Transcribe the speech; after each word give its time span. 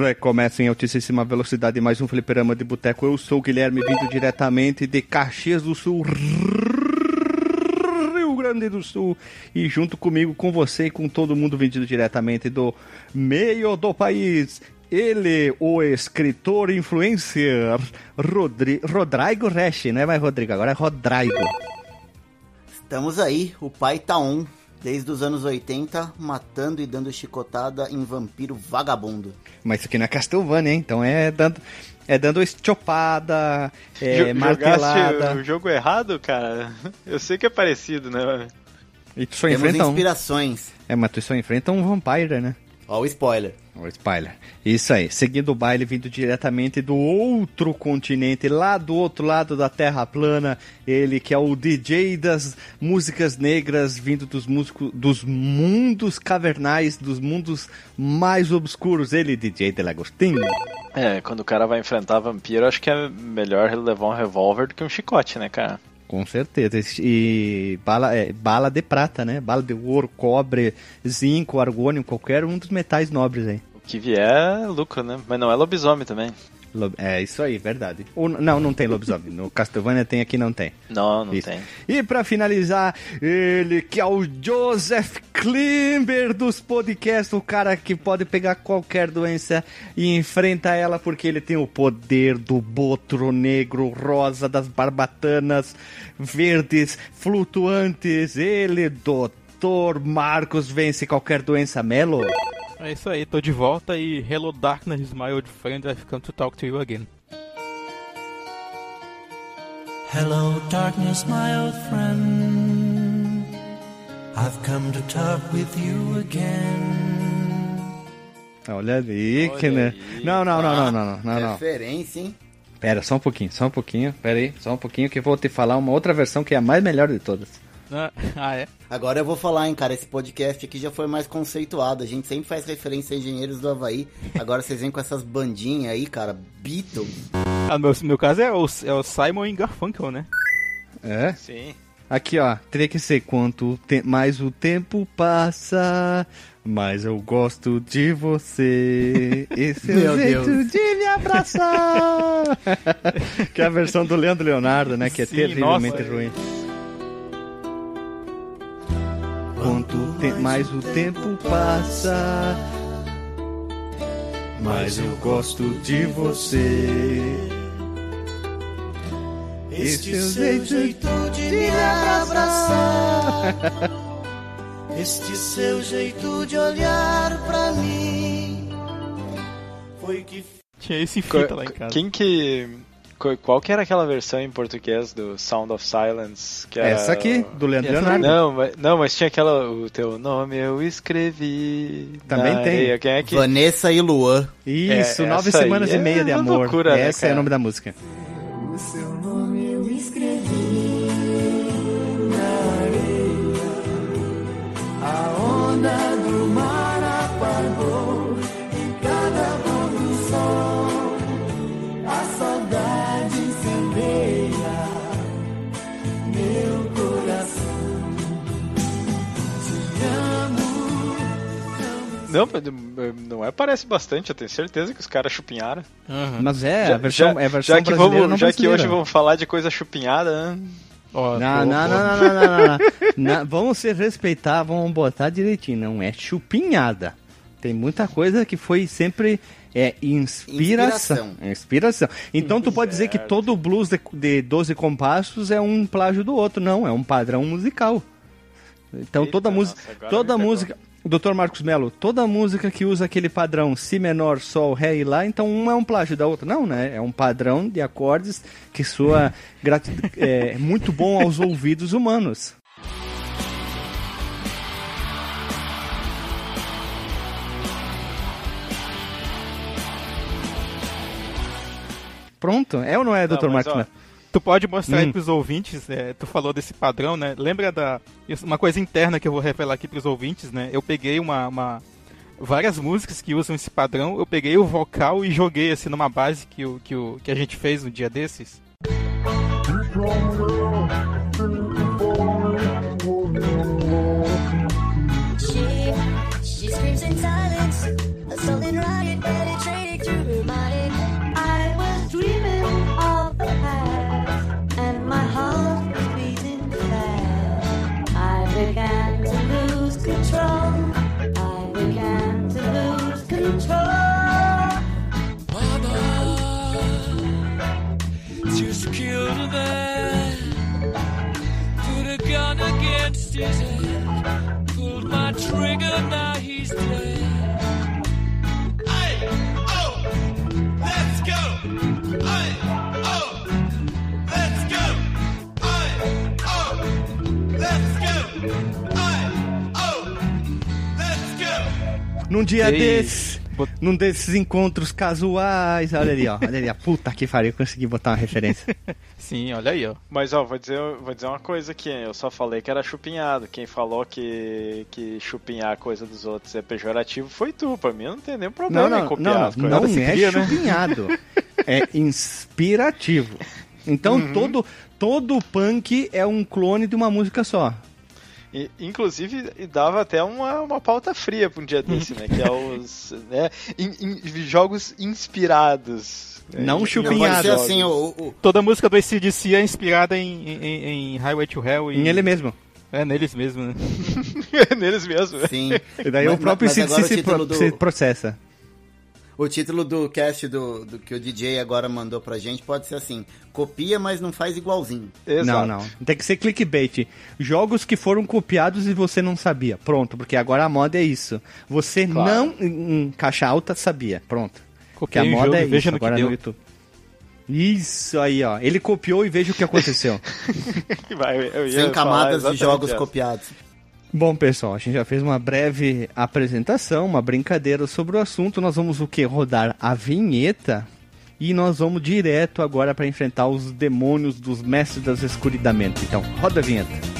Recomeça 0.00 0.62
em 0.62 0.68
altíssima 0.68 1.24
velocidade 1.26 1.78
mais 1.80 2.00
um 2.00 2.08
fliperama 2.08 2.56
de 2.56 2.64
boteco. 2.64 3.04
Eu 3.04 3.18
sou 3.18 3.38
o 3.38 3.42
Guilherme, 3.42 3.82
vindo 3.82 4.08
diretamente 4.08 4.86
de 4.86 5.02
Caxias 5.02 5.62
do 5.62 5.74
Sul, 5.74 6.02
Rio 8.14 8.34
Grande 8.34 8.70
do 8.70 8.82
Sul. 8.82 9.14
E 9.54 9.68
junto 9.68 9.98
comigo, 9.98 10.34
com 10.34 10.50
você 10.50 10.86
e 10.86 10.90
com 10.90 11.06
todo 11.08 11.36
mundo 11.36 11.58
vindo 11.58 11.84
diretamente 11.86 12.48
do 12.48 12.74
meio 13.14 13.76
do 13.76 13.92
país. 13.92 14.62
Ele, 14.90 15.54
o 15.60 15.82
escritor 15.82 16.70
influencer 16.70 17.78
Rodri 18.16 18.80
Rodrigo 18.82 19.48
Resch, 19.48 19.84
não 19.86 20.00
é 20.00 20.06
mais 20.06 20.20
Rodrigo, 20.20 20.52
agora 20.52 20.70
é 20.70 20.74
Rodrigo. 20.74 21.34
Estamos 22.72 23.18
aí, 23.18 23.54
o 23.60 23.68
pai 23.68 23.98
tá 23.98 24.18
on 24.18 24.46
desde 24.82 25.10
os 25.10 25.22
anos 25.22 25.44
80, 25.44 26.14
matando 26.18 26.80
e 26.80 26.86
dando 26.86 27.12
chicotada 27.12 27.88
em 27.90 28.04
vampiro 28.04 28.54
vagabundo. 28.54 29.32
Mas 29.62 29.80
isso 29.80 29.88
aqui 29.88 29.98
não 29.98 30.04
é 30.04 30.08
Castlevania, 30.08 30.72
hein? 30.72 30.78
Então 30.78 31.04
é 31.04 31.30
dando, 31.30 31.60
é 32.08 32.18
dando 32.18 32.42
estopada, 32.42 33.72
é 34.00 34.32
martelada. 34.32 35.34
o 35.34 35.44
jogo 35.44 35.68
errado, 35.68 36.18
cara? 36.18 36.72
Eu 37.06 37.18
sei 37.18 37.36
que 37.36 37.46
é 37.46 37.50
parecido, 37.50 38.10
né? 38.10 38.48
E 39.16 39.26
tu 39.26 39.36
só 39.36 39.48
Temos 39.48 39.68
enfrenta 39.68 39.84
inspirações. 39.84 40.68
Um... 40.68 40.92
É, 40.92 40.96
mas 40.96 41.10
tu 41.10 41.20
só 41.20 41.34
enfrenta 41.34 41.72
um 41.72 41.86
vampire, 41.86 42.40
né? 42.40 42.56
Ó 42.88 43.00
o 43.00 43.06
spoiler. 43.06 43.54
O 43.74 43.86
spoiler. 43.88 44.36
Isso 44.64 44.92
aí. 44.92 45.10
Seguindo 45.10 45.50
o 45.50 45.54
baile 45.54 45.84
vindo 45.84 46.10
diretamente 46.10 46.82
do 46.82 46.94
outro 46.94 47.72
continente, 47.72 48.48
lá 48.48 48.76
do 48.76 48.94
outro 48.94 49.24
lado 49.24 49.56
da 49.56 49.68
Terra 49.68 50.04
plana, 50.04 50.58
ele 50.86 51.20
que 51.20 51.32
é 51.32 51.38
o 51.38 51.54
DJ 51.54 52.16
das 52.16 52.56
músicas 52.80 53.38
negras, 53.38 53.98
vindo 53.98 54.26
dos 54.26 54.46
músicos 54.46 54.90
dos 54.92 55.24
mundos 55.24 56.18
cavernais, 56.18 56.96
dos 56.96 57.18
mundos 57.18 57.68
mais 57.96 58.52
obscuros, 58.52 59.12
ele 59.12 59.36
DJ 59.36 59.72
Delagostinho. 59.72 60.40
É, 60.94 61.20
quando 61.20 61.40
o 61.40 61.44
cara 61.44 61.66
vai 61.66 61.78
enfrentar 61.78 62.18
vampiro, 62.18 62.66
acho 62.66 62.80
que 62.80 62.90
é 62.90 63.08
melhor 63.08 63.72
ele 63.72 63.80
levar 63.80 64.06
um 64.06 64.14
revólver 64.14 64.66
do 64.66 64.74
que 64.74 64.84
um 64.84 64.88
chicote, 64.88 65.38
né, 65.38 65.48
cara? 65.48 65.80
Com 66.10 66.26
certeza. 66.26 66.76
E 66.98 67.78
bala, 67.86 68.12
é, 68.12 68.32
bala 68.32 68.68
de 68.68 68.82
prata, 68.82 69.24
né? 69.24 69.40
Bala 69.40 69.62
de 69.62 69.72
ouro, 69.72 70.10
cobre, 70.16 70.74
zinco, 71.06 71.60
argônio, 71.60 72.02
qualquer 72.02 72.44
um 72.44 72.58
dos 72.58 72.68
metais 72.68 73.12
nobres 73.12 73.46
aí. 73.46 73.60
O 73.76 73.78
que 73.78 73.96
vier 74.00 74.18
é 74.18 74.66
lucro, 74.66 75.04
né? 75.04 75.20
Mas 75.28 75.38
não 75.38 75.52
é 75.52 75.54
lobisomem 75.54 76.04
também. 76.04 76.32
É 76.96 77.20
isso 77.20 77.42
aí, 77.42 77.58
verdade. 77.58 78.06
Ou, 78.14 78.28
não, 78.28 78.60
não 78.60 78.72
tem 78.72 78.86
lobisomem. 78.86 79.32
No 79.32 79.50
Castlevania 79.50 80.04
tem, 80.04 80.20
aqui 80.20 80.38
não 80.38 80.52
tem. 80.52 80.72
Não, 80.88 81.24
não 81.24 81.34
isso. 81.34 81.48
tem. 81.48 81.60
E 81.88 82.02
para 82.02 82.22
finalizar, 82.22 82.94
ele 83.20 83.82
que 83.82 84.00
é 84.00 84.04
o 84.04 84.24
Joseph 84.40 85.16
Klimber 85.32 86.32
dos 86.32 86.60
podcasts, 86.60 87.32
o 87.32 87.40
cara 87.40 87.76
que 87.76 87.96
pode 87.96 88.24
pegar 88.24 88.56
qualquer 88.56 89.10
doença 89.10 89.64
e 89.96 90.14
enfrenta 90.16 90.74
ela 90.74 90.98
porque 90.98 91.26
ele 91.26 91.40
tem 91.40 91.56
o 91.56 91.66
poder 91.66 92.38
do 92.38 92.60
botro 92.60 93.32
negro 93.32 93.88
rosa, 93.88 94.48
das 94.48 94.68
barbatanas 94.68 95.74
verdes 96.18 96.98
flutuantes. 97.12 98.36
Ele, 98.36 98.88
Dr. 99.60 100.00
Marcos, 100.02 100.70
vence 100.70 101.06
qualquer 101.06 101.42
doença, 101.42 101.82
Melo. 101.82 102.26
É 102.78 102.92
isso 102.92 103.10
aí, 103.10 103.26
tô 103.26 103.40
de 103.42 103.52
volta 103.52 103.96
e 103.96 104.24
Hello 104.26 104.52
Darkness, 104.52 105.12
my 105.12 105.30
old 105.32 105.48
friend, 105.48 105.86
I've 105.86 106.06
come 106.06 106.22
to 106.22 106.32
talk 106.32 106.56
to 106.56 106.66
you 106.66 106.80
again. 106.80 107.06
Hello 110.12 110.60
darkness, 110.68 111.24
my 111.28 111.54
old 111.56 111.76
friend. 111.88 113.46
I've 114.36 114.58
come 114.64 114.90
to 114.90 115.00
talk 115.02 115.40
with 115.52 115.68
you 115.76 116.18
again. 116.18 116.96
Olha 118.68 118.96
ali, 118.96 119.52
que 119.60 119.70
né? 119.70 119.94
Não, 120.24 120.44
não, 120.44 120.60
não, 120.60 120.74
não, 120.74 120.90
não, 120.90 121.20
não, 121.22 121.40
não. 121.40 121.52
Referência, 121.52 122.20
hein? 122.20 122.34
Pera, 122.80 123.02
só 123.02 123.16
um 123.16 123.18
pouquinho, 123.20 123.52
só 123.52 123.66
um 123.66 123.70
pouquinho. 123.70 124.12
Pera 124.20 124.38
aí, 124.38 124.52
só 124.58 124.72
um 124.72 124.76
pouquinho 124.76 125.08
que 125.08 125.20
eu 125.20 125.22
vou 125.22 125.36
te 125.36 125.48
falar 125.48 125.76
uma 125.76 125.92
outra 125.92 126.12
versão 126.12 126.42
que 126.42 126.54
é 126.54 126.56
a 126.56 126.60
mais 126.60 126.82
melhor 126.82 127.06
de 127.06 127.20
todas. 127.20 127.69
Ah, 128.36 128.56
é? 128.56 128.66
Agora 128.88 129.20
eu 129.20 129.24
vou 129.24 129.36
falar, 129.36 129.68
hein, 129.68 129.74
cara. 129.74 129.92
Esse 129.92 130.06
podcast 130.06 130.64
aqui 130.64 130.78
já 130.78 130.90
foi 130.90 131.06
mais 131.06 131.26
conceituado. 131.26 132.02
A 132.02 132.06
gente 132.06 132.26
sempre 132.26 132.48
faz 132.48 132.64
referência 132.64 133.14
a 133.14 133.18
engenheiros 133.18 133.60
do 133.60 133.68
Havaí. 133.68 134.08
Agora 134.38 134.62
vocês 134.62 134.80
vêm 134.80 134.90
com 134.90 135.00
essas 135.00 135.22
bandinhas 135.22 135.92
aí, 135.92 136.06
cara. 136.06 136.38
Beatles. 136.58 137.30
Ah, 137.68 137.78
no 137.78 137.80
meu, 137.80 137.96
meu 138.02 138.18
caso 138.18 138.40
é 138.40 138.52
o, 138.52 138.66
é 138.84 138.92
o 138.92 139.02
Simon 139.02 139.46
e 139.46 139.52
Garfunkel, 139.52 140.10
né? 140.10 140.26
É? 141.02 141.32
Sim. 141.32 141.74
Aqui, 142.08 142.38
ó. 142.38 142.56
Teria 142.70 142.88
que 142.88 142.98
ser 142.98 143.20
quanto 143.20 143.78
te... 143.86 144.02
mais 144.02 144.40
o 144.40 144.50
tempo 144.50 145.06
passa. 145.16 146.26
Mas 146.64 147.04
eu 147.04 147.18
gosto 147.20 147.80
de 147.80 148.12
você. 148.12 149.46
Esse 149.56 149.92
é 149.92 150.10
o 150.10 150.18
jeito 150.18 150.44
Deus. 150.44 150.70
de 150.70 150.94
me 150.96 151.06
abraçar. 151.06 152.44
que 153.54 153.62
é 153.62 153.64
a 153.64 153.70
versão 153.70 154.04
do 154.04 154.16
Leandro 154.16 154.44
Leonardo, 154.44 154.96
né? 154.96 155.08
Que 155.08 155.22
é 155.22 155.26
Sim, 155.26 155.36
terrivelmente 155.36 156.02
nossa, 156.02 156.12
ruim. 156.12 156.59
Quanto 159.62 159.96
te 160.18 160.32
mais 160.32 160.72
o 160.72 160.80
tempo 160.80 161.36
passa, 161.48 162.56
mais 164.60 164.98
eu 164.98 165.16
gosto 165.16 165.68
de 165.80 166.06
você. 166.06 167.36
Este 169.70 170.20
seu 170.20 170.64
jeito 170.64 171.08
de 171.32 171.50
me 171.50 171.70
abraçar, 172.20 173.54
este 174.98 175.36
seu 175.36 175.82
jeito 175.82 176.46
de 176.46 176.58
olhar 176.58 177.38
pra 177.46 177.72
mim, 177.72 178.70
foi 180.00 180.22
que 180.24 180.44
tinha 180.78 181.02
esse 181.02 181.22
fita 181.22 181.54
lá 181.54 181.64
em 181.64 181.70
casa. 181.70 181.92
Quem 181.92 182.10
que 182.10 182.68
qual 183.42 183.60
que 183.60 183.70
era 183.72 183.82
aquela 183.82 184.06
versão 184.06 184.40
em 184.40 184.50
português 184.50 185.12
do 185.12 185.38
Sound 185.38 185.72
of 185.72 185.84
Silence? 185.84 186.66
Que 186.66 186.80
era... 186.80 186.88
Essa 186.88 187.12
aqui, 187.12 187.44
do 187.54 187.66
Leandro 187.66 187.92
Leonardo. 187.92 188.26
Não, 188.26 188.52
mas, 188.52 188.72
não, 188.76 188.98
mas 188.98 189.14
tinha 189.14 189.28
aquela. 189.28 189.70
O 189.70 189.90
teu 189.90 190.18
nome 190.18 190.56
eu 190.56 190.82
escrevi. 190.82 192.18
Também 192.26 192.62
tem. 192.62 192.98
Quem 192.98 193.12
é 193.12 193.22
que... 193.22 193.34
Vanessa 193.34 193.92
e 193.92 194.00
Luan. 194.00 194.48
Isso, 194.66 195.22
é, 195.22 195.26
Nove 195.26 195.52
Semanas 195.52 195.92
e 195.92 195.98
Meia 195.98 196.22
é 196.22 196.24
de 196.24 196.32
Amor. 196.32 196.60
Loucura, 196.60 196.96
né, 196.96 197.08
essa 197.08 197.26
né, 197.26 197.32
é 197.32 197.34
o 197.34 197.36
nome 197.36 197.50
da 197.50 197.58
música. 197.58 197.94
O 198.72 198.78
seu 198.78 199.09
Não, 222.30 222.48
não 223.28 223.44
é, 223.44 223.50
parece 223.50 223.86
bastante, 223.86 224.30
eu 224.30 224.34
tenho 224.34 224.50
certeza 224.50 224.94
que 224.94 225.00
os 225.00 225.06
caras 225.06 225.32
chupinharam. 225.32 225.82
Uhum. 226.08 226.42
Mas 226.42 226.64
é, 226.64 226.88
já, 226.88 226.94
a 226.94 226.98
versão, 226.98 227.34
já, 227.34 227.40
é 227.40 227.44
a 227.44 227.48
versão 227.48 227.76
já 227.76 227.82
que, 227.82 227.94
vamos, 227.94 228.40
já 228.40 228.52
que 228.52 228.68
hoje 228.68 228.86
vamos 228.86 229.08
falar 229.08 229.36
de 229.36 229.46
coisa 229.46 229.70
chupinhada, 229.70 230.54
né? 230.54 230.58
Oh, 231.12 231.38
não, 231.38 231.66
não, 231.66 231.66
não, 231.66 231.88
não, 231.88 232.16
não, 232.16 232.68
não, 232.68 232.78
não, 233.16 233.46
Vamos 233.46 233.78
se 233.78 233.92
respeitar, 233.92 234.62
vamos 234.62 234.92
botar 234.92 235.28
direitinho. 235.28 235.78
Não 235.78 236.02
é 236.02 236.12
chupinhada. 236.12 237.14
Tem 237.60 237.74
muita 237.74 238.06
coisa 238.06 238.44
que 238.44 238.56
foi 238.56 238.86
sempre 238.86 239.40
é 239.74 239.94
inspiração. 240.02 241.28
Inspiração. 241.30 241.50
inspiração. 241.50 242.08
Então 242.32 242.60
tu 242.60 242.72
pode 242.72 242.90
dizer 242.90 243.08
que 243.08 243.18
todo 243.18 243.56
blues 243.56 243.88
de, 243.88 244.00
de 244.12 244.42
12 244.42 244.74
compassos 244.74 245.50
é 245.50 245.60
um 245.60 245.86
plágio 245.86 246.24
do 246.24 246.34
outro. 246.34 246.62
Não, 246.62 246.86
é 246.86 246.92
um 246.92 247.02
padrão 247.02 247.44
musical. 247.44 248.02
Então 248.92 249.22
Eita, 249.22 249.32
toda 249.32 249.50
música, 249.50 249.80
toda 250.08 250.36
música, 250.36 250.76
Dr. 251.04 251.32
Marcos 251.32 251.62
Melo, 251.62 251.90
toda 251.90 252.26
música 252.26 252.70
que 252.70 252.84
usa 252.84 253.06
aquele 253.06 253.28
padrão 253.28 253.74
Si 253.74 253.98
menor, 253.98 254.38
Sol, 254.40 254.74
Ré 254.74 254.96
e 254.96 255.04
Lá, 255.04 255.24
então 255.24 255.50
uma 255.50 255.72
é 255.72 255.74
um 255.74 255.84
plágio 255.84 256.16
da 256.16 256.26
outra. 256.26 256.46
Não, 256.46 256.66
né? 256.66 256.94
É 256.94 257.00
um 257.00 257.10
padrão 257.10 257.68
de 257.68 257.80
acordes 257.80 258.44
que 258.72 258.84
soa 258.84 259.32
é, 260.16 260.56
muito 260.58 260.92
bom 260.92 261.20
aos 261.20 261.40
ouvidos 261.40 261.92
humanos. 261.92 262.54
Pronto, 272.38 272.78
é 272.78 272.96
ou 272.96 273.04
não 273.04 273.14
é, 273.14 273.26
Dr. 273.26 273.48
Marcos 273.48 273.74
Melo? 273.74 273.99
Tu 274.32 274.40
pode 274.40 274.68
mostrar 274.68 274.98
hum. 274.98 275.00
aí 275.00 275.12
pros 275.12 275.26
ouvintes, 275.26 275.90
é, 275.90 276.14
tu 276.14 276.24
falou 276.24 276.52
desse 276.52 276.72
padrão, 276.72 277.16
né? 277.16 277.34
Lembra 277.36 277.72
da. 277.72 278.00
Uma 278.42 278.58
coisa 278.58 278.78
interna 278.78 279.18
que 279.18 279.26
eu 279.26 279.32
vou 279.32 279.40
revelar 279.40 279.74
aqui 279.74 279.88
pros 279.88 280.06
ouvintes, 280.06 280.52
né? 280.52 280.70
Eu 280.72 280.80
peguei 280.80 281.18
uma, 281.18 281.48
uma 281.48 281.82
várias 282.38 282.78
músicas 282.78 283.20
que 283.20 283.34
usam 283.34 283.54
esse 283.54 283.70
padrão, 283.70 284.18
eu 284.18 284.26
peguei 284.26 284.56
o 284.56 284.64
vocal 284.64 285.24
e 285.24 285.30
joguei 285.30 285.72
assim 285.72 285.88
numa 285.88 286.08
base 286.08 286.46
que, 286.46 286.64
o, 286.64 286.80
que, 286.82 286.94
o, 286.94 287.20
que 287.22 287.30
a 287.30 287.34
gente 287.34 287.56
fez 287.56 287.84
um 287.84 287.90
dia 287.90 288.08
desses. 288.08 288.62
Pulled 323.40 325.04
my 325.08 325.32
trigger, 325.32 325.96
now 326.10 326.34
he's 326.34 326.68
dead. 326.68 327.18
Hey, 328.86 329.28
oh, 329.56 330.02
let's 330.78 331.20
go. 331.22 331.40
Hey, 332.20 332.50
oh, 333.02 333.46
let's 334.26 334.62
go. 334.68 334.84
Hey, 335.64 335.88
oh, 336.44 336.72
let's 337.56 337.94
go. 337.98 338.14
Hey, 338.98 339.20
oh, 339.74 340.18
let's 340.98 341.30
go. 341.40 341.54
Num 342.28 342.44
dia 342.44 342.68
Ei. 342.70 343.39
Num 343.80 343.96
desses 343.96 344.34
encontros 344.34 344.92
casuais. 344.92 345.92
Olha 345.92 346.12
ali, 346.12 346.28
ó. 346.28 346.38
Olha 346.40 346.58
ali, 346.58 346.68
a 346.68 346.74
puta 346.74 347.10
que 347.12 347.26
pariu, 347.26 347.52
consegui 347.52 347.86
botar 347.86 348.10
uma 348.10 348.16
referência. 348.16 348.76
Sim, 349.18 349.52
olha 349.52 349.72
aí, 349.72 349.86
ó. 349.86 349.94
Mas, 350.08 350.32
ó, 350.32 350.44
vou 350.44 350.58
dizer, 350.58 350.78
vou 351.02 351.14
dizer 351.14 351.26
uma 351.26 351.38
coisa 351.38 351.72
aqui. 351.72 351.90
Eu 351.90 352.14
só 352.14 352.30
falei 352.30 352.60
que 352.60 352.70
era 352.70 352.82
chupinhado. 352.82 353.48
Quem 353.48 353.66
falou 353.66 354.04
que, 354.04 354.86
que 354.90 355.18
chupinhar 355.20 355.72
a 355.72 355.76
coisa 355.76 356.06
dos 356.06 356.24
outros 356.24 356.54
é 356.54 356.62
pejorativo 356.62 357.28
foi 357.28 357.52
tu. 357.52 357.76
Pra 357.78 357.92
mim 357.92 358.04
não 358.04 358.20
tem 358.20 358.36
nenhum 358.36 358.52
problema 358.52 358.88
não, 358.88 358.98
não, 358.98 359.04
em 359.04 359.08
copiar 359.08 359.34
não, 359.34 359.44
as 359.44 359.54
coisas. 359.54 359.70
Não, 359.70 359.88
não 359.88 360.02
é 360.02 360.10
cria, 360.12 360.32
né? 360.32 360.46
chupinhado. 360.46 361.08
Né? 361.08 361.18
é 361.66 361.88
inspirativo. 361.94 363.36
Então, 363.86 364.16
uhum. 364.16 364.32
todo, 364.32 364.66
todo 364.98 365.38
punk 365.52 366.08
é 366.12 366.26
um 366.26 366.44
clone 366.44 366.86
de 366.86 366.94
uma 366.94 367.10
música 367.10 367.42
só. 367.44 367.74
E, 368.52 368.70
inclusive, 368.80 369.50
dava 369.72 370.00
até 370.00 370.22
uma, 370.22 370.60
uma 370.60 370.80
pauta 370.80 371.14
fria 371.14 371.48
para 371.48 371.62
um 371.62 371.66
dia 371.66 371.82
desse, 371.82 372.14
né? 372.14 372.26
Que 372.26 372.42
é 372.42 372.50
os 372.50 373.14
né, 373.30 373.50
in, 373.78 373.94
in, 374.00 374.20
jogos 374.46 374.94
inspirados. 374.98 376.42
Não 376.58 376.84
chupinhados. 376.84 377.48
Assim, 377.50 377.82
o, 377.84 378.14
o... 378.18 378.34
Toda 378.42 378.60
música 378.60 378.88
do 378.88 378.96
ACDC 378.96 379.54
é 379.54 379.62
inspirada 379.62 380.18
em, 380.18 380.48
em, 380.48 380.84
em 381.14 381.16
Highway 381.18 381.46
to 381.46 381.64
Hell. 381.64 381.92
E... 381.92 381.98
Em 381.98 382.08
ele 382.08 382.22
mesmo. 382.22 382.52
É, 382.92 383.04
neles 383.04 383.34
mesmo, 383.36 383.62
né? 383.62 383.74
é 384.68 384.74
neles 384.74 385.06
mesmo. 385.06 385.46
Sim. 385.46 385.70
E 385.96 386.10
daí 386.10 386.26
mas, 386.26 386.34
o 386.34 386.38
próprio 386.38 386.68
ACDC 386.68 387.02
se, 387.04 387.22
pro, 387.22 387.46
do... 387.46 387.54
se 387.54 387.70
processa. 387.70 388.36
O 389.40 389.48
título 389.48 389.84
do 389.84 390.06
cast 390.10 390.46
do, 390.48 390.84
do, 390.84 390.98
que 390.98 391.14
o 391.14 391.18
DJ 391.18 391.60
agora 391.60 391.88
mandou 391.88 392.20
pra 392.20 392.36
gente 392.36 392.62
pode 392.62 392.86
ser 392.86 392.96
assim: 392.96 393.24
copia, 393.54 393.98
mas 393.98 394.20
não 394.20 394.30
faz 394.30 394.54
igualzinho. 394.54 395.10
Exato. 395.26 395.66
Não, 395.66 395.78
não. 395.78 395.90
Tem 396.04 396.14
que 396.14 396.22
ser 396.22 396.36
clickbait. 396.36 397.08
Jogos 397.38 397.86
que 397.86 397.96
foram 397.96 398.26
copiados 398.26 398.86
e 398.86 398.92
você 398.92 399.22
não 399.22 399.34
sabia. 399.34 399.78
Pronto, 399.78 400.18
porque 400.18 400.36
agora 400.36 400.66
a 400.66 400.68
moda 400.68 400.98
é 400.98 401.02
isso. 401.02 401.40
Você 401.70 402.06
claro. 402.06 402.30
não, 402.30 402.54
em 402.60 403.14
caixa 403.16 403.46
alta, 403.46 403.74
sabia. 403.74 404.22
Pronto. 404.28 404.60
Porque 404.98 405.18
a 405.18 405.24
moda 405.24 405.58
jogo, 405.58 405.74
é 405.74 405.78
isso 405.78 405.88
agora 405.88 406.18
no 406.18 406.30
YouTube. 406.32 406.56
Isso 407.48 408.20
aí, 408.20 408.44
ó. 408.44 408.58
Ele 408.58 408.78
copiou 408.78 409.24
e 409.24 409.30
veja 409.30 409.52
o 409.52 409.54
que 409.54 409.64
aconteceu. 409.64 410.20
Vai, 411.16 411.70
Sem 411.70 411.90
camadas 411.90 412.42
de 412.42 412.58
jogos 412.58 412.92
copiados. 412.92 413.46
Bom, 414.12 414.34
pessoal, 414.34 414.74
a 414.74 414.78
gente 414.78 414.94
já 414.94 415.04
fez 415.04 415.22
uma 415.22 415.38
breve 415.38 416.10
apresentação, 416.16 417.06
uma 417.06 417.22
brincadeira 417.22 417.86
sobre 417.86 418.16
o 418.16 418.20
assunto. 418.20 418.60
Nós 418.60 418.74
vamos 418.74 419.00
o 419.00 419.06
que? 419.06 419.22
Rodar 419.22 419.76
a 419.78 419.94
vinheta 419.94 420.84
e 421.38 421.54
nós 421.54 421.78
vamos 421.78 422.02
direto 422.02 422.60
agora 422.60 422.92
para 422.92 423.06
enfrentar 423.06 423.46
os 423.46 423.70
demônios 423.70 424.40
dos 424.40 424.62
mestres 424.62 425.04
das 425.04 425.22
escuridamento. 425.22 426.02
Então, 426.02 426.22
roda 426.40 426.58
a 426.58 426.62
vinheta. 426.62 427.19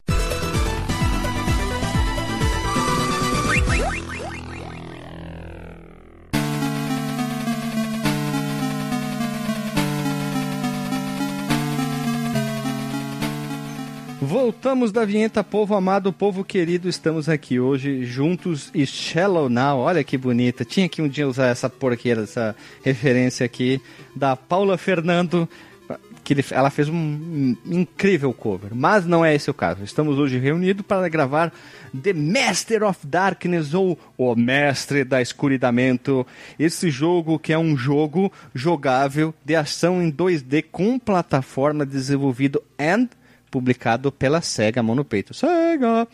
Voltamos 14.23 14.91
da 14.91 15.03
vinheta, 15.03 15.43
povo 15.43 15.73
amado, 15.73 16.13
povo 16.13 16.43
querido. 16.43 16.87
Estamos 16.87 17.27
aqui 17.27 17.59
hoje 17.59 18.05
juntos 18.05 18.69
e 18.71 18.85
Shallow 18.85 19.49
Now. 19.49 19.79
Olha 19.79 20.03
que 20.03 20.15
bonita. 20.15 20.63
Tinha 20.63 20.87
que 20.87 21.01
um 21.01 21.07
dia 21.07 21.27
usar 21.27 21.47
essa 21.47 21.67
porqueira, 21.67 22.21
essa 22.21 22.55
referência 22.83 23.43
aqui 23.43 23.81
da 24.15 24.35
Paula 24.35 24.77
Fernando. 24.77 25.49
Que 26.23 26.33
ele, 26.33 26.45
ela 26.51 26.69
fez 26.69 26.87
um 26.87 27.57
incrível 27.65 28.31
cover, 28.31 28.75
mas 28.75 29.07
não 29.07 29.25
é 29.25 29.33
esse 29.33 29.49
o 29.49 29.55
caso. 29.55 29.83
Estamos 29.83 30.19
hoje 30.19 30.37
reunidos 30.37 30.85
para 30.85 31.09
gravar 31.09 31.51
The 31.99 32.13
Master 32.13 32.83
of 32.83 33.07
Darkness 33.07 33.73
ou 33.73 33.97
O 34.15 34.35
Mestre 34.35 35.03
da 35.03 35.19
Escuridamento. 35.19 36.27
Esse 36.59 36.91
jogo 36.91 37.39
que 37.39 37.51
é 37.51 37.57
um 37.57 37.75
jogo 37.75 38.31
jogável 38.53 39.33
de 39.43 39.55
ação 39.55 39.99
em 39.99 40.11
2D 40.11 40.65
com 40.71 40.99
plataforma 40.99 41.87
desenvolvido 41.87 42.61
and 42.79 43.09
publicado 43.51 44.11
pela 44.11 44.41
SEGA 44.41 44.81
Mão 44.81 44.95
no 44.95 45.05
Peito. 45.05 45.33
SEGA! 45.33 46.07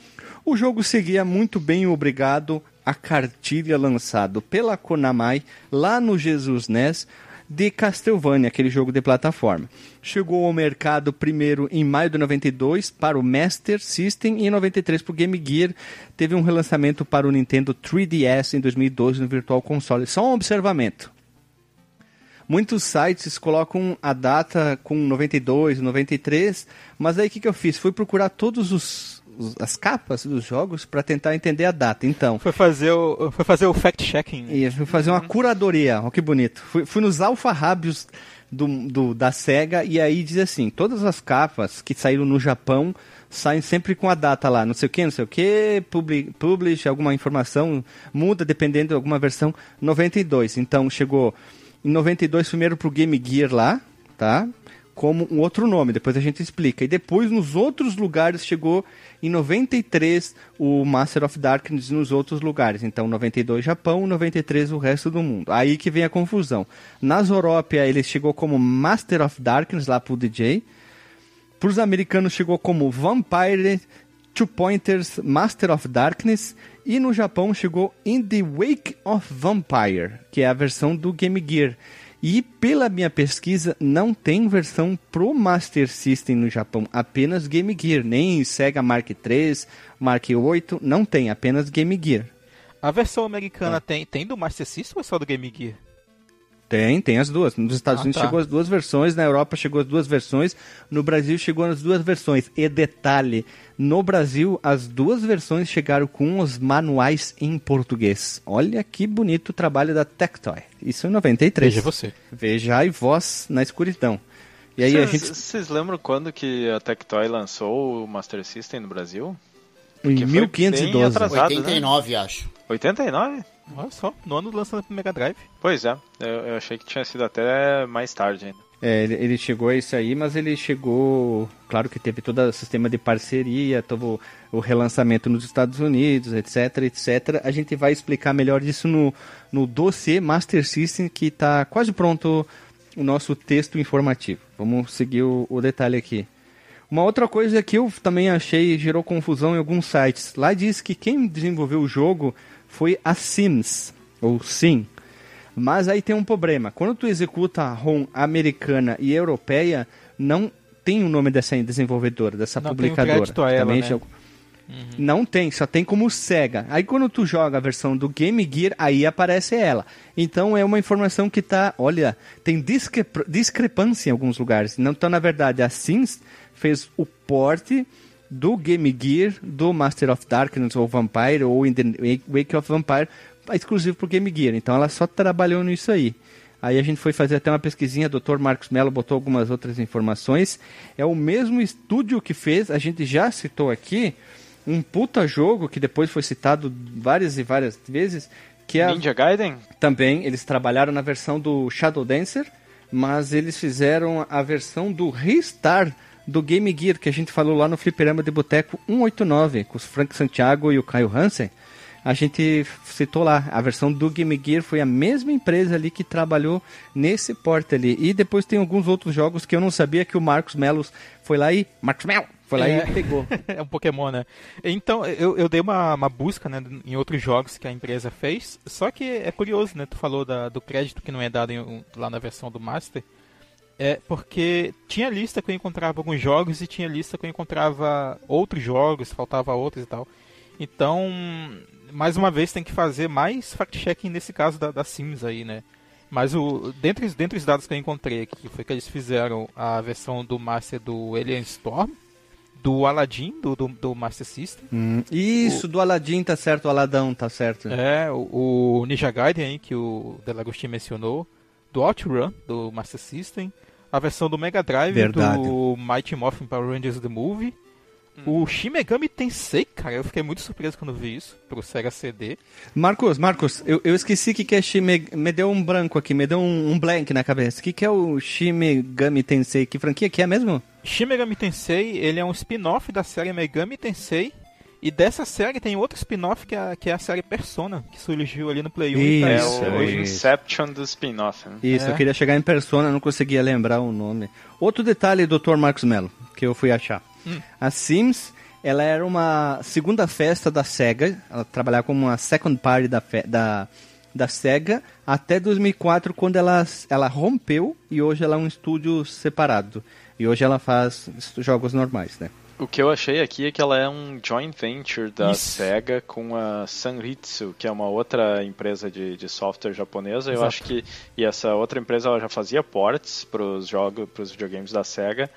O 0.44 0.58
jogo 0.58 0.84
seguia 0.84 1.24
muito 1.24 1.60
bem 1.60 1.86
obrigado 1.86 2.62
a 2.84 2.94
cartilha 2.94 3.78
lançado 3.78 4.42
pela 4.42 4.76
Konami 4.76 5.44
lá 5.72 6.02
no 6.02 6.18
Jesus 6.18 6.68
NES 6.68 7.08
de 7.50 7.72
Castlevania, 7.72 8.50
aquele 8.50 8.70
jogo 8.70 8.92
de 8.92 9.02
plataforma. 9.02 9.70
Chegou 10.02 10.46
ao 10.46 10.54
mercado 10.54 11.14
primeiro 11.14 11.68
em 11.72 11.84
maio 11.84 12.10
de 12.10 12.18
92 12.18 12.90
para 12.90 13.18
o 13.18 13.24
Master 13.24 13.80
System 13.80 14.40
e 14.40 14.48
em 14.48 14.50
93 14.50 15.02
para 15.02 15.12
o 15.12 15.16
Game 15.16 15.42
Gear. 15.46 15.74
Teve 16.16 16.36
um 16.36 16.42
relançamento 16.42 17.06
para 17.06 17.28
o 17.28 17.32
Nintendo 17.32 17.74
3DS 17.74 18.54
em 18.56 18.60
2012 18.60 19.22
no 19.22 19.28
Virtual 19.28 19.62
Console. 19.62 20.06
Só 20.06 20.30
um 20.30 20.34
observamento. 20.34 21.17
Muitos 22.48 22.84
sites 22.84 23.38
colocam 23.38 23.98
a 24.02 24.14
data 24.14 24.80
com 24.84 24.96
92, 24.96 25.82
93, 25.82 26.66
mas 26.98 27.20
aí 27.20 27.28
o 27.28 27.30
que, 27.30 27.40
que 27.42 27.48
eu 27.48 27.54
fiz? 27.54 27.78
Fui 27.78 27.92
procurar 27.92 28.30
todos 28.30 28.72
os 28.72 29.18
as 29.60 29.76
capas 29.76 30.26
dos 30.26 30.44
jogos 30.46 30.84
para 30.84 31.04
tentar 31.04 31.36
entender 31.36 31.66
a 31.66 31.72
data. 31.72 32.08
Então. 32.08 32.40
Foi 32.40 32.52
fazer 32.52 32.92
o, 32.92 33.32
foi 33.32 33.46
fazer 33.46 33.68
o 33.68 33.74
fact-checking. 33.74 34.48
E 34.50 34.70
fui 34.72 34.86
fazer 34.86 35.12
uma 35.12 35.22
curadoria. 35.22 36.02
Olha 36.02 36.10
que 36.10 36.22
bonito. 36.22 36.60
Fui, 36.60 36.88
fui 36.88 37.02
nos 37.02 37.22
alfarrábios 37.22 38.08
do, 38.52 38.68
do, 38.88 39.14
da 39.14 39.32
SEGA 39.32 39.84
e 39.84 40.00
aí 40.00 40.24
diz 40.24 40.38
assim: 40.38 40.70
todas 40.70 41.04
as 41.04 41.22
capas 41.22 41.82
que 41.82 41.94
saíram 41.94 42.26
no 42.26 42.40
Japão 42.40 42.96
saem 43.30 43.62
sempre 43.62 43.94
com 43.94 44.10
a 44.10 44.16
data 44.16 44.48
lá, 44.48 44.66
não 44.66 44.74
sei 44.74 44.88
o 44.88 44.90
que, 44.90 45.04
não 45.04 45.12
sei 45.12 45.26
o 45.26 45.28
que, 45.28 45.84
publish, 45.90 46.32
publish 46.40 46.88
alguma 46.88 47.14
informação, 47.14 47.84
muda 48.14 48.46
dependendo 48.46 48.90
de 48.90 48.94
alguma 48.94 49.20
versão 49.20 49.54
92. 49.82 50.58
Então 50.58 50.90
chegou 50.90 51.34
em 51.88 51.92
92 51.92 52.50
primeiro 52.50 52.76
pro 52.76 52.92
Game 52.92 53.22
Gear 53.24 53.54
lá, 53.54 53.80
tá? 54.18 54.46
Como 54.94 55.26
um 55.32 55.40
outro 55.40 55.68
nome, 55.68 55.94
depois 55.94 56.18
a 56.18 56.20
gente 56.20 56.44
explica. 56.44 56.84
E 56.84 56.88
depois 56.88 57.32
nos 57.32 57.56
outros 57.56 57.96
lugares 57.96 58.46
chegou 58.46 58.84
em 59.24 59.30
93 59.30 60.36
o 60.60 60.84
Master 60.84 61.24
of 61.24 61.40
Darkness 61.40 61.90
nos 61.90 62.12
outros 62.12 62.42
lugares. 62.42 62.84
Então 62.84 63.08
92 63.08 63.64
Japão, 63.64 64.06
93 64.06 64.74
o 64.74 64.78
resto 64.78 65.10
do 65.10 65.24
mundo. 65.24 65.50
Aí 65.50 65.78
que 65.78 65.90
vem 65.90 66.04
a 66.04 66.10
confusão. 66.10 66.68
Na 67.02 67.24
Zorópia 67.24 67.88
ele 67.88 68.04
chegou 68.04 68.34
como 68.34 68.60
Master 68.60 69.22
of 69.22 69.42
Darkness 69.42 69.88
lá 69.88 69.98
pro 69.98 70.18
DJ. 70.18 70.64
Para 71.58 71.70
os 71.70 71.80
americanos 71.80 72.34
chegou 72.34 72.60
como 72.60 72.92
Vampire 72.92 73.80
Two 74.34 74.46
Pointers 74.46 75.20
Master 75.24 75.72
of 75.72 75.88
Darkness 75.88 76.54
e 76.88 77.02
no 77.02 77.12
Japão 77.12 77.54
chegou 77.54 77.94
In 78.06 78.22
the 78.22 78.42
Wake 78.42 78.96
of 79.04 79.28
Vampire, 79.30 80.20
que 80.32 80.40
é 80.40 80.48
a 80.48 80.54
versão 80.54 80.96
do 80.96 81.12
Game 81.12 81.44
Gear. 81.46 81.76
E 82.24 82.42
pela 82.42 82.88
minha 82.88 83.10
pesquisa, 83.10 83.76
não 83.78 84.14
tem 84.14 84.48
versão 84.48 84.98
pro 85.12 85.34
Master 85.34 85.90
System 85.90 86.38
no 86.38 86.50
Japão, 86.50 86.88
apenas 86.94 87.46
Game 87.46 87.78
Gear, 87.80 88.06
nem 88.06 88.42
Sega 88.46 88.82
Mark 88.82 89.10
III, 89.10 89.66
Mark 90.00 90.26
VIII, 90.28 90.80
não 90.82 91.04
tem, 91.04 91.30
apenas 91.30 91.70
Game 91.70 92.00
Gear. 92.02 92.26
A 92.82 92.90
versão 92.90 93.26
americana 93.26 93.78
ah. 93.78 93.82
tem, 93.82 94.06
tem 94.06 94.26
do 94.26 94.38
Master 94.38 94.66
System 94.66 94.94
ou 94.96 95.02
é 95.02 95.04
só 95.04 95.20
do 95.20 95.26
Game 95.26 95.54
Gear? 95.54 95.76
Tem, 96.70 97.00
tem 97.00 97.18
as 97.18 97.30
duas. 97.30 97.56
Nos 97.56 97.76
Estados 97.76 98.02
ah, 98.02 98.04
Unidos 98.04 98.22
tá. 98.22 98.26
chegou 98.26 98.40
as 98.40 98.48
duas 98.48 98.68
versões, 98.68 99.16
na 99.16 99.24
Europa 99.24 99.56
chegou 99.56 99.80
as 99.80 99.88
duas 99.88 100.06
versões, 100.06 100.56
no 100.92 101.02
Brasil 101.02 101.38
chegou 101.38 101.64
as 101.66 101.82
duas 101.82 102.02
versões. 102.02 102.52
E 102.58 102.68
detalhe, 102.68 103.46
no 103.78 104.04
Brasil 104.04 104.60
as 104.62 104.88
duas 104.88 105.24
versões 105.24 105.70
chegaram 105.70 106.08
com 106.08 106.40
os 106.40 106.58
manuais 106.58 107.34
em 107.40 107.58
português. 107.58 108.42
Olha 108.46 108.84
que 108.84 109.08
bonito 109.08 109.50
o 109.50 109.54
trabalho 109.54 109.94
da 109.94 110.04
Tectoy. 110.04 110.62
Isso 110.82 111.08
em 111.08 111.10
93. 111.10 111.74
Veja 111.74 111.82
você. 111.82 112.14
Veja 112.32 112.84
e 112.84 112.90
voz 112.90 113.46
na 113.50 113.64
escuridão. 113.64 114.20
E 114.78 114.84
aí 114.84 114.92
cês, 114.92 115.04
a 115.04 115.12
gente. 115.12 115.28
Vocês 115.28 115.70
lembram 115.70 115.98
quando 115.98 116.32
que 116.34 116.70
a 116.70 116.80
Tectoy 116.82 117.28
lançou 117.28 118.04
o 118.04 118.08
Master 118.08 118.44
System 118.44 118.82
no 118.82 118.88
Brasil? 118.88 119.36
Porque 120.02 120.24
em 120.24 120.28
1512. 120.28 121.16
Atrasado, 121.16 121.56
89, 121.56 122.12
né? 122.12 122.16
acho. 122.18 122.50
89? 122.70 123.44
Olha 123.76 123.92
só, 123.92 124.14
no 124.26 124.38
ano 124.38 124.52
do 124.52 124.58
lançamento 124.58 124.88
do 124.88 124.94
Mega 124.94 125.12
Drive. 125.12 125.36
Pois 125.60 125.86
é, 125.86 125.98
eu, 126.20 126.28
eu, 126.28 126.56
achei 126.56 126.78
que 126.78 126.86
tinha 126.86 127.04
sido 127.04 127.24
até 127.24 127.86
mais 127.86 128.14
tarde 128.14 128.46
ainda. 128.46 128.58
É, 128.82 129.04
ele, 129.04 129.14
ele, 129.16 129.38
chegou 129.38 129.70
a 129.70 129.76
isso 129.76 129.96
aí, 129.96 130.14
mas 130.14 130.36
ele 130.36 130.56
chegou. 130.56 131.50
Claro 131.68 131.90
que 131.90 132.00
teve 132.00 132.22
todo 132.22 132.40
o 132.40 132.54
sistema 132.54 132.88
de 132.90 132.98
parceria, 132.98 133.82
todo 133.82 134.20
o 134.52 134.60
relançamento 134.60 135.30
nos 135.30 135.44
Estados 135.44 135.80
Unidos, 135.80 136.32
etc, 136.34 136.84
etc. 136.84 137.42
A 137.44 137.50
gente 137.50 137.76
vai 137.76 137.92
explicar 137.92 138.34
melhor 138.34 138.62
isso 138.62 138.88
no, 138.88 139.14
no 139.52 139.66
dossiê 139.66 140.20
Master 140.20 140.66
System, 140.66 141.10
que 141.10 141.26
está 141.28 141.66
quase 141.66 141.92
pronto 141.92 142.46
o 142.96 143.04
nosso 143.04 143.36
texto 143.36 143.80
informativo. 143.80 144.42
Vamos 144.58 144.94
seguir 144.94 145.24
o, 145.24 145.48
o 145.50 145.60
detalhe 145.60 145.98
aqui. 145.98 146.28
Uma 146.90 147.04
outra 147.04 147.28
coisa 147.28 147.62
que 147.62 147.78
eu 147.78 147.92
também 148.02 148.30
achei 148.30 148.78
gerou 148.78 149.04
confusão 149.04 149.56
em 149.56 149.58
alguns 149.58 149.88
sites. 149.88 150.36
Lá 150.36 150.54
diz 150.54 150.80
que 150.80 150.96
quem 150.96 151.28
desenvolveu 151.28 151.82
o 151.82 151.88
jogo 151.88 152.34
foi 152.78 153.00
a 153.04 153.16
Sims, 153.16 153.92
ou 154.22 154.40
Sim. 154.44 154.86
Mas 155.56 155.88
aí 155.88 156.00
tem 156.00 156.16
um 156.16 156.24
problema. 156.24 156.70
Quando 156.70 156.94
tu 156.94 157.08
executa 157.08 157.64
a 157.64 157.74
ROM 157.74 158.06
americana 158.14 158.96
e 159.00 159.12
europeia, 159.12 159.88
não 160.20 160.52
tem 160.86 161.04
o 161.04 161.10
nome 161.10 161.32
dessa 161.32 161.58
desenvolvedora, 161.64 162.38
dessa 162.38 162.62
não 162.62 162.70
publicadora. 162.70 163.26
Tem 163.26 163.44
a 163.44 163.52
ela, 163.52 163.76
né? 163.76 163.90
Uhum. 163.90 164.00
Não 165.00 165.26
tem, 165.26 165.50
só 165.50 165.66
tem 165.66 165.84
como 165.84 166.08
Sega. 166.12 166.68
Aí 166.70 166.84
quando 166.84 167.10
tu 167.10 167.26
joga 167.26 167.58
a 167.58 167.60
versão 167.60 167.98
do 167.98 168.08
Game 168.08 168.48
Gear, 168.54 168.76
aí 168.78 169.08
aparece 169.08 169.56
ela. 169.56 169.84
Então 170.16 170.56
é 170.56 170.64
uma 170.64 170.78
informação 170.78 171.32
que 171.32 171.42
tá, 171.42 171.74
olha, 171.80 172.16
tem 172.44 172.62
discrep 172.62 173.24
discrepância 173.28 174.10
em 174.10 174.12
alguns 174.12 174.38
lugares. 174.38 174.78
Então, 174.78 175.10
na 175.10 175.18
verdade, 175.18 175.64
a 175.64 175.70
Sims 175.70 176.22
fez 176.54 176.92
o 176.96 177.08
porte 177.08 177.88
do 178.30 178.58
Game 178.58 178.96
Gear, 179.00 179.34
do 179.42 179.74
Master 179.74 180.10
of 180.10 180.26
Darkness 180.28 180.76
ou 180.76 180.88
Vampire, 180.88 181.44
ou 181.44 181.66
In 181.66 181.74
the 181.74 181.84
Wake 182.28 182.56
of 182.56 182.68
Vampire, 182.68 183.08
exclusivo 183.54 183.96
pro 183.96 184.08
Game 184.08 184.32
Gear. 184.36 184.56
Então 184.56 184.76
ela 184.76 184.90
só 184.90 185.08
trabalhou 185.08 185.64
nisso 185.64 185.92
aí. 185.92 186.16
Aí 186.62 186.80
a 186.80 186.84
gente 186.84 187.00
foi 187.00 187.14
fazer 187.14 187.36
até 187.36 187.52
uma 187.52 187.60
pesquisinha, 187.60 188.08
o 188.08 188.20
Dr. 188.20 188.38
Marcos 188.40 188.70
Mello 188.70 188.90
botou 188.90 189.16
algumas 189.16 189.50
outras 189.50 189.78
informações. 189.78 190.60
É 190.98 191.06
o 191.06 191.14
mesmo 191.14 191.62
estúdio 191.62 192.22
que 192.22 192.34
fez, 192.34 192.72
a 192.72 192.78
gente 192.78 193.06
já 193.06 193.30
citou 193.32 193.70
aqui, 193.70 194.16
um 194.66 194.82
puta 194.82 195.28
jogo 195.28 195.70
que 195.70 195.80
depois 195.80 196.10
foi 196.10 196.24
citado 196.24 196.74
várias 196.96 197.38
e 197.38 197.44
várias 197.44 197.80
vezes, 197.88 198.30
que 198.68 198.80
é 198.80 198.94
Ninja 198.94 199.14
Gaiden? 199.14 199.56
Também, 199.80 200.26
eles 200.26 200.44
trabalharam 200.44 200.92
na 200.92 201.02
versão 201.02 201.40
do 201.40 201.70
Shadow 201.70 202.04
Dancer, 202.04 202.46
mas 202.92 203.34
eles 203.34 203.58
fizeram 203.58 204.26
a 204.30 204.42
versão 204.42 204.92
do 204.92 205.10
Ristar 205.10 205.96
do 206.28 206.42
Game 206.42 206.76
Gear 206.78 207.00
que 207.00 207.10
a 207.10 207.14
gente 207.14 207.32
falou 207.32 207.58
lá 207.58 207.68
no 207.68 207.78
Fliperama 207.78 208.22
de 208.22 208.30
Boteco 208.30 208.80
189, 208.88 209.64
com 209.64 209.78
o 209.78 209.80
Frank 209.80 210.16
Santiago 210.16 210.72
e 210.72 210.78
o 210.78 210.84
Caio 210.84 211.10
Hansen 211.14 211.50
a 212.08 212.14
gente 212.14 212.66
citou 212.86 213.22
lá, 213.22 213.50
a 213.52 213.60
versão 213.60 213.92
do 213.92 214.10
Game 214.10 214.42
Gear 214.42 214.64
foi 214.64 214.80
a 214.80 214.86
mesma 214.86 215.30
empresa 215.30 215.76
ali 215.76 215.92
que 215.92 216.06
trabalhou 216.06 216.64
nesse 216.96 217.34
porte 217.34 217.76
ali. 217.76 217.98
E 218.00 218.14
depois 218.14 218.46
tem 218.46 218.58
alguns 218.58 218.88
outros 218.88 219.14
jogos 219.14 219.46
que 219.46 219.54
eu 219.54 219.60
não 219.60 219.70
sabia 219.70 220.06
que 220.06 220.16
o 220.16 220.22
Marcos 220.22 220.56
Melos 220.56 220.94
foi 221.22 221.38
lá 221.38 221.52
e. 221.52 221.68
Marcos 221.82 222.06
Melo! 222.06 222.26
Foi 222.48 222.60
lá 222.60 222.70
é, 222.70 222.88
e 222.88 222.94
pegou. 222.94 223.28
é 223.46 223.62
um 223.62 223.68
Pokémon, 223.68 224.10
né? 224.10 224.26
Então, 224.64 225.06
eu, 225.06 225.38
eu 225.38 225.50
dei 225.50 225.60
uma, 225.60 225.96
uma 225.96 226.08
busca 226.08 226.48
né, 226.48 226.64
em 226.86 226.96
outros 226.96 227.22
jogos 227.22 227.58
que 227.58 227.68
a 227.68 227.72
empresa 227.74 228.10
fez. 228.10 228.58
Só 228.66 228.90
que 228.90 229.04
é 229.04 229.30
curioso, 229.34 229.78
né? 229.78 229.86
Tu 229.86 229.98
falou 229.98 230.24
da, 230.24 230.48
do 230.48 230.62
crédito 230.62 231.02
que 231.02 231.12
não 231.12 231.22
é 231.22 231.30
dado 231.30 231.52
em, 231.52 231.84
lá 231.94 232.10
na 232.10 232.20
versão 232.20 232.50
do 232.50 232.58
Master. 232.58 233.04
É 233.80 234.00
porque 234.08 234.74
tinha 234.88 235.10
lista 235.10 235.42
que 235.42 235.52
eu 235.52 235.56
encontrava 235.56 236.00
alguns 236.00 236.20
jogos 236.20 236.62
e 236.62 236.68
tinha 236.68 236.88
lista 236.88 237.18
que 237.18 237.26
eu 237.26 237.30
encontrava 237.30 238.20
outros 238.28 238.64
jogos, 238.64 239.14
faltava 239.14 239.54
outros 239.54 239.84
e 239.84 239.88
tal. 239.88 240.08
Então, 240.60 241.10
mais 241.92 242.18
uma 242.18 242.32
vez 242.32 242.52
tem 242.52 242.64
que 242.64 242.72
fazer 242.72 243.08
mais 243.08 243.54
fact-checking 243.54 244.10
nesse 244.10 244.34
caso 244.34 244.60
da, 244.60 244.72
da 244.72 244.84
Sims 244.84 245.24
aí, 245.24 245.46
né? 245.46 245.64
Mas 246.10 246.34
o, 246.34 246.74
dentre, 246.82 247.08
dentre 247.10 247.38
os 247.38 247.46
dados 247.46 247.68
que 247.68 247.74
eu 247.74 247.78
encontrei 247.78 248.22
aqui, 248.22 248.48
foi 248.50 248.64
que 248.64 248.74
eles 248.74 248.88
fizeram 248.88 249.48
a 249.56 249.80
versão 249.82 250.24
do 250.24 250.40
Master 250.40 250.80
do 250.80 251.16
Alien 251.16 251.42
Storm, 251.42 251.92
do 252.64 252.86
Aladdin, 252.86 253.34
do, 253.42 253.56
do, 253.56 253.68
do 253.68 253.94
Master 253.94 254.26
System. 254.26 254.68
Hum, 254.72 255.04
isso, 255.12 255.68
o, 255.68 255.70
do 255.70 255.80
Aladdin 255.80 256.24
tá 256.24 256.36
certo, 256.36 256.66
o 256.66 256.70
Aladão 256.70 257.14
tá 257.14 257.30
certo. 257.30 257.68
É, 257.68 258.10
o, 258.12 258.80
o 258.82 258.86
Ninja 258.86 259.12
Gaiden 259.12 259.46
aí, 259.46 259.60
que 259.60 259.76
o 259.76 260.20
Delagostin 260.26 260.68
mencionou, 260.68 261.28
do 261.72 261.82
OutRun, 261.82 262.32
do 262.48 262.72
Master 262.72 263.00
System, 263.00 263.52
a 263.92 264.00
versão 264.00 264.30
do 264.30 264.38
Mega 264.38 264.62
Drive, 264.62 264.94
Verdade. 264.94 265.44
do 265.44 265.76
Mighty 265.78 266.16
Morphin 266.16 266.46
Power 266.46 266.70
Rangers 266.70 267.00
The 267.00 267.08
Movie, 267.08 267.54
o 268.26 268.46
Shin 268.48 268.72
Megami 268.72 269.08
Tensei, 269.08 269.64
cara, 269.64 269.96
eu 269.96 270.04
fiquei 270.04 270.24
muito 270.24 270.42
surpreso 270.42 270.78
quando 270.78 270.94
vi 270.94 271.16
isso 271.16 271.38
pro 271.48 271.62
Sega 271.62 271.92
CD. 271.92 272.38
Marcos, 272.74 273.18
Marcos, 273.18 273.62
eu, 273.66 273.80
eu 273.84 273.94
esqueci 273.94 274.32
o 274.32 274.34
que, 274.34 274.44
que 274.44 274.56
é 274.56 274.62
Shin 274.62 274.82
Megami, 274.82 275.22
me 275.22 275.32
deu 275.32 275.52
um 275.52 275.64
branco 275.64 276.00
aqui, 276.00 276.14
me 276.14 276.26
deu 276.26 276.40
um, 276.40 276.72
um 276.72 276.80
blank 276.80 277.14
na 277.14 277.24
cabeça. 277.24 277.60
O 277.60 277.64
que, 277.64 277.72
que 277.72 277.86
é 277.86 277.90
o 277.90 278.20
Shin 278.20 278.54
Megami 278.54 279.22
Tensei? 279.22 279.66
Que 279.66 279.78
franquia 279.78 280.10
que 280.10 280.22
é 280.22 280.28
mesmo? 280.28 280.62
Shin 280.84 281.06
Megami 281.06 281.36
Tensei, 281.36 281.98
ele 281.98 282.20
é 282.20 282.26
um 282.26 282.32
spin-off 282.32 282.92
da 282.92 283.04
série 283.04 283.32
Megami 283.32 283.78
Tensei. 283.78 284.34
E 284.88 284.92
dessa 284.92 285.26
série 285.26 285.60
tem 285.60 285.76
outro 285.76 285.98
spin-off 285.98 286.48
que, 286.48 286.56
é, 286.56 286.74
que 286.74 286.90
é 286.90 286.94
a 286.94 286.98
série 286.98 287.22
Persona, 287.22 287.84
que 287.92 288.00
surgiu 288.00 288.50
ali 288.50 288.64
no 288.64 288.70
Play 288.70 288.96
1. 288.96 289.00
Isso, 289.00 289.66
é 289.66 289.70
o 289.70 289.84
isso. 289.84 290.00
Inception 290.00 290.68
do 290.68 290.82
spin-off. 290.84 291.50
Né? 291.50 291.58
Isso, 291.62 291.88
é. 291.88 291.92
eu 291.92 291.96
queria 291.96 292.14
chegar 292.14 292.38
em 292.38 292.42
Persona, 292.42 292.90
não 292.90 293.02
conseguia 293.02 293.42
lembrar 293.42 293.82
o 293.82 293.92
nome. 293.92 294.30
Outro 294.62 294.86
detalhe, 294.86 295.28
Dr. 295.28 295.58
Marcos 295.58 295.84
Mello, 295.84 296.10
que 296.38 296.48
eu 296.48 296.56
fui 296.56 296.72
achar. 296.72 297.04
Hum. 297.28 297.42
A 297.60 297.70
Sims, 297.70 298.34
ela 298.64 298.82
era 298.82 299.06
uma 299.06 299.60
segunda 299.62 300.08
festa 300.08 300.50
da 300.50 300.64
SEGA, 300.64 301.22
ela 301.30 301.44
trabalhava 301.44 301.84
como 301.84 302.06
uma 302.06 302.18
second 302.18 302.58
party 302.58 302.88
da, 302.88 303.04
da, 303.26 303.68
da 304.16 304.28
SEGA, 304.30 304.82
até 305.06 305.38
2004, 305.38 306.14
quando 306.14 306.38
ela, 306.38 306.66
ela 306.90 307.10
rompeu 307.10 307.76
e 307.92 308.02
hoje 308.02 308.24
ela 308.24 308.38
é 308.38 308.40
um 308.40 308.48
estúdio 308.48 309.04
separado. 309.04 309.84
E 310.18 310.26
hoje 310.26 310.46
ela 310.46 310.58
faz 310.60 311.10
jogos 311.40 311.74
normais, 311.74 312.18
né? 312.22 312.30
O 312.60 312.68
que 312.68 312.82
eu 312.82 312.90
achei 312.90 313.22
aqui 313.22 313.46
é 313.46 313.52
que 313.52 313.62
ela 313.62 313.78
é 313.78 313.88
um 313.88 314.20
joint 314.24 314.52
venture 314.60 315.12
da 315.12 315.32
Isso. 315.32 315.58
SEGA 315.58 316.02
com 316.02 316.36
a 316.36 316.66
Sanritsu, 316.66 317.54
que 317.58 317.68
é 317.68 317.72
uma 317.72 317.88
outra 317.88 318.44
empresa 318.44 318.90
de, 318.90 319.16
de 319.16 319.30
software 319.30 319.74
japonesa. 319.74 320.32
Exato. 320.32 320.44
Eu 320.44 320.48
acho 320.48 320.64
que 320.64 320.84
e 321.16 321.24
essa 321.24 321.54
outra 321.54 321.80
empresa 321.80 322.10
ela 322.10 322.20
já 322.20 322.28
fazia 322.28 322.64
ports 322.64 323.24
para 323.24 323.44
os 323.44 323.68
jogos, 323.68 324.10
para 324.10 324.24
os 324.24 324.32
videogames 324.32 324.72
da 324.72 324.84
SEGA. 324.84 325.30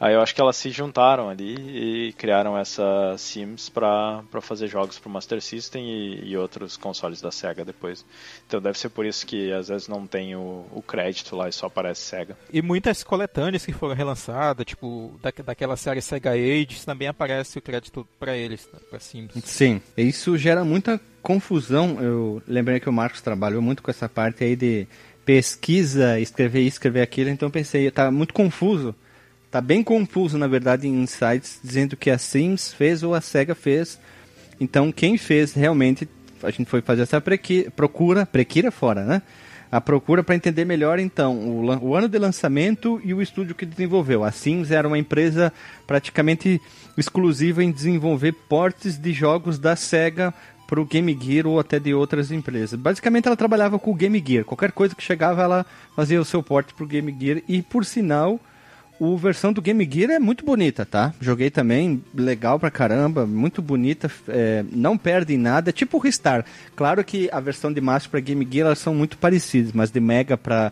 Aí 0.00 0.14
eu 0.14 0.22
acho 0.22 0.34
que 0.34 0.40
elas 0.40 0.56
se 0.56 0.70
juntaram 0.70 1.28
ali 1.28 2.08
e 2.08 2.12
criaram 2.14 2.56
essa 2.56 3.14
Sims 3.18 3.68
para 3.68 4.22
fazer 4.40 4.66
jogos 4.66 4.98
para 4.98 5.10
o 5.10 5.12
Master 5.12 5.42
System 5.42 5.84
e, 5.84 6.30
e, 6.30 6.36
outros 6.38 6.78
consoles 6.78 7.20
da 7.20 7.30
Sega 7.30 7.66
depois. 7.66 8.02
Então 8.46 8.62
deve 8.62 8.78
ser 8.78 8.88
por 8.88 9.04
isso 9.04 9.26
que 9.26 9.52
às 9.52 9.68
vezes 9.68 9.88
não 9.88 10.06
tem 10.06 10.34
o, 10.34 10.64
o 10.72 10.80
crédito 10.80 11.36
lá 11.36 11.50
e 11.50 11.52
só 11.52 11.66
aparece 11.66 12.00
Sega. 12.00 12.34
E 12.50 12.62
muitas 12.62 13.04
coletâneas 13.04 13.66
que 13.66 13.74
foram 13.74 13.94
relançadas, 13.94 14.64
tipo 14.64 15.20
da, 15.22 15.30
daquela 15.44 15.76
série 15.76 16.00
Sega 16.00 16.30
Age, 16.30 16.82
também 16.86 17.06
aparece 17.06 17.58
o 17.58 17.62
crédito 17.62 18.08
para 18.18 18.34
eles, 18.34 18.66
né, 18.72 18.78
para 18.88 18.98
Sims. 19.00 19.34
Sim, 19.44 19.82
isso 19.98 20.38
gera 20.38 20.64
muita 20.64 20.98
confusão. 21.20 21.98
Eu 22.00 22.42
lembrei 22.48 22.80
que 22.80 22.88
o 22.88 22.92
Marcos 22.92 23.20
trabalhou 23.20 23.60
muito 23.60 23.82
com 23.82 23.90
essa 23.90 24.08
parte 24.08 24.44
aí 24.44 24.56
de 24.56 24.88
pesquisa, 25.26 26.18
escrever 26.18 26.60
isso, 26.60 26.76
escrever 26.76 27.02
aquilo, 27.02 27.28
então 27.28 27.48
eu 27.48 27.52
pensei, 27.52 27.90
tá 27.90 28.10
muito 28.10 28.32
confuso 28.32 28.94
Tá 29.50 29.60
bem 29.60 29.82
confuso, 29.82 30.38
na 30.38 30.46
verdade, 30.46 30.86
em 30.86 31.04
sites 31.06 31.58
dizendo 31.62 31.96
que 31.96 32.08
a 32.08 32.18
Sims 32.18 32.72
fez 32.72 33.02
ou 33.02 33.14
a 33.14 33.20
Sega 33.20 33.52
fez. 33.54 33.98
Então, 34.60 34.92
quem 34.92 35.18
fez 35.18 35.54
realmente, 35.54 36.08
a 36.40 36.50
gente 36.50 36.70
foi 36.70 36.80
fazer 36.80 37.02
essa 37.02 37.20
procura, 37.74 38.24
prequira 38.24 38.70
fora, 38.70 39.04
né? 39.04 39.22
A 39.72 39.80
procura 39.80 40.22
para 40.22 40.36
entender 40.36 40.64
melhor, 40.64 41.00
então, 41.00 41.36
o, 41.36 41.66
o, 41.84 41.96
ano 41.96 42.08
de 42.08 42.18
lançamento 42.18 43.00
e 43.04 43.12
o 43.12 43.20
estúdio 43.20 43.54
que 43.54 43.66
desenvolveu. 43.66 44.22
A 44.22 44.30
Sims 44.30 44.70
era 44.70 44.86
uma 44.86 44.98
empresa 44.98 45.52
praticamente 45.84 46.60
exclusiva 46.96 47.62
em 47.62 47.72
desenvolver 47.72 48.32
portes 48.48 48.96
de 48.96 49.12
jogos 49.12 49.58
da 49.58 49.74
Sega 49.74 50.32
para 50.66 50.80
o 50.80 50.84
Game 50.84 51.16
Gear 51.20 51.46
ou 51.48 51.58
até 51.58 51.80
de 51.80 51.92
outras 51.92 52.30
empresas. 52.30 52.78
Basicamente, 52.78 53.26
ela 53.26 53.36
trabalhava 53.36 53.80
com 53.80 53.90
o 53.90 53.94
Game 53.94 54.22
Gear. 54.24 54.44
Qualquer 54.44 54.70
coisa 54.70 54.94
que 54.94 55.02
chegava, 55.02 55.42
ela 55.42 55.66
fazia 55.96 56.20
o 56.20 56.24
seu 56.24 56.40
porte 56.40 56.72
para 56.72 56.84
o 56.84 56.88
Game 56.88 57.16
Gear. 57.18 57.42
E, 57.48 57.62
por 57.62 57.84
sinal, 57.84 58.40
o 59.00 59.16
versão 59.16 59.50
do 59.50 59.62
Game 59.62 59.88
Gear 59.90 60.10
é 60.10 60.18
muito 60.18 60.44
bonita, 60.44 60.84
tá? 60.84 61.14
Joguei 61.18 61.50
também, 61.50 62.04
legal 62.14 62.60
pra 62.60 62.70
caramba, 62.70 63.26
muito 63.26 63.62
bonita, 63.62 64.10
é, 64.28 64.62
não 64.70 64.98
perde 64.98 65.32
em 65.32 65.38
nada, 65.38 65.70
é 65.70 65.72
tipo 65.72 65.96
o 65.96 66.00
Ristar. 66.00 66.44
Claro 66.76 67.02
que 67.02 67.26
a 67.32 67.40
versão 67.40 67.72
de 67.72 67.80
Master 67.80 68.10
para 68.10 68.20
Game 68.20 68.46
Gear 68.48 68.66
elas 68.66 68.78
são 68.78 68.94
muito 68.94 69.16
parecidas, 69.16 69.72
mas 69.72 69.90
de 69.90 69.98
Mega 69.98 70.36
para 70.36 70.70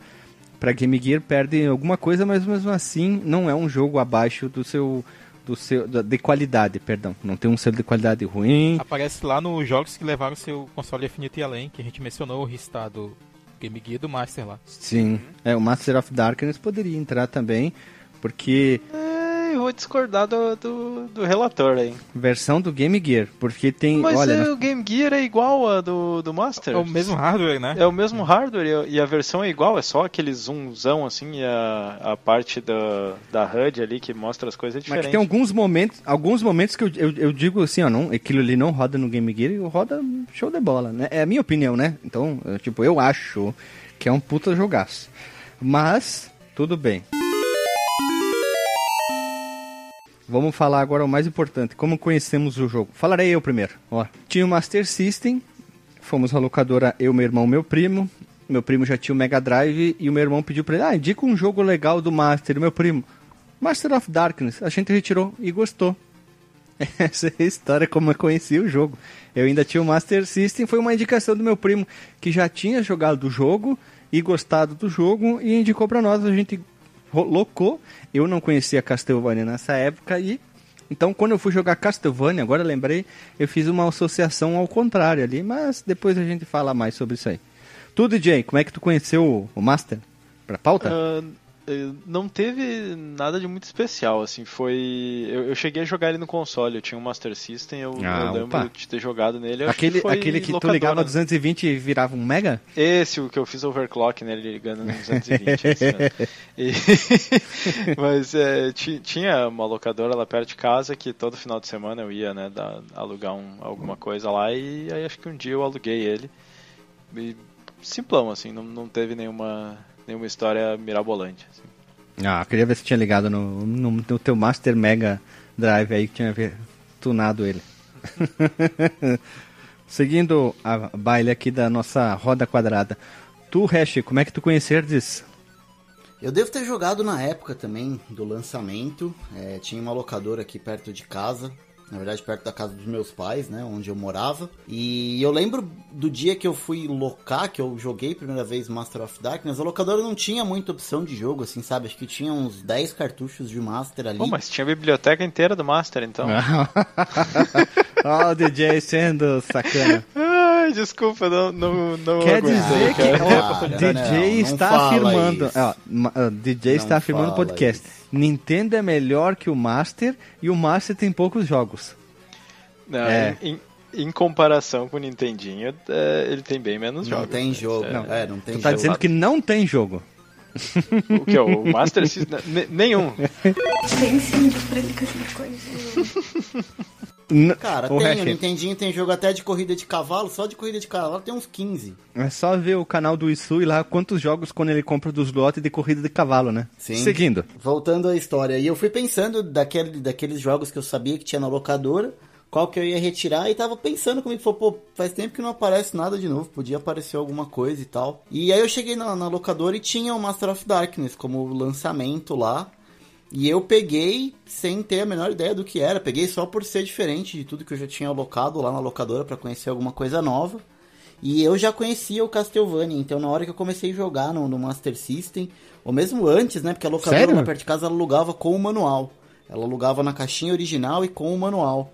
para 0.60 0.72
Game 0.72 1.00
Gear 1.00 1.20
perde 1.22 1.64
alguma 1.66 1.96
coisa, 1.96 2.26
mas 2.26 2.44
mesmo 2.44 2.70
assim 2.70 3.22
não 3.24 3.48
é 3.48 3.54
um 3.54 3.68
jogo 3.68 3.98
abaixo 3.98 4.48
do 4.48 4.62
seu 4.62 5.02
do 5.46 5.56
seu 5.56 5.86
de 5.88 6.18
qualidade, 6.18 6.78
perdão. 6.78 7.16
Não 7.24 7.36
tem 7.36 7.50
um 7.50 7.56
selo 7.56 7.76
de 7.76 7.82
qualidade 7.82 8.26
ruim. 8.26 8.76
Aparece 8.78 9.24
lá 9.24 9.40
nos 9.40 9.66
jogos 9.66 9.96
que 9.96 10.04
levaram 10.04 10.36
seu 10.36 10.68
console 10.74 11.06
Infinity 11.06 11.42
além, 11.42 11.70
que 11.70 11.80
a 11.80 11.84
gente 11.84 12.02
mencionou 12.02 12.42
o 12.42 12.44
Ristar 12.44 12.90
do 12.90 13.16
Game 13.58 13.82
Gear 13.86 14.00
do 14.00 14.08
Master 14.08 14.46
lá. 14.46 14.58
Sim, 14.66 15.18
é 15.42 15.56
o 15.56 15.60
Master 15.60 15.96
of 15.96 16.12
Darkness 16.12 16.58
poderia 16.58 16.98
entrar 16.98 17.26
também 17.26 17.72
Porque. 18.20 18.80
É, 18.92 19.54
eu 19.54 19.60
vou 19.60 19.72
discordar 19.72 20.26
do, 20.26 20.56
do, 20.56 21.08
do, 21.08 21.24
relator 21.24 21.78
aí. 21.78 21.94
Versão 22.14 22.60
do 22.60 22.72
Game 22.72 23.02
Gear, 23.04 23.28
porque 23.40 23.72
tem. 23.72 23.98
Mas 23.98 24.18
olha, 24.18 24.32
é, 24.32 24.50
o 24.50 24.56
Game 24.56 24.84
Gear 24.86 25.12
é 25.12 25.22
igual 25.22 25.68
a 25.68 25.80
do, 25.80 26.22
do 26.22 26.34
Master. 26.34 26.74
É 26.74 26.76
o 26.76 26.84
mesmo 26.84 27.14
hardware, 27.14 27.60
né? 27.60 27.74
É 27.78 27.86
o 27.86 27.92
mesmo 27.92 28.22
hardware 28.22 28.86
e 28.88 29.00
a 29.00 29.06
versão 29.06 29.42
é 29.42 29.48
igual, 29.48 29.78
é 29.78 29.82
só 29.82 30.04
aquele 30.04 30.32
zoomzão 30.32 31.06
assim 31.06 31.38
e 31.38 31.44
a, 31.44 31.98
a 32.12 32.16
parte 32.16 32.60
da, 32.60 33.14
da 33.32 33.44
HUD 33.44 33.82
ali 33.82 34.00
que 34.00 34.12
mostra 34.12 34.48
as 34.48 34.56
coisas 34.56 34.82
diferentes. 34.82 35.06
Mas 35.06 35.12
tem 35.12 35.20
alguns 35.20 35.52
momentos, 35.52 36.00
alguns 36.04 36.42
momentos 36.42 36.76
que 36.76 36.84
eu, 36.84 36.90
eu, 36.94 37.10
eu, 37.16 37.32
digo 37.32 37.62
assim, 37.62 37.82
ó, 37.82 37.90
não, 37.90 38.10
aquilo 38.10 38.40
ali 38.40 38.56
não 38.56 38.70
roda 38.70 38.98
no 38.98 39.08
Game 39.08 39.34
Gear, 39.36 39.60
roda 39.68 40.00
show 40.32 40.50
de 40.50 40.60
bola, 40.60 40.92
né? 40.92 41.08
É 41.10 41.22
a 41.22 41.26
minha 41.26 41.40
opinião, 41.40 41.76
né? 41.76 41.96
Então, 42.04 42.40
eu, 42.44 42.58
tipo, 42.58 42.84
eu 42.84 43.00
acho 43.00 43.54
que 43.98 44.08
é 44.08 44.12
um 44.12 44.20
puta 44.20 44.54
jogaço. 44.54 45.10
Mas, 45.60 46.30
tudo 46.54 46.76
bem. 46.76 47.02
Vamos 50.28 50.54
falar 50.54 50.82
agora 50.82 51.02
o 51.02 51.08
mais 51.08 51.26
importante, 51.26 51.74
como 51.74 51.96
conhecemos 51.96 52.58
o 52.58 52.68
jogo. 52.68 52.90
Falarei 52.92 53.30
eu 53.30 53.40
primeiro. 53.40 53.72
Ó, 53.90 54.04
tinha 54.28 54.44
o 54.44 54.48
Master 54.48 54.86
System, 54.86 55.42
fomos 56.02 56.34
à 56.34 56.38
locadora, 56.38 56.94
eu, 56.98 57.14
meu 57.14 57.24
irmão, 57.24 57.46
meu 57.46 57.64
primo. 57.64 58.10
Meu 58.46 58.62
primo 58.62 58.84
já 58.84 58.98
tinha 58.98 59.14
o 59.14 59.16
Mega 59.16 59.40
Drive 59.40 59.96
e 59.98 60.08
o 60.08 60.12
meu 60.12 60.22
irmão 60.22 60.42
pediu 60.42 60.64
para 60.64 60.74
ele, 60.74 60.84
ah, 60.84 60.96
indica 60.96 61.24
um 61.24 61.34
jogo 61.34 61.62
legal 61.62 62.02
do 62.02 62.12
Master. 62.12 62.60
meu 62.60 62.70
primo, 62.70 63.02
Master 63.58 63.92
of 63.94 64.10
Darkness. 64.10 64.62
A 64.62 64.68
gente 64.68 64.92
retirou 64.92 65.32
e 65.38 65.50
gostou. 65.50 65.96
Essa 66.98 67.28
é 67.28 67.42
a 67.42 67.44
história 67.44 67.86
como 67.86 68.10
eu 68.10 68.14
conheci 68.14 68.58
o 68.58 68.68
jogo. 68.68 68.98
Eu 69.34 69.46
ainda 69.46 69.64
tinha 69.64 69.82
o 69.82 69.84
Master 69.84 70.26
System, 70.26 70.66
foi 70.66 70.78
uma 70.78 70.92
indicação 70.92 71.34
do 71.34 71.42
meu 71.42 71.56
primo 71.56 71.88
que 72.20 72.30
já 72.30 72.50
tinha 72.50 72.82
jogado 72.82 73.24
o 73.24 73.30
jogo 73.30 73.78
e 74.12 74.20
gostado 74.20 74.74
do 74.74 74.90
jogo 74.90 75.40
e 75.40 75.58
indicou 75.58 75.88
para 75.88 76.02
nós. 76.02 76.22
A 76.22 76.34
gente 76.34 76.60
locou. 77.12 77.80
Eu 78.12 78.26
não 78.26 78.40
conhecia 78.40 78.82
Castlevania 78.82 79.44
nessa 79.44 79.74
época 79.74 80.18
e 80.18 80.40
então 80.90 81.12
quando 81.12 81.32
eu 81.32 81.38
fui 81.38 81.52
jogar 81.52 81.76
Castlevania, 81.76 82.42
agora 82.42 82.62
lembrei, 82.62 83.04
eu 83.38 83.46
fiz 83.46 83.66
uma 83.68 83.88
associação 83.88 84.56
ao 84.56 84.66
contrário 84.66 85.22
ali, 85.22 85.42
mas 85.42 85.82
depois 85.86 86.16
a 86.16 86.24
gente 86.24 86.44
fala 86.44 86.72
mais 86.72 86.94
sobre 86.94 87.14
isso 87.14 87.28
aí. 87.28 87.38
Tu, 87.94 88.08
DJ, 88.08 88.42
como 88.42 88.58
é 88.58 88.64
que 88.64 88.72
tu 88.72 88.80
conheceu 88.80 89.48
o 89.54 89.60
Master? 89.60 89.98
Pra 90.46 90.56
pauta? 90.56 90.90
Uh, 90.90 91.32
não 92.06 92.28
teve 92.28 92.94
nada 92.96 93.38
de 93.38 93.46
muito 93.46 93.64
especial, 93.64 94.22
assim, 94.22 94.44
foi... 94.44 95.26
Eu, 95.28 95.48
eu, 95.48 95.54
cheguei 95.54 95.82
a 95.82 95.86
jogar 95.86 96.10
ele 96.10 96.18
no 96.18 96.26
console, 96.26 96.76
eu 96.76 96.82
tinha 96.82 96.98
um 96.98 97.02
Master 97.02 97.34
System, 97.34 97.80
eu, 97.80 97.98
ah, 98.04 98.26
eu 98.26 98.32
lembro 98.32 98.70
de 98.70 98.88
ter 98.88 98.98
jogado 98.98 99.38
nele. 99.38 99.64
Aquele 99.64 100.00
que, 100.00 100.08
aquele 100.08 100.40
que 100.40 100.58
tu 100.58 100.68
ligava 100.70 101.04
220 101.04 101.66
e 101.66 101.76
virava 101.76 102.16
um 102.16 102.24
mega? 102.24 102.60
Esse, 102.76 103.20
o 103.20 103.28
que 103.28 103.38
eu 103.38 103.46
fiz 103.46 103.64
overclock 103.64 104.24
nele, 104.24 104.52
ligando 104.52 104.84
no 104.84 104.92
220. 104.92 105.64
e... 106.56 106.72
Mas 107.96 108.34
é, 108.34 108.72
tinha 108.72 109.48
uma 109.48 109.66
locadora 109.66 110.14
lá 110.14 110.26
perto 110.26 110.48
de 110.48 110.56
casa 110.56 110.96
que 110.96 111.12
todo 111.12 111.36
final 111.36 111.60
de 111.60 111.66
semana 111.68 112.02
eu 112.02 112.12
ia, 112.12 112.34
né, 112.34 112.50
alugar 112.94 113.34
um, 113.34 113.58
alguma 113.60 113.96
coisa 113.96 114.30
lá 114.30 114.52
e 114.52 114.88
aí 114.92 115.04
acho 115.04 115.18
que 115.18 115.28
um 115.28 115.36
dia 115.36 115.52
eu 115.52 115.62
aluguei 115.62 116.00
ele. 116.00 116.30
E, 117.16 117.36
simplão, 117.82 118.30
assim, 118.30 118.52
não, 118.52 118.62
não 118.62 118.88
teve 118.88 119.14
nenhuma 119.14 119.78
nenhuma 120.08 120.26
história 120.26 120.76
mirabolante. 120.76 121.46
Assim. 121.50 122.26
Ah, 122.26 122.44
queria 122.44 122.66
ver 122.66 122.74
se 122.74 122.82
tinha 122.82 122.96
ligado 122.96 123.28
no, 123.28 123.64
no, 123.64 123.90
no 123.90 124.18
teu 124.18 124.34
Master 124.34 124.74
Mega 124.74 125.20
Drive 125.56 125.92
aí 125.92 126.08
que 126.08 126.14
tinha 126.14 126.32
ver, 126.32 126.56
tunado 127.00 127.46
ele. 127.46 127.62
Seguindo 129.86 130.54
a 130.64 130.90
baile 130.96 131.30
aqui 131.30 131.50
da 131.50 131.70
nossa 131.70 132.14
roda 132.14 132.46
quadrada. 132.46 132.96
Tu, 133.50 133.64
Hash, 133.66 134.02
como 134.04 134.20
é 134.20 134.24
que 134.24 134.32
tu 134.32 134.42
conhecerdes? 134.42 135.24
Eu 136.20 136.32
devo 136.32 136.50
ter 136.50 136.64
jogado 136.64 137.04
na 137.04 137.22
época 137.22 137.54
também 137.54 138.00
do 138.10 138.24
lançamento. 138.24 139.14
É, 139.36 139.58
tinha 139.58 139.80
uma 139.80 139.92
locadora 139.92 140.42
aqui 140.42 140.58
perto 140.58 140.92
de 140.92 141.04
casa 141.04 141.52
na 141.90 141.98
verdade 141.98 142.22
perto 142.22 142.44
da 142.44 142.52
casa 142.52 142.74
dos 142.74 142.86
meus 142.86 143.10
pais, 143.10 143.48
né, 143.48 143.64
onde 143.64 143.90
eu 143.90 143.96
morava. 143.96 144.50
E 144.66 145.22
eu 145.22 145.30
lembro 145.30 145.70
do 145.92 146.10
dia 146.10 146.36
que 146.36 146.46
eu 146.46 146.54
fui 146.54 146.86
locar, 146.86 147.50
que 147.50 147.60
eu 147.60 147.78
joguei 147.78 148.14
primeira 148.14 148.44
vez 148.44 148.68
Master 148.68 149.02
of 149.02 149.22
Darkness, 149.22 149.58
a 149.58 149.62
locadora 149.62 150.02
não 150.02 150.14
tinha 150.14 150.44
muita 150.44 150.72
opção 150.72 151.04
de 151.04 151.16
jogo, 151.16 151.44
assim, 151.44 151.62
sabe? 151.62 151.86
Acho 151.86 151.96
que 151.96 152.06
tinha 152.06 152.32
uns 152.32 152.62
10 152.62 152.92
cartuchos 152.92 153.48
de 153.48 153.60
Master 153.60 154.06
ali. 154.06 154.18
Pô, 154.18 154.26
mas 154.26 154.48
tinha 154.48 154.64
a 154.64 154.66
biblioteca 154.66 155.24
inteira 155.24 155.56
do 155.56 155.64
Master, 155.64 156.02
então. 156.02 156.26
Ó, 158.04 158.30
o 158.30 158.34
DJ 158.34 158.80
sendo 158.80 159.40
sacana. 159.40 160.04
Ai, 160.68 160.72
desculpa, 160.72 161.28
não, 161.28 161.52
não, 161.52 161.96
não 161.96 162.20
Quer 162.20 162.42
dizer 162.42 162.94
que 162.94 163.02
o 163.64 163.68
DJ 163.68 164.34
não, 164.34 164.40
está 164.40 164.86
afirmando, 164.86 165.50
ó, 165.54 166.30
DJ 166.30 166.76
está 166.76 166.96
afirmando 166.96 167.28
no 167.28 167.34
podcast. 167.34 167.82
Isso. 167.86 167.98
Nintendo 168.12 168.76
é 168.76 168.82
melhor 168.82 169.36
que 169.36 169.50
o 169.50 169.54
Master 169.54 170.14
e 170.42 170.48
o 170.48 170.56
Master 170.56 170.94
tem 170.94 171.12
poucos 171.12 171.46
jogos. 171.46 171.94
Não, 172.86 173.00
é. 173.00 173.36
em, 173.42 173.60
em 173.92 174.10
comparação 174.10 174.88
com 174.88 174.96
o 174.96 175.00
Nintendinho, 175.00 175.74
é, 175.88 176.28
ele 176.30 176.42
tem 176.42 176.60
bem 176.60 176.78
menos 176.78 177.08
não 177.08 177.18
jogos. 177.18 177.30
Tem 177.32 177.52
jogo. 177.52 177.84
É, 177.84 177.92
não, 177.92 178.04
é, 178.06 178.26
não 178.26 178.40
tem 178.40 178.56
tu 178.56 178.62
tá 178.62 178.70
jogo. 178.70 178.76
dizendo 178.76 178.98
que 178.98 179.08
não 179.08 179.40
tem 179.40 179.66
jogo. 179.66 180.02
O 181.10 181.24
que 181.24 181.36
é 181.36 181.40
o 181.40 181.64
Master 181.64 182.08
System? 182.08 182.38
Nenhum. 182.70 183.12
Tem 184.00 184.18
sim, 184.18 184.48
de 184.48 185.34
coisa. 185.34 186.64
Cara, 187.60 187.92
o 187.92 187.98
tem, 187.98 188.20
o 188.20 188.24
Nintendinho 188.24 188.74
tem 188.74 188.92
jogo 188.92 189.12
até 189.12 189.32
de 189.32 189.42
corrida 189.42 189.76
de 189.76 189.84
cavalo, 189.84 190.30
só 190.30 190.46
de 190.46 190.56
corrida 190.56 190.80
de 190.80 190.86
cavalo 190.86 191.20
tem 191.20 191.34
uns 191.34 191.46
15. 191.46 191.94
É 192.14 192.30
só 192.30 192.56
ver 192.56 192.76
o 192.76 192.86
canal 192.86 193.16
do 193.16 193.30
Isui 193.30 193.64
lá, 193.64 193.84
quantos 193.84 194.20
jogos 194.20 194.50
quando 194.50 194.70
ele 194.70 194.82
compra 194.82 195.12
dos 195.12 195.32
lotes 195.32 195.62
de 195.62 195.70
corrida 195.70 196.00
de 196.00 196.08
cavalo, 196.08 196.50
né? 196.50 196.68
Sim. 196.78 196.96
Seguindo. 196.96 197.44
Voltando 197.60 198.08
à 198.08 198.16
história, 198.16 198.58
e 198.58 198.66
eu 198.66 198.74
fui 198.74 198.88
pensando 198.88 199.42
daquele, 199.42 200.00
daqueles 200.00 200.40
jogos 200.40 200.70
que 200.70 200.78
eu 200.78 200.82
sabia 200.82 201.18
que 201.18 201.24
tinha 201.24 201.40
na 201.40 201.48
locadora, 201.48 202.14
qual 202.50 202.68
que 202.68 202.80
eu 202.80 202.84
ia 202.84 202.98
retirar, 202.98 203.50
e 203.50 203.54
tava 203.54 203.76
pensando 203.76 204.22
comigo, 204.22 204.42
falou, 204.42 204.58
pô, 204.58 204.78
faz 204.94 205.12
tempo 205.12 205.34
que 205.34 205.42
não 205.42 205.50
aparece 205.50 205.96
nada 205.96 206.18
de 206.18 206.28
novo, 206.28 206.48
podia 206.48 206.78
aparecer 206.78 207.16
alguma 207.16 207.46
coisa 207.46 207.82
e 207.82 207.84
tal. 207.84 208.24
E 208.30 208.52
aí 208.52 208.60
eu 208.60 208.68
cheguei 208.68 208.96
na, 208.96 209.14
na 209.14 209.28
locadora 209.28 209.76
e 209.76 209.80
tinha 209.80 210.14
o 210.14 210.20
Master 210.20 210.50
of 210.50 210.66
Darkness 210.66 211.14
como 211.14 211.46
lançamento 211.52 212.34
lá, 212.34 212.70
e 213.30 213.48
eu 213.48 213.60
peguei 213.60 214.34
sem 214.46 214.82
ter 214.82 215.00
a 215.00 215.06
menor 215.06 215.30
ideia 215.30 215.54
do 215.54 215.64
que 215.64 215.80
era. 215.80 216.00
Peguei 216.00 216.26
só 216.26 216.46
por 216.46 216.64
ser 216.64 216.82
diferente 216.82 217.36
de 217.36 217.44
tudo 217.44 217.64
que 217.64 217.74
eu 217.74 217.78
já 217.78 217.86
tinha 217.86 218.08
alocado 218.08 218.60
lá 218.60 218.72
na 218.72 218.80
locadora 218.80 219.24
para 219.24 219.36
conhecer 219.36 219.68
alguma 219.68 219.92
coisa 219.92 220.22
nova. 220.22 220.58
E 221.22 221.42
eu 221.42 221.58
já 221.58 221.72
conhecia 221.72 222.24
o 222.24 222.28
Castlevania, 222.28 222.96
então 222.96 223.18
na 223.18 223.28
hora 223.28 223.44
que 223.44 223.50
eu 223.50 223.54
comecei 223.54 223.90
a 223.90 223.94
jogar 223.94 224.32
no, 224.32 224.46
no 224.46 224.58
Master 224.58 224.96
System, 224.96 225.50
ou 225.84 225.92
mesmo 225.92 226.26
antes, 226.28 226.62
né? 226.62 226.72
Porque 226.72 226.86
a 226.86 226.90
locadora 226.90 227.18
Sério? 227.18 227.34
lá 227.34 227.42
perto 227.42 227.58
de 227.58 227.64
casa 227.64 227.86
alugava 227.86 228.32
com 228.32 228.54
o 228.54 228.58
manual. 228.58 229.10
Ela 229.48 229.64
alugava 229.64 230.02
na 230.02 230.12
caixinha 230.12 230.52
original 230.52 231.04
e 231.04 231.08
com 231.08 231.34
o 231.34 231.38
manual. 231.38 231.92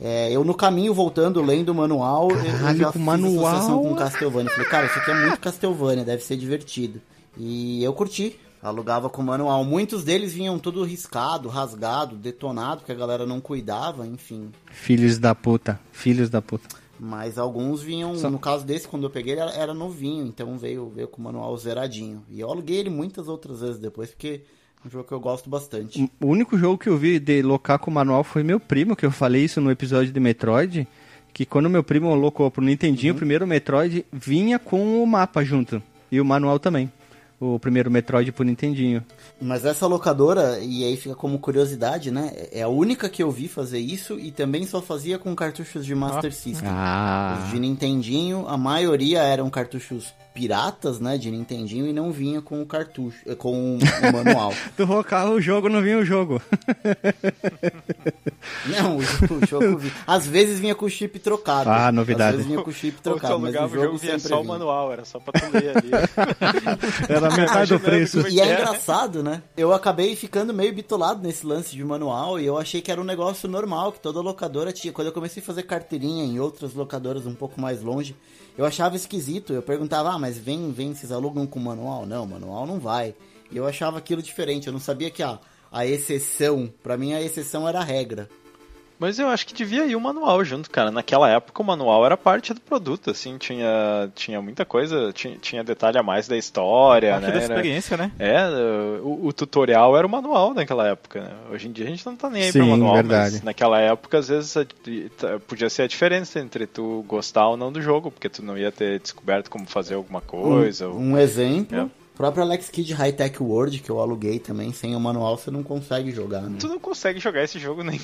É, 0.00 0.32
eu 0.32 0.42
no 0.44 0.54
caminho 0.54 0.92
voltando, 0.92 1.40
lendo 1.40 1.68
o 1.68 1.74
manual, 1.74 2.28
Caralho, 2.28 2.48
eu 2.48 2.76
já 2.76 2.92
fiz 2.92 3.00
manual? 3.00 3.46
associação 3.46 3.82
com 3.82 3.94
Castlevania. 3.94 4.50
Falei, 4.50 4.68
cara, 4.68 4.86
isso 4.86 4.98
aqui 4.98 5.10
é 5.10 5.14
muito 5.14 5.40
Castlevania, 5.40 6.04
deve 6.04 6.24
ser 6.24 6.36
divertido. 6.36 7.00
E 7.38 7.82
eu 7.82 7.92
curti. 7.92 8.38
Alugava 8.64 9.10
com 9.10 9.22
manual. 9.22 9.62
Muitos 9.62 10.04
deles 10.04 10.32
vinham 10.32 10.58
tudo 10.58 10.82
riscado, 10.84 11.50
rasgado, 11.50 12.16
detonado, 12.16 12.82
que 12.82 12.90
a 12.90 12.94
galera 12.94 13.26
não 13.26 13.38
cuidava, 13.38 14.06
enfim. 14.06 14.50
Filhos 14.70 15.18
da 15.18 15.34
puta. 15.34 15.78
Filhos 15.92 16.30
da 16.30 16.40
puta. 16.40 16.74
Mas 16.98 17.36
alguns 17.36 17.82
vinham, 17.82 18.16
Só... 18.16 18.30
no 18.30 18.38
caso 18.38 18.64
desse, 18.64 18.88
quando 18.88 19.02
eu 19.02 19.10
peguei, 19.10 19.34
ele 19.34 19.42
era, 19.42 19.74
novinho, 19.74 20.24
então 20.24 20.56
veio, 20.56 20.88
veio 20.88 21.06
com 21.06 21.20
o 21.20 21.24
manual 21.24 21.54
zeradinho. 21.58 22.24
E 22.30 22.40
eu 22.40 22.50
aluguei 22.50 22.78
ele 22.78 22.88
muitas 22.88 23.28
outras 23.28 23.60
vezes 23.60 23.78
depois, 23.78 24.08
porque 24.08 24.40
é 24.82 24.88
um 24.88 24.90
jogo 24.90 25.04
que 25.06 25.12
eu 25.12 25.20
gosto 25.20 25.50
bastante. 25.50 26.10
O 26.18 26.28
único 26.28 26.56
jogo 26.56 26.78
que 26.78 26.88
eu 26.88 26.96
vi 26.96 27.18
de 27.18 27.42
locar 27.42 27.78
com 27.78 27.90
manual 27.90 28.24
foi 28.24 28.42
meu 28.42 28.58
primo, 28.58 28.96
que 28.96 29.04
eu 29.04 29.10
falei 29.10 29.44
isso 29.44 29.60
no 29.60 29.70
episódio 29.70 30.10
de 30.10 30.18
Metroid. 30.18 30.88
Que 31.34 31.44
quando 31.44 31.68
meu 31.68 31.84
primo 31.84 32.14
locou 32.14 32.50
pro 32.50 32.64
Nintendinho, 32.64 33.12
uhum. 33.12 33.16
o 33.16 33.18
primeiro 33.18 33.46
Metroid 33.46 34.06
vinha 34.10 34.58
com 34.58 35.02
o 35.02 35.06
mapa 35.06 35.44
junto. 35.44 35.82
E 36.10 36.18
o 36.18 36.24
manual 36.24 36.58
também 36.58 36.90
o 37.40 37.58
primeiro 37.58 37.90
Metroid 37.90 38.30
por 38.32 38.44
Nintendinho. 38.44 39.04
Mas 39.40 39.64
essa 39.64 39.86
locadora, 39.86 40.58
e 40.60 40.84
aí 40.84 40.96
fica 40.96 41.14
como 41.14 41.38
curiosidade, 41.38 42.10
né? 42.10 42.32
É 42.52 42.62
a 42.62 42.68
única 42.68 43.08
que 43.08 43.22
eu 43.22 43.30
vi 43.30 43.48
fazer 43.48 43.78
isso 43.78 44.18
e 44.18 44.30
também 44.30 44.66
só 44.66 44.80
fazia 44.80 45.18
com 45.18 45.34
cartuchos 45.34 45.84
de 45.84 45.94
Master 45.94 46.30
ah. 46.30 46.34
System. 46.34 46.68
Ah. 46.70 47.42
Os 47.44 47.50
de 47.50 47.58
Nintendinho, 47.58 48.46
a 48.48 48.56
maioria 48.56 49.22
eram 49.22 49.50
cartuchos 49.50 50.14
piratas, 50.34 50.98
né, 50.98 51.16
de 51.16 51.30
Nintendinho 51.30 51.86
e 51.86 51.92
não 51.92 52.10
vinha 52.10 52.42
com 52.42 52.60
o 52.60 52.66
cartucho, 52.66 53.18
eh, 53.24 53.36
com 53.36 53.78
o 53.78 54.12
manual. 54.12 54.52
tu 54.76 54.84
rocava 54.84 55.30
o 55.30 55.40
jogo, 55.40 55.68
não 55.68 55.80
vinha 55.80 55.96
o 55.96 56.04
jogo. 56.04 56.42
não, 58.66 58.96
o, 58.96 58.98
o 58.98 59.46
jogo 59.46 59.78
vinha. 59.78 59.92
Às 60.04 60.26
vezes 60.26 60.58
vinha 60.58 60.74
com 60.74 60.86
o 60.86 60.90
chip 60.90 61.20
trocado. 61.20 61.70
Ah, 61.70 61.92
novidade. 61.92 62.30
Às 62.30 62.34
vezes 62.38 62.46
vinha 62.50 62.60
com 62.62 62.70
o 62.70 62.72
chip 62.72 62.98
trocado, 63.00 63.38
mas 63.38 63.54
o 63.54 63.58
jogo, 63.58 63.76
o 63.76 63.80
jogo 63.80 63.96
vinha 63.96 64.18
só 64.18 64.28
vinha. 64.28 64.40
o 64.40 64.44
manual, 64.44 64.92
era 64.92 65.04
só 65.04 65.20
pra 65.20 65.40
tu 65.40 65.52
ler 65.52 65.76
ali. 65.76 65.90
era 67.08 67.30
metade 67.30 67.72
do 67.72 67.78
preço. 67.78 68.26
E 68.28 68.40
é 68.40 68.54
engraçado, 68.54 69.22
né? 69.22 69.40
Eu 69.56 69.72
acabei 69.72 70.16
ficando 70.16 70.52
meio 70.52 70.74
bitolado 70.74 71.22
nesse 71.22 71.46
lance 71.46 71.76
de 71.76 71.84
manual 71.84 72.40
e 72.40 72.44
eu 72.44 72.58
achei 72.58 72.82
que 72.82 72.90
era 72.90 73.00
um 73.00 73.04
negócio 73.04 73.48
normal, 73.48 73.92
que 73.92 74.00
toda 74.00 74.20
locadora 74.20 74.72
tinha. 74.72 74.92
Quando 74.92 75.06
eu 75.06 75.12
comecei 75.12 75.40
a 75.40 75.46
fazer 75.46 75.62
carteirinha 75.62 76.24
em 76.24 76.40
outras 76.40 76.74
locadoras 76.74 77.24
um 77.24 77.34
pouco 77.36 77.60
mais 77.60 77.80
longe, 77.82 78.16
eu 78.56 78.64
achava 78.64 78.96
esquisito. 78.96 79.52
Eu 79.52 79.62
perguntava, 79.62 80.10
ah, 80.10 80.18
mas 80.18 80.38
vem, 80.38 80.70
vem, 80.72 80.94
vocês 80.94 81.10
alugam 81.10 81.46
com 81.46 81.58
manual? 81.58 82.06
Não, 82.06 82.26
manual 82.26 82.66
não 82.66 82.78
vai. 82.78 83.14
E 83.50 83.56
eu 83.56 83.66
achava 83.66 83.98
aquilo 83.98 84.22
diferente. 84.22 84.66
Eu 84.66 84.72
não 84.72 84.80
sabia 84.80 85.10
que 85.10 85.22
a, 85.22 85.38
a 85.70 85.86
exceção. 85.86 86.72
Para 86.82 86.96
mim, 86.96 87.12
a 87.12 87.22
exceção 87.22 87.68
era 87.68 87.80
a 87.80 87.84
regra. 87.84 88.28
Mas 88.98 89.18
eu 89.18 89.28
acho 89.28 89.46
que 89.46 89.54
devia 89.54 89.84
ir 89.86 89.96
o 89.96 90.00
manual 90.00 90.44
junto, 90.44 90.70
cara. 90.70 90.90
Naquela 90.90 91.28
época 91.30 91.62
o 91.62 91.64
manual 91.64 92.04
era 92.06 92.16
parte 92.16 92.54
do 92.54 92.60
produto, 92.60 93.10
assim, 93.10 93.36
tinha, 93.38 94.10
tinha 94.14 94.40
muita 94.40 94.64
coisa, 94.64 95.12
tinha, 95.12 95.36
tinha 95.36 95.64
detalhe 95.64 95.98
a 95.98 96.02
mais 96.02 96.28
da 96.28 96.36
história, 96.36 97.12
parte 97.12 97.26
né? 97.26 97.32
da 97.32 97.38
experiência, 97.38 97.96
né? 97.96 98.12
É, 98.18 98.46
o, 99.02 99.26
o, 99.26 99.32
tutorial 99.32 99.96
era 99.96 100.06
o 100.06 100.10
manual 100.10 100.54
naquela 100.54 100.88
época, 100.88 101.20
né? 101.22 101.30
Hoje 101.50 101.68
em 101.68 101.72
dia 101.72 101.86
a 101.86 101.88
gente 101.88 102.04
não 102.06 102.16
tá 102.16 102.30
nem 102.30 102.44
aí 102.44 102.52
Sim, 102.52 102.60
pra 102.60 102.68
manual, 102.68 102.94
verdade. 102.94 103.34
mas 103.34 103.42
naquela 103.42 103.80
época 103.80 104.18
às 104.18 104.28
vezes 104.28 104.54
podia 105.46 105.68
ser 105.68 105.82
a 105.82 105.86
diferença 105.86 106.38
entre 106.38 106.66
tu 106.66 107.04
gostar 107.08 107.48
ou 107.48 107.56
não 107.56 107.72
do 107.72 107.82
jogo, 107.82 108.10
porque 108.10 108.28
tu 108.28 108.42
não 108.42 108.56
ia 108.56 108.70
ter 108.70 109.00
descoberto 109.00 109.50
como 109.50 109.66
fazer 109.66 109.94
alguma 109.94 110.20
coisa. 110.20 110.88
Um, 110.88 110.92
ou... 110.92 110.98
um 110.98 111.18
exemplo... 111.18 111.90
É 112.00 112.03
o 112.14 112.16
próprio 112.16 112.44
Alex 112.44 112.68
Kidd 112.70 112.94
High 112.94 113.12
Tech 113.12 113.42
World, 113.42 113.80
que 113.80 113.90
eu 113.90 113.98
aluguei 113.98 114.38
também, 114.38 114.72
sem 114.72 114.94
o 114.94 115.00
manual 115.00 115.36
você 115.36 115.50
não 115.50 115.64
consegue 115.64 116.12
jogar, 116.12 116.42
né? 116.42 116.58
Tu 116.60 116.68
não 116.68 116.78
consegue 116.78 117.18
jogar 117.18 117.42
esse 117.42 117.58
jogo 117.58 117.82
nem 117.82 118.00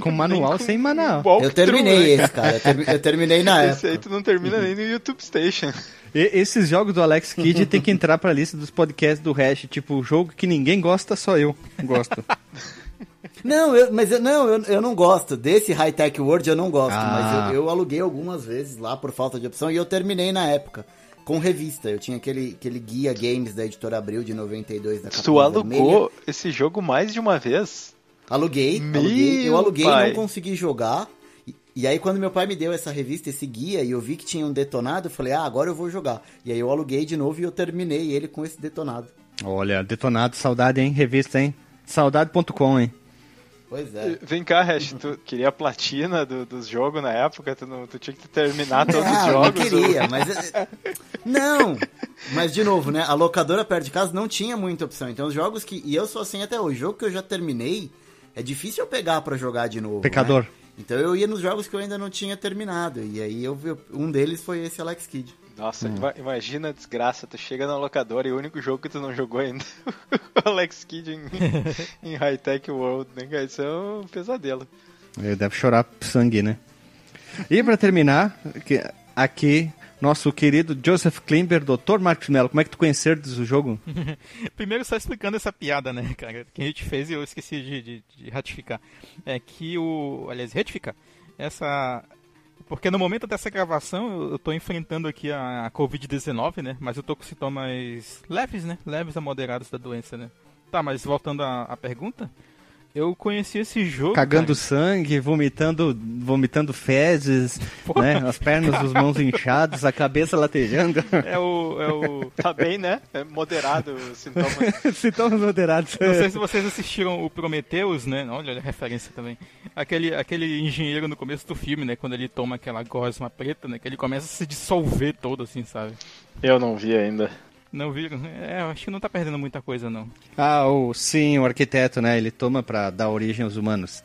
com 0.00 0.10
manual, 0.14 0.50
nem 0.50 0.58
com 0.58 0.64
sem 0.64 0.78
manual. 0.78 1.24
Eu 1.42 1.50
terminei 1.50 2.16
né? 2.16 2.22
esse, 2.22 2.32
cara. 2.32 2.54
Eu, 2.54 2.60
ter, 2.60 2.88
eu, 2.88 2.98
terminei 3.00 3.42
na 3.42 3.66
esse 3.66 3.70
época. 3.70 3.78
Esse 3.78 3.86
aí 3.88 3.98
tu 3.98 4.10
não 4.10 4.22
termina 4.22 4.58
nem 4.60 4.76
no 4.76 4.82
YouTube 4.82 5.20
Station. 5.20 5.72
E, 6.14 6.30
esses 6.32 6.68
jogos 6.68 6.94
do 6.94 7.02
Alex 7.02 7.32
Kidd 7.32 7.66
tem 7.66 7.80
que 7.80 7.90
entrar 7.90 8.16
pra 8.16 8.32
lista 8.32 8.56
dos 8.56 8.70
podcasts 8.70 9.18
do 9.18 9.32
Hash, 9.32 9.66
tipo, 9.68 10.00
jogo 10.04 10.32
que 10.36 10.46
ninguém 10.46 10.80
gosta, 10.80 11.16
só 11.16 11.36
eu 11.36 11.56
gosto. 11.82 12.24
Não, 13.42 13.74
eu, 13.74 13.92
mas 13.92 14.12
eu, 14.12 14.20
não, 14.20 14.48
eu, 14.48 14.62
eu 14.64 14.80
não 14.80 14.94
gosto. 14.94 15.36
Desse 15.36 15.72
High 15.72 15.90
Tech 15.90 16.20
World 16.20 16.48
eu 16.48 16.54
não 16.54 16.70
gosto, 16.70 16.94
ah. 16.94 17.42
mas 17.42 17.52
eu, 17.52 17.62
eu 17.62 17.68
aluguei 17.68 17.98
algumas 17.98 18.44
vezes 18.44 18.76
lá 18.76 18.96
por 18.96 19.10
falta 19.10 19.40
de 19.40 19.48
opção 19.48 19.68
e 19.68 19.74
eu 19.74 19.84
terminei 19.84 20.30
na 20.30 20.46
época 20.46 20.86
com 21.24 21.38
revista. 21.38 21.90
Eu 21.90 21.98
tinha 21.98 22.16
aquele, 22.16 22.56
aquele 22.58 22.78
guia 22.78 23.12
games 23.12 23.54
da 23.54 23.64
editora 23.64 23.98
Abril 23.98 24.22
de 24.22 24.34
92 24.34 25.02
da 25.02 25.10
Tu 25.10 25.40
alugou 25.40 25.62
Vermelha. 25.62 26.10
esse 26.26 26.50
jogo 26.50 26.80
mais 26.82 27.12
de 27.12 27.20
uma 27.20 27.38
vez? 27.38 27.94
Aluguei, 28.28 28.80
aluguei. 28.80 29.48
Eu 29.48 29.56
aluguei, 29.56 29.84
pai. 29.84 30.08
não 30.08 30.16
consegui 30.16 30.54
jogar. 30.54 31.08
E, 31.46 31.54
e, 31.74 31.86
aí 31.86 31.98
quando 31.98 32.18
meu 32.18 32.30
pai 32.30 32.46
me 32.46 32.56
deu 32.56 32.72
essa 32.72 32.90
revista, 32.90 33.28
esse 33.28 33.46
guia, 33.46 33.82
e 33.82 33.90
eu 33.90 34.00
vi 34.00 34.16
que 34.16 34.24
tinha 34.24 34.46
um 34.46 34.52
detonado, 34.52 35.08
eu 35.08 35.10
falei, 35.10 35.32
ah, 35.32 35.42
agora 35.42 35.68
eu 35.68 35.74
vou 35.74 35.90
jogar. 35.90 36.22
E 36.44 36.52
aí 36.52 36.58
eu 36.58 36.70
aluguei 36.70 37.04
de 37.04 37.16
novo 37.16 37.40
e 37.40 37.44
eu 37.44 37.50
terminei 37.50 38.12
ele 38.12 38.28
com 38.28 38.44
esse 38.44 38.60
detonado. 38.60 39.08
Olha, 39.44 39.82
detonado, 39.82 40.36
saudade, 40.36 40.80
hein? 40.80 40.92
Revista, 40.92 41.40
hein? 41.40 41.54
Saudade.com, 41.84 42.80
hein? 42.80 42.92
Pois 43.72 43.94
é. 43.94 44.18
Vem 44.20 44.44
cá, 44.44 44.60
Hash, 44.60 44.92
tu 45.00 45.18
queria 45.24 45.48
a 45.48 45.52
platina 45.52 46.26
do, 46.26 46.44
dos 46.44 46.68
jogos 46.68 47.02
na 47.02 47.10
época? 47.10 47.56
Tu, 47.56 47.66
não, 47.66 47.86
tu 47.86 47.98
tinha 47.98 48.14
que 48.14 48.28
terminar 48.28 48.84
todos 48.84 49.02
não, 49.02 49.18
os 49.18 49.32
jogos? 49.32 49.72
Não, 49.72 49.80
queria, 49.80 50.06
mas... 50.08 50.52
não! 51.24 51.78
Mas, 52.34 52.52
de 52.52 52.62
novo, 52.62 52.90
né? 52.90 53.02
A 53.02 53.14
locadora 53.14 53.64
perto 53.64 53.86
de 53.86 53.90
casa 53.90 54.12
não 54.12 54.28
tinha 54.28 54.58
muita 54.58 54.84
opção. 54.84 55.08
Então, 55.08 55.26
os 55.26 55.32
jogos 55.32 55.64
que... 55.64 55.80
E 55.86 55.94
eu 55.94 56.06
sou 56.06 56.20
assim 56.20 56.42
até 56.42 56.60
hoje. 56.60 56.76
O 56.76 56.80
jogo 56.80 56.98
que 56.98 57.06
eu 57.06 57.10
já 57.10 57.22
terminei, 57.22 57.90
é 58.36 58.42
difícil 58.42 58.84
eu 58.84 58.86
pegar 58.86 59.22
para 59.22 59.38
jogar 59.38 59.68
de 59.68 59.80
novo, 59.80 60.02
Pecador. 60.02 60.42
Né? 60.42 60.48
Então, 60.78 60.98
eu 60.98 61.16
ia 61.16 61.26
nos 61.26 61.40
jogos 61.40 61.66
que 61.66 61.74
eu 61.74 61.80
ainda 61.80 61.96
não 61.96 62.10
tinha 62.10 62.36
terminado. 62.36 63.02
E 63.02 63.22
aí, 63.22 63.42
eu, 63.42 63.58
um 63.90 64.10
deles 64.10 64.42
foi 64.42 64.66
esse 64.66 64.82
Alex 64.82 65.06
Kidd. 65.06 65.34
Nossa, 65.56 65.88
hum. 65.88 65.94
imagina 66.16 66.68
a 66.68 66.72
desgraça, 66.72 67.26
tu 67.26 67.36
chega 67.36 67.66
na 67.66 67.76
locadora 67.76 68.26
e 68.26 68.32
o 68.32 68.38
único 68.38 68.60
jogo 68.60 68.82
que 68.82 68.88
tu 68.88 69.00
não 69.00 69.14
jogou 69.14 69.40
ainda 69.40 69.64
é 70.10 70.48
o 70.48 70.48
Alex 70.50 70.84
Kidd 70.84 71.12
em, 71.12 71.20
em 72.02 72.16
High 72.16 72.38
Tech 72.38 72.70
World, 72.70 73.10
né? 73.14 73.44
Isso 73.44 73.62
é 73.62 73.70
um 73.70 74.06
pesadelo. 74.06 74.66
Ele 75.18 75.36
deve 75.36 75.54
chorar 75.54 75.86
sangue, 76.00 76.42
né? 76.42 76.56
E 77.50 77.62
para 77.62 77.76
terminar, 77.76 78.38
aqui, 79.14 79.70
nosso 80.00 80.32
querido 80.32 80.78
Joseph 80.84 81.20
Klimber, 81.20 81.64
Dr. 81.64 81.98
Marcos 82.00 82.28
Mello, 82.28 82.48
como 82.48 82.60
é 82.60 82.64
que 82.64 82.70
tu 82.70 82.78
conheceu 82.78 83.14
o 83.14 83.44
jogo? 83.44 83.78
Primeiro, 84.56 84.84
só 84.84 84.96
explicando 84.96 85.36
essa 85.36 85.52
piada, 85.52 85.92
né, 85.92 86.14
cara, 86.16 86.44
que 86.52 86.60
a 86.60 86.64
gente 86.64 86.82
fez 86.84 87.08
e 87.08 87.12
eu 87.12 87.22
esqueci 87.22 87.62
de, 87.62 87.82
de, 87.82 88.04
de 88.16 88.30
ratificar. 88.30 88.80
É 89.24 89.38
que 89.38 89.78
o. 89.78 90.26
Aliás, 90.30 90.52
retificar. 90.52 90.94
Essa 91.38 92.04
porque 92.72 92.90
no 92.90 92.98
momento 92.98 93.26
dessa 93.26 93.50
gravação 93.50 94.30
eu 94.30 94.36
estou 94.36 94.54
enfrentando 94.54 95.06
aqui 95.06 95.30
a, 95.30 95.66
a 95.66 95.70
Covid-19, 95.70 96.62
né? 96.62 96.74
Mas 96.80 96.96
eu 96.96 97.02
tô 97.02 97.14
com 97.14 97.22
sintomas 97.22 98.22
leves, 98.30 98.64
né? 98.64 98.78
Leves 98.86 99.14
a 99.14 99.20
moderados 99.20 99.68
da 99.68 99.76
doença, 99.76 100.16
né? 100.16 100.30
Tá, 100.70 100.82
mas 100.82 101.04
voltando 101.04 101.42
à 101.42 101.76
pergunta, 101.76 102.30
eu 102.94 103.16
conheci 103.16 103.58
esse 103.58 103.86
jogo. 103.86 104.14
Cagando 104.14 104.48
cara. 104.48 104.54
sangue, 104.54 105.18
vomitando, 105.18 105.98
vomitando 106.18 106.72
fezes, 106.72 107.58
né? 107.96 108.18
As 108.26 108.38
pernas, 108.38 108.74
as 108.74 108.92
mãos 108.92 109.18
inchadas, 109.18 109.84
a 109.84 109.92
cabeça 109.92 110.36
latejando. 110.36 111.02
É 111.24 111.38
o. 111.38 111.80
É 111.80 111.88
o... 111.88 112.30
Tá 112.36 112.52
bem, 112.52 112.76
né? 112.76 113.00
É 113.14 113.24
moderado 113.24 113.94
os 113.94 114.18
sintomas. 114.18 114.52
sintomas 114.94 115.40
moderados. 115.40 115.96
Não 115.98 116.14
sei 116.14 116.30
se 116.30 116.38
vocês 116.38 116.66
assistiram 116.66 117.24
o 117.24 117.30
Prometheus, 117.30 118.04
né? 118.04 118.26
Olha 118.28 118.58
a 118.58 118.60
referência 118.60 119.10
também. 119.14 119.38
Aquele, 119.74 120.14
aquele 120.14 120.60
engenheiro 120.60 121.08
no 121.08 121.16
começo 121.16 121.46
do 121.46 121.54
filme, 121.54 121.84
né? 121.84 121.96
Quando 121.96 122.12
ele 122.12 122.28
toma 122.28 122.56
aquela 122.56 122.82
gosma 122.82 123.30
preta, 123.30 123.66
né? 123.66 123.78
Que 123.78 123.88
ele 123.88 123.96
começa 123.96 124.26
a 124.26 124.28
se 124.28 124.46
dissolver 124.46 125.16
todo, 125.20 125.44
assim, 125.44 125.64
sabe? 125.64 125.94
Eu 126.42 126.58
não 126.58 126.76
vi 126.76 126.94
ainda. 126.94 127.30
Não 127.72 127.90
viram? 127.90 128.20
É, 128.26 128.60
acho 128.62 128.84
que 128.84 128.90
não 128.90 129.00
tá 129.00 129.08
perdendo 129.08 129.38
muita 129.38 129.62
coisa, 129.62 129.88
não. 129.88 130.06
Ah, 130.36 130.66
o, 130.66 130.92
sim, 130.92 131.38
o 131.38 131.46
arquiteto, 131.46 132.02
né? 132.02 132.18
Ele 132.18 132.30
toma 132.30 132.62
pra 132.62 132.90
dar 132.90 133.08
origem 133.08 133.44
aos 133.44 133.56
humanos. 133.56 134.04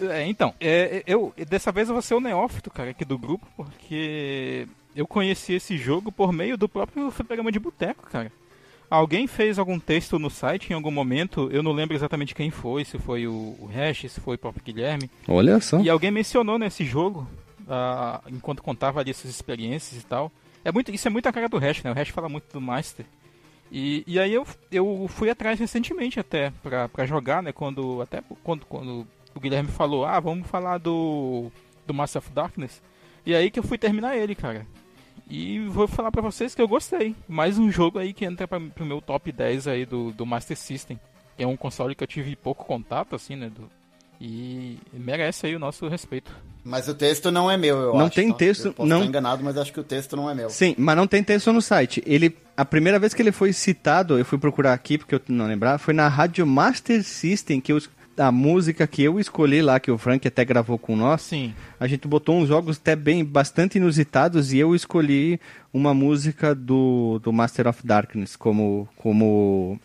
É, 0.00 0.26
então, 0.26 0.52
é, 0.60 1.02
eu 1.06 1.32
dessa 1.48 1.70
vez 1.72 1.88
eu 1.88 1.94
vou 1.94 2.02
ser 2.02 2.14
o 2.14 2.20
neófito, 2.20 2.70
cara, 2.70 2.90
aqui 2.90 3.04
do 3.04 3.16
grupo, 3.16 3.46
porque 3.56 4.66
eu 4.94 5.06
conheci 5.06 5.54
esse 5.54 5.78
jogo 5.78 6.10
por 6.10 6.32
meio 6.32 6.56
do 6.56 6.68
próprio 6.68 7.10
programa 7.12 7.52
de 7.52 7.58
boteco, 7.58 8.06
cara. 8.10 8.30
Alguém 8.90 9.26
fez 9.26 9.58
algum 9.58 9.78
texto 9.78 10.18
no 10.18 10.30
site 10.30 10.70
em 10.70 10.74
algum 10.74 10.90
momento, 10.90 11.48
eu 11.52 11.62
não 11.62 11.72
lembro 11.72 11.96
exatamente 11.96 12.34
quem 12.34 12.50
foi, 12.50 12.84
se 12.84 12.98
foi 12.98 13.26
o, 13.26 13.56
o 13.58 13.70
Hash, 13.72 14.10
se 14.10 14.20
foi 14.20 14.36
o 14.36 14.38
próprio 14.38 14.62
Guilherme. 14.64 15.10
Olha 15.26 15.60
só. 15.60 15.80
E 15.80 15.88
alguém 15.88 16.10
mencionou 16.10 16.58
nesse 16.58 16.84
jogo, 16.84 17.26
uh, 17.62 18.22
enquanto 18.30 18.62
contava 18.62 19.00
ali 19.00 19.10
essas 19.10 19.30
experiências 19.30 20.00
e 20.02 20.06
tal. 20.06 20.30
É 20.66 20.72
muito, 20.72 20.90
isso 20.90 21.06
é 21.06 21.10
muito 21.12 21.28
a 21.28 21.32
cara 21.32 21.48
do 21.48 21.58
Hash, 21.58 21.84
né? 21.84 21.92
O 21.92 21.94
Hash 21.94 22.08
fala 22.08 22.28
muito 22.28 22.52
do 22.52 22.60
Master. 22.60 23.06
E, 23.70 24.02
e 24.04 24.18
aí 24.18 24.34
eu, 24.34 24.44
eu 24.72 25.06
fui 25.08 25.30
atrás 25.30 25.60
recentemente 25.60 26.18
até 26.18 26.50
pra, 26.60 26.88
pra 26.88 27.06
jogar, 27.06 27.40
né? 27.40 27.52
Quando, 27.52 28.02
até 28.02 28.20
quando, 28.42 28.66
quando 28.66 29.06
o 29.32 29.38
Guilherme 29.38 29.70
falou, 29.70 30.04
ah, 30.04 30.18
vamos 30.18 30.48
falar 30.48 30.78
do, 30.78 31.52
do 31.86 31.94
Master 31.94 32.18
of 32.18 32.32
Darkness. 32.32 32.82
E 33.24 33.32
aí 33.32 33.48
que 33.48 33.60
eu 33.60 33.62
fui 33.62 33.78
terminar 33.78 34.16
ele, 34.16 34.34
cara. 34.34 34.66
E 35.30 35.60
vou 35.68 35.86
falar 35.86 36.10
pra 36.10 36.20
vocês 36.20 36.52
que 36.52 36.60
eu 36.60 36.66
gostei. 36.66 37.14
Mais 37.28 37.60
um 37.60 37.70
jogo 37.70 38.00
aí 38.00 38.12
que 38.12 38.24
entra 38.24 38.48
pra, 38.48 38.58
pro 38.58 38.84
meu 38.84 39.00
top 39.00 39.30
10 39.30 39.68
aí 39.68 39.86
do, 39.86 40.10
do 40.10 40.26
Master 40.26 40.56
System. 40.56 40.98
É 41.38 41.46
um 41.46 41.56
console 41.56 41.94
que 41.94 42.02
eu 42.02 42.08
tive 42.08 42.34
pouco 42.34 42.64
contato, 42.64 43.14
assim, 43.14 43.36
né? 43.36 43.48
Do, 43.48 43.70
e 44.20 44.78
merece 44.92 45.46
aí 45.46 45.56
o 45.56 45.58
nosso 45.58 45.88
respeito. 45.88 46.30
Mas 46.64 46.88
o 46.88 46.94
texto 46.94 47.30
não 47.30 47.48
é 47.48 47.56
meu, 47.56 47.76
eu 47.76 47.92
não 47.94 48.06
acho. 48.06 48.16
tem 48.16 48.28
tá? 48.30 48.38
texto, 48.38 48.66
eu 48.66 48.72
posso 48.72 48.88
não. 48.88 48.96
Estar 48.96 49.08
enganado, 49.08 49.44
mas 49.44 49.56
acho 49.56 49.72
que 49.72 49.78
o 49.78 49.84
texto 49.84 50.16
não 50.16 50.28
é 50.28 50.34
meu. 50.34 50.50
Sim, 50.50 50.74
mas 50.76 50.96
não 50.96 51.06
tem 51.06 51.22
texto 51.22 51.52
no 51.52 51.62
site. 51.62 52.02
Ele, 52.04 52.36
a 52.56 52.64
primeira 52.64 52.98
vez 52.98 53.14
que 53.14 53.22
ele 53.22 53.30
foi 53.30 53.52
citado, 53.52 54.18
eu 54.18 54.24
fui 54.24 54.36
procurar 54.36 54.72
aqui 54.72 54.98
porque 54.98 55.14
eu 55.14 55.20
não 55.28 55.46
lembrar, 55.46 55.78
foi 55.78 55.94
na 55.94 56.08
Rádio 56.08 56.44
Master 56.44 57.04
System 57.04 57.60
que 57.60 57.70
eu 57.70 57.80
a 58.18 58.32
música 58.32 58.86
que 58.86 59.02
eu 59.02 59.20
escolhi 59.20 59.60
lá, 59.60 59.78
que 59.78 59.90
o 59.90 59.98
Frank 59.98 60.26
até 60.26 60.44
gravou 60.44 60.78
com 60.78 60.96
nós, 60.96 61.22
Sim. 61.22 61.54
a 61.78 61.86
gente 61.86 62.08
botou 62.08 62.38
uns 62.38 62.48
jogos 62.48 62.78
até 62.78 62.96
bem, 62.96 63.24
bastante 63.24 63.76
inusitados 63.76 64.52
e 64.52 64.58
eu 64.58 64.74
escolhi 64.74 65.38
uma 65.72 65.92
música 65.92 66.54
do, 66.54 67.20
do 67.22 67.32
Master 67.32 67.68
of 67.68 67.86
Darkness 67.86 68.34
como, 68.34 68.88
como 68.96 69.78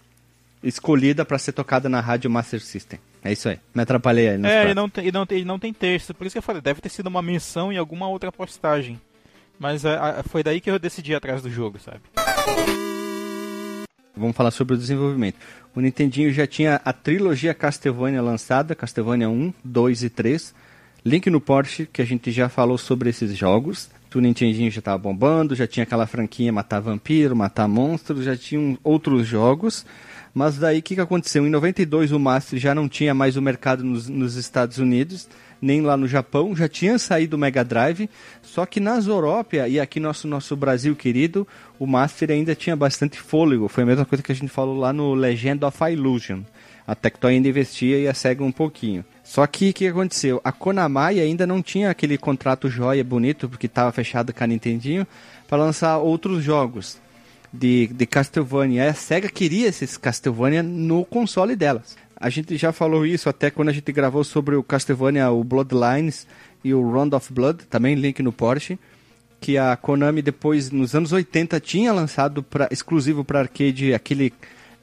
escolhida 0.63 1.26
para 1.26 1.38
ser 1.38 1.52
tocada 1.52 1.89
na 1.89 2.00
Rádio 2.00 2.30
Master 2.32 2.62
System. 2.62 3.00
É 3.24 3.32
isso 3.32 3.50
aí. 3.50 3.60
Me 3.74 3.84
atrapalhei 3.84 4.30
aí. 4.30 4.46
É, 4.46 4.64
ele 4.64 4.74
não, 4.74 4.90
tem, 4.90 5.04
ele, 5.04 5.12
não 5.12 5.26
tem, 5.26 5.38
ele 5.38 5.48
não 5.48 5.60
tem 5.60 5.74
texto. 5.74 6.14
Por 6.14 6.26
isso 6.26 6.34
que 6.34 6.40
eu 6.40 6.44
falei, 6.44 6.62
deve 6.62 6.82
ter 6.82 6.90
sido 6.90 7.08
uma 7.08 7.22
menção 7.22 7.72
em 7.72 7.78
alguma 7.78 8.08
outra 8.08 8.32
postagem. 8.32 9.00
Mas 9.60 9.86
a, 9.86 10.20
a, 10.20 10.24
foi 10.24 10.42
daí 10.42 10.60
que 10.60 10.72
eu 10.72 10.80
decidi 10.80 11.14
atrás 11.14 11.42
do 11.42 11.50
jogo, 11.50 11.80
sabe? 11.80 12.02
Vamos 14.16 14.36
falar 14.36 14.52
sobre 14.52 14.74
o 14.74 14.78
desenvolvimento. 14.78 15.38
O 15.76 15.80
Nintendinho 15.80 16.34
já 16.34 16.46
tinha 16.46 16.82
a 16.84 16.92
trilogia 16.92 17.54
Castlevania 17.54 18.22
lançada, 18.22 18.76
Castlevania 18.76 19.30
1, 19.30 19.54
2 19.64 20.04
e 20.04 20.10
3. 20.10 20.54
Link 21.06 21.30
no 21.30 21.40
Porsche, 21.40 21.86
que 21.86 22.02
a 22.02 22.06
gente 22.06 22.32
já 22.32 22.50
falou 22.50 22.78
sobre 22.78 23.10
esses 23.10 23.36
jogos. 23.38 23.90
O 24.14 24.20
Nintendinho 24.20 24.70
já 24.70 24.80
estava 24.80 24.98
bombando, 24.98 25.56
já 25.56 25.66
tinha 25.66 25.84
aquela 25.84 26.06
franquia 26.06 26.52
Matar 26.52 26.82
Vampiro, 26.82 27.36
Matar 27.36 27.68
Monstros, 27.68 28.26
já 28.26 28.36
tinham 28.36 28.78
outros 28.84 29.26
jogos. 29.26 29.86
Mas 30.34 30.58
daí 30.58 30.80
o 30.80 30.82
que, 30.82 30.96
que 30.96 31.02
aconteceu? 31.02 31.46
Em 31.46 31.50
92 31.50 32.12
o 32.12 32.20
Master 32.20 32.58
já 32.58 32.74
não 32.74 32.88
tinha 32.88 33.13
mais 33.13 33.36
o 33.36 33.41
mercado 33.41 33.84
nos, 33.84 34.08
nos 34.08 34.36
Estados 34.36 34.78
Unidos, 34.78 35.28
nem 35.62 35.82
lá 35.82 35.96
no 35.96 36.08
Japão, 36.08 36.56
já 36.56 36.67
tinha 36.67 36.98
saído 36.98 37.36
o 37.36 37.39
Mega 37.39 37.63
Drive, 37.63 38.10
só 38.41 38.65
que 38.65 38.80
na 38.80 39.00
Zorópia 39.00 39.67
e 39.67 39.80
aqui 39.80 40.00
nosso 40.00 40.28
nosso 40.28 40.56
Brasil 40.56 40.96
querido, 40.96 41.48
o 41.78 41.86
Master 41.86 42.32
ainda 42.32 42.56
tinha 42.56 42.76
bastante 42.76 43.20
fôlego. 43.20 43.67
Foi 43.67 43.84
a 43.84 43.88
mesma 43.88 44.06
coisa 44.06 44.24
que 44.24 44.32
a 44.32 44.36
gente 44.36 44.50
falou 44.50 44.78
lá 44.78 44.91
no 44.91 45.13
Legend 45.13 45.63
of 45.65 45.78
Illusion. 45.84 46.41
A 46.88 46.96
Tectoy 46.96 47.36
ainda 47.36 47.48
investia 47.48 48.00
e 48.00 48.08
a 48.08 48.13
Sega 48.13 48.44
um 48.44 48.52
pouquinho. 48.52 49.06
Só 49.24 49.46
que 49.46 49.70
o 49.70 49.74
que 49.74 49.88
aconteceu? 49.88 50.41
A 50.44 50.52
Konami 50.52 51.22
ainda 51.22 51.46
não 51.46 51.62
tinha 51.62 51.89
aquele 51.89 52.17
contrato 52.17 52.70
joia 52.70 53.04
bonito, 53.04 53.48
porque 53.48 53.67
estava 53.67 53.91
fechado 53.91 54.34
com 54.34 54.44
a 54.44 54.48
Nintendinho, 54.48 55.06
para 55.48 55.58
lançar 55.58 56.00
outros 56.00 56.44
jogos. 56.44 57.00
De, 57.54 57.88
de 57.88 58.06
Castlevania. 58.06 58.90
A 58.90 58.94
SEGA 58.94 59.30
queria 59.30 59.68
esses 59.68 59.98
Castlevania 59.98 60.64
no 60.64 61.04
console 61.06 61.56
delas. 61.56 61.98
A 62.16 62.30
gente 62.30 62.56
já 62.56 62.72
falou 62.72 63.06
isso 63.06 63.28
até 63.30 63.50
quando 63.50 63.70
a 63.70 63.74
gente 63.74 63.92
gravou 63.92 64.24
sobre 64.24 64.56
o 64.56 64.64
Castlevania, 64.64 65.32
o 65.32 65.44
Bloodlines 65.44 66.28
e 66.64 66.74
o 66.74 66.92
Round 66.92 67.16
of 67.16 67.34
Blood, 67.34 67.64
também 67.66 67.96
link 67.96 68.22
no 68.22 68.32
Porsche, 68.32 68.78
que 69.40 69.58
a 69.58 69.76
Konami 69.76 70.22
depois, 70.22 70.70
nos 70.70 70.94
anos 70.94 71.12
80, 71.12 71.60
tinha 71.60 71.92
lançado 71.92 72.44
pra, 72.44 72.68
exclusivo 72.70 73.26
para 73.26 73.40
arcade 73.40 73.92
aquele 73.92 74.32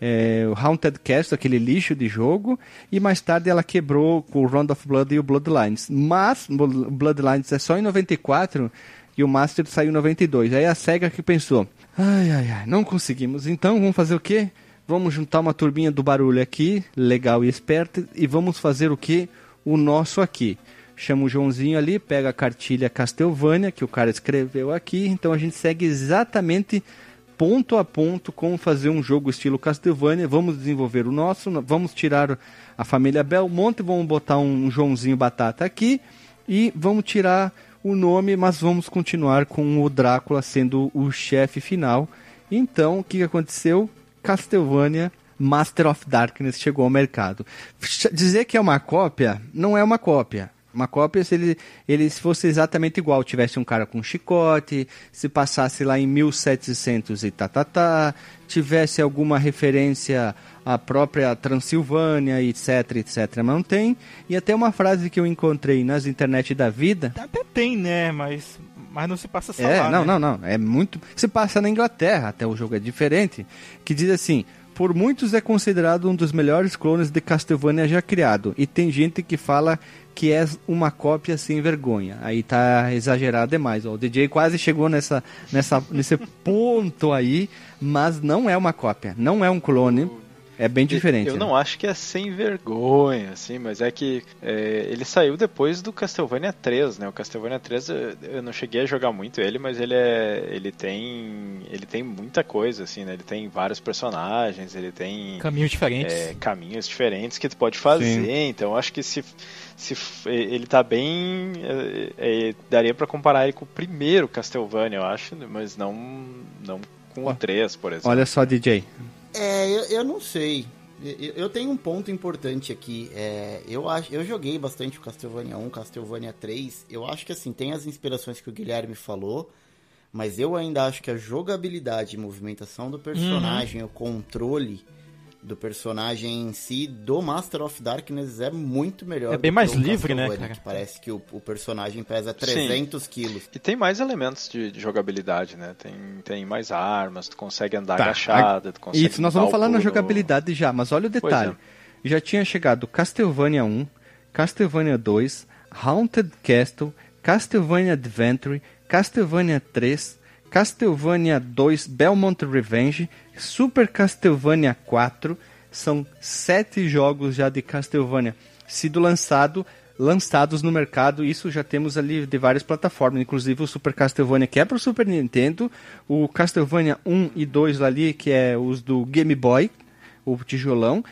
é, 0.01 0.49
Haunted 0.57 0.99
Castle, 0.99 1.37
aquele 1.37 1.59
lixo 1.59 1.95
de 1.95 2.09
jogo, 2.09 2.59
e 2.91 2.99
mais 2.99 3.21
tarde 3.21 3.49
ela 3.49 3.63
quebrou 3.63 4.23
com 4.23 4.43
o 4.43 4.47
Round 4.47 4.73
of 4.73 4.87
Blood 4.87 5.15
e 5.15 5.19
o 5.21 5.23
Bloodlines. 5.23 5.89
Mas 5.89 6.49
o 6.49 6.57
Bloodlines 6.91 7.53
é 7.53 7.59
só 7.61 7.79
em 7.79 7.83
94 7.83 8.71
e 9.17 9.23
o 9.25 9.29
Master 9.29 9.67
saiu 9.67 9.91
em 9.91 9.93
92. 9.93 10.53
Aí 10.53 10.65
a 10.65 10.75
SEGA 10.75 11.11
que 11.11 11.23
pensou, 11.23 11.69
ai 11.99 12.31
ai 12.31 12.51
ai, 12.51 12.67
não 12.67 12.85
conseguimos, 12.85 13.47
então 13.47 13.81
vamos 13.81 13.97
fazer 13.97 14.15
o 14.15 14.21
quê? 14.21 14.51
Vamos 14.87 15.13
juntar 15.13 15.41
uma 15.41 15.53
turbinha 15.53 15.91
do 15.91 16.03
barulho 16.03 16.41
aqui, 16.41 16.83
legal 16.97 17.45
e 17.45 17.49
esperto, 17.49 18.09
e 18.15 18.27
vamos 18.27 18.59
fazer 18.59 18.91
o 18.91 18.97
que? 18.97 19.29
O 19.65 19.77
nosso 19.77 20.21
aqui. 20.21 20.57
Chama 20.97 21.25
o 21.25 21.29
Joãozinho 21.29 21.77
ali, 21.77 21.99
pega 21.99 22.31
a 22.31 22.33
cartilha 22.33 22.89
Castlevania, 22.89 23.71
que 23.71 23.85
o 23.85 23.89
cara 23.89 24.11
escreveu 24.11 24.73
aqui, 24.73 25.07
então 25.07 25.33
a 25.33 25.39
gente 25.39 25.55
segue 25.55 25.85
exatamente 25.85 26.83
ponto 27.37 27.77
a 27.77 27.85
ponto 27.85 28.33
como 28.33 28.57
fazer 28.57 28.89
um 28.89 29.03
jogo 29.03 29.31
estilo 29.31 29.59
Castlevania. 29.59 30.27
Vamos 30.27 30.57
desenvolver 30.57 31.07
o 31.07 31.13
nosso, 31.13 31.51
vamos 31.63 31.95
tirar 31.95 32.39
a 32.77 32.85
família 32.85 33.23
Belmonte, 33.23 33.83
vamos 33.83 34.07
botar 34.07 34.39
um 34.39 34.71
Joãozinho 34.71 35.17
Batata 35.17 35.65
aqui 35.65 36.01
e 36.49 36.73
vamos 36.75 37.05
tirar 37.05 37.53
o 37.83 37.95
nome, 37.95 38.37
mas 38.37 38.61
vamos 38.61 38.89
continuar 38.89 39.47
com 39.47 39.83
o 39.83 39.89
Drácula 39.89 40.43
sendo 40.43 40.91
o 40.95 41.11
chefe 41.11 41.61
final. 41.61 42.09
Então, 42.51 42.99
o 42.99 43.05
que 43.05 43.23
aconteceu? 43.23 43.89
Castlevania 44.23 45.13
Master 45.39 45.87
of 45.87 46.09
Darkness 46.09 46.59
chegou 46.59 46.85
ao 46.85 46.91
mercado. 46.91 47.47
Dizer 48.13 48.45
que 48.45 48.57
é 48.57 48.61
uma 48.61 48.81
cópia, 48.81 49.41
não 49.55 49.77
é 49.77 49.85
uma 49.85 49.99
cópia. 49.99 50.51
Uma 50.73 50.87
cópia 50.87 51.25
se 51.25 51.35
ele, 51.35 51.59
ele 51.89 52.11
fosse 52.11 52.47
exatamente 52.47 52.99
igual, 52.99 53.25
tivesse 53.25 53.59
um 53.59 53.65
cara 53.65 53.87
com 53.87 54.03
chicote, 54.03 54.87
se 55.11 55.29
passasse 55.29 55.83
lá 55.83 55.99
em 55.99 56.07
1700 56.07 57.25
e 57.25 57.31
tá, 57.31 57.49
tá, 57.49 57.65
tá, 57.65 58.15
tivesse 58.47 59.01
alguma 59.01 59.39
referência 59.39 60.35
à 60.69 60.79
própria 60.79 61.35
Transilvânia, 61.35 62.43
etc, 62.43 62.97
etc, 62.97 63.37
mas 63.37 63.47
não 63.47 63.63
tem. 63.63 63.97
E 64.29 64.37
até 64.37 64.55
uma 64.55 64.71
frase 64.71 65.09
que 65.09 65.19
eu 65.19 65.27
encontrei 65.27 65.83
nas 65.83 66.05
internet 66.05 66.55
da 66.55 66.69
vida... 66.69 67.15
Até 67.17 67.43
tem, 67.43 67.77
né, 67.77 68.13
mas 68.13 68.59
mas 68.91 69.09
não 69.09 69.17
se 69.17 69.29
passa 69.29 69.53
só 69.53 69.63
é, 69.63 69.81
lá, 69.81 69.91
não, 69.91 70.01
né? 70.01 70.19
não, 70.19 70.19
não. 70.19 70.47
É 70.47 70.59
muito. 70.59 71.01
Se 71.15 71.29
passa 71.29 71.61
na 71.61 71.69
Inglaterra, 71.69 72.31
até 72.31 72.47
o 72.47 72.57
jogo 72.57 72.75
é 72.75 72.79
diferente. 72.81 73.47
Que 73.85 73.95
diz 73.95 74.11
assim: 74.11 74.45
por 74.75 74.95
muitos 74.95 75.35
é 75.35 75.41
considerado 75.41 76.09
um 76.09 76.15
dos 76.15 76.33
melhores 76.33 76.75
clones 76.75 77.11
de 77.11 77.21
Castlevania 77.21 77.87
já 77.87 78.01
criado. 78.01 78.55
E 78.57 78.67
tem 78.67 78.91
gente 78.91 79.23
que 79.23 79.37
fala 79.37 79.79
que 80.15 80.33
é 80.33 80.45
uma 80.67 80.91
cópia 80.91 81.37
sem 81.39 81.61
vergonha. 81.61 82.19
Aí 82.23 82.43
tá 82.43 82.93
exagerado 82.93 83.51
demais. 83.51 83.87
Ó. 83.87 83.93
O 83.93 83.99
DJ 83.99 84.27
quase 84.27 84.59
chegou 84.59 84.89
nessa, 84.89 85.23
nessa, 85.53 85.83
nesse 85.91 86.17
ponto 86.43 87.13
aí, 87.13 87.49
mas 87.81 88.21
não 88.21 88.51
é 88.51 88.57
uma 88.57 88.73
cópia, 88.73 89.15
não 89.17 89.45
é 89.45 89.51
um 89.51 89.61
clone. 89.61 90.11
É 90.59 90.69
bem 90.69 90.85
diferente. 90.85 91.29
Eu 91.29 91.35
né? 91.35 91.39
não 91.39 91.55
acho 91.55 91.79
que 91.79 91.87
é 91.87 91.95
sem 91.95 92.33
vergonha, 92.33 93.31
assim, 93.31 93.61
mas 93.61 93.81
é 93.81 93.91
que 93.93 94.25
é, 94.43 94.89
ele 94.91 95.05
saiu 95.05 95.37
depois 95.37 95.81
do 95.81 95.93
Castlevania 95.93 96.53
3, 96.53 96.99
né? 96.99 97.09
O 97.09 97.13
Castlevania 97.13 97.61
3 97.61 97.89
eu 98.23 98.43
não 98.43 98.53
cheguei 98.53 98.81
a 98.81 98.87
jogar 98.87 99.13
muito 99.13 99.41
ele, 99.41 99.59
mas 99.59 99.79
ele 99.79 99.95
é. 99.95 100.49
ele 100.51 100.73
tem. 100.73 101.61
ele 101.71 101.87
tem 101.87 102.03
muita 102.03 102.43
coisa, 102.43 102.83
assim, 102.83 103.05
né? 103.05 103.13
Ele 103.13 103.23
tem 103.23 103.49
vários 103.49 103.79
personagens, 103.79 104.75
ele 104.75 104.91
tem. 104.91 105.39
Caminhos 105.39 105.71
diferentes. 105.71 106.13
É, 106.13 106.35
caminhos 106.35 106.89
diferentes 106.89 107.39
que 107.39 107.49
tu 107.49 107.57
pode 107.57 107.79
fazer. 107.79 108.25
Sim. 108.25 108.49
Então 108.49 108.73
eu 108.73 108.77
acho 108.77 108.93
que 108.93 109.03
se. 109.03 109.25
se 109.77 109.97
ele 110.27 110.67
tá 110.67 110.83
bem. 110.83 111.53
É, 112.19 112.49
é 112.51 112.55
daria 112.69 112.93
para 112.93 113.07
comparar 113.07 113.45
ele 113.45 113.53
com 113.53 113.65
o 113.65 113.69
primeiro 113.69 114.27
Castlevania, 114.27 114.99
eu 114.99 115.05
acho, 115.05 115.37
mas 115.49 115.77
não. 115.77 115.93
não 116.67 116.81
com 117.15 117.27
o 117.27 117.35
3, 117.35 117.77
por 117.77 117.93
exemplo. 117.93 118.11
Olha 118.11 118.27
só, 118.27 118.45
DJ. 118.45 118.85
É, 119.35 119.71
eu, 119.71 119.83
eu 119.85 120.05
não 120.05 120.21
sei. 120.21 120.67
Eu, 121.03 121.33
eu, 121.35 121.49
tenho 121.49 121.71
um 121.71 121.77
ponto 121.77 122.11
importante 122.11 122.73
aqui. 122.73 123.11
É, 123.15 123.63
eu, 123.69 123.89
acho, 123.89 124.13
eu 124.13 124.25
joguei 124.25 124.59
bastante 124.59 124.99
o 124.99 125.01
Castlevania 125.01 125.57
1, 125.57 125.71
Castlevania 125.71 126.33
3. 126.33 126.87
Eu 126.91 127.07
acho 127.07 127.25
que 127.25 127.33
assim, 127.33 127.53
tem 127.53 127.73
as 127.73 127.87
inspirações 127.87 128.41
que 128.41 128.49
o 128.49 128.53
Guilherme 128.53 128.95
falou. 128.95 129.51
Mas 130.13 130.39
eu 130.39 130.57
ainda 130.57 130.87
acho 130.87 131.03
que 131.03 131.11
a 131.11 131.17
jogabilidade 131.17 132.17
e 132.17 132.19
movimentação 132.19 132.91
do 132.91 132.99
personagem, 132.99 133.83
uhum. 133.83 133.87
o 133.87 133.91
controle 133.91 134.85
do 135.43 135.57
personagem 135.57 136.49
em 136.49 136.53
si 136.53 136.87
do 136.87 137.23
Master 137.23 137.63
of 137.63 137.83
Darkness 137.83 138.41
é 138.41 138.51
muito 138.51 139.07
melhor. 139.07 139.33
É 139.33 139.39
bem 139.39 139.51
mais 139.51 139.73
livre, 139.73 140.15
né, 140.15 140.29
cara? 140.37 140.55
Que 140.55 140.61
parece 140.61 141.01
que 141.01 141.11
o, 141.11 141.23
o 141.33 141.41
personagem 141.41 142.03
pesa 142.03 142.35
300 142.35 143.03
Sim. 143.03 143.11
quilos. 143.11 143.49
E 143.55 143.59
tem 143.59 143.77
mais 143.77 144.01
elementos 144.01 144.49
de, 144.49 144.71
de, 144.71 144.81
jogabilidade, 144.81 145.57
né? 145.57 145.75
Tem, 145.79 145.95
tem 146.25 146.45
mais 146.45 146.73
armas, 146.73 147.29
tu 147.29 147.37
consegue 147.37 147.77
andar 147.77 147.97
tá. 147.97 148.05
agachada, 148.05 148.73
tu 148.73 148.81
consegue 148.81 149.07
Isso, 149.07 149.23
nós 149.23 149.35
vamos 149.35 149.51
falar 149.51 149.69
na 149.69 149.81
jogabilidade 149.81 150.53
já, 150.55 150.73
mas 150.73 150.93
olha 150.93 151.07
o 151.07 151.11
detalhe. 151.11 151.53
É. 152.05 152.09
Já 152.09 152.21
tinha 152.21 152.45
chegado 152.45 152.87
Castlevania 152.87 153.65
1, 153.65 153.87
Castlevania 154.33 154.99
2, 154.99 155.47
Haunted 155.71 156.31
Castle, 156.43 156.93
Castlevania 157.23 157.93
Adventure, 157.93 158.63
Castlevania 158.89 159.61
3, 159.73 160.19
Castlevania 160.51 161.39
2 161.39 161.87
Belmont 161.87 162.45
Revenge, 162.45 163.09
Super 163.39 163.89
Castlevania 163.89 164.77
4. 164.85 165.39
São 165.71 166.07
sete 166.21 166.89
jogos 166.89 167.35
já 167.35 167.49
de 167.49 167.63
Castlevania 167.63 168.35
sido 168.69 169.01
lançado, 169.01 169.67
lançados 169.99 170.63
no 170.63 170.71
mercado. 170.71 171.25
Isso 171.25 171.51
já 171.51 171.65
temos 171.65 171.97
ali 171.97 172.27
de 172.27 172.39
várias 172.39 172.63
plataformas, 172.63 173.23
inclusive 173.23 173.63
o 173.63 173.67
Super 173.67 173.95
Castlevania 173.95 174.47
que 174.47 174.61
é 174.61 174.65
para 174.65 174.77
o 174.77 174.81
Super 174.81 175.07
Nintendo, 175.07 175.73
o 176.07 176.29
Castlevania 176.29 176.99
1 177.05 177.31
e 177.35 177.47
2 177.47 177.81
ali 177.83 178.13
que 178.13 178.31
é 178.31 178.57
os 178.57 178.83
do 178.83 179.05
Game 179.07 179.35
Boy, 179.35 179.71
o 180.25 180.37
tijolão, 180.45 181.03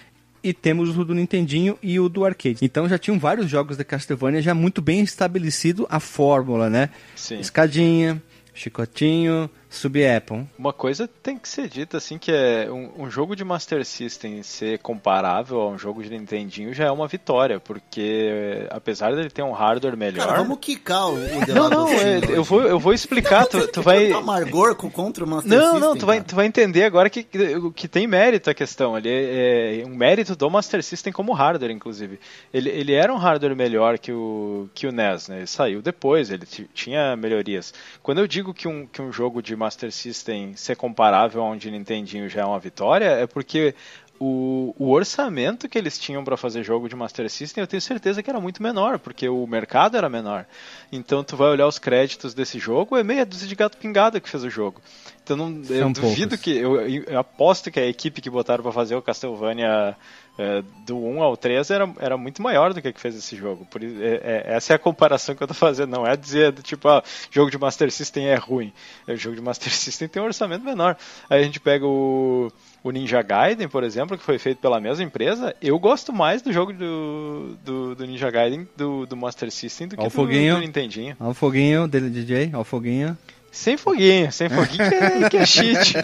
e 0.45 0.53
temos 0.53 0.97
o 0.97 1.05
do 1.05 1.15
Nintendinho 1.15 1.77
e 1.83 1.99
o 1.99 2.09
do 2.09 2.25
arcade. 2.25 2.59
Então 2.63 2.89
já 2.89 2.99
tinham 2.99 3.19
vários 3.19 3.51
jogos 3.51 3.77
de 3.77 3.83
Castlevania 3.83 4.41
já 4.43 4.55
muito 4.55 4.81
bem 4.81 5.01
estabelecido 5.01 5.87
a 5.91 5.99
fórmula, 5.99 6.71
né? 6.71 6.91
Sim. 7.17 7.41
Escadinha, 7.41 8.23
chicotinho, 8.55 9.51
Sub-Apple. 9.69 10.47
Uma 10.59 10.73
coisa 10.73 11.09
tem 11.23 11.37
que 11.37 11.49
ser 11.49 11.69
dita 11.69 11.97
assim 11.99 12.19
que 12.19 12.31
é 12.31 12.71
um, 12.71 13.05
um, 13.05 13.11
jogo 13.11 13.35
de 13.35 13.45
Master 13.45 13.85
System 13.85 14.43
ser 14.43 14.79
comparável 14.79 15.61
a 15.61 15.69
um 15.69 15.79
jogo 15.79 16.03
de 16.03 16.11
Nintendinho 16.11 16.73
já 16.73 16.85
é 16.85 16.91
uma 16.91 17.09
vitória, 17.09 17.59
porque 17.59 18.67
apesar 18.71 19.15
dele 19.15 19.31
ter 19.31 19.43
um 19.43 19.53
hardware 19.53 19.97
melhor. 19.97 20.27
Cara, 20.27 20.43
vamos 20.43 20.59
quicar 20.61 21.09
o, 21.09 21.15
o 21.15 21.55
Não, 21.55 21.69
não, 21.69 21.89
é, 21.89 22.21
eu 22.29 22.45
vou 22.45 22.63
eu 22.63 22.79
vou 22.79 22.93
explicar, 22.93 23.47
tu, 23.47 23.67
tu 23.69 23.83
vai 23.83 24.13
amargor 24.13 24.75
contra 24.77 25.25
o 25.25 25.29
Master 25.29 25.51
não, 25.51 25.59
System. 25.59 25.81
Não, 25.81 25.89
não, 25.89 25.97
tu 25.97 26.07
vai 26.07 26.23
tu 26.23 26.37
vai 26.37 26.47
entender 26.47 26.85
agora 26.85 27.11
que 27.11 27.27
que 27.75 27.89
tem 27.89 28.07
mérito 28.07 28.49
a 28.49 28.55
questão, 28.55 28.95
ali 28.95 29.09
é, 29.09 29.81
é 29.81 29.87
um 29.87 29.95
mérito 29.95 30.37
do 30.37 30.49
Master 30.49 30.83
System 30.83 31.13
como 31.13 31.33
hardware 31.33 31.73
inclusive. 31.73 32.21
Ele, 32.53 32.71
ele 32.71 32.93
era 32.93 33.13
um 33.13 33.17
hardware 33.17 33.57
melhor 33.57 33.99
que 33.99 34.13
o 34.13 34.69
que 34.75 34.87
o 34.87 34.93
NES, 34.93 35.29
né? 35.29 35.39
Ele 35.39 35.47
saiu 35.47 35.83
depois, 35.83 36.31
ele 36.31 36.47
tinha 36.73 37.17
melhorias. 37.17 37.75
Quando 38.03 38.19
eu 38.19 38.27
digo 38.27 38.55
que 38.55 38.69
um 38.69 38.87
que 38.87 39.03
um 39.03 39.13
jogo 39.13 39.43
de 39.43 39.56
Master 39.57 39.91
System 39.91 40.55
ser 40.57 40.77
comparável 40.77 41.43
a 41.43 41.51
um 41.51 41.57
de 41.57 41.71
Nintendinho 41.71 42.29
já 42.29 42.43
é 42.43 42.45
uma 42.45 42.59
vitória, 42.59 43.07
é 43.07 43.27
porque 43.27 43.75
o, 44.19 44.75
o, 44.79 44.91
orçamento 44.91 45.69
que 45.69 45.77
eles 45.77 45.99
tinham 45.99 46.25
para 46.25 46.37
fazer 46.37 46.63
jogo 46.63 46.89
de 46.89 46.97
Master 46.97 47.29
System, 47.31 47.63
eu 47.63 47.67
tenho 47.67 47.81
certeza 47.81 48.23
que 48.23 48.31
era 48.31 48.41
muito 48.41 48.63
menor, 48.63 48.99
porque 48.99 49.29
o 49.29 49.47
mercado 49.47 49.97
era 49.97 50.09
menor. 50.09 50.47
Então 50.91 51.23
tu 51.23 51.37
vai 51.37 51.49
olhar 51.49 51.67
os 51.67 51.79
créditos 51.79 52.33
desse 52.33 52.59
jogo, 52.59 52.97
é 52.97 53.05
meia 53.05 53.27
dúzia 53.27 53.47
de 53.47 53.55
gato 53.55 53.77
pingado 53.77 54.21
que 54.21 54.29
fez 54.29 54.43
o 54.43 54.51
jogo. 54.51 54.81
Então 55.23 55.37
não, 55.37 55.63
eu 55.69 55.91
duvido 55.91 56.31
poucos. 56.31 56.41
que. 56.41 56.57
Eu, 56.57 56.81
eu, 56.81 57.19
aposto 57.19 57.71
que 57.71 57.81
a 57.81 57.87
equipe 57.87 58.21
que 58.21 58.31
botaram 58.31 58.63
para 58.63 58.73
fazer 58.73 58.95
o 58.95 59.03
Castlevania 59.03 59.97
é, 60.39 60.63
do 60.85 60.99
1 60.99 61.23
ao 61.23 61.37
3 61.37 61.71
era, 61.71 61.91
era 61.99 62.17
muito 62.17 62.43
maior 62.43 62.75
do 62.75 62.83
que 62.83 62.93
que 62.93 63.01
fez 63.01 63.17
esse 63.17 63.37
jogo. 63.37 63.67
Por, 63.71 63.83
é, 63.83 63.87
é, 63.87 64.45
essa 64.47 64.73
é 64.73 64.77
a 64.77 64.79
comparação 64.79 65.35
que 65.35 65.43
eu 65.43 65.49
tô 65.49 65.55
fazendo. 65.55 65.91
Não 65.91 66.07
é 66.07 66.17
dizer, 66.17 66.53
tipo, 66.63 66.89
ah, 66.89 67.03
jogo 67.31 67.51
de 67.51 67.59
Master 67.59 67.91
System 67.91 68.29
é 68.29 68.35
ruim. 68.35 68.73
O 69.09 69.17
jogo 69.17 69.37
de 69.37 69.43
Master 69.43 69.73
System 69.75 70.09
tem 70.09 70.23
um 70.23 70.27
orçamento 70.27 70.65
menor. 70.65 70.97
Aí 71.31 71.41
a 71.41 71.43
gente 71.43 71.59
pega 71.59 71.87
o, 71.87 72.53
o 72.85 72.91
Ninja 72.91 73.23
Gaiden, 73.23 73.69
por 73.69 73.83
exemplo, 73.83 74.19
que 74.19 74.25
foi 74.25 74.39
feito 74.39 74.59
pela 74.59 74.81
mesma 74.81 75.05
empresa. 75.05 75.55
Eu 75.63 75.79
gosto 75.79 76.13
mais 76.13 76.43
do 76.43 76.53
jogo 76.53 76.73
do, 76.73 77.57
do, 77.65 77.95
do 77.95 78.07
Ninja 78.07 78.31
Gaiden 78.31 78.69
do, 78.77 79.07
do 79.07 79.17
Master 79.17 79.51
System 79.51 79.89
do 79.89 79.97
que 79.97 80.03
do, 80.03 80.61
do 80.61 80.67
Nintendinho. 80.67 81.17
Olha 81.19 81.31
o 81.31 81.35
foguinho 81.35 81.89
dele, 81.89 82.11
DJ. 82.11 82.51
Olha 82.53 82.59
o 82.59 82.65
foguinho. 82.65 83.17
Sem 83.57 83.79
foguinho, 83.79 84.31
sem 84.31 84.51
foguinho 84.51 84.89
que 84.89 84.95
é, 84.95 85.31
que 85.31 85.37
é 85.39 85.47
cheat. 85.47 85.95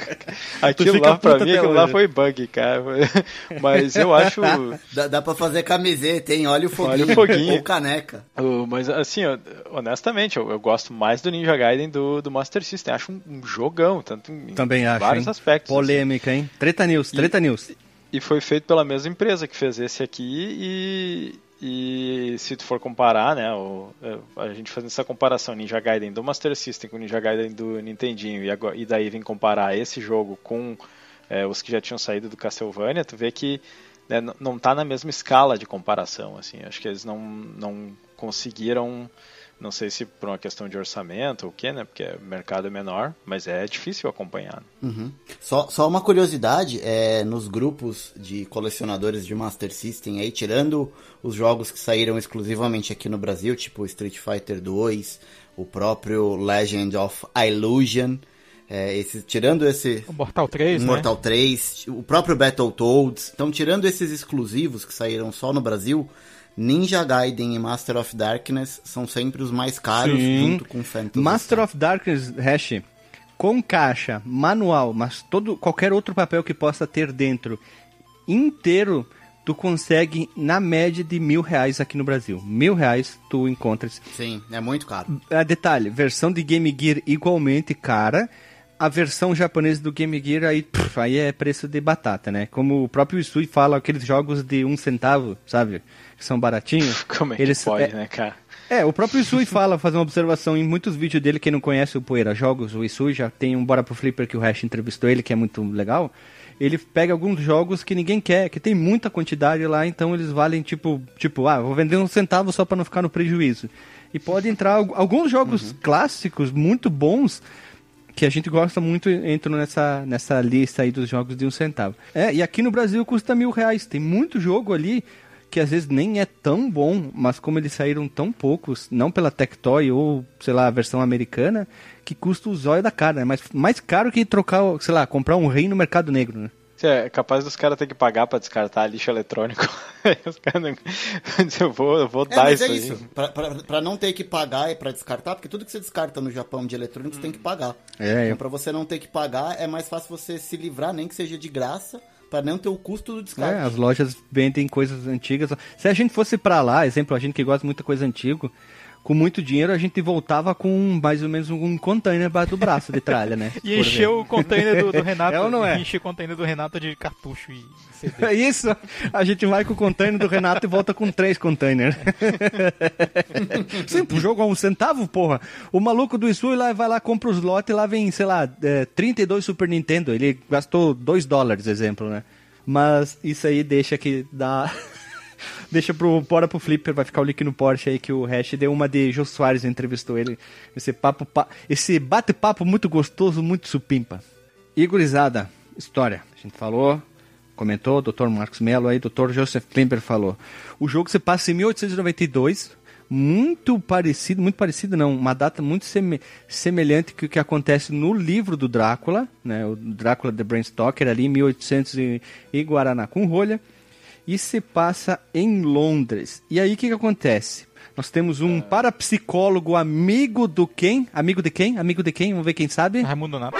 aquilo 0.62 0.98
lá 0.98 1.18
pra 1.18 1.38
mim, 1.38 1.52
aquilo 1.52 1.72
lá 1.74 1.86
foi 1.86 2.08
bug, 2.08 2.46
cara. 2.46 2.82
Mas 3.60 3.94
eu 3.94 4.12
acho. 4.14 4.40
Dá, 4.90 5.06
dá 5.06 5.22
pra 5.22 5.34
fazer 5.34 5.62
camiseta, 5.62 6.32
hein? 6.32 6.46
Olha 6.46 6.66
o 6.66 6.70
foguinho. 6.70 7.04
Olha 7.04 7.12
o 7.12 7.14
foguinho. 7.14 7.54
Ou 7.56 7.62
caneca. 7.62 8.24
mas 8.66 8.88
assim, 8.88 9.20
honestamente, 9.70 10.38
eu, 10.38 10.50
eu, 10.50 10.58
gosto 10.58 10.94
mais 10.94 11.20
do 11.20 11.30
Ninja 11.30 11.54
Gaiden 11.54 11.90
do, 11.90 12.22
do 12.22 12.30
Master 12.30 12.64
System. 12.64 12.94
Acho 12.94 13.12
um, 13.12 13.20
um 13.28 13.46
jogão, 13.46 14.00
tanto 14.00 14.32
em, 14.32 14.54
Também 14.54 14.86
acho, 14.86 15.00
vários 15.00 15.26
hein? 15.26 15.30
aspectos. 15.30 15.70
Assim. 15.70 15.80
Polêmica, 15.80 16.30
assim. 16.30 16.40
hein? 16.40 16.50
Treta 16.58 16.86
News, 16.86 17.10
Treta 17.10 17.36
e, 17.36 17.40
News. 17.42 17.70
E 18.14 18.18
foi 18.18 18.40
feito 18.40 18.64
pela 18.64 18.82
mesma 18.82 19.10
empresa 19.10 19.46
que 19.46 19.54
fez 19.54 19.78
esse 19.78 20.02
aqui 20.02 20.24
e, 20.24 21.34
e 21.66 22.36
se 22.38 22.56
tu 22.56 22.62
for 22.62 22.78
comparar, 22.78 23.34
né, 23.34 23.50
o, 23.54 23.90
é, 24.02 24.18
a 24.36 24.52
gente 24.52 24.70
fazendo 24.70 24.88
essa 24.88 25.02
comparação 25.02 25.54
Ninja 25.54 25.80
Gaiden 25.80 26.12
do 26.12 26.22
Master 26.22 26.54
System 26.54 26.90
com 26.90 26.98
Ninja 26.98 27.18
Gaiden 27.18 27.52
do 27.52 27.80
Nintendinho 27.80 28.44
e, 28.44 28.50
agora, 28.50 28.76
e 28.76 28.84
daí 28.84 29.08
vem 29.08 29.22
comparar 29.22 29.74
esse 29.74 29.98
jogo 29.98 30.38
com 30.42 30.76
é, 31.30 31.46
os 31.46 31.62
que 31.62 31.72
já 31.72 31.80
tinham 31.80 31.96
saído 31.96 32.28
do 32.28 32.36
Castlevania, 32.36 33.02
tu 33.02 33.16
vê 33.16 33.32
que 33.32 33.62
né, 34.06 34.20
não 34.38 34.58
está 34.58 34.74
na 34.74 34.84
mesma 34.84 35.08
escala 35.08 35.56
de 35.56 35.64
comparação, 35.64 36.36
assim, 36.36 36.58
acho 36.64 36.78
que 36.82 36.86
eles 36.86 37.02
não, 37.02 37.18
não 37.18 37.96
conseguiram 38.14 39.08
não 39.64 39.72
sei 39.72 39.88
se 39.88 40.04
por 40.04 40.28
uma 40.28 40.36
questão 40.36 40.68
de 40.68 40.76
orçamento 40.76 41.44
ou 41.44 41.48
o 41.48 41.52
que, 41.52 41.72
né? 41.72 41.84
Porque 41.84 42.04
o 42.04 42.20
mercado 42.20 42.66
é 42.66 42.70
menor, 42.70 43.14
mas 43.24 43.48
é 43.48 43.64
difícil 43.64 44.10
acompanhar. 44.10 44.62
Uhum. 44.82 45.10
Só, 45.40 45.68
só 45.70 45.88
uma 45.88 46.02
curiosidade, 46.02 46.82
é, 46.82 47.24
nos 47.24 47.48
grupos 47.48 48.12
de 48.14 48.44
colecionadores 48.44 49.24
de 49.24 49.34
Master 49.34 49.72
System, 49.72 50.20
aí, 50.20 50.30
tirando 50.30 50.92
os 51.22 51.34
jogos 51.34 51.70
que 51.70 51.78
saíram 51.78 52.18
exclusivamente 52.18 52.92
aqui 52.92 53.08
no 53.08 53.16
Brasil, 53.16 53.56
tipo 53.56 53.86
Street 53.86 54.18
Fighter 54.18 54.60
2, 54.60 55.18
o 55.56 55.64
próprio 55.64 56.36
Legend 56.36 56.94
of 56.98 57.24
Illusion, 57.34 58.18
é, 58.68 58.94
esse, 58.98 59.22
tirando 59.22 59.66
esse. 59.66 60.04
O 60.06 60.12
Mortal 60.12 60.46
3, 60.46 60.84
Mortal 60.84 61.14
né? 61.14 61.20
3, 61.22 61.86
o 61.88 62.02
próprio 62.02 62.36
Battletoads. 62.36 63.32
Então, 63.34 63.50
tirando 63.50 63.86
esses 63.86 64.10
exclusivos 64.10 64.84
que 64.84 64.92
saíram 64.92 65.32
só 65.32 65.54
no 65.54 65.60
Brasil, 65.62 66.06
Ninja 66.56 67.02
Gaiden 67.02 67.54
e 67.54 67.58
Master 67.58 67.96
of 67.96 68.14
Darkness 68.14 68.80
são 68.84 69.06
sempre 69.06 69.42
os 69.42 69.50
mais 69.50 69.78
caros, 69.78 70.18
Sim. 70.18 70.38
junto 70.38 70.64
com 70.64 70.82
Phantasy. 70.84 71.18
Master 71.18 71.60
of 71.60 71.76
Darkness, 71.76 72.32
Hash, 72.36 72.82
com 73.36 73.62
caixa, 73.62 74.22
manual, 74.24 74.92
mas 74.92 75.22
todo 75.22 75.56
qualquer 75.56 75.92
outro 75.92 76.14
papel 76.14 76.44
que 76.44 76.54
possa 76.54 76.86
ter 76.86 77.12
dentro, 77.12 77.58
inteiro, 78.26 79.06
tu 79.44 79.54
consegue 79.54 80.30
na 80.36 80.58
média 80.60 81.04
de 81.04 81.20
mil 81.20 81.40
reais 81.42 81.80
aqui 81.80 81.96
no 81.96 82.04
Brasil. 82.04 82.40
Mil 82.44 82.74
reais 82.74 83.18
tu 83.28 83.48
encontras. 83.48 84.00
Sim, 84.16 84.42
é 84.50 84.60
muito 84.60 84.86
caro. 84.86 85.20
Ah, 85.30 85.42
detalhe, 85.42 85.90
versão 85.90 86.32
de 86.32 86.42
Game 86.42 86.74
Gear 86.78 87.02
igualmente 87.06 87.74
cara. 87.74 88.28
A 88.78 88.88
versão 88.88 89.34
japonesa 89.34 89.80
do 89.80 89.92
Game 89.92 90.20
Gear 90.22 90.44
aí, 90.44 90.62
pff, 90.62 91.00
aí 91.00 91.16
é 91.16 91.32
preço 91.32 91.68
de 91.68 91.80
batata, 91.80 92.32
né? 92.32 92.46
Como 92.46 92.84
o 92.84 92.88
próprio 92.88 93.18
Isui 93.18 93.46
fala, 93.46 93.76
aqueles 93.76 94.04
jogos 94.04 94.42
de 94.42 94.64
um 94.64 94.76
centavo, 94.76 95.38
sabe? 95.46 95.80
que 96.16 96.24
são 96.24 96.40
baratinhos. 96.40 97.02
Como 97.08 97.34
é 97.34 97.36
que 97.36 97.42
eles, 97.42 97.62
pode, 97.62 97.84
é, 97.84 97.88
né, 97.88 98.06
cara? 98.06 98.34
É, 98.68 98.84
o 98.84 98.92
próprio 98.92 99.20
Isui 99.20 99.44
fala, 99.44 99.78
faz 99.78 99.94
uma 99.94 100.02
observação 100.02 100.56
em 100.56 100.64
muitos 100.64 100.96
vídeos 100.96 101.22
dele, 101.22 101.38
quem 101.38 101.52
não 101.52 101.60
conhece 101.60 101.98
o 101.98 102.02
Poeira 102.02 102.34
Jogos, 102.34 102.74
o 102.74 102.82
Isui 102.82 103.12
já 103.12 103.28
tem 103.28 103.54
um 103.54 103.64
Bora 103.64 103.82
pro 103.82 103.94
Flipper 103.94 104.26
que 104.26 104.36
o 104.36 104.40
Hash 104.40 104.64
entrevistou 104.64 105.08
ele, 105.08 105.22
que 105.22 105.32
é 105.32 105.36
muito 105.36 105.62
legal. 105.62 106.10
Ele 106.58 106.78
pega 106.78 107.12
alguns 107.12 107.40
jogos 107.40 107.82
que 107.82 107.94
ninguém 107.94 108.20
quer, 108.20 108.48
que 108.48 108.60
tem 108.60 108.74
muita 108.74 109.10
quantidade 109.10 109.66
lá, 109.66 109.86
então 109.86 110.14
eles 110.14 110.30
valem 110.30 110.62
tipo, 110.62 111.02
tipo, 111.18 111.48
ah, 111.48 111.60
vou 111.60 111.74
vender 111.74 111.96
um 111.96 112.06
centavo 112.06 112.52
só 112.52 112.64
para 112.64 112.76
não 112.76 112.84
ficar 112.84 113.02
no 113.02 113.10
prejuízo. 113.10 113.68
E 114.14 114.20
pode 114.20 114.48
entrar 114.48 114.74
alguns 114.74 115.30
jogos 115.30 115.70
uhum. 115.70 115.76
clássicos 115.82 116.52
muito 116.52 116.88
bons 116.88 117.42
que 118.14 118.24
a 118.24 118.30
gente 118.30 118.48
gosta 118.48 118.80
muito 118.80 119.10
entram 119.10 119.56
nessa, 119.56 120.04
nessa 120.06 120.40
lista 120.40 120.82
aí 120.82 120.90
dos 120.90 121.08
jogos 121.08 121.36
de 121.36 121.44
um 121.44 121.50
centavo. 121.50 121.96
É, 122.14 122.32
e 122.32 122.42
aqui 122.42 122.62
no 122.62 122.70
Brasil 122.70 123.04
custa 123.04 123.34
mil 123.34 123.50
reais. 123.50 123.86
Tem 123.86 124.00
muito 124.00 124.40
jogo 124.40 124.72
ali 124.72 125.04
que 125.50 125.60
às 125.60 125.70
vezes 125.70 125.88
nem 125.88 126.20
é 126.20 126.24
tão 126.24 126.68
bom, 126.68 127.10
mas 127.14 127.38
como 127.38 127.60
eles 127.60 127.72
saíram 127.72 128.08
tão 128.08 128.32
poucos, 128.32 128.88
não 128.90 129.08
pela 129.08 129.30
Tectoy 129.30 129.90
ou, 129.92 130.24
sei 130.40 130.52
lá, 130.52 130.66
a 130.66 130.70
versão 130.70 131.00
americana, 131.00 131.68
que 132.04 132.12
custa 132.12 132.48
o 132.48 132.56
zóio 132.56 132.82
da 132.82 132.90
cara, 132.90 133.18
né? 133.18 133.24
Mais, 133.24 133.40
mais 133.52 133.78
caro 133.78 134.10
que 134.10 134.24
trocar, 134.24 134.62
sei 134.80 134.92
lá, 134.92 135.06
comprar 135.06 135.36
um 135.36 135.46
rei 135.46 135.68
no 135.68 135.76
mercado 135.76 136.10
negro, 136.10 136.40
né? 136.40 136.50
É 136.86 137.08
capaz 137.10 137.44
dos 137.44 137.56
caras 137.56 137.78
ter 137.78 137.86
que 137.86 137.94
pagar 137.94 138.26
para 138.26 138.38
descartar 138.38 138.86
lixo 138.86 139.10
eletrônico. 139.10 139.66
Os 140.26 140.38
caras 140.38 140.62
não... 140.62 140.70
eu 141.66 141.72
vou, 141.72 141.98
eu 141.98 142.08
vou 142.08 142.26
é, 142.30 142.34
dar 142.34 142.52
isso, 142.52 142.64
é 142.64 142.68
isso. 142.68 143.08
Pra, 143.14 143.28
pra, 143.28 143.54
pra, 143.54 143.80
não 143.80 143.96
ter 143.96 144.12
que 144.12 144.24
pagar 144.24 144.70
e 144.70 144.74
para 144.74 144.92
descartar, 144.92 145.34
porque 145.34 145.48
tudo 145.48 145.64
que 145.64 145.70
você 145.70 145.80
descarta 145.80 146.20
no 146.20 146.30
Japão 146.30 146.66
de 146.66 146.74
eletrônicos 146.74 147.18
hum. 147.18 147.22
tem 147.22 147.32
que 147.32 147.38
pagar. 147.38 147.74
É, 147.98 148.26
então, 148.26 148.36
para 148.36 148.48
você 148.48 148.70
não 148.70 148.84
ter 148.84 148.98
que 148.98 149.08
pagar, 149.08 149.60
é 149.60 149.66
mais 149.66 149.88
fácil 149.88 150.08
você 150.08 150.38
se 150.38 150.56
livrar, 150.56 150.92
nem 150.92 151.08
que 151.08 151.14
seja 151.14 151.38
de 151.38 151.48
graça, 151.48 152.00
para 152.30 152.42
não 152.42 152.58
ter 152.58 152.68
o 152.68 152.76
custo 152.76 153.14
do 153.14 153.22
descarte. 153.22 153.54
É, 153.54 153.60
as 153.60 153.76
lojas 153.76 154.16
vendem 154.30 154.66
coisas 154.66 155.06
antigas. 155.06 155.50
Se 155.76 155.88
a 155.88 155.92
gente 155.92 156.12
fosse 156.12 156.36
para 156.36 156.60
lá, 156.62 156.86
exemplo, 156.86 157.16
a 157.16 157.20
gente 157.20 157.34
que 157.34 157.44
gosta 157.44 157.60
de 157.60 157.66
muita 157.66 157.84
coisa 157.84 158.04
antiga, 158.04 158.50
com 159.04 159.12
muito 159.12 159.42
dinheiro 159.42 159.70
a 159.70 159.76
gente 159.76 160.00
voltava 160.00 160.54
com 160.54 160.98
mais 161.00 161.22
ou 161.22 161.28
menos 161.28 161.50
um 161.50 161.76
container 161.76 162.30
baixo 162.30 162.50
do 162.52 162.56
braço 162.56 162.90
de 162.90 163.02
tralha, 163.02 163.36
né? 163.36 163.52
e 163.62 163.78
encheu 163.78 164.20
o 164.20 164.24
container 164.24 164.82
do, 164.82 164.90
do 164.90 165.02
Renato. 165.02 165.34
É 165.34 165.40
ou 165.40 165.50
não 165.50 165.64
é? 165.64 165.78
Enche 165.78 165.96
o 165.96 166.00
container 166.00 166.34
do 166.36 166.44
Renato 166.44 166.78
de 166.80 166.94
cartucho 166.96 167.52
e 167.52 167.64
CD. 167.92 168.24
É 168.24 168.32
isso. 168.48 168.74
A 169.12 169.24
gente 169.24 169.44
vai 169.46 169.64
com 169.64 169.74
o 169.74 169.76
container 169.76 170.18
do 170.18 170.26
Renato 170.26 170.64
e 170.64 170.68
volta 170.68 170.94
com 170.94 171.10
três 171.10 171.36
containers. 171.36 171.96
Sim, 173.86 174.06
o 174.10 174.20
jogo 174.20 174.40
a 174.42 174.46
um 174.46 174.54
centavo, 174.54 175.06
porra. 175.08 175.40
O 175.72 175.80
maluco 175.80 176.16
do 176.16 176.28
Isu 176.28 176.54
lá 176.54 176.72
vai 176.72 176.88
lá, 176.88 177.00
compra 177.00 177.28
os 177.28 177.42
lotes 177.42 177.70
e 177.70 177.76
lá 177.76 177.86
vem, 177.86 178.10
sei 178.10 178.26
lá, 178.26 178.48
é, 178.62 178.84
32 178.84 179.44
Super 179.44 179.68
Nintendo. 179.68 180.14
Ele 180.14 180.38
gastou 180.48 180.94
2 180.94 181.26
dólares, 181.26 181.66
exemplo, 181.66 182.08
né? 182.08 182.22
Mas 182.64 183.18
isso 183.22 183.46
aí 183.46 183.62
deixa 183.62 183.98
que 183.98 184.24
dá 184.32 184.72
deixa 185.74 185.92
pro 185.92 186.20
bora 186.20 186.46
pro 186.46 186.58
Flipper, 186.58 186.94
vai 186.94 187.04
ficar 187.04 187.20
o 187.20 187.24
link 187.24 187.42
no 187.42 187.52
Porsche 187.52 187.90
aí 187.90 187.98
que 187.98 188.12
o 188.12 188.24
Hash 188.24 188.54
deu 188.54 188.72
uma 188.72 188.88
de 188.88 189.10
Jô 189.10 189.24
Soares 189.24 189.64
entrevistou 189.64 190.16
ele. 190.16 190.38
Esse 190.74 190.92
papo, 190.92 191.26
pa, 191.26 191.48
esse 191.68 191.98
bate-papo 191.98 192.64
muito 192.64 192.88
gostoso, 192.88 193.42
muito 193.42 193.68
supimpa. 193.68 194.22
Igorizada, 194.76 195.50
história. 195.76 196.22
A 196.32 196.40
gente 196.40 196.56
falou, 196.56 197.02
comentou, 197.56 198.00
Dr. 198.00 198.28
Marcos 198.28 198.60
Mello 198.60 198.88
aí, 198.88 198.98
Dr. 198.98 199.32
Joseph 199.32 199.64
Klimper 199.66 200.00
falou. 200.00 200.36
O 200.78 200.88
jogo 200.88 201.10
se 201.10 201.18
passa 201.18 201.50
em 201.50 201.54
1892, 201.54 202.70
muito 203.10 203.78
parecido, 203.80 204.40
muito 204.40 204.54
parecido 204.54 204.96
não, 204.96 205.14
uma 205.14 205.34
data 205.34 205.60
muito 205.60 205.84
seme, 205.84 206.20
semelhante 206.48 207.14
que 207.14 207.26
o 207.26 207.28
que 207.28 207.38
acontece 207.38 207.92
no 207.92 208.14
livro 208.14 208.56
do 208.56 208.68
Drácula, 208.68 209.28
né, 209.44 209.66
o 209.66 209.74
Drácula 209.76 210.32
de 210.32 210.42
Bram 210.42 210.62
Stoker 210.62 211.08
ali 211.08 211.26
em 211.26 211.28
1800 211.28 211.94
e, 211.98 212.22
e 212.52 212.62
Guaraná 212.62 213.06
com 213.06 213.26
rolha 213.26 213.60
e 214.26 214.38
se 214.38 214.60
passa 214.60 215.20
em 215.32 215.62
Londres. 215.62 216.42
E 216.50 216.58
aí 216.58 216.74
o 216.74 216.76
que, 216.76 216.88
que 216.88 216.94
acontece? 216.94 217.66
Nós 217.96 218.10
temos 218.10 218.40
um 218.40 218.60
parapsicólogo 218.60 219.76
amigo 219.76 220.48
do 220.48 220.66
quem? 220.66 221.08
Amigo 221.12 221.40
de 221.40 221.50
quem? 221.50 221.78
Amigo 221.78 222.02
de 222.02 222.10
quem? 222.10 222.32
Vamos 222.32 222.46
ver 222.46 222.54
quem 222.54 222.68
sabe? 222.68 223.02
Raimundo 223.02 223.38
Nato. 223.38 223.58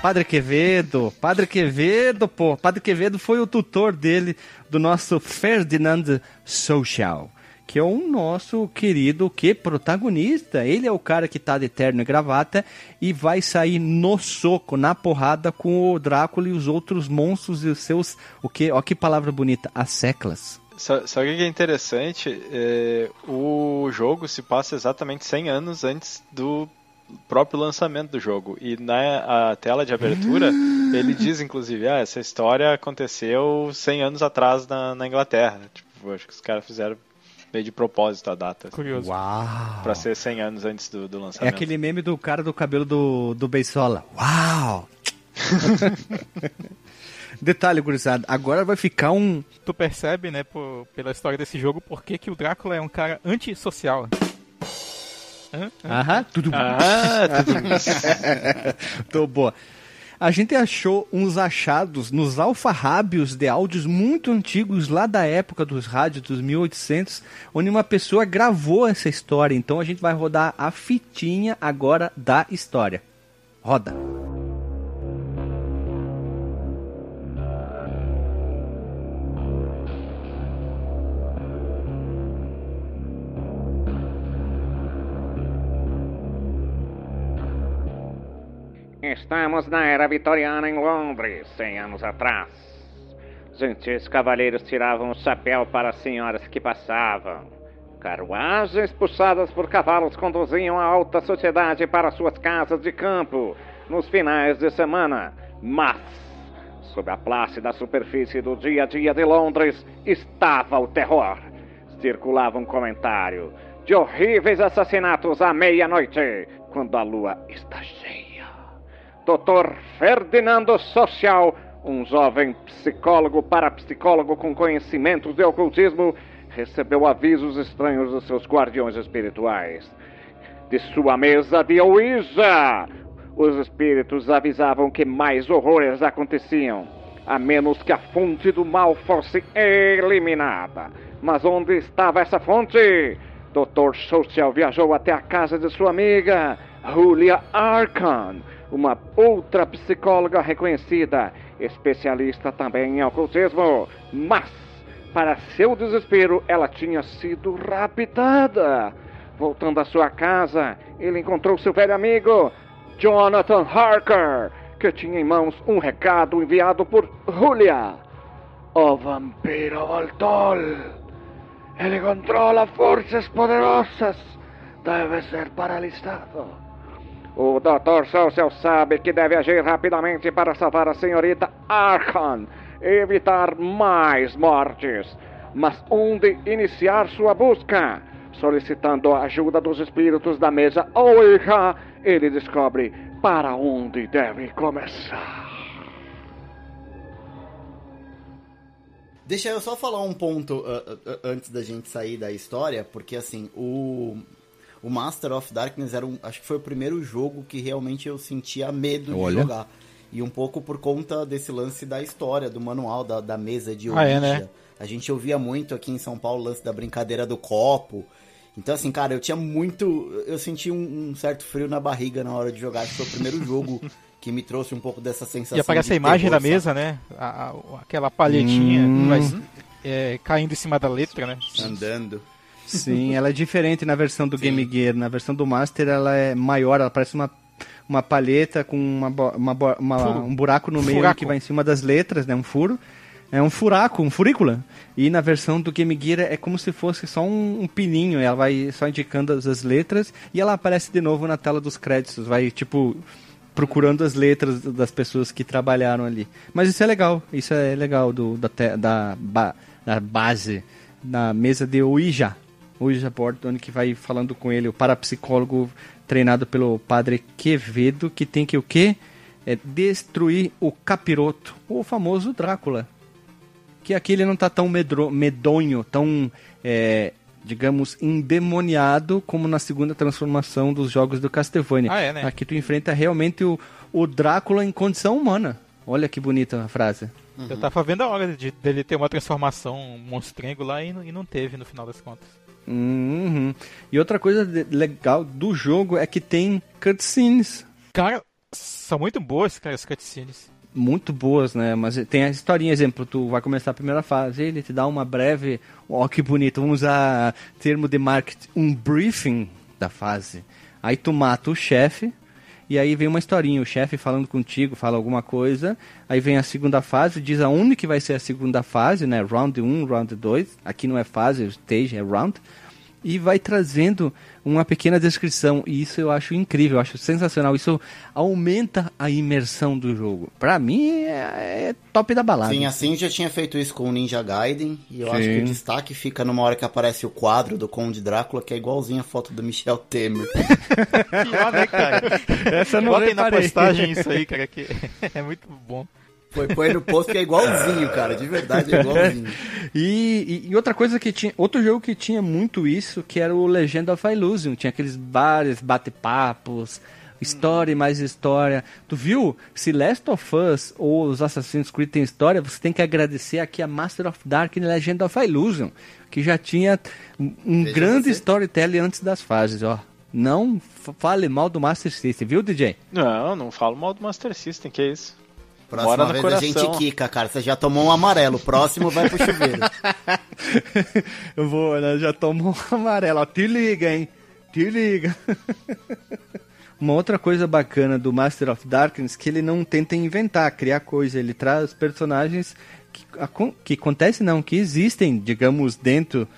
Padre 0.00 0.24
Quevedo, 0.24 1.12
Padre 1.20 1.46
Quevedo, 1.46 2.28
pô. 2.28 2.56
Padre 2.56 2.80
Quevedo 2.80 3.18
foi 3.18 3.40
o 3.40 3.46
tutor 3.46 3.92
dele, 3.92 4.36
do 4.70 4.78
nosso 4.78 5.18
Ferdinand 5.18 6.20
Social 6.44 7.30
que 7.66 7.78
é 7.78 7.82
o 7.82 8.08
nosso 8.08 8.68
querido 8.68 9.28
que 9.28 9.54
protagonista. 9.54 10.64
Ele 10.64 10.86
é 10.86 10.92
o 10.92 10.98
cara 10.98 11.26
que 11.26 11.38
tá 11.38 11.58
de 11.58 11.68
terno 11.68 12.00
e 12.00 12.04
gravata 12.04 12.64
e 13.00 13.12
vai 13.12 13.42
sair 13.42 13.78
no 13.78 14.18
soco, 14.18 14.76
na 14.76 14.94
porrada 14.94 15.50
com 15.50 15.92
o 15.92 15.98
Drácula 15.98 16.48
e 16.48 16.52
os 16.52 16.68
outros 16.68 17.08
monstros 17.08 17.64
e 17.64 17.68
os 17.68 17.80
seus. 17.80 18.16
O 18.42 18.48
que? 18.48 18.70
Ó, 18.70 18.80
que 18.80 18.94
palavra 18.94 19.32
bonita, 19.32 19.70
as 19.74 19.90
seclas. 19.90 20.60
Sabe 20.76 21.32
o 21.32 21.36
que 21.36 21.42
é 21.42 21.46
interessante? 21.46 22.42
É, 22.52 23.10
o 23.26 23.88
jogo 23.90 24.28
se 24.28 24.42
passa 24.42 24.74
exatamente 24.74 25.24
100 25.24 25.48
anos 25.48 25.84
antes 25.84 26.22
do 26.30 26.68
próprio 27.26 27.58
lançamento 27.58 28.10
do 28.10 28.20
jogo. 28.20 28.58
E 28.60 28.76
na 28.76 29.56
tela 29.56 29.86
de 29.86 29.94
abertura, 29.94 30.52
ele 30.92 31.14
diz, 31.14 31.40
inclusive, 31.40 31.88
ah, 31.88 31.98
essa 31.98 32.20
história 32.20 32.74
aconteceu 32.74 33.70
100 33.72 34.02
anos 34.02 34.22
atrás 34.22 34.66
na, 34.66 34.94
na 34.94 35.06
Inglaterra. 35.06 35.60
Tipo, 35.72 36.12
acho 36.12 36.26
que 36.26 36.34
os 36.34 36.40
caras 36.42 36.66
fizeram 36.66 36.96
meio 37.56 37.64
de 37.64 37.72
propósito 37.72 38.30
a 38.30 38.34
data. 38.34 38.68
Curioso. 38.70 39.08
Uau! 39.08 39.80
Pra 39.82 39.94
ser 39.94 40.14
100 40.14 40.40
anos 40.42 40.64
antes 40.64 40.88
do, 40.88 41.08
do 41.08 41.18
lançamento. 41.18 41.50
É 41.52 41.54
aquele 41.54 41.78
meme 41.78 42.02
do 42.02 42.16
cara 42.18 42.42
do 42.42 42.52
cabelo 42.52 42.84
do, 42.84 43.34
do 43.34 43.48
Beisola. 43.48 44.04
Uau! 44.16 44.88
Detalhe, 47.40 47.80
gurizada, 47.82 48.24
agora 48.28 48.64
vai 48.64 48.76
ficar 48.76 49.12
um. 49.12 49.42
Tu 49.64 49.74
percebe, 49.74 50.30
né, 50.30 50.42
por, 50.42 50.86
pela 50.94 51.10
história 51.10 51.36
desse 51.36 51.58
jogo, 51.58 51.80
por 51.82 52.02
que, 52.02 52.16
que 52.16 52.30
o 52.30 52.36
Drácula 52.36 52.76
é 52.76 52.80
um 52.80 52.88
cara 52.88 53.20
antissocial. 53.24 54.08
Aham, 55.84 56.24
tudo 56.24 56.50
Ah, 56.52 57.42
tudo 57.44 57.60
Tô 59.10 59.26
boa. 59.26 59.54
A 60.18 60.30
gente 60.30 60.54
achou 60.54 61.06
uns 61.12 61.36
achados 61.36 62.10
nos 62.10 62.38
alfarrábios 62.38 63.36
de 63.36 63.48
áudios 63.48 63.84
muito 63.84 64.30
antigos 64.30 64.88
lá 64.88 65.06
da 65.06 65.24
época 65.24 65.64
dos 65.64 65.86
rádios 65.86 66.22
dos 66.22 66.40
1800, 66.40 67.22
onde 67.52 67.68
uma 67.68 67.84
pessoa 67.84 68.24
gravou 68.24 68.86
essa 68.86 69.08
história. 69.08 69.54
Então 69.54 69.78
a 69.78 69.84
gente 69.84 70.00
vai 70.00 70.14
rodar 70.14 70.54
a 70.56 70.70
fitinha 70.70 71.56
agora 71.60 72.10
da 72.16 72.46
história. 72.50 73.02
Roda. 73.62 74.25
Estamos 89.12 89.68
na 89.68 89.84
era 89.84 90.08
vitoriana 90.08 90.68
em 90.68 90.74
Londres, 90.74 91.46
100 91.56 91.78
anos 91.78 92.02
atrás. 92.02 92.48
Gentis 93.52 94.08
cavaleiros 94.08 94.64
tiravam 94.64 95.10
o 95.10 95.14
chapéu 95.14 95.64
para 95.66 95.90
as 95.90 95.96
senhoras 95.96 96.46
que 96.48 96.60
passavam. 96.60 97.46
Carruagens 98.00 98.92
puxadas 98.92 99.52
por 99.52 99.68
cavalos 99.68 100.16
conduziam 100.16 100.76
a 100.76 100.82
alta 100.82 101.20
sociedade 101.20 101.86
para 101.86 102.10
suas 102.10 102.36
casas 102.38 102.80
de 102.80 102.90
campo 102.90 103.56
nos 103.88 104.08
finais 104.08 104.58
de 104.58 104.70
semana. 104.70 105.32
Mas, 105.62 106.00
sob 106.92 107.08
a 107.08 107.16
plácida 107.16 107.72
superfície 107.72 108.42
do 108.42 108.56
dia 108.56 108.82
a 108.82 108.86
dia 108.86 109.14
de 109.14 109.24
Londres, 109.24 109.86
estava 110.04 110.80
o 110.80 110.88
terror. 110.88 111.38
Circulava 112.00 112.58
um 112.58 112.64
comentário 112.64 113.54
de 113.84 113.94
horríveis 113.94 114.60
assassinatos 114.60 115.40
à 115.40 115.54
meia-noite, 115.54 116.48
quando 116.72 116.96
a 116.96 117.04
lua 117.04 117.38
está 117.48 117.80
cheia. 117.82 118.25
Dr. 119.26 119.74
Ferdinando 119.98 120.78
Social, 120.78 121.52
um 121.84 122.06
jovem 122.06 122.54
psicólogo 122.64 123.42
parapsicólogo 123.42 124.36
com 124.36 124.54
conhecimentos 124.54 125.34
de 125.34 125.42
ocultismo, 125.42 126.14
recebeu 126.48 127.04
avisos 127.04 127.56
estranhos 127.56 128.12
dos 128.12 128.24
seus 128.24 128.46
guardiões 128.46 128.94
espirituais. 128.94 129.92
De 130.70 130.78
sua 130.78 131.16
mesa 131.16 131.64
de 131.64 131.80
Ouija, 131.80 132.88
os 133.36 133.56
espíritos 133.56 134.30
avisavam 134.30 134.92
que 134.92 135.04
mais 135.04 135.50
horrores 135.50 136.02
aconteciam, 136.02 136.86
a 137.26 137.36
menos 137.36 137.82
que 137.82 137.92
a 137.92 137.98
fonte 137.98 138.52
do 138.52 138.64
mal 138.64 138.94
fosse 138.94 139.42
eliminada. 139.56 140.92
Mas 141.20 141.44
onde 141.44 141.78
estava 141.78 142.20
essa 142.20 142.38
fonte? 142.38 143.18
Dr. 143.52 143.96
Social 144.08 144.52
viajou 144.52 144.94
até 144.94 145.10
a 145.10 145.20
casa 145.20 145.58
de 145.58 145.68
sua 145.70 145.90
amiga, 145.90 146.56
Julia 146.94 147.40
Arkan, 147.52 148.36
uma 148.70 148.98
outra 149.16 149.66
psicóloga 149.66 150.40
reconhecida, 150.40 151.32
especialista 151.60 152.52
também 152.52 152.98
em 152.98 153.04
ocultismo. 153.04 153.88
Mas, 154.12 154.50
para 155.12 155.36
seu 155.56 155.76
desespero, 155.76 156.42
ela 156.48 156.68
tinha 156.68 157.02
sido 157.02 157.54
raptada. 157.54 158.92
Voltando 159.38 159.80
à 159.80 159.84
sua 159.84 160.10
casa, 160.10 160.78
ele 160.98 161.20
encontrou 161.20 161.58
seu 161.58 161.72
velho 161.72 161.94
amigo, 161.94 162.50
Jonathan 162.98 163.62
Harker, 163.62 164.50
que 164.80 164.90
tinha 164.92 165.20
em 165.20 165.24
mãos 165.24 165.54
um 165.66 165.78
recado 165.78 166.42
enviado 166.42 166.84
por 166.86 167.08
Julia. 167.28 167.94
O 168.74 168.96
vampiro 168.96 169.86
voltou. 169.86 170.56
Ele 171.78 172.00
controla 172.00 172.66
forças 172.68 173.28
poderosas. 173.28 174.16
Deve 174.82 175.22
ser 175.22 175.50
paralisado. 175.50 176.65
O 177.36 177.60
Dr. 177.60 178.06
Social 178.06 178.50
sabe 178.50 178.98
que 179.00 179.12
deve 179.12 179.36
agir 179.36 179.62
rapidamente 179.62 180.32
para 180.32 180.54
salvar 180.54 180.88
a 180.88 180.94
senhorita 180.94 181.50
Arkan 181.68 182.46
e 182.80 183.02
evitar 183.02 183.54
mais 183.56 184.34
mortes. 184.36 185.06
Mas 185.54 185.84
onde 185.90 186.38
iniciar 186.46 187.08
sua 187.10 187.34
busca? 187.34 188.00
Solicitando 188.40 189.12
a 189.12 189.24
ajuda 189.24 189.60
dos 189.60 189.78
espíritos 189.80 190.38
da 190.38 190.50
mesa 190.50 190.88
Ouija, 190.94 191.76
ele 192.02 192.30
descobre 192.30 192.92
para 193.20 193.54
onde 193.54 194.06
deve 194.06 194.48
começar. 194.52 195.46
Deixa 199.26 199.50
eu 199.50 199.60
só 199.60 199.76
falar 199.76 200.02
um 200.02 200.14
ponto 200.14 200.60
uh, 200.60 200.94
uh, 200.94 201.20
antes 201.24 201.50
da 201.50 201.62
gente 201.62 201.88
sair 201.88 202.16
da 202.16 202.30
história, 202.30 202.84
porque 202.84 203.16
assim, 203.16 203.50
o 203.56 204.16
o 204.86 204.90
Master 204.90 205.32
of 205.32 205.52
Darkness 205.52 205.94
era 205.94 206.06
um, 206.06 206.16
acho 206.22 206.40
que 206.40 206.46
foi 206.46 206.58
o 206.58 206.60
primeiro 206.60 207.02
jogo 207.02 207.42
que 207.42 207.60
realmente 207.60 208.08
eu 208.08 208.16
sentia 208.16 208.70
medo 208.70 209.18
Olha. 209.18 209.34
de 209.34 209.42
jogar. 209.42 209.68
E 210.12 210.22
um 210.22 210.28
pouco 210.28 210.60
por 210.60 210.78
conta 210.78 211.26
desse 211.26 211.50
lance 211.50 211.84
da 211.84 212.00
história, 212.00 212.48
do 212.48 212.60
manual, 212.60 213.02
da, 213.02 213.20
da 213.20 213.36
mesa 213.36 213.74
de 213.74 213.90
Ouija. 213.90 214.00
Ah, 214.00 214.08
é, 214.08 214.20
né? 214.20 214.48
A 214.78 214.86
gente 214.86 215.10
ouvia 215.10 215.40
muito 215.40 215.74
aqui 215.74 215.90
em 215.90 215.98
São 215.98 216.16
Paulo 216.16 216.40
o 216.40 216.44
lance 216.44 216.62
da 216.62 216.72
brincadeira 216.72 217.26
do 217.26 217.36
copo. 217.36 218.04
Então, 218.56 218.76
assim, 218.76 218.92
cara, 218.92 219.12
eu 219.12 219.18
tinha 219.18 219.34
muito. 219.34 220.22
Eu 220.24 220.38
senti 220.38 220.70
um, 220.70 221.10
um 221.10 221.16
certo 221.16 221.44
frio 221.44 221.66
na 221.66 221.80
barriga 221.80 222.22
na 222.22 222.32
hora 222.32 222.52
de 222.52 222.60
jogar. 222.60 222.82
Acho 222.82 222.92
que 222.92 222.96
foi 222.98 223.06
o 223.06 223.10
primeiro 223.10 223.44
jogo 223.44 223.82
que 224.20 224.30
me 224.30 224.40
trouxe 224.40 224.72
um 224.72 224.80
pouco 224.80 225.00
dessa 225.00 225.26
sensação. 225.26 225.58
E 225.58 225.60
aparece 225.60 225.94
a 225.94 225.96
imagem 225.96 226.30
terror, 226.30 226.40
da 226.40 226.48
mesa, 226.48 226.72
né? 226.72 227.00
A, 227.18 227.48
a, 227.48 227.80
aquela 227.80 228.08
palhetinha 228.08 228.82
hum. 228.82 229.08
vai, 229.08 229.20
é, 229.84 230.20
caindo 230.22 230.52
em 230.52 230.56
cima 230.56 230.78
da 230.78 230.88
letra, 230.88 231.26
né? 231.26 231.38
Andando. 231.60 232.22
Sim, 232.66 233.14
ela 233.16 233.30
é 233.30 233.32
diferente 233.32 233.84
na 233.84 233.94
versão 233.94 234.26
do 234.26 234.36
Sim. 234.36 234.44
Game 234.44 234.68
Gear. 234.70 234.94
Na 234.94 235.08
versão 235.08 235.34
do 235.34 235.46
Master 235.46 235.88
ela 235.88 236.14
é 236.14 236.34
maior, 236.34 236.80
ela 236.80 236.90
parece 236.90 237.14
uma, 237.14 237.30
uma 237.88 238.02
palheta 238.02 238.64
com 238.64 238.76
uma, 238.76 239.08
uma, 239.08 239.76
uma 239.78 240.18
um 240.18 240.34
buraco 240.34 240.70
no 240.70 240.82
meio 240.82 240.98
Furaco. 240.98 241.18
que 241.18 241.26
vai 241.26 241.36
em 241.36 241.40
cima 241.40 241.62
das 241.62 241.82
letras, 241.82 242.26
né? 242.26 242.34
Um 242.34 242.42
furo. 242.42 242.78
É 243.30 243.42
um 243.42 243.50
furaco, 243.50 244.02
um 244.02 244.10
furícula. 244.10 244.64
E 244.96 245.10
na 245.10 245.20
versão 245.20 245.60
do 245.60 245.72
Game 245.72 245.98
Gear 246.00 246.20
é 246.20 246.36
como 246.36 246.58
se 246.58 246.70
fosse 246.70 247.06
só 247.06 247.22
um, 247.22 247.62
um 247.62 247.66
pininho. 247.66 248.20
Ela 248.20 248.36
vai 248.36 248.70
só 248.72 248.88
indicando 248.88 249.32
as, 249.32 249.46
as 249.46 249.62
letras 249.62 250.14
e 250.32 250.40
ela 250.40 250.52
aparece 250.52 250.92
de 250.92 251.00
novo 251.00 251.26
na 251.26 251.36
tela 251.36 251.60
dos 251.60 251.76
créditos. 251.76 252.26
Vai, 252.26 252.50
tipo, 252.52 252.96
procurando 253.54 254.04
as 254.04 254.14
letras 254.14 254.60
das 254.60 254.92
pessoas 254.92 255.32
que 255.32 255.42
trabalharam 255.42 256.04
ali. 256.04 256.28
Mas 256.54 256.68
isso 256.68 256.82
é 256.84 256.86
legal. 256.86 257.20
Isso 257.32 257.52
é 257.52 257.74
legal 257.74 258.12
do, 258.12 258.36
da, 258.36 258.48
da, 258.76 259.16
da 259.84 260.00
base 260.00 260.62
da 261.02 261.32
mesa 261.34 261.66
de 261.66 261.82
Ouija 261.82 262.36
o 262.78 262.84
Ouija 262.84 263.10
Board, 263.10 263.58
que 263.58 263.70
vai 263.70 263.94
falando 263.94 264.34
com 264.34 264.52
ele, 264.52 264.68
o 264.68 264.72
parapsicólogo 264.72 265.70
treinado 266.06 266.46
pelo 266.46 266.78
padre 266.78 267.24
Quevedo, 267.36 268.10
que 268.10 268.24
tem 268.24 268.46
que 268.46 268.56
o 268.56 268.62
quê? 268.62 268.96
É 269.44 269.56
destruir 269.62 270.50
o 270.60 270.72
capiroto, 270.72 271.54
o 271.68 271.82
famoso 271.82 272.32
Drácula. 272.32 272.88
Que 273.82 273.94
aqui 273.94 274.12
ele 274.12 274.24
não 274.24 274.34
está 274.34 274.50
tão 274.50 274.68
medro, 274.68 275.10
medonho, 275.10 275.84
tão, 275.84 276.30
é, 276.64 277.12
digamos, 277.44 277.96
endemoniado 278.02 279.22
como 279.24 279.46
na 279.46 279.58
segunda 279.58 279.94
transformação 279.94 280.72
dos 280.72 280.90
jogos 280.90 281.20
do 281.20 281.30
Castlevania. 281.30 281.92
Ah, 281.92 282.00
é, 282.00 282.12
né? 282.12 282.24
Aqui 282.24 282.44
tu 282.44 282.54
enfrenta 282.54 282.92
realmente 282.92 283.44
o, 283.44 283.58
o 283.92 284.06
Drácula 284.06 284.64
em 284.64 284.72
condição 284.72 285.16
humana. 285.16 285.60
Olha 285.86 286.08
que 286.08 286.18
bonita 286.18 286.64
a 286.64 286.68
frase. 286.68 287.08
Uhum. 287.38 287.46
Eu 287.48 287.56
tava 287.56 287.82
vendo 287.84 288.02
a 288.02 288.08
hora 288.08 288.36
de, 288.36 288.50
dele 288.50 288.82
ter 288.82 288.96
uma 288.96 289.08
transformação 289.08 289.98
monstrengo 289.98 290.64
lá 290.64 290.82
e, 290.82 290.88
e 290.88 291.12
não 291.12 291.24
teve 291.24 291.56
no 291.56 291.64
final 291.64 291.86
das 291.86 292.00
contas. 292.00 292.28
Uhum. 292.66 293.54
E 293.92 293.98
outra 293.98 294.18
coisa 294.18 294.48
legal 294.70 295.24
do 295.24 295.54
jogo 295.54 295.96
é 295.96 296.06
que 296.06 296.20
tem 296.20 296.60
cutscenes. 296.80 297.64
Cara, 297.92 298.22
são 298.52 298.98
muito 298.98 299.20
boas, 299.20 299.58
cara, 299.58 299.74
as 299.74 299.84
cutscenes. 299.84 300.50
Muito 300.74 301.12
boas, 301.12 301.54
né? 301.54 301.74
Mas 301.74 301.96
tem 302.08 302.24
a 302.24 302.28
historinha, 302.28 302.72
exemplo, 302.72 303.06
tu 303.06 303.28
vai 303.28 303.40
começar 303.40 303.70
a 303.70 303.74
primeira 303.74 304.02
fase, 304.02 304.42
ele 304.42 304.62
te 304.62 304.72
dá 304.72 304.86
uma 304.86 305.04
breve. 305.04 305.60
Ó, 305.88 306.04
oh, 306.04 306.08
que 306.08 306.20
bonito, 306.20 306.60
vamos 306.60 306.80
usar 306.80 307.34
termo 307.58 307.88
de 307.88 307.98
marketing, 307.98 308.48
um 308.54 308.74
briefing 308.74 309.48
da 309.78 309.88
fase. 309.88 310.44
Aí 310.82 310.96
tu 310.96 311.12
mata 311.12 311.50
o 311.50 311.54
chefe, 311.54 312.12
e 312.68 312.78
aí 312.78 312.96
vem 312.96 313.08
uma 313.08 313.18
historinha, 313.18 313.62
o 313.62 313.66
chefe 313.66 313.96
falando 313.96 314.26
contigo, 314.26 314.74
fala 314.74 314.96
alguma 314.96 315.22
coisa, 315.22 315.76
aí 316.08 316.20
vem 316.20 316.36
a 316.36 316.42
segunda 316.42 316.82
fase, 316.82 317.20
diz 317.20 317.40
aonde 317.40 317.76
que 317.76 317.86
vai 317.86 318.00
ser 318.00 318.14
a 318.14 318.18
segunda 318.18 318.62
fase, 318.62 319.06
né? 319.06 319.22
Round 319.22 319.60
1, 319.60 319.84
round 319.84 320.14
2, 320.14 320.58
aqui 320.64 320.86
não 320.86 320.98
é 320.98 321.04
fase, 321.04 321.44
é 321.44 321.46
stage, 321.46 321.96
é 321.96 322.02
round 322.02 322.40
e 323.06 323.20
vai 323.20 323.38
trazendo 323.38 324.12
uma 324.46 324.64
pequena 324.64 325.00
descrição. 325.00 325.64
E 325.66 325.82
isso 325.82 326.00
eu 326.00 326.10
acho 326.10 326.32
incrível, 326.32 326.76
eu 326.76 326.80
acho 326.80 326.96
sensacional. 326.96 327.56
Isso 327.56 327.80
aumenta 328.14 328.92
a 328.96 329.10
imersão 329.10 329.76
do 329.76 329.94
jogo. 329.94 330.32
Pra 330.38 330.56
mim 330.58 331.00
é, 331.02 331.70
é 331.70 331.74
top 331.92 332.14
da 332.14 332.22
balada. 332.22 332.54
Sim, 332.54 332.64
assim 332.64 332.96
já 332.96 333.10
tinha 333.10 333.28
feito 333.28 333.58
isso 333.58 333.74
com 333.74 333.88
o 333.88 333.92
Ninja 333.92 334.22
Gaiden. 334.22 334.78
E 334.88 335.00
eu 335.00 335.08
Sim. 335.08 335.16
acho 335.16 335.28
que 335.28 335.38
o 335.38 335.44
destaque 335.44 335.94
fica 335.94 336.24
numa 336.24 336.42
hora 336.42 336.54
que 336.54 336.64
aparece 336.64 337.04
o 337.04 337.10
quadro 337.10 337.58
do 337.58 337.68
Conde 337.68 338.00
Drácula, 338.00 338.40
que 338.40 338.54
é 338.54 338.56
igualzinho 338.56 339.00
a 339.00 339.04
foto 339.04 339.32
do 339.32 339.42
Michel 339.42 339.78
Temer. 339.78 340.28
Pior, 341.10 341.52
né, 341.52 341.66
cara? 341.66 342.20
Essa 342.52 342.80
não 342.80 342.92
Botem 342.92 343.14
na 343.14 343.28
postagem 343.28 343.90
isso 343.90 344.08
aí, 344.08 344.24
cara, 344.24 344.46
que 344.46 344.68
é 345.12 345.22
muito 345.22 345.48
bom. 345.66 345.84
Põe, 346.36 346.48
põe 346.48 346.72
no 346.74 346.82
posto 346.82 347.10
que 347.10 347.18
é 347.18 347.22
igualzinho, 347.22 347.88
cara. 347.92 348.14
De 348.14 348.26
verdade, 348.26 348.74
é 348.74 348.80
igualzinho. 348.80 349.26
e, 349.74 350.42
e, 350.44 350.50
e, 350.50 350.56
outra 350.56 350.74
coisa 350.74 351.00
que 351.00 351.10
tinha. 351.10 351.32
Outro 351.36 351.62
jogo 351.62 351.80
que 351.80 351.94
tinha 351.94 352.20
muito 352.20 352.68
isso, 352.68 353.02
que 353.02 353.18
era 353.18 353.34
o 353.34 353.46
Legend 353.46 353.90
of 353.90 354.06
Illusion. 354.06 354.54
Tinha 354.54 354.68
aqueles 354.68 354.96
bares, 354.96 355.62
bate-papos, 355.62 356.80
História 357.20 357.72
e 357.72 357.74
mais 357.74 357.98
história. 357.98 358.62
Tu 358.86 358.94
viu? 358.94 359.36
Se 359.54 359.72
Last 359.72 360.10
of 360.10 360.36
Us 360.36 360.74
ou 360.76 361.06
os 361.06 361.22
Assassin's 361.22 361.70
Creed 361.70 361.90
tem 361.90 362.02
história, 362.02 362.42
você 362.42 362.60
tem 362.60 362.72
que 362.72 362.82
agradecer 362.82 363.38
aqui 363.38 363.62
a 363.62 363.66
Master 363.66 364.06
of 364.06 364.18
Dark 364.24 364.54
e 364.56 364.60
Legend 364.60 365.02
of 365.02 365.18
Illusion, 365.18 365.70
que 366.10 366.22
já 366.22 366.36
tinha 366.36 366.78
um 367.18 367.64
Veja 367.64 367.74
grande 367.74 368.04
você. 368.04 368.10
storytelling 368.10 368.78
antes 368.78 369.00
das 369.00 369.22
fases, 369.22 369.62
ó. 369.62 369.80
Não 370.12 370.60
fale 370.98 371.28
mal 371.28 371.48
do 371.48 371.60
Master 371.60 371.92
System, 371.92 372.28
viu, 372.28 372.42
DJ? 372.42 372.76
Não, 372.92 373.34
não 373.36 373.50
falo 373.50 373.76
mal 373.76 373.92
do 373.92 374.02
Master 374.02 374.34
System, 374.34 374.70
que 374.70 374.82
é 374.82 374.92
isso. 374.92 375.16
Próxima 375.68 375.96
Bora 375.96 376.12
vez 376.12 376.22
coração. 376.22 376.48
a 376.48 376.52
gente 376.64 376.78
quica, 376.78 377.08
cara. 377.08 377.28
Você 377.28 377.40
já 377.40 377.56
tomou 377.56 377.86
um 377.86 377.90
amarelo. 377.90 378.38
Próximo 378.38 378.90
vai 378.90 379.08
pro 379.08 379.18
chuveiro. 379.18 379.60
Eu 381.36 381.48
vou, 381.48 381.80
né? 381.80 381.98
Já 381.98 382.12
tomou 382.12 382.54
um 382.72 382.74
amarelo. 382.74 383.20
Ó, 383.20 383.26
te 383.26 383.46
liga, 383.46 383.92
hein? 383.92 384.08
Te 384.52 384.70
liga. 384.70 385.16
Uma 386.78 386.92
outra 386.92 387.18
coisa 387.18 387.46
bacana 387.46 387.98
do 387.98 388.12
Master 388.12 388.50
of 388.50 388.68
Darkness 388.68 389.16
que 389.16 389.28
ele 389.28 389.40
não 389.40 389.64
tenta 389.64 389.96
inventar, 389.96 390.50
criar 390.52 390.80
coisa. 390.80 391.18
Ele 391.18 391.34
traz 391.34 391.72
personagens 391.72 392.54
que, 392.92 393.06
que 393.64 393.74
acontecem, 393.74 394.26
não, 394.26 394.42
que 394.42 394.56
existem, 394.56 395.18
digamos, 395.18 395.74
dentro 395.76 396.28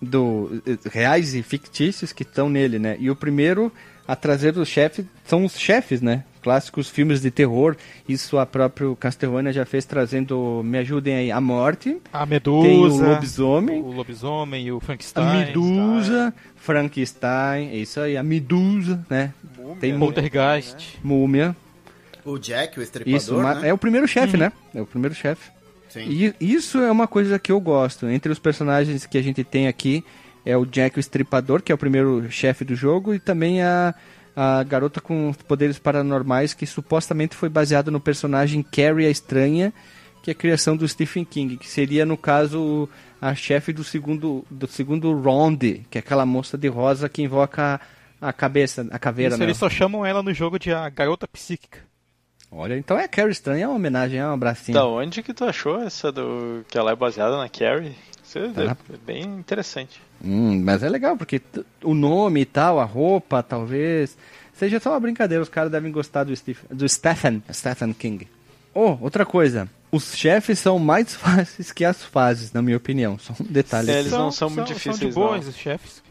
do 0.00 0.62
reais 0.90 1.34
e 1.34 1.42
fictícios 1.42 2.12
que 2.12 2.22
estão 2.22 2.48
nele, 2.48 2.78
né? 2.78 2.96
E 2.98 3.10
o 3.10 3.16
primeiro 3.16 3.72
a 4.06 4.16
trazer 4.16 4.56
os 4.56 4.68
chefes 4.68 5.04
são 5.24 5.44
os 5.44 5.58
chefes, 5.58 6.00
né? 6.00 6.24
Clássicos 6.42 6.88
filmes 6.88 7.20
de 7.20 7.30
terror. 7.30 7.76
Isso 8.08 8.38
a 8.38 8.44
própria 8.44 8.94
Castlevania 8.96 9.52
já 9.52 9.64
fez 9.64 9.84
trazendo, 9.84 10.60
me 10.64 10.78
ajudem 10.78 11.14
aí, 11.14 11.32
a 11.32 11.40
morte. 11.40 11.96
A 12.12 12.26
Medusa. 12.26 12.68
Tem 12.68 12.78
o 12.78 13.08
lobisomem. 13.08 13.82
O 13.82 13.92
lobisomem 13.92 14.66
e 14.66 14.72
o 14.72 14.80
Frankenstein. 14.80 15.24
A 15.24 15.46
Medusa, 15.46 16.34
Frankenstein, 16.56 17.68
é 17.68 17.76
isso 17.76 18.00
aí, 18.00 18.16
a 18.16 18.22
Medusa, 18.22 19.04
né? 19.08 19.32
Múmia, 19.56 19.76
Tem 19.76 19.98
Poltergeist. 19.98 20.94
Né? 20.96 21.00
Múmia. 21.02 21.56
O 22.24 22.38
Jack, 22.38 22.78
o 22.78 22.82
estripador, 22.82 23.16
isso, 23.16 23.36
né? 23.36 23.68
É 23.68 23.72
o 23.72 23.78
primeiro 23.78 24.06
chefe, 24.06 24.34
uhum. 24.34 24.42
né? 24.42 24.52
É 24.74 24.80
o 24.80 24.86
primeiro 24.86 25.14
chefe. 25.14 25.50
Sim. 25.88 26.06
E 26.08 26.34
isso 26.40 26.78
é 26.78 26.90
uma 26.90 27.06
coisa 27.06 27.38
que 27.38 27.52
eu 27.52 27.60
gosto. 27.60 28.06
Entre 28.06 28.32
os 28.32 28.38
personagens 28.38 29.04
que 29.04 29.18
a 29.18 29.22
gente 29.22 29.44
tem 29.44 29.68
aqui, 29.68 30.04
é 30.44 30.56
o 30.56 30.64
Jack 30.64 30.98
o 30.98 31.00
Estripador, 31.00 31.62
que 31.62 31.70
é 31.70 31.74
o 31.74 31.78
primeiro 31.78 32.30
chefe 32.30 32.64
do 32.64 32.74
jogo, 32.74 33.14
e 33.14 33.18
também 33.18 33.62
a 33.62 33.94
a 34.34 34.62
garota 34.62 35.00
com 35.00 35.32
poderes 35.46 35.78
paranormais 35.78 36.54
que 36.54 36.66
supostamente 36.66 37.36
foi 37.36 37.48
baseado 37.48 37.90
no 37.90 38.00
personagem 38.00 38.62
Carrie 38.62 39.06
a 39.06 39.10
Estranha, 39.10 39.72
que 40.22 40.30
é 40.30 40.32
a 40.32 40.34
criação 40.34 40.76
do 40.76 40.86
Stephen 40.86 41.24
King, 41.24 41.56
que 41.56 41.68
seria 41.68 42.06
no 42.06 42.16
caso 42.16 42.88
a 43.20 43.34
chefe 43.34 43.72
do 43.72 43.84
segundo 43.84 44.44
do 44.50 44.66
segundo 44.66 45.12
round, 45.20 45.84
que 45.90 45.98
é 45.98 46.00
aquela 46.00 46.24
moça 46.24 46.56
de 46.56 46.68
rosa 46.68 47.08
que 47.08 47.22
invoca 47.22 47.80
a, 48.20 48.28
a 48.28 48.32
cabeça, 48.32 48.86
a 48.90 48.98
caveira. 48.98 49.34
Isso, 49.34 49.42
eles 49.42 49.56
só 49.56 49.68
chamam 49.68 50.06
ela 50.06 50.22
no 50.22 50.32
jogo 50.32 50.58
de 50.58 50.72
a 50.72 50.88
garota 50.88 51.26
psíquica. 51.28 51.78
Olha, 52.54 52.76
então 52.76 52.98
é 52.98 53.04
a 53.04 53.08
Carrie 53.08 53.32
Estranha, 53.32 53.64
é 53.64 53.66
uma 53.66 53.76
homenagem, 53.76 54.20
é 54.20 54.26
um 54.26 54.34
abracinho. 54.34 54.74
Da 54.74 54.86
onde 54.86 55.22
que 55.22 55.32
tu 55.32 55.44
achou 55.44 55.80
essa 55.80 56.12
do 56.12 56.64
que 56.68 56.76
ela 56.76 56.92
é 56.92 56.96
baseada 56.96 57.36
na 57.38 57.48
Carrie? 57.48 57.94
Isso 58.38 58.60
é, 58.60 58.66
tá. 58.66 58.76
é 58.92 58.96
bem 59.04 59.22
interessante. 59.22 60.00
Hum, 60.24 60.62
mas 60.62 60.82
é 60.82 60.88
legal, 60.88 61.16
porque 61.16 61.40
o 61.82 61.94
nome 61.94 62.40
e 62.40 62.44
tal, 62.44 62.80
a 62.80 62.84
roupa, 62.84 63.42
talvez. 63.42 64.16
Seja 64.54 64.80
só 64.80 64.90
uma 64.90 65.00
brincadeira, 65.00 65.42
os 65.42 65.48
caras 65.48 65.70
devem 65.70 65.90
gostar 65.90 66.24
do, 66.24 66.34
Steve, 66.36 66.60
do 66.70 66.88
Stephen, 66.88 67.42
Stephen 67.52 67.92
King. 67.92 68.28
Oh, 68.74 68.96
outra 69.00 69.26
coisa. 69.26 69.68
Os 69.90 70.16
chefes 70.16 70.58
são 70.58 70.78
mais 70.78 71.14
fáceis 71.16 71.72
que 71.72 71.84
as 71.84 72.02
fases, 72.02 72.52
na 72.52 72.62
minha 72.62 72.76
opinião. 72.76 73.18
Só 73.18 73.34
um 73.38 73.44
detalhe. 73.44 73.90
É, 73.90 74.00
eles 74.00 74.12
não 74.12 74.30
são, 74.30 74.48
são 74.48 74.50
muito 74.50 74.68
difíceis. 74.68 74.98
São 74.98 75.08
de 75.08 75.14
boas, 75.14 75.46
os 75.46 75.56
chefes. 75.56 76.01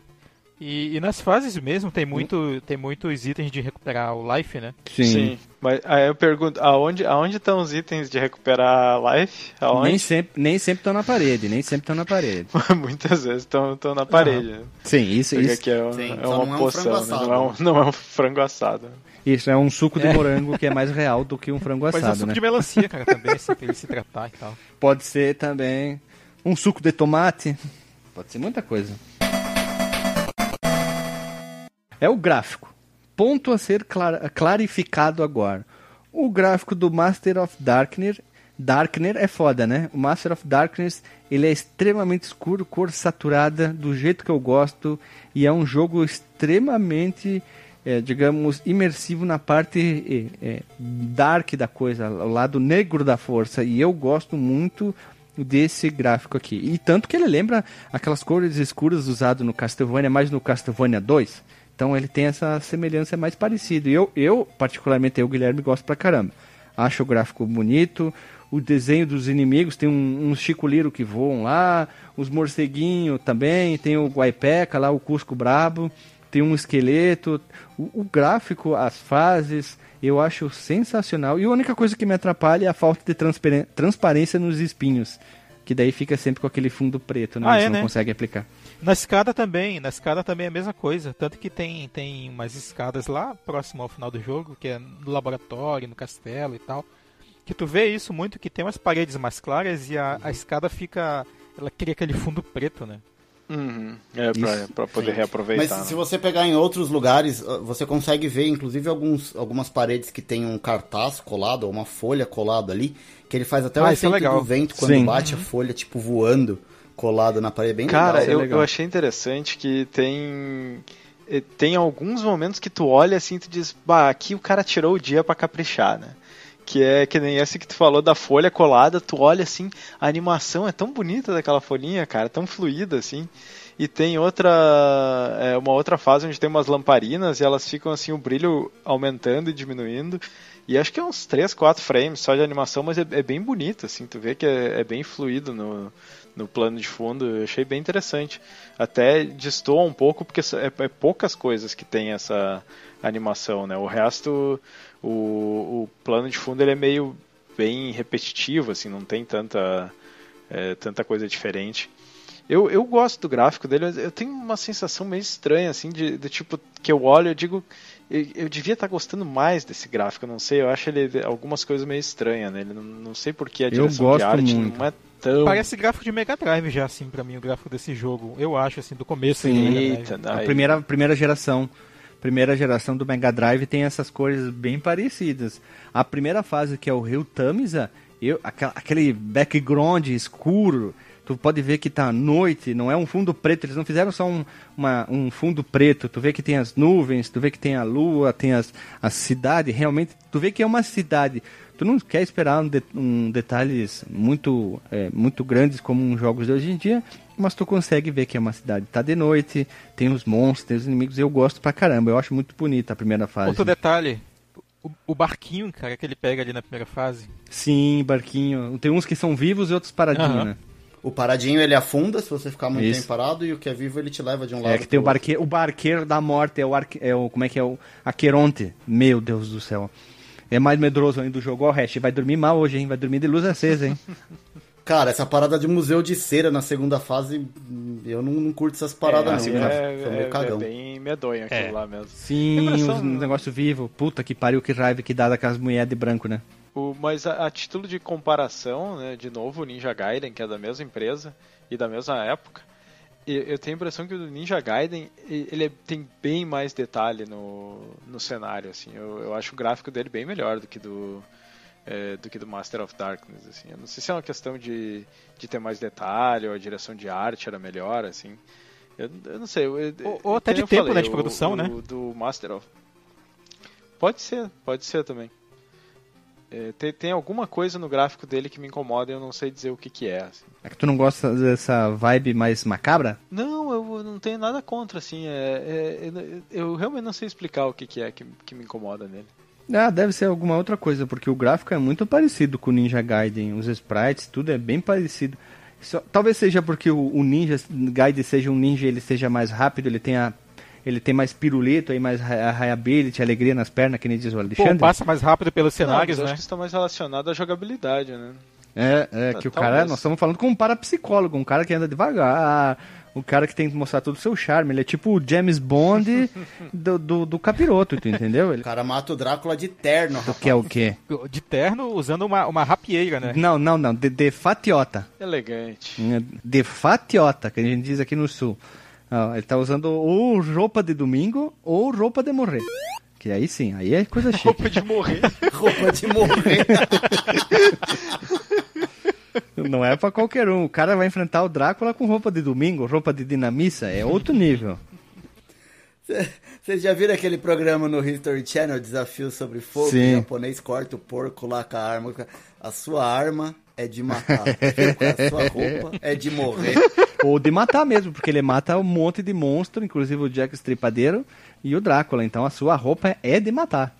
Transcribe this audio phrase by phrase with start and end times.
[0.63, 2.61] E, e, nas fases mesmo tem, muito, hum.
[2.63, 4.75] tem muitos itens de recuperar o life, né?
[4.95, 5.03] Sim.
[5.03, 5.39] Sim.
[5.59, 9.53] Mas aí eu pergunto, aonde, aonde estão os itens de recuperar life?
[9.59, 9.89] Aonde?
[9.89, 12.45] Nem sempre nem sempre estão na parede, nem sempre estão na parede.
[12.77, 14.49] Muitas vezes estão na parede.
[14.49, 14.63] Uhum.
[14.83, 15.61] Sim, isso, Porque isso.
[15.61, 17.07] Aqui é, Sim, é uma poção, é um né?
[17.09, 18.87] não, é um, não é um frango assado.
[19.25, 20.13] Isso, é um suco de é.
[20.13, 22.33] morango que é mais real do que um frango assado, Mas é um suco né?
[22.35, 24.55] de melancia, cara, também, pra ele se tratar e tal.
[24.79, 25.99] Pode ser também.
[26.45, 27.57] Um suco de tomate.
[28.13, 28.93] Pode ser muita coisa
[32.01, 32.73] é o gráfico.
[33.15, 35.63] Ponto a ser clar clarificado agora.
[36.11, 38.19] O gráfico do Master of Darkness,
[38.57, 39.89] Darkner é foda, né?
[39.93, 44.99] O Master of Darkness ele é extremamente escuro, cor saturada, do jeito que eu gosto,
[45.33, 47.41] e é um jogo extremamente,
[47.85, 53.63] é, digamos, imersivo na parte é, dark da coisa, o lado negro da força.
[53.63, 54.93] E eu gosto muito
[55.37, 56.55] desse gráfico aqui.
[56.55, 61.60] E tanto que ele lembra aquelas cores escuras usadas no Castlevania, mais no Castlevania 2
[61.75, 63.89] então ele tem essa semelhança mais parecida.
[63.89, 66.31] E eu, eu, particularmente, eu, Guilherme, gosto pra caramba.
[66.75, 68.13] Acho o gráfico bonito,
[68.51, 73.77] o desenho dos inimigos, tem um, uns Chico Liro que voam lá, os morceguinhos também,
[73.77, 75.91] tem o Guaipeca lá, o Cusco Brabo,
[76.29, 77.39] tem um esqueleto.
[77.77, 81.39] O, o, gráfico, as fases, eu acho sensacional.
[81.39, 85.19] E a única coisa que me atrapalha é a falta de transparência nos espinhos.
[85.63, 87.47] Que daí fica sempre com aquele fundo preto, né?
[87.47, 87.81] Ah, Você é, não né?
[87.81, 88.45] consegue aplicar.
[88.81, 91.13] Na escada também, na escada também é a mesma coisa.
[91.13, 95.11] Tanto que tem, tem umas escadas lá próximo ao final do jogo, que é no
[95.11, 96.83] laboratório, no castelo e tal.
[97.45, 100.67] Que tu vê isso muito, que tem umas paredes mais claras e a, a escada
[100.67, 101.25] fica.
[101.57, 102.99] Ela cria aquele fundo preto, né?
[103.49, 103.97] Uhum.
[104.15, 105.17] É pra, pra poder Sim.
[105.17, 105.67] reaproveitar.
[105.67, 105.85] Mas né?
[105.85, 110.45] se você pegar em outros lugares, você consegue ver, inclusive, alguns, algumas paredes que tem
[110.45, 112.95] um cartaz colado, ou uma folha colada ali,
[113.27, 115.05] que ele faz até o ah, é efeito é do vento quando Sim.
[115.05, 115.41] bate uhum.
[115.41, 116.57] a folha, tipo, voando
[116.95, 118.37] colado na parede, bem Cara, legal.
[118.37, 120.83] Cara, eu, eu achei interessante que tem
[121.31, 124.63] eh, tem alguns momentos que tu olha assim e tu diz, bah, aqui o cara
[124.63, 126.09] tirou o dia para caprichar, né?
[126.65, 129.69] Que é que nem esse que tu falou da folha colada, tu olha assim,
[129.99, 133.27] a animação é tão bonita daquela folhinha, cara, tão fluida assim.
[133.79, 134.49] E tem outra,
[135.39, 139.49] é, uma outra fase onde tem umas lamparinas e elas ficam assim, o brilho aumentando
[139.49, 140.19] e diminuindo.
[140.67, 143.41] E acho que é uns 3, 4 frames só de animação, mas é, é bem
[143.41, 145.91] bonito, assim, tu vê que é, é bem fluido no,
[146.41, 148.41] no plano de fundo, eu achei bem interessante.
[148.77, 152.63] Até destoa um pouco, porque é, é poucas coisas que tem essa
[153.01, 153.77] animação, né?
[153.77, 154.59] O resto,
[155.01, 157.15] o, o plano de fundo ele é meio
[157.55, 159.93] bem repetitivo, assim, não tem tanta,
[160.49, 161.89] é, tanta coisa diferente.
[162.49, 166.29] Eu, eu gosto do gráfico dele, eu tenho uma sensação meio estranha, assim, de, de
[166.29, 167.63] tipo, que eu olho e digo,
[168.11, 171.63] eu, eu devia estar tá gostando mais desse gráfico, não sei, eu acho ele algumas
[171.63, 174.77] coisas meio estranhas nele, não, não sei porque a direção de arte muito.
[174.77, 175.45] não é tão...
[175.45, 178.35] Parece gráfico de Mega Drive já, assim, pra mim, o gráfico desse jogo.
[178.37, 179.41] Eu acho, assim, do começo.
[179.41, 181.69] Sim, Eita, a primeira, primeira geração.
[182.19, 185.61] primeira geração do Mega Drive tem essas cores bem parecidas.
[185.93, 187.89] A primeira fase, que é o Rio Tamisa,
[188.21, 190.93] eu, aquele background escuro,
[191.35, 194.11] tu pode ver que tá à noite, não é um fundo preto, eles não fizeram
[194.11, 194.43] só um,
[194.75, 197.83] uma, um fundo preto, tu vê que tem as nuvens, tu vê que tem a
[197.83, 201.41] lua, tem as, a cidade, realmente, tu vê que é uma cidade.
[201.77, 206.45] Tu não quer esperar um, de, um detalhes muito, é, muito grandes como uns jogos
[206.45, 207.01] de hoje em dia,
[207.37, 208.85] mas tu consegue ver que é uma cidade.
[208.91, 212.33] Tá de noite, tem os monstros, tem os inimigos, eu gosto pra caramba, eu acho
[212.33, 213.49] muito bonita a primeira fase.
[213.49, 214.19] Outro detalhe,
[214.83, 217.27] o, o, barquinho, cara, que ele pega ali na primeira fase.
[217.49, 218.77] Sim, barquinho.
[218.79, 220.45] Tem uns que são vivos e outros paradinhos, uhum.
[220.45, 220.57] né?
[221.03, 223.01] O paradinho ele afunda se você ficar muito Isso.
[223.01, 224.73] tempo parado e o que é vivo ele te leva de um é lado.
[224.73, 227.43] É que tem o barqueiro, o barqueiro da morte, é o, arque, é o como
[227.43, 228.73] é que é o Aqueronte.
[228.85, 229.89] Meu Deus do céu.
[230.49, 231.65] É mais medroso ainda do jogo.
[231.65, 232.85] Ó, o Hash, vai dormir mal hoje, hein?
[232.85, 233.97] Vai dormir de luz acesa, hein?
[234.91, 237.47] Cara, essa parada de museu de cera na segunda fase,
[238.05, 239.73] eu não, não curto essas paradas, é, não, cara.
[239.73, 240.57] É, meio é, cagão.
[240.57, 241.71] é bem medonho aquilo é.
[241.71, 242.09] lá mesmo.
[242.09, 243.87] Sim, um negócio vivo.
[243.87, 246.41] Puta que pariu, que raiva que dá daquelas mulheres de branco, né?
[246.75, 250.47] O, mas a, a, título de comparação, né, de novo, o Ninja Gaiden, que é
[250.47, 251.33] da mesma empresa
[251.69, 252.61] e da mesma época,
[253.25, 257.79] eu tenho a impressão que o Ninja Gaiden ele é, tem bem mais detalhe no,
[258.07, 261.23] no cenário assim eu, eu acho o gráfico dele bem melhor do que do
[261.85, 264.57] é, do que do Master of Darkness assim eu não sei se é uma questão
[264.57, 265.05] de,
[265.37, 268.37] de ter mais detalhe ou a direção de arte era melhor assim
[268.97, 271.55] eu, eu não sei eu, ou, ou até de tempo falei, né, de produção o,
[271.55, 272.67] né o, do Master of
[273.99, 275.29] pode ser pode ser também
[276.53, 279.49] é, tem, tem, alguma coisa no gráfico dele que me incomoda e eu não sei
[279.49, 280.23] dizer o que, que é.
[280.23, 280.43] Assim.
[280.61, 283.17] É que tu não gosta dessa vibe mais macabra?
[283.31, 285.27] Não, eu não tenho nada contra, assim.
[285.27, 289.07] É, é, eu realmente não sei explicar o que, que é que, que me incomoda
[289.07, 289.27] nele.
[289.73, 293.01] Ah, deve ser alguma outra coisa, porque o gráfico é muito parecido com o Ninja
[293.01, 293.53] Gaiden.
[293.53, 295.37] Os sprites, tudo é bem parecido.
[295.81, 299.87] Só, talvez seja porque o, o Ninja Gaiden seja um ninja, ele seja mais rápido,
[299.87, 300.33] ele tenha
[300.85, 304.73] ele tem mais pirulito, aí mais raiability, alegria nas pernas, que nem diz o Alexandre.
[304.73, 306.31] Pô, passa mais rápido pelos cenários, Não, né?
[306.31, 308.31] acho que isso está mais relacionado à jogabilidade, né?
[308.75, 311.87] É, é que o cara, nós estamos falando com um parapsicólogo, um cara que anda
[311.87, 312.77] devagar,
[313.13, 314.73] o cara que tem que mostrar todo o seu charme.
[314.73, 316.29] Ele é tipo o James Bond
[316.73, 318.53] do, do, do, capiroto, tu entendeu?
[318.53, 318.61] Ele...
[318.61, 320.37] O cara mata o Drácula de terno, rapaz.
[320.37, 320.95] Que é o quê?
[321.29, 323.33] De terno usando uma, uma rapieira, né?
[323.35, 323.93] Não, não, não.
[323.93, 325.07] De, de fatiota.
[325.19, 326.01] Elegante.
[326.43, 328.57] De fatiota, que a gente diz aqui no sul.
[329.09, 332.61] Não, ele tá usando ou roupa de domingo ou roupa de morrer.
[333.19, 334.45] Que aí sim, aí é coisa chique.
[334.45, 335.21] Roupa de morrer.
[335.53, 336.65] roupa de morrer.
[339.67, 340.65] Não é para qualquer um.
[340.65, 344.33] O cara vai enfrentar o Drácula com roupa de domingo, roupa de dinamissa, é outro
[344.33, 344.77] nível.
[346.61, 349.89] Vocês já viram aquele programa no History Channel, Desafio sobre Fogo?
[349.89, 350.13] Sim.
[350.13, 352.13] O japonês corta o porco lá com a arma.
[352.59, 354.43] A sua arma é de matar.
[354.43, 356.75] a sua roupa é de morrer.
[357.23, 361.25] Ou de matar mesmo, porque ele mata um monte de monstro, inclusive o Jack Estripadeiro
[361.63, 362.25] e o Drácula.
[362.25, 363.95] Então a sua roupa é de matar.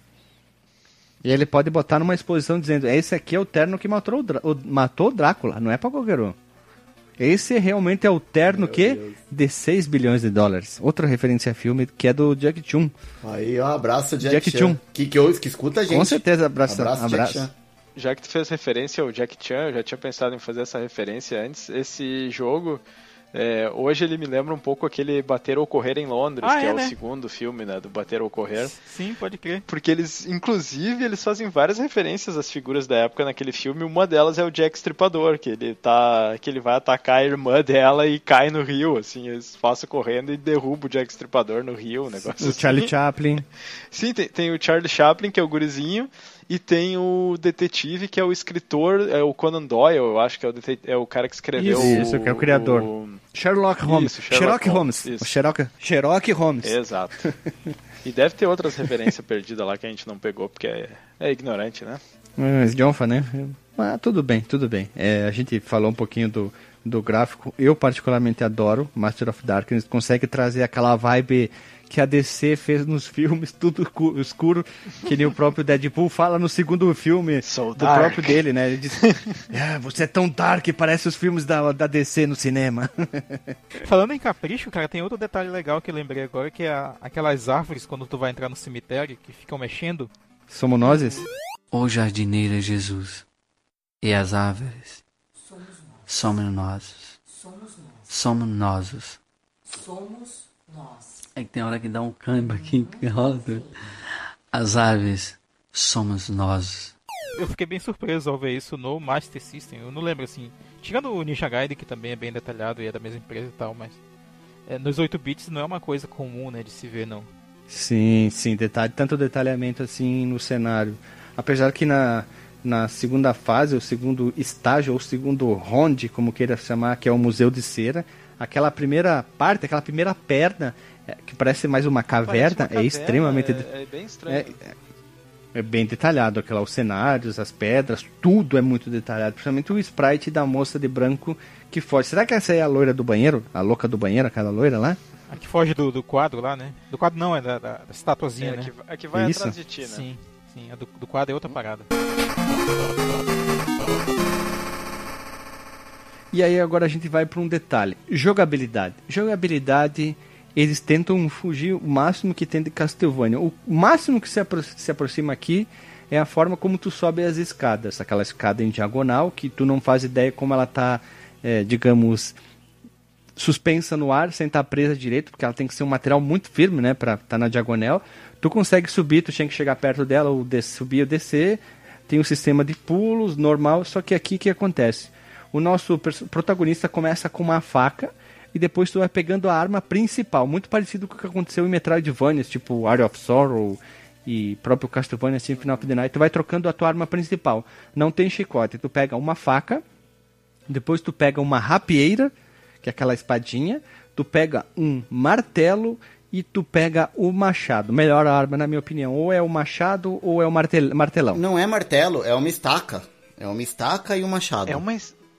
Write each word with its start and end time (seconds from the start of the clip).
E 1.24 1.32
ele 1.32 1.46
pode 1.46 1.70
botar 1.70 2.00
numa 2.00 2.14
exposição 2.14 2.60
dizendo: 2.60 2.88
esse 2.88 3.14
aqui 3.14 3.36
é 3.36 3.40
o 3.40 3.46
terno 3.46 3.78
que 3.78 3.88
matou 3.88 4.26
o, 4.44 4.56
matou 4.66 5.08
o 5.08 5.12
Drácula, 5.12 5.60
não 5.60 5.72
é 5.72 5.78
pra 5.78 5.90
qualquer 5.90 6.20
um. 6.20 6.34
Esse 7.20 7.60
realmente 7.60 8.08
é 8.08 8.10
o 8.10 8.20
terno 8.20 8.62
Meu 8.62 8.70
que 8.70 8.96
Deus. 8.96 9.14
de 9.30 9.48
6 9.48 9.86
bilhões 9.86 10.22
de 10.22 10.30
dólares. 10.32 10.80
Outra 10.82 11.06
referência 11.06 11.52
a 11.52 11.56
filme 11.56 11.86
que 11.86 12.08
é 12.08 12.14
do 12.14 12.36
Jack 12.36 12.64
Chun. 12.66 12.90
Aí, 13.24 13.60
ó, 13.60 13.68
abraço 13.68 14.18
Jack, 14.18 14.36
Jack 14.36 14.58
Chun. 14.58 14.76
Que, 14.92 15.06
que, 15.06 15.34
que 15.40 15.48
escuta 15.48 15.82
a 15.82 15.84
gente. 15.84 15.96
Com 15.96 16.06
certeza, 16.06 16.48
abraço. 16.48 16.82
abraço, 16.82 17.06
abraço 17.06 17.52
já 17.96 18.16
que 18.16 18.22
tu 18.22 18.30
fez 18.30 18.50
referência 18.50 19.04
ao 19.04 19.12
Jack 19.12 19.38
Chan, 19.40 19.68
eu 19.68 19.74
já 19.74 19.84
tinha 19.84 19.98
pensado 19.98 20.36
em 20.36 20.40
fazer 20.40 20.62
essa 20.62 20.80
referência 20.80 21.42
antes. 21.42 21.70
Esse 21.70 22.30
jogo, 22.30 22.80
é, 23.34 23.72
hoje 23.74 24.04
ele 24.04 24.18
me 24.18 24.26
lembra 24.26 24.54
um 24.54 24.60
pouco 24.60 24.86
aquele 24.86 25.22
Bater 25.22 25.58
ou 25.58 25.66
Correr 25.66 25.98
em 25.98 26.06
Londres, 26.06 26.50
ah, 26.50 26.60
que 26.60 26.66
é, 26.66 26.70
é 26.70 26.74
né? 26.74 26.86
o 26.86 26.90
segundo 26.90 27.30
filme, 27.30 27.66
né, 27.66 27.80
do 27.80 27.90
Bater 27.90 28.22
ou 28.22 28.30
Correr. 28.30 28.68
Sim, 28.68 29.16
pode 29.18 29.38
crer. 29.38 29.62
Porque 29.66 29.90
eles, 29.90 30.26
inclusive, 30.26 31.04
eles 31.04 31.24
fazem 31.24 31.50
várias 31.50 31.78
referências 31.78 32.38
às 32.38 32.52
figuras 32.52 32.88
da 32.88 32.98
época 32.98 33.24
naquele 33.24 33.52
filme. 33.52 33.84
Uma 33.84 34.06
delas 34.06 34.38
é 34.38 34.44
o 34.44 34.52
Jack 34.52 34.78
Stripador, 34.78 35.40
que 35.40 35.52
ele 35.52 35.76
tá, 35.76 36.36
que 36.42 36.50
ele 36.50 36.60
vai 36.60 36.76
atacar 36.76 37.20
a 37.20 37.24
irmã 37.24 37.62
dela 37.62 38.06
e 38.06 38.20
cai 38.20 38.50
no 38.50 38.64
rio, 38.64 38.98
assim, 38.98 39.30
eles 39.30 39.56
passam 39.56 39.88
correndo 39.88 40.34
e 40.34 40.38
derruba 40.38 40.88
o 40.88 40.90
Jack 40.90 41.12
Stripador 41.12 41.64
no 41.64 41.74
rio, 41.74 42.08
um 42.08 42.10
negócio 42.10 42.46
o 42.46 42.50
assim. 42.50 42.60
Charlie 42.60 42.88
Chaplin. 42.88 43.44
Sim, 43.90 44.14
tem, 44.14 44.28
tem 44.28 44.52
o 44.52 44.62
Charlie 44.62 44.90
Chaplin, 44.90 45.32
que 45.32 45.40
é 45.40 45.44
o 45.44 45.48
gurizinho, 45.48 46.10
e 46.50 46.60
tem 46.60 46.98
o 46.98 47.36
detetive, 47.40 48.08
que 48.08 48.20
é 48.20 48.24
o 48.24 48.32
escritor, 48.32 49.10
é 49.10 49.22
o 49.22 49.34
Conan 49.34 49.64
Doyle, 49.64 49.98
eu 49.98 50.20
acho 50.20 50.40
que 50.40 50.46
é 50.46 50.50
o, 50.50 50.54
é 50.86 50.96
o 50.96 51.06
cara 51.06 51.28
que 51.28 51.36
escreveu. 51.36 51.80
Isso, 51.80 52.02
isso 52.02 52.20
que 52.20 52.30
é 52.30 52.32
o 52.32 52.36
criador. 52.36 52.82
O... 52.82 53.10
Sherlock 53.34 53.84
Holmes. 53.84 54.12
Isso, 54.12 54.22
Sherlock, 54.22 54.44
Sherlock 54.44 54.70
Holmes. 54.70 55.06
Holmes. 55.06 55.22
Sherlock, 55.26 55.68
Sherlock 55.80 56.32
Holmes. 56.32 56.66
Exato. 56.66 57.34
e 58.06 58.12
deve 58.12 58.36
ter 58.36 58.46
outras 58.46 58.76
referências 58.76 59.26
perdidas 59.26 59.66
lá 59.66 59.78
que 59.78 59.86
a 59.86 59.90
gente 59.90 60.08
não 60.08 60.18
pegou, 60.18 60.50
porque 60.50 60.68
é, 60.68 60.90
é 61.20 61.32
ignorante, 61.32 61.86
né? 61.86 62.00
Mas 62.36 62.76
Jonfa, 62.76 63.08
né? 63.08 63.24
Ah, 63.78 63.98
tudo 63.98 64.22
bem, 64.22 64.42
tudo 64.42 64.68
bem. 64.70 64.90
É, 64.96 65.26
a 65.28 65.32
gente 65.32 65.60
falou 65.60 65.90
um 65.90 65.94
pouquinho 65.94 66.30
do, 66.30 66.54
do 66.86 67.02
gráfico. 67.02 67.54
Eu 67.58 67.76
particularmente 67.76 68.44
adoro 68.44 68.90
Master 68.96 69.30
of 69.30 69.46
Darkness. 69.46 69.86
Consegue 69.86 70.28
trazer 70.28 70.64
aquela 70.64 70.96
vibe 70.96 71.52
que 71.92 72.00
a 72.00 72.06
DC 72.06 72.56
fez 72.56 72.86
nos 72.86 73.06
filmes, 73.06 73.52
tudo 73.52 73.86
escuro, 74.22 74.66
que 75.06 75.18
nem 75.18 75.26
o 75.26 75.32
próprio 75.32 75.62
Deadpool 75.62 76.08
fala 76.08 76.40
no 76.40 76.48
segundo 76.48 76.96
filme 76.96 77.42
so 77.42 77.74
do 77.74 77.86
próprio 77.86 78.24
dele, 78.24 78.54
né? 78.54 78.68
Ele 78.68 78.78
diz: 78.78 78.94
ah, 79.54 79.78
Você 79.80 80.04
é 80.04 80.08
tão 80.08 80.30
dark, 80.30 80.66
parece 80.70 81.10
os 81.10 81.18
filmes 81.18 81.44
da, 81.44 81.74
da 81.74 81.88
DC 81.88 82.26
no 82.26 82.34
cinema. 82.36 82.90
Falando 83.84 84.14
em 84.14 84.20
capricho, 84.20 84.72
cara, 84.72 84.88
tem 84.88 85.02
outro 85.02 85.18
detalhe 85.18 85.50
legal 85.50 85.82
que 85.82 85.92
eu 85.92 85.96
lembrei 85.96 86.24
agora, 86.24 86.50
que 86.50 86.64
é 86.64 86.92
aquelas 87.02 87.50
árvores, 87.50 87.86
quando 87.86 88.06
tu 88.06 88.18
vai 88.18 88.32
entrar 88.32 88.48
no 88.48 88.56
cemitério, 88.56 89.18
que 89.22 89.34
ficam 89.34 89.58
mexendo. 89.58 90.10
Somos 90.48 90.80
nós? 90.80 91.22
O 91.70 91.90
jardineiro 91.90 92.54
é 92.54 92.62
Jesus, 92.62 93.26
e 94.02 94.14
as 94.14 94.34
árvores 94.34 95.04
somos 96.06 96.54
nós. 96.54 97.20
Somos 97.26 97.76
nós. 97.76 98.00
Somos 98.06 98.48
nós. 98.48 99.20
Somos 99.66 100.46
nós. 100.74 101.11
É 101.36 101.44
que 101.44 101.50
tem 101.50 101.64
hora 101.64 101.80
que 101.80 101.88
dá 101.88 102.02
um 102.02 102.12
câmbio 102.12 102.56
aqui 102.56 102.86
que 103.00 103.08
roda. 103.08 103.64
As 104.52 104.76
aves 104.76 105.38
somos 105.72 106.30
nós. 106.30 106.94
Eu 107.38 107.48
fiquei 107.48 107.66
bem 107.66 107.80
surpreso 107.80 108.30
ao 108.30 108.38
ver 108.38 108.56
isso 108.56 108.78
no 108.78 109.00
Master 109.00 109.42
System. 109.42 109.80
Eu 109.80 109.92
não 109.92 110.02
lembro 110.02 110.26
assim. 110.26 110.52
Tirando 110.82 111.12
o 111.14 111.24
Ninja 111.24 111.48
Gaiden, 111.48 111.78
que 111.78 111.86
também 111.86 112.12
é 112.12 112.16
bem 112.16 112.32
detalhado 112.32 112.82
e 112.82 112.88
é 112.88 112.92
da 112.92 113.00
mesma 113.00 113.20
empresa 113.20 113.48
e 113.48 113.58
tal, 113.58 113.74
mas. 113.74 113.92
É, 114.68 114.78
nos 114.78 115.00
8 115.00 115.18
bits 115.18 115.48
não 115.50 115.62
é 115.62 115.64
uma 115.64 115.80
coisa 115.80 116.08
comum, 116.08 116.52
né, 116.52 116.64
de 116.64 116.70
se 116.70 116.88
ver, 116.88 117.08
não. 117.08 117.24
Sim, 117.68 118.30
sim, 118.30 118.56
detalhe, 118.56 118.92
tanto 118.94 119.18
detalhamento 119.18 119.82
assim 119.82 120.26
no 120.26 120.40
cenário. 120.40 120.98
Apesar 121.36 121.72
que 121.72 121.86
na, 121.86 122.26
na 122.64 122.88
segunda 122.88 123.34
fase, 123.34 123.76
o 123.76 123.82
segundo 123.82 124.34
estágio, 124.38 124.94
ou 124.94 125.00
o 125.00 125.02
segundo 125.02 125.52
ronde, 125.54 126.10
como 126.10 126.34
queira 126.34 126.58
chamar, 126.58 126.98
que 126.98 127.08
é 127.08 127.12
o 127.12 127.18
Museu 127.18 127.50
de 127.50 127.62
Cera, 127.62 128.06
aquela 128.38 128.70
primeira 128.70 129.24
parte, 129.38 129.66
aquela 129.66 129.82
primeira 129.82 130.14
perna, 130.14 130.76
que 131.26 131.36
parece 131.36 131.68
mais 131.68 131.86
uma 131.86 132.04
caverna, 132.04 132.64
uma 132.64 132.68
caverna 132.68 132.82
é 132.82 132.86
extremamente. 132.86 133.52
É, 133.52 133.82
é 133.82 133.86
bem 133.86 134.06
estranho. 134.06 134.38
É, 134.38 134.46
é, 135.54 135.62
bem 135.62 135.86
detalhado, 135.86 136.40
aquela, 136.40 136.62
os 136.62 136.72
cenários, 136.72 137.38
as 137.40 137.52
pedras, 137.52 138.06
tudo 138.22 138.58
é 138.58 138.62
muito 138.62 138.90
detalhado. 138.90 139.34
Principalmente 139.34 139.74
o 139.74 139.80
sprite 139.80 140.32
da 140.32 140.46
moça 140.46 140.80
de 140.80 140.88
branco 140.88 141.38
que 141.70 141.82
foge. 141.82 142.10
Será 142.10 142.26
que 142.26 142.34
essa 142.34 142.54
é 142.54 142.62
a 142.62 142.68
loira 142.68 142.94
do 142.94 143.04
banheiro? 143.04 143.44
A 143.54 143.62
louca 143.62 143.88
do 143.88 143.98
banheiro, 143.98 144.28
aquela 144.28 144.50
loira 144.50 144.78
lá? 144.78 144.96
A 145.32 145.36
que 145.36 145.48
foge 145.48 145.74
do, 145.74 145.92
do 145.92 146.04
quadro 146.04 146.42
lá, 146.42 146.56
né? 146.56 146.74
Do 146.90 146.98
quadro 146.98 147.18
não, 147.18 147.36
é 147.36 147.42
da, 147.42 147.58
da, 147.58 147.74
da 147.74 147.92
estatuazinha, 147.92 148.52
é, 148.52 148.58
né? 148.58 148.72
A 148.88 148.98
que, 148.98 149.08
vai 149.08 149.30
Isso? 149.30 149.40
atrás 149.40 149.56
de 149.56 149.64
ti, 149.64 149.82
né? 149.82 149.88
Sim, 149.88 150.18
sim. 150.54 150.72
A 150.72 150.76
do, 150.76 150.88
do 151.00 151.08
quadro 151.08 151.32
é 151.32 151.34
outra 151.34 151.50
parada. 151.50 151.84
E 156.34 156.42
aí 156.42 156.60
agora 156.60 156.86
a 156.86 156.88
gente 156.88 157.10
vai 157.10 157.26
para 157.26 157.42
um 157.42 157.48
detalhe. 157.48 157.98
Jogabilidade. 158.10 158.96
Jogabilidade, 159.08 160.16
eles 160.56 160.80
tentam 160.80 161.28
fugir 161.30 161.74
o 161.74 161.88
máximo 161.88 162.34
que 162.34 162.46
tem 162.46 162.62
de 162.62 162.70
Castlevania. 162.70 163.40
O 163.40 163.54
máximo 163.68 164.20
que 164.20 164.30
se, 164.30 164.40
apro 164.40 164.64
se 164.64 164.92
aproxima 164.92 165.32
aqui 165.34 165.68
é 166.10 166.18
a 166.18 166.26
forma 166.26 166.58
como 166.58 166.78
tu 166.78 166.92
sobe 166.92 167.24
as 167.24 167.38
escadas. 167.38 168.02
Aquela 168.02 168.22
escada 168.22 168.64
em 168.64 168.70
diagonal, 168.70 169.32
que 169.32 169.50
tu 169.50 169.66
não 169.66 169.80
faz 169.80 170.04
ideia 170.04 170.32
como 170.32 170.54
ela 170.54 170.66
está, 170.66 171.00
é, 171.42 171.64
digamos, 171.64 172.36
suspensa 173.36 173.96
no 173.96 174.12
ar, 174.12 174.34
sem 174.34 174.48
estar 174.48 174.64
presa 174.66 174.96
direito, 174.96 175.32
porque 175.32 175.46
ela 175.46 175.54
tem 175.54 175.68
que 175.68 175.74
ser 175.74 175.84
um 175.84 175.88
material 175.88 176.20
muito 176.20 176.50
firme, 176.50 176.82
né, 176.82 176.94
para 176.94 177.14
estar 177.14 177.26
tá 177.28 177.38
na 177.38 177.48
diagonal. 177.48 178.04
Tu 178.42 178.50
consegue 178.50 178.92
subir, 178.92 179.22
tu 179.22 179.32
tinha 179.32 179.48
que 179.48 179.54
chegar 179.54 179.76
perto 179.78 180.06
dela, 180.06 180.30
ou 180.30 180.46
subir 180.62 181.02
ou 181.02 181.08
descer. 181.08 181.60
Tem 182.08 182.20
um 182.20 182.24
sistema 182.26 182.66
de 182.66 182.74
pulos 182.74 183.38
normal, 183.38 183.86
só 183.86 184.02
que 184.02 184.14
aqui 184.14 184.36
o 184.36 184.40
que 184.40 184.50
acontece? 184.50 185.10
o 185.52 185.60
nosso 185.60 185.98
protagonista 185.98 186.88
começa 186.88 187.30
com 187.30 187.44
uma 187.44 187.62
faca 187.62 188.12
e 188.54 188.60
depois 188.60 188.92
tu 188.92 189.00
vai 189.00 189.10
pegando 189.10 189.50
a 189.50 189.54
arma 189.54 189.82
principal, 189.82 190.46
muito 190.46 190.70
parecido 190.70 191.08
com 191.08 191.16
o 191.16 191.18
que 191.18 191.28
aconteceu 191.28 191.66
em 191.66 191.70
Metroidvania, 191.70 192.44
tipo 192.44 192.88
Art 192.88 193.02
of 193.02 193.18
Sorrow 193.18 193.80
e 194.26 194.56
próprio 194.58 194.90
Castlevania 194.90 195.40
Symphony 195.40 195.72
of 195.72 195.86
the 195.86 195.96
Night, 195.96 196.14
tu 196.14 196.20
vai 196.20 196.30
trocando 196.30 196.70
a 196.70 196.74
tua 196.74 196.88
arma 196.88 197.08
principal. 197.08 197.66
Não 197.96 198.12
tem 198.12 198.30
chicote, 198.30 198.78
tu 198.78 198.90
pega 198.90 199.16
uma 199.16 199.36
faca, 199.36 199.82
depois 200.68 201.02
tu 201.02 201.12
pega 201.12 201.42
uma 201.42 201.60
rapieira, 201.60 202.32
que 202.82 202.90
é 202.90 202.92
aquela 202.92 203.14
espadinha, 203.14 203.82
tu 204.16 204.24
pega 204.24 204.66
um 204.78 205.02
martelo 205.10 206.00
e 206.32 206.42
tu 206.42 206.64
pega 206.64 207.10
o 207.16 207.32
machado. 207.32 207.92
Melhor 207.92 208.26
arma, 208.26 208.58
na 208.58 208.68
minha 208.68 208.80
opinião. 208.80 209.14
Ou 209.14 209.34
é 209.34 209.42
o 209.42 209.50
machado 209.50 210.20
ou 210.22 210.42
é 210.42 210.48
o 210.48 210.52
martel 210.52 210.96
martelão. 210.96 211.36
Não 211.36 211.60
é 211.60 211.68
martelo, 211.68 212.24
é 212.24 212.34
uma 212.34 212.48
estaca. 212.48 213.04
É 213.38 213.48
uma 213.48 213.62
estaca 213.62 214.16
e 214.16 214.24
um 214.24 214.28
machado. 214.28 214.72
É 214.72 214.76
uma, 214.76 214.96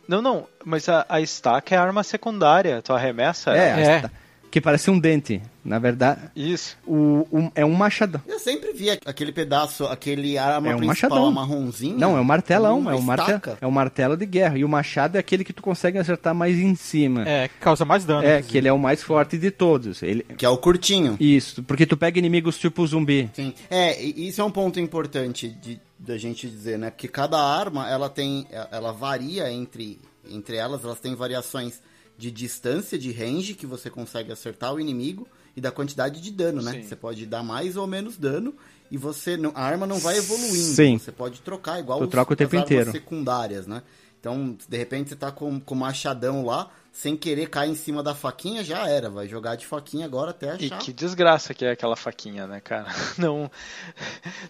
não, 0.06 0.22
não, 0.22 0.46
mas 0.64 0.88
a, 0.88 1.06
a 1.08 1.20
estaca 1.20 1.74
é 1.74 1.78
a 1.78 1.82
arma 1.82 2.02
secundária, 2.02 2.82
tu 2.82 2.92
arremessa 2.92 3.56
é, 3.56 3.82
é. 3.82 4.10
Que 4.52 4.60
parece 4.60 4.90
um 4.90 4.98
dente, 4.98 5.40
na 5.64 5.78
verdade. 5.78 6.20
Isso. 6.36 6.76
O, 6.86 7.26
o, 7.32 7.50
é 7.54 7.64
um 7.64 7.72
machadão. 7.72 8.20
Eu 8.28 8.38
sempre 8.38 8.74
vi 8.74 8.90
aquele 8.90 9.32
pedaço, 9.32 9.86
aquele 9.86 10.36
arma 10.36 10.68
é 10.68 10.74
um 10.74 10.78
principal 10.78 11.08
machadão. 11.08 11.32
marronzinho. 11.32 11.98
Não, 11.98 12.18
é 12.18 12.20
um 12.20 12.24
martelão, 12.24 12.90
é 12.90 12.94
um 12.94 13.00
martelo, 13.00 13.40
é 13.62 13.66
um 13.66 13.70
martelo 13.70 14.14
de 14.14 14.26
guerra. 14.26 14.58
E 14.58 14.64
o 14.64 14.68
machado 14.68 15.16
é 15.16 15.18
aquele 15.18 15.42
que 15.42 15.54
tu 15.54 15.62
consegue 15.62 15.96
acertar 15.96 16.34
mais 16.34 16.58
em 16.58 16.74
cima. 16.74 17.26
É, 17.26 17.48
que 17.48 17.54
causa 17.60 17.86
mais 17.86 18.04
dano. 18.04 18.28
É, 18.28 18.42
que 18.42 18.58
ele 18.58 18.68
é 18.68 18.72
o 18.74 18.78
mais 18.78 19.02
forte 19.02 19.38
de 19.38 19.50
todos. 19.50 20.02
Ele... 20.02 20.22
Que 20.36 20.44
é 20.44 20.48
o 20.50 20.58
curtinho. 20.58 21.16
Isso, 21.18 21.62
porque 21.62 21.86
tu 21.86 21.96
pega 21.96 22.18
inimigos 22.18 22.58
tipo 22.58 22.86
zumbi. 22.86 23.30
Sim. 23.32 23.54
É, 23.70 24.02
isso 24.02 24.42
é 24.42 24.44
um 24.44 24.50
ponto 24.50 24.78
importante 24.78 25.48
de 25.48 25.80
da 25.98 26.18
gente 26.18 26.46
dizer, 26.46 26.78
né? 26.78 26.90
Porque 26.90 27.08
cada 27.08 27.38
arma, 27.38 27.88
ela 27.88 28.10
tem, 28.10 28.46
ela 28.70 28.92
varia 28.92 29.50
entre, 29.50 29.98
entre 30.28 30.56
elas, 30.56 30.84
elas 30.84 31.00
têm 31.00 31.14
variações 31.14 31.80
de 32.16 32.30
distância, 32.30 32.98
de 32.98 33.10
range, 33.12 33.54
que 33.54 33.66
você 33.66 33.90
consegue 33.90 34.32
acertar 34.32 34.74
o 34.74 34.80
inimigo, 34.80 35.26
e 35.56 35.60
da 35.60 35.70
quantidade 35.70 36.20
de 36.20 36.30
dano, 36.30 36.62
né? 36.62 36.72
Sim. 36.72 36.82
Você 36.82 36.96
pode 36.96 37.26
dar 37.26 37.42
mais 37.42 37.76
ou 37.76 37.86
menos 37.86 38.16
dano, 38.16 38.54
e 38.90 38.96
você 38.96 39.36
não, 39.36 39.52
a 39.54 39.62
arma 39.62 39.86
não 39.86 39.98
vai 39.98 40.16
evoluindo. 40.18 40.54
Sim. 40.54 40.98
Você 40.98 41.12
pode 41.12 41.40
trocar, 41.40 41.78
igual 41.80 41.98
tu 41.98 42.04
os, 42.04 42.10
troca 42.10 42.32
o 42.32 42.36
tempo 42.36 42.56
inteiro. 42.56 42.90
secundárias, 42.90 43.66
né? 43.66 43.82
Então, 44.20 44.56
de 44.68 44.76
repente 44.76 45.08
você 45.08 45.16
tá 45.16 45.32
com, 45.32 45.58
com 45.58 45.74
machadão 45.74 46.44
lá, 46.44 46.70
sem 46.92 47.16
querer 47.16 47.48
cair 47.48 47.70
em 47.70 47.74
cima 47.74 48.02
da 48.02 48.14
faquinha, 48.14 48.62
já 48.62 48.86
era. 48.86 49.08
Vai 49.08 49.26
jogar 49.26 49.56
de 49.56 49.66
faquinha 49.66 50.04
agora 50.04 50.30
até 50.30 50.50
achar. 50.50 50.64
E 50.64 50.70
que 50.70 50.92
desgraça 50.92 51.54
que 51.54 51.64
é 51.64 51.72
aquela 51.72 51.96
faquinha, 51.96 52.46
né, 52.46 52.60
cara? 52.60 52.86
Não, 53.18 53.50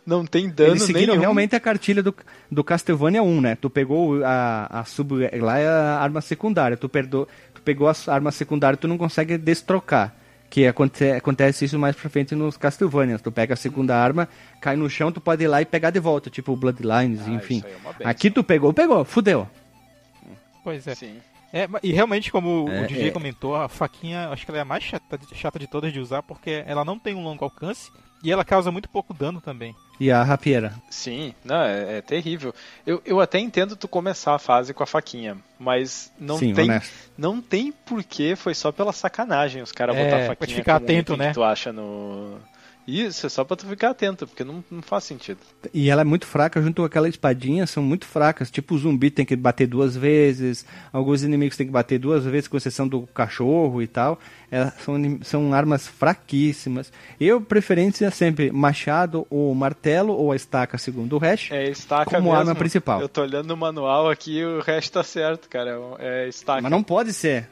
não 0.04 0.26
tem 0.26 0.50
dano 0.50 0.72
Eles 0.72 0.82
seguiram 0.82 1.14
nenhum. 1.14 1.20
realmente 1.20 1.54
a 1.54 1.60
cartilha 1.60 2.02
do, 2.02 2.14
do 2.50 2.64
Castlevania 2.64 3.22
1, 3.22 3.40
né? 3.40 3.54
Tu 3.54 3.70
pegou 3.70 4.22
a, 4.24 4.80
a 4.80 4.84
sub... 4.84 5.14
Lá 5.40 5.58
é 5.58 5.68
a 5.68 6.00
arma 6.00 6.20
secundária. 6.20 6.76
Tu, 6.76 6.88
perdo, 6.88 7.28
pegou 7.64 7.88
a 7.88 7.94
arma 8.08 8.30
secundária 8.30 8.76
tu 8.76 8.88
não 8.88 8.98
consegue 8.98 9.38
destrocar. 9.38 10.14
Que 10.50 10.66
acontece, 10.66 11.16
acontece 11.16 11.64
isso 11.64 11.78
mais 11.78 11.96
pra 11.96 12.10
frente 12.10 12.34
nos 12.34 12.58
Castlevania. 12.58 13.18
Tu 13.18 13.32
pega 13.32 13.54
a 13.54 13.56
segunda 13.56 13.96
arma, 13.96 14.28
cai 14.60 14.76
no 14.76 14.88
chão, 14.90 15.10
tu 15.10 15.18
pode 15.18 15.42
ir 15.42 15.48
lá 15.48 15.62
e 15.62 15.64
pegar 15.64 15.88
de 15.88 15.98
volta. 15.98 16.28
Tipo 16.28 16.54
Bloodlines, 16.54 17.22
ah, 17.26 17.30
enfim. 17.30 17.64
É 17.98 18.06
Aqui 18.06 18.30
tu 18.30 18.44
pegou, 18.44 18.70
pegou, 18.74 19.02
fudeu. 19.02 19.48
Pois 20.62 20.86
é. 20.86 20.94
Sim. 20.94 21.16
É, 21.52 21.68
e 21.82 21.92
realmente, 21.92 22.32
como 22.32 22.66
é, 22.68 22.82
o 22.82 22.86
DJ 22.86 23.08
é. 23.08 23.10
comentou, 23.10 23.54
a 23.54 23.68
faquinha, 23.68 24.28
acho 24.30 24.44
que 24.44 24.50
ela 24.50 24.58
é 24.58 24.62
a 24.62 24.64
mais 24.64 24.82
chata, 24.82 25.18
chata 25.34 25.58
de 25.58 25.66
todas 25.66 25.92
de 25.92 26.00
usar, 26.00 26.22
porque 26.22 26.64
ela 26.66 26.84
não 26.84 26.98
tem 26.98 27.14
um 27.14 27.22
longo 27.22 27.44
alcance 27.44 27.90
e 28.22 28.32
ela 28.32 28.44
causa 28.44 28.70
muito 28.70 28.88
pouco 28.88 29.12
dano 29.12 29.40
também. 29.40 29.74
E 30.02 30.10
a 30.10 30.20
rapieira? 30.24 30.74
Sim, 30.90 31.32
não, 31.44 31.62
é, 31.62 31.98
é, 31.98 32.00
terrível. 32.02 32.52
Eu, 32.84 33.00
eu 33.06 33.20
até 33.20 33.38
entendo 33.38 33.76
tu 33.76 33.86
começar 33.86 34.34
a 34.34 34.38
fase 34.38 34.74
com 34.74 34.82
a 34.82 34.86
faquinha, 34.86 35.36
mas 35.56 36.10
não 36.18 36.38
Sim, 36.38 36.52
tem 36.52 36.64
honesto. 36.64 36.92
não 37.16 37.40
tem 37.40 37.70
porquê, 37.70 38.34
foi 38.34 38.52
só 38.52 38.72
pela 38.72 38.92
sacanagem 38.92 39.62
os 39.62 39.70
caras 39.70 39.94
é, 39.94 40.04
botar 40.04 40.16
a 40.24 40.26
faquinha. 40.26 40.56
ficar 40.56 40.74
atento, 40.74 41.16
né? 41.16 41.28
Que 41.28 41.34
tu 41.34 41.44
acha 41.44 41.72
no 41.72 42.36
isso, 42.86 43.26
é 43.26 43.28
só 43.28 43.44
pra 43.44 43.56
tu 43.56 43.66
ficar 43.66 43.90
atento, 43.90 44.26
porque 44.26 44.42
não, 44.42 44.64
não 44.70 44.82
faz 44.82 45.04
sentido. 45.04 45.38
E 45.72 45.88
ela 45.88 46.02
é 46.02 46.04
muito 46.04 46.26
fraca 46.26 46.60
junto 46.60 46.82
com 46.82 46.86
aquela 46.86 47.08
espadinha, 47.08 47.66
são 47.66 47.82
muito 47.82 48.06
fracas. 48.06 48.50
Tipo, 48.50 48.74
o 48.74 48.78
zumbi 48.78 49.10
tem 49.10 49.24
que 49.24 49.36
bater 49.36 49.66
duas 49.66 49.96
vezes, 49.96 50.66
alguns 50.92 51.22
inimigos 51.22 51.56
tem 51.56 51.66
que 51.66 51.72
bater 51.72 51.98
duas 51.98 52.24
vezes, 52.24 52.48
com 52.48 52.56
exceção 52.56 52.88
do 52.88 53.02
cachorro 53.02 53.80
e 53.80 53.86
tal. 53.86 54.18
Elas 54.50 54.74
são, 54.84 55.18
são 55.22 55.54
armas 55.54 55.86
fraquíssimas. 55.86 56.92
Eu, 57.20 57.40
preferência 57.40 58.10
sempre 58.10 58.50
machado 58.50 59.26
ou 59.30 59.54
martelo 59.54 60.12
ou 60.12 60.32
a 60.32 60.36
estaca, 60.36 60.76
segundo 60.76 61.14
o 61.14 61.18
hash, 61.18 61.50
é, 61.52 61.70
estaca 61.70 62.10
como 62.10 62.24
mesmo. 62.24 62.36
arma 62.36 62.54
principal. 62.54 63.00
Eu 63.00 63.08
tô 63.08 63.22
olhando 63.22 63.48
no 63.48 63.56
manual 63.56 64.10
aqui 64.10 64.44
o 64.44 64.60
resto 64.60 64.92
tá 64.92 65.04
certo, 65.04 65.48
cara. 65.48 65.78
É 65.98 66.28
estaca. 66.28 66.62
Mas 66.62 66.70
não 66.70 66.82
pode 66.82 67.12
ser. 67.12 67.48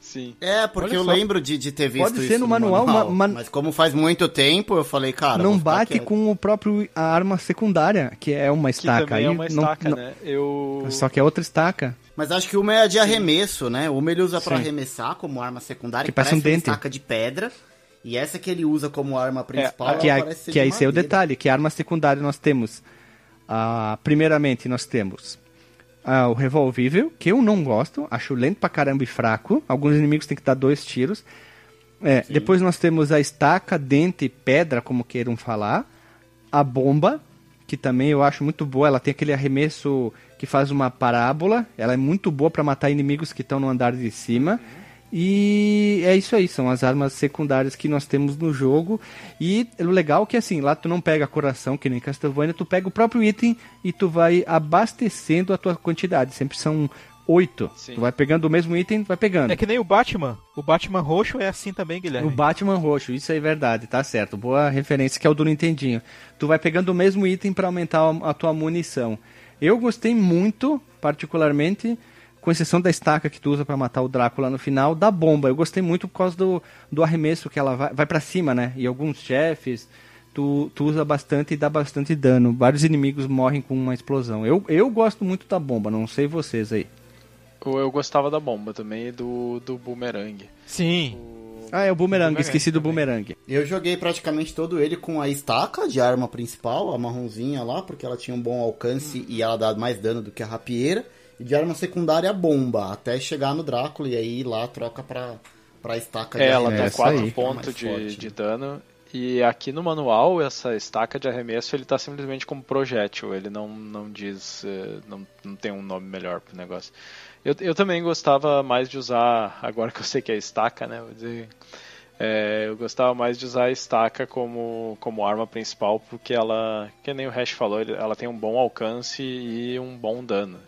Sim. 0.00 0.34
É, 0.40 0.66
porque 0.66 0.96
eu 0.96 1.02
lembro 1.02 1.40
de, 1.40 1.58
de 1.58 1.70
ter 1.70 1.88
visto 1.88 2.14
Pode 2.14 2.26
ser 2.26 2.38
no 2.38 2.48
manual, 2.48 2.86
manual. 2.86 3.10
Ma, 3.10 3.28
mas 3.28 3.48
como 3.50 3.70
faz 3.70 3.92
muito 3.92 4.28
tempo, 4.28 4.74
eu 4.74 4.82
falei, 4.82 5.12
cara. 5.12 5.42
Não 5.42 5.58
bate 5.58 6.00
com 6.00 6.30
o 6.30 6.34
próprio 6.34 6.88
a 6.96 7.02
arma 7.02 7.36
secundária, 7.36 8.16
que 8.18 8.32
é 8.32 8.50
uma 8.50 8.70
estaca. 8.70 9.02
Que 9.02 9.08
também 9.10 9.26
é 9.26 9.30
uma 9.30 9.46
estaca, 9.46 9.88
não, 9.90 9.96
né? 9.96 10.14
Eu... 10.24 10.86
Só 10.90 11.08
que 11.10 11.20
é 11.20 11.22
outra 11.22 11.42
estaca. 11.42 11.94
Mas 12.16 12.32
acho 12.32 12.48
que 12.48 12.56
uma 12.56 12.74
é 12.74 12.88
de 12.88 12.98
arremesso, 12.98 13.68
né? 13.68 13.90
Uma 13.90 14.10
ele 14.10 14.22
usa 14.22 14.40
para 14.40 14.56
arremessar 14.56 15.16
como 15.16 15.42
arma 15.42 15.60
secundária, 15.60 16.06
que, 16.06 16.12
que 16.12 16.16
parece, 16.16 16.34
um 16.34 16.38
dente. 16.38 16.68
uma 16.68 16.74
estaca 16.74 16.88
de 16.88 16.98
pedra. 16.98 17.52
E 18.02 18.16
essa 18.16 18.38
que 18.38 18.50
ele 18.50 18.64
usa 18.64 18.88
como 18.88 19.18
arma 19.18 19.44
principal, 19.44 19.90
é, 19.90 19.98
que, 19.98 20.08
é, 20.08 20.34
que 20.50 20.58
é 20.58 20.66
esse 20.66 20.82
é 20.82 20.88
o 20.88 20.92
detalhe, 20.92 21.36
que 21.36 21.50
arma 21.50 21.68
secundária 21.68 22.22
nós 22.22 22.38
temos. 22.38 22.78
Uh, 23.46 23.98
primeiramente 24.02 24.68
nós 24.68 24.86
temos 24.86 25.38
ah, 26.04 26.28
o 26.28 26.32
revolvível, 26.32 27.12
que 27.18 27.30
eu 27.30 27.42
não 27.42 27.62
gosto, 27.62 28.06
acho 28.10 28.34
lento 28.34 28.58
pra 28.58 28.68
caramba 28.68 29.04
e 29.04 29.06
fraco. 29.06 29.62
Alguns 29.68 29.96
inimigos 29.96 30.26
têm 30.26 30.36
que 30.36 30.42
dar 30.42 30.54
dois 30.54 30.84
tiros. 30.84 31.24
É, 32.02 32.24
depois 32.28 32.62
nós 32.62 32.78
temos 32.78 33.12
a 33.12 33.20
estaca, 33.20 33.78
dente, 33.78 34.28
pedra, 34.28 34.80
como 34.80 35.04
queiram 35.04 35.36
falar. 35.36 35.88
A 36.50 36.64
bomba, 36.64 37.20
que 37.66 37.76
também 37.76 38.08
eu 38.08 38.22
acho 38.22 38.42
muito 38.42 38.64
boa. 38.64 38.88
Ela 38.88 39.00
tem 39.00 39.12
aquele 39.12 39.32
arremesso 39.32 40.12
que 40.38 40.46
faz 40.46 40.70
uma 40.70 40.90
parábola. 40.90 41.66
Ela 41.76 41.92
é 41.92 41.96
muito 41.96 42.30
boa 42.30 42.50
para 42.50 42.64
matar 42.64 42.90
inimigos 42.90 43.32
que 43.32 43.42
estão 43.42 43.60
no 43.60 43.68
andar 43.68 43.92
de 43.92 44.10
cima. 44.10 44.52
Uhum. 44.52 44.79
E 45.12 46.02
é 46.04 46.16
isso 46.16 46.36
aí, 46.36 46.46
são 46.46 46.70
as 46.70 46.84
armas 46.84 47.12
secundárias 47.12 47.74
que 47.74 47.88
nós 47.88 48.06
temos 48.06 48.36
no 48.36 48.52
jogo. 48.52 49.00
E 49.40 49.66
o 49.78 49.90
legal 49.90 50.22
é 50.22 50.26
que 50.26 50.36
assim, 50.36 50.60
lá 50.60 50.74
tu 50.74 50.88
não 50.88 51.00
pega 51.00 51.26
coração, 51.26 51.76
que 51.76 51.88
nem 51.88 52.00
Castlevania, 52.00 52.54
tu 52.54 52.64
pega 52.64 52.86
o 52.86 52.90
próprio 52.90 53.22
item 53.22 53.56
e 53.82 53.92
tu 53.92 54.08
vai 54.08 54.44
abastecendo 54.46 55.52
a 55.52 55.58
tua 55.58 55.74
quantidade. 55.74 56.34
Sempre 56.34 56.56
são 56.56 56.88
oito. 57.26 57.70
Sim. 57.76 57.94
Tu 57.94 58.00
vai 58.00 58.10
pegando 58.10 58.44
o 58.44 58.50
mesmo 58.50 58.76
item, 58.76 59.02
vai 59.02 59.16
pegando. 59.16 59.52
É 59.52 59.56
que 59.56 59.66
nem 59.66 59.78
o 59.78 59.84
Batman. 59.84 60.38
O 60.56 60.62
Batman 60.62 61.00
roxo 61.00 61.40
é 61.40 61.48
assim 61.48 61.72
também, 61.72 62.00
Guilherme. 62.00 62.28
O 62.28 62.30
Batman 62.30 62.76
roxo, 62.76 63.12
isso 63.12 63.32
é 63.32 63.38
verdade, 63.38 63.86
tá 63.86 64.02
certo. 64.02 64.36
Boa 64.36 64.68
referência 64.68 65.20
que 65.20 65.26
é 65.26 65.30
o 65.30 65.34
do 65.34 65.44
Nintendinho. 65.44 66.02
Tu 66.38 66.46
vai 66.46 66.58
pegando 66.58 66.88
o 66.90 66.94
mesmo 66.94 67.26
item 67.26 67.52
para 67.52 67.68
aumentar 67.68 68.00
a 68.22 68.34
tua 68.34 68.52
munição. 68.52 69.18
Eu 69.60 69.78
gostei 69.78 70.14
muito, 70.14 70.80
particularmente, 71.00 71.98
com 72.40 72.50
exceção 72.50 72.80
da 72.80 72.90
estaca 72.90 73.28
que 73.28 73.40
tu 73.40 73.52
usa 73.52 73.64
para 73.64 73.76
matar 73.76 74.02
o 74.02 74.08
Drácula 74.08 74.50
no 74.50 74.58
final, 74.58 74.94
da 74.94 75.10
bomba. 75.10 75.48
Eu 75.48 75.54
gostei 75.54 75.82
muito 75.82 76.08
por 76.08 76.18
causa 76.18 76.36
do, 76.36 76.62
do 76.90 77.02
arremesso 77.02 77.50
que 77.50 77.58
ela 77.58 77.76
vai, 77.76 77.92
vai 77.92 78.06
para 78.06 78.20
cima, 78.20 78.54
né? 78.54 78.72
E 78.76 78.86
alguns 78.86 79.18
chefes 79.18 79.88
tu, 80.34 80.70
tu 80.74 80.84
usa 80.84 81.04
bastante 81.04 81.54
e 81.54 81.56
dá 81.56 81.68
bastante 81.68 82.14
dano. 82.14 82.52
Vários 82.52 82.84
inimigos 82.84 83.26
morrem 83.26 83.60
com 83.60 83.74
uma 83.74 83.94
explosão. 83.94 84.46
Eu, 84.46 84.64
eu 84.68 84.88
gosto 84.90 85.24
muito 85.24 85.46
da 85.46 85.58
bomba, 85.58 85.90
não 85.90 86.06
sei 86.06 86.26
vocês 86.26 86.72
aí. 86.72 86.86
Eu, 87.64 87.78
eu 87.78 87.90
gostava 87.90 88.30
da 88.30 88.40
bomba 88.40 88.72
também 88.72 89.08
e 89.08 89.12
do, 89.12 89.60
do 89.60 89.76
boomerang. 89.76 90.48
Sim. 90.66 91.16
O... 91.16 91.68
Ah, 91.72 91.84
é 91.84 91.92
o 91.92 91.94
boomerang, 91.94 92.30
boomerang 92.30 92.40
esqueci 92.40 92.70
do 92.70 92.80
boomerang. 92.80 93.36
Eu 93.46 93.64
joguei 93.64 93.96
praticamente 93.96 94.54
todo 94.54 94.80
ele 94.80 94.96
com 94.96 95.20
a 95.20 95.28
estaca 95.28 95.86
de 95.86 96.00
arma 96.00 96.26
principal, 96.26 96.92
a 96.92 96.98
marronzinha 96.98 97.62
lá, 97.62 97.82
porque 97.82 98.04
ela 98.04 98.16
tinha 98.16 98.34
um 98.34 98.40
bom 98.40 98.60
alcance 98.60 99.20
hum. 99.20 99.26
e 99.28 99.42
ela 99.42 99.56
dá 99.56 99.74
mais 99.74 99.98
dano 99.98 100.22
do 100.22 100.30
que 100.30 100.42
a 100.42 100.46
rapieira. 100.46 101.04
E 101.40 101.44
de 101.44 101.54
arma 101.54 101.74
secundária 101.74 102.30
a 102.30 102.34
bomba, 102.34 102.92
até 102.92 103.18
chegar 103.18 103.54
no 103.54 103.64
Drácula 103.64 104.08
e 104.08 104.16
aí 104.16 104.42
lá 104.44 104.68
troca 104.68 105.02
pra, 105.02 105.36
pra 105.82 105.96
estaca 105.96 106.38
de 106.38 106.44
é, 106.44 106.52
arma. 106.52 106.72
Ela 106.72 106.90
tem 106.90 106.90
4 106.90 107.32
pontos 107.32 107.74
de, 107.74 107.88
forte, 107.88 108.16
de 108.16 108.26
né? 108.26 108.32
dano 108.36 108.82
e 109.12 109.42
aqui 109.42 109.72
no 109.72 109.82
manual, 109.82 110.40
essa 110.40 110.76
estaca 110.76 111.18
de 111.18 111.28
arremesso, 111.28 111.74
ele 111.74 111.84
tá 111.84 111.98
simplesmente 111.98 112.46
como 112.46 112.62
projétil. 112.62 113.34
Ele 113.34 113.50
não, 113.50 113.68
não 113.68 114.10
diz. 114.10 114.64
Eh, 114.64 115.00
não, 115.08 115.26
não 115.44 115.56
tem 115.56 115.72
um 115.72 115.82
nome 115.82 116.06
melhor 116.06 116.40
pro 116.40 116.56
negócio. 116.56 116.92
Eu, 117.44 117.54
eu 117.60 117.74
também 117.74 118.02
gostava 118.02 118.62
mais 118.62 118.88
de 118.88 118.98
usar. 118.98 119.58
Agora 119.62 119.90
que 119.90 120.00
eu 120.00 120.04
sei 120.04 120.22
que 120.22 120.30
é 120.30 120.36
estaca, 120.36 120.86
né? 120.86 121.00
Vou 121.00 121.12
dizer. 121.12 121.48
É, 122.20 122.66
eu 122.68 122.76
gostava 122.76 123.14
mais 123.14 123.38
de 123.38 123.46
usar 123.46 123.64
a 123.64 123.70
estaca 123.70 124.26
como, 124.26 124.96
como 125.00 125.24
arma 125.24 125.46
principal, 125.46 125.98
porque 125.98 126.34
ela, 126.34 126.90
que 127.02 127.14
nem 127.14 127.26
o 127.26 127.30
Hash 127.30 127.52
falou, 127.52 127.80
ela 127.80 128.14
tem 128.14 128.28
um 128.28 128.36
bom 128.36 128.58
alcance 128.58 129.22
e 129.22 129.80
um 129.80 129.96
bom 129.96 130.22
dano. 130.22 130.60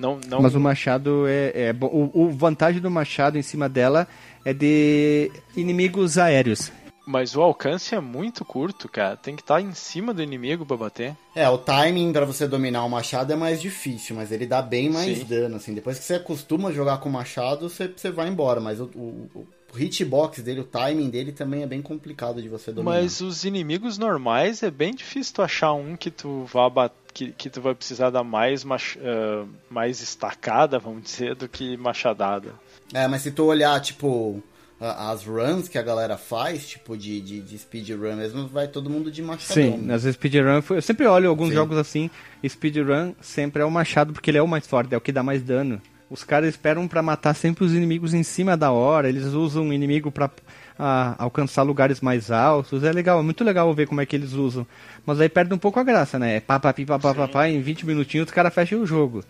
Não, 0.00 0.18
não... 0.26 0.40
Mas 0.40 0.54
o 0.54 0.60
machado 0.60 1.26
é, 1.28 1.52
é 1.54 1.76
o, 1.78 2.10
o 2.14 2.30
vantagem 2.30 2.80
do 2.80 2.90
machado 2.90 3.36
em 3.36 3.42
cima 3.42 3.68
dela 3.68 4.08
é 4.42 4.54
de 4.54 5.30
inimigos 5.54 6.16
aéreos. 6.16 6.72
Mas 7.06 7.36
o 7.36 7.42
alcance 7.42 7.94
é 7.94 8.00
muito 8.00 8.42
curto, 8.42 8.88
cara. 8.88 9.16
Tem 9.16 9.36
que 9.36 9.42
estar 9.42 9.56
tá 9.56 9.60
em 9.60 9.74
cima 9.74 10.14
do 10.14 10.22
inimigo 10.22 10.64
para 10.64 10.76
bater. 10.76 11.16
É, 11.34 11.46
o 11.50 11.58
timing 11.58 12.12
para 12.12 12.24
você 12.24 12.46
dominar 12.48 12.84
o 12.84 12.88
machado 12.88 13.32
é 13.32 13.36
mais 13.36 13.60
difícil, 13.60 14.16
mas 14.16 14.32
ele 14.32 14.46
dá 14.46 14.62
bem 14.62 14.88
mais 14.88 15.18
Sim. 15.18 15.24
dano, 15.24 15.56
assim. 15.56 15.74
Depois 15.74 15.98
que 15.98 16.04
você 16.04 16.14
acostuma 16.14 16.70
a 16.70 16.72
jogar 16.72 16.98
com 16.98 17.08
o 17.08 17.12
machado, 17.12 17.68
você, 17.68 17.88
você 17.88 18.10
vai 18.10 18.28
embora. 18.28 18.60
Mas 18.60 18.80
o, 18.80 18.84
o, 18.94 19.46
o 19.74 19.78
hitbox 19.78 20.40
dele, 20.42 20.60
o 20.60 20.64
timing 20.64 21.10
dele 21.10 21.32
também 21.32 21.62
é 21.62 21.66
bem 21.66 21.82
complicado 21.82 22.40
de 22.40 22.48
você 22.48 22.72
dominar. 22.72 22.96
Mas 22.96 23.20
os 23.20 23.44
inimigos 23.44 23.98
normais 23.98 24.62
é 24.62 24.70
bem 24.70 24.94
difícil 24.94 25.34
tu 25.34 25.42
achar 25.42 25.72
um 25.72 25.96
que 25.96 26.10
tu 26.10 26.44
vá 26.44 26.70
que, 27.12 27.32
que 27.32 27.50
tu 27.50 27.60
vai 27.60 27.74
precisar 27.74 28.10
dar 28.10 28.24
mais, 28.24 28.64
mach... 28.64 28.96
uh, 28.96 29.48
mais 29.68 30.00
estacada, 30.00 30.78
vamos 30.78 31.02
dizer, 31.02 31.34
do 31.34 31.48
que 31.48 31.76
machadada. 31.76 32.52
É, 32.92 33.06
mas 33.06 33.22
se 33.22 33.30
tu 33.30 33.44
olhar, 33.44 33.78
tipo, 33.80 34.42
as 34.80 35.24
runs 35.24 35.68
que 35.68 35.76
a 35.76 35.82
galera 35.82 36.16
faz, 36.16 36.66
tipo 36.66 36.96
de, 36.96 37.20
de, 37.20 37.40
de 37.42 37.58
speedrun 37.58 38.16
mesmo, 38.16 38.48
vai 38.48 38.66
todo 38.66 38.88
mundo 38.88 39.10
de 39.10 39.22
machadão. 39.22 39.54
Sim, 39.54 39.76
nas 39.78 40.02
speedrun, 40.02 40.62
eu 40.70 40.82
sempre 40.82 41.06
olho 41.06 41.28
alguns 41.28 41.48
Sim. 41.48 41.54
jogos 41.54 41.76
assim, 41.76 42.10
speedrun 42.46 43.12
sempre 43.20 43.62
é 43.62 43.64
o 43.64 43.70
machado 43.70 44.12
porque 44.12 44.30
ele 44.30 44.38
é 44.38 44.42
o 44.42 44.48
mais 44.48 44.66
forte, 44.66 44.94
é 44.94 44.96
o 44.96 45.00
que 45.00 45.12
dá 45.12 45.22
mais 45.22 45.42
dano. 45.42 45.80
Os 46.08 46.24
caras 46.24 46.48
esperam 46.48 46.88
para 46.88 47.02
matar 47.02 47.34
sempre 47.34 47.64
os 47.64 47.72
inimigos 47.72 48.14
em 48.14 48.22
cima 48.22 48.56
da 48.56 48.72
hora, 48.72 49.08
eles 49.08 49.26
usam 49.26 49.68
o 49.68 49.72
inimigo 49.72 50.10
para 50.10 50.30
alcançar 51.18 51.62
lugares 51.62 52.00
mais 52.00 52.30
altos. 52.30 52.82
É 52.84 52.92
legal, 52.92 53.20
é 53.20 53.22
muito 53.22 53.44
legal 53.44 53.72
ver 53.74 53.86
como 53.86 54.00
é 54.00 54.06
que 54.06 54.16
eles 54.16 54.32
usam. 54.32 54.66
Mas 55.04 55.20
aí 55.20 55.28
perde 55.28 55.54
um 55.54 55.58
pouco 55.58 55.78
a 55.78 55.82
graça, 55.82 56.18
né? 56.18 56.36
É 56.36 56.40
pá, 56.40 56.58
pá, 56.58 56.72
pá, 56.72 56.98
pá, 56.98 57.14
pá, 57.14 57.28
pá, 57.28 57.48
em 57.48 57.60
20 57.60 57.86
minutinhos 57.86 58.26
os 58.26 58.32
caras 58.32 58.54
fecham 58.54 58.80
o 58.80 58.86
jogo. 58.86 59.24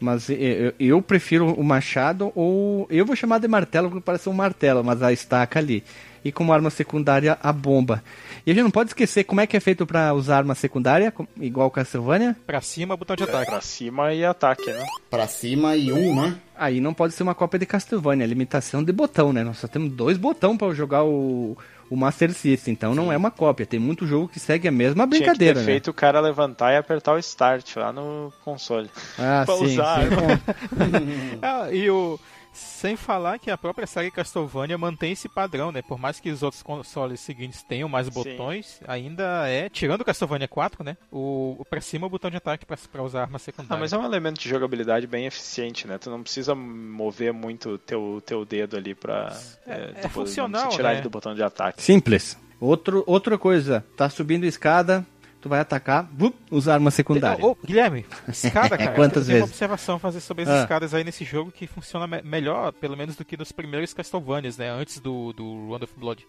Mas 0.00 0.30
eu, 0.30 0.72
eu, 0.78 1.02
prefiro 1.02 1.52
o 1.52 1.64
machado 1.64 2.30
ou. 2.34 2.86
Eu 2.88 3.04
vou 3.04 3.16
chamar 3.16 3.38
de 3.38 3.48
martelo 3.48 3.88
porque 3.88 4.04
parece 4.04 4.28
um 4.28 4.32
martelo, 4.32 4.84
mas 4.84 5.02
a 5.02 5.12
estaca 5.12 5.58
ali. 5.58 5.82
E 6.24 6.32
como 6.32 6.52
arma 6.52 6.70
secundária, 6.70 7.38
a 7.42 7.52
bomba. 7.52 8.02
E 8.46 8.50
a 8.50 8.54
gente 8.54 8.64
não 8.64 8.70
pode 8.70 8.90
esquecer 8.90 9.24
como 9.24 9.40
é 9.40 9.46
que 9.46 9.56
é 9.56 9.60
feito 9.60 9.86
para 9.86 10.12
usar 10.14 10.38
arma 10.38 10.54
secundária, 10.54 11.12
igual 11.40 11.70
Castlevania. 11.70 12.36
Pra 12.46 12.60
cima, 12.60 12.96
botão 12.96 13.16
de 13.16 13.22
ataque. 13.22 13.48
É, 13.48 13.50
pra 13.50 13.60
cima 13.60 14.14
e 14.14 14.24
ataque, 14.24 14.72
né? 14.72 14.84
Pra 15.10 15.26
cima 15.26 15.76
e 15.76 15.92
um, 15.92 16.20
né? 16.20 16.36
Aí 16.56 16.80
não 16.80 16.92
pode 16.92 17.14
ser 17.14 17.22
uma 17.22 17.34
cópia 17.34 17.58
de 17.58 17.66
Castlevania, 17.66 18.24
é 18.24 18.26
limitação 18.26 18.82
de 18.82 18.92
botão, 18.92 19.32
né? 19.32 19.44
Nós 19.44 19.58
só 19.58 19.68
temos 19.68 19.92
dois 19.92 20.16
botões 20.16 20.58
para 20.58 20.74
jogar 20.74 21.04
o, 21.04 21.56
o 21.88 21.96
Master 21.96 22.32
System, 22.32 22.72
então 22.72 22.92
Sim. 22.92 22.96
não 22.96 23.12
é 23.12 23.16
uma 23.16 23.30
cópia. 23.30 23.64
Tem 23.64 23.78
muito 23.78 24.06
jogo 24.06 24.28
que 24.28 24.40
segue 24.40 24.66
a 24.66 24.72
mesma 24.72 25.06
brincadeira, 25.06 25.36
Tinha 25.36 25.54
que 25.54 25.54
ter 25.54 25.60
né? 25.60 25.64
feito 25.64 25.90
o 25.90 25.94
cara 25.94 26.20
levantar 26.20 26.72
e 26.72 26.76
apertar 26.76 27.14
o 27.14 27.18
Start 27.18 27.76
lá 27.76 27.92
no 27.92 28.32
console. 28.44 28.90
Ah, 29.18 29.44
pra 29.46 29.56
sim, 29.56 29.64
usar. 29.64 30.00
Sim. 30.02 31.38
ah, 31.42 31.72
e 31.72 31.88
o 31.90 32.18
sem 32.58 32.96
falar 32.96 33.38
que 33.38 33.50
a 33.50 33.58
própria 33.58 33.86
série 33.86 34.10
Castlevania 34.10 34.76
mantém 34.76 35.12
esse 35.12 35.28
padrão, 35.28 35.70
né? 35.72 35.82
Por 35.82 35.98
mais 35.98 36.20
que 36.20 36.30
os 36.30 36.42
outros 36.42 36.62
consoles 36.62 37.20
seguintes 37.20 37.62
tenham 37.62 37.88
mais 37.88 38.08
botões, 38.08 38.66
Sim. 38.66 38.84
ainda 38.86 39.48
é, 39.48 39.68
tirando 39.68 40.02
o 40.02 40.04
Castlevania 40.04 40.48
4, 40.48 40.84
né? 40.84 40.96
O, 41.10 41.56
o 41.58 41.64
pra 41.64 41.80
cima 41.80 42.06
é 42.06 42.08
o 42.08 42.10
botão 42.10 42.30
de 42.30 42.36
ataque 42.36 42.66
para 42.66 43.02
usar 43.02 43.22
arma 43.22 43.38
secundária. 43.38 43.76
Ah, 43.76 43.80
mas 43.80 43.92
é 43.92 43.98
um 43.98 44.04
elemento 44.04 44.40
de 44.40 44.48
jogabilidade 44.48 45.06
bem 45.06 45.26
eficiente, 45.26 45.86
né? 45.86 45.98
Tu 45.98 46.10
não 46.10 46.22
precisa 46.22 46.54
mover 46.54 47.32
muito 47.32 47.78
teu 47.78 48.22
teu 48.24 48.44
dedo 48.44 48.76
ali 48.76 48.94
pra 48.94 49.36
é, 49.66 49.72
é, 49.72 49.94
é 50.04 50.08
funcional, 50.08 50.68
tirar 50.68 50.88
né? 50.88 50.94
ele 50.94 51.02
do 51.02 51.10
botão 51.10 51.34
de 51.34 51.42
ataque. 51.42 51.82
Simples. 51.82 52.36
Outro, 52.60 53.04
outra 53.06 53.38
coisa, 53.38 53.84
tá 53.96 54.10
subindo 54.10 54.44
escada, 54.44 55.06
tu 55.48 55.50
vai 55.50 55.60
atacar, 55.60 56.08
vup, 56.12 56.36
usar 56.50 56.74
arma 56.74 56.90
secundária. 56.90 57.44
Ô, 57.44 57.52
oh, 57.52 57.66
Guilherme, 57.66 58.04
escada, 58.28 58.76
cara. 58.78 58.92
Quantas 58.92 59.26
vezes? 59.26 59.42
uma 59.42 59.48
observação 59.48 59.98
fazer 59.98 60.20
sobre 60.20 60.42
as 60.42 60.50
ah. 60.50 60.60
escadas 60.60 60.92
aí 60.92 61.02
nesse 61.02 61.24
jogo 61.24 61.50
que 61.50 61.66
funciona 61.66 62.06
me 62.06 62.22
melhor, 62.22 62.72
pelo 62.72 62.96
menos, 62.96 63.16
do 63.16 63.24
que 63.24 63.36
nos 63.36 63.50
primeiros 63.50 63.94
Castlevanias, 63.94 64.58
né? 64.58 64.68
Antes 64.68 65.00
do, 65.00 65.32
do 65.32 65.68
Round 65.68 65.84
of 65.84 65.94
Blood. 65.96 66.26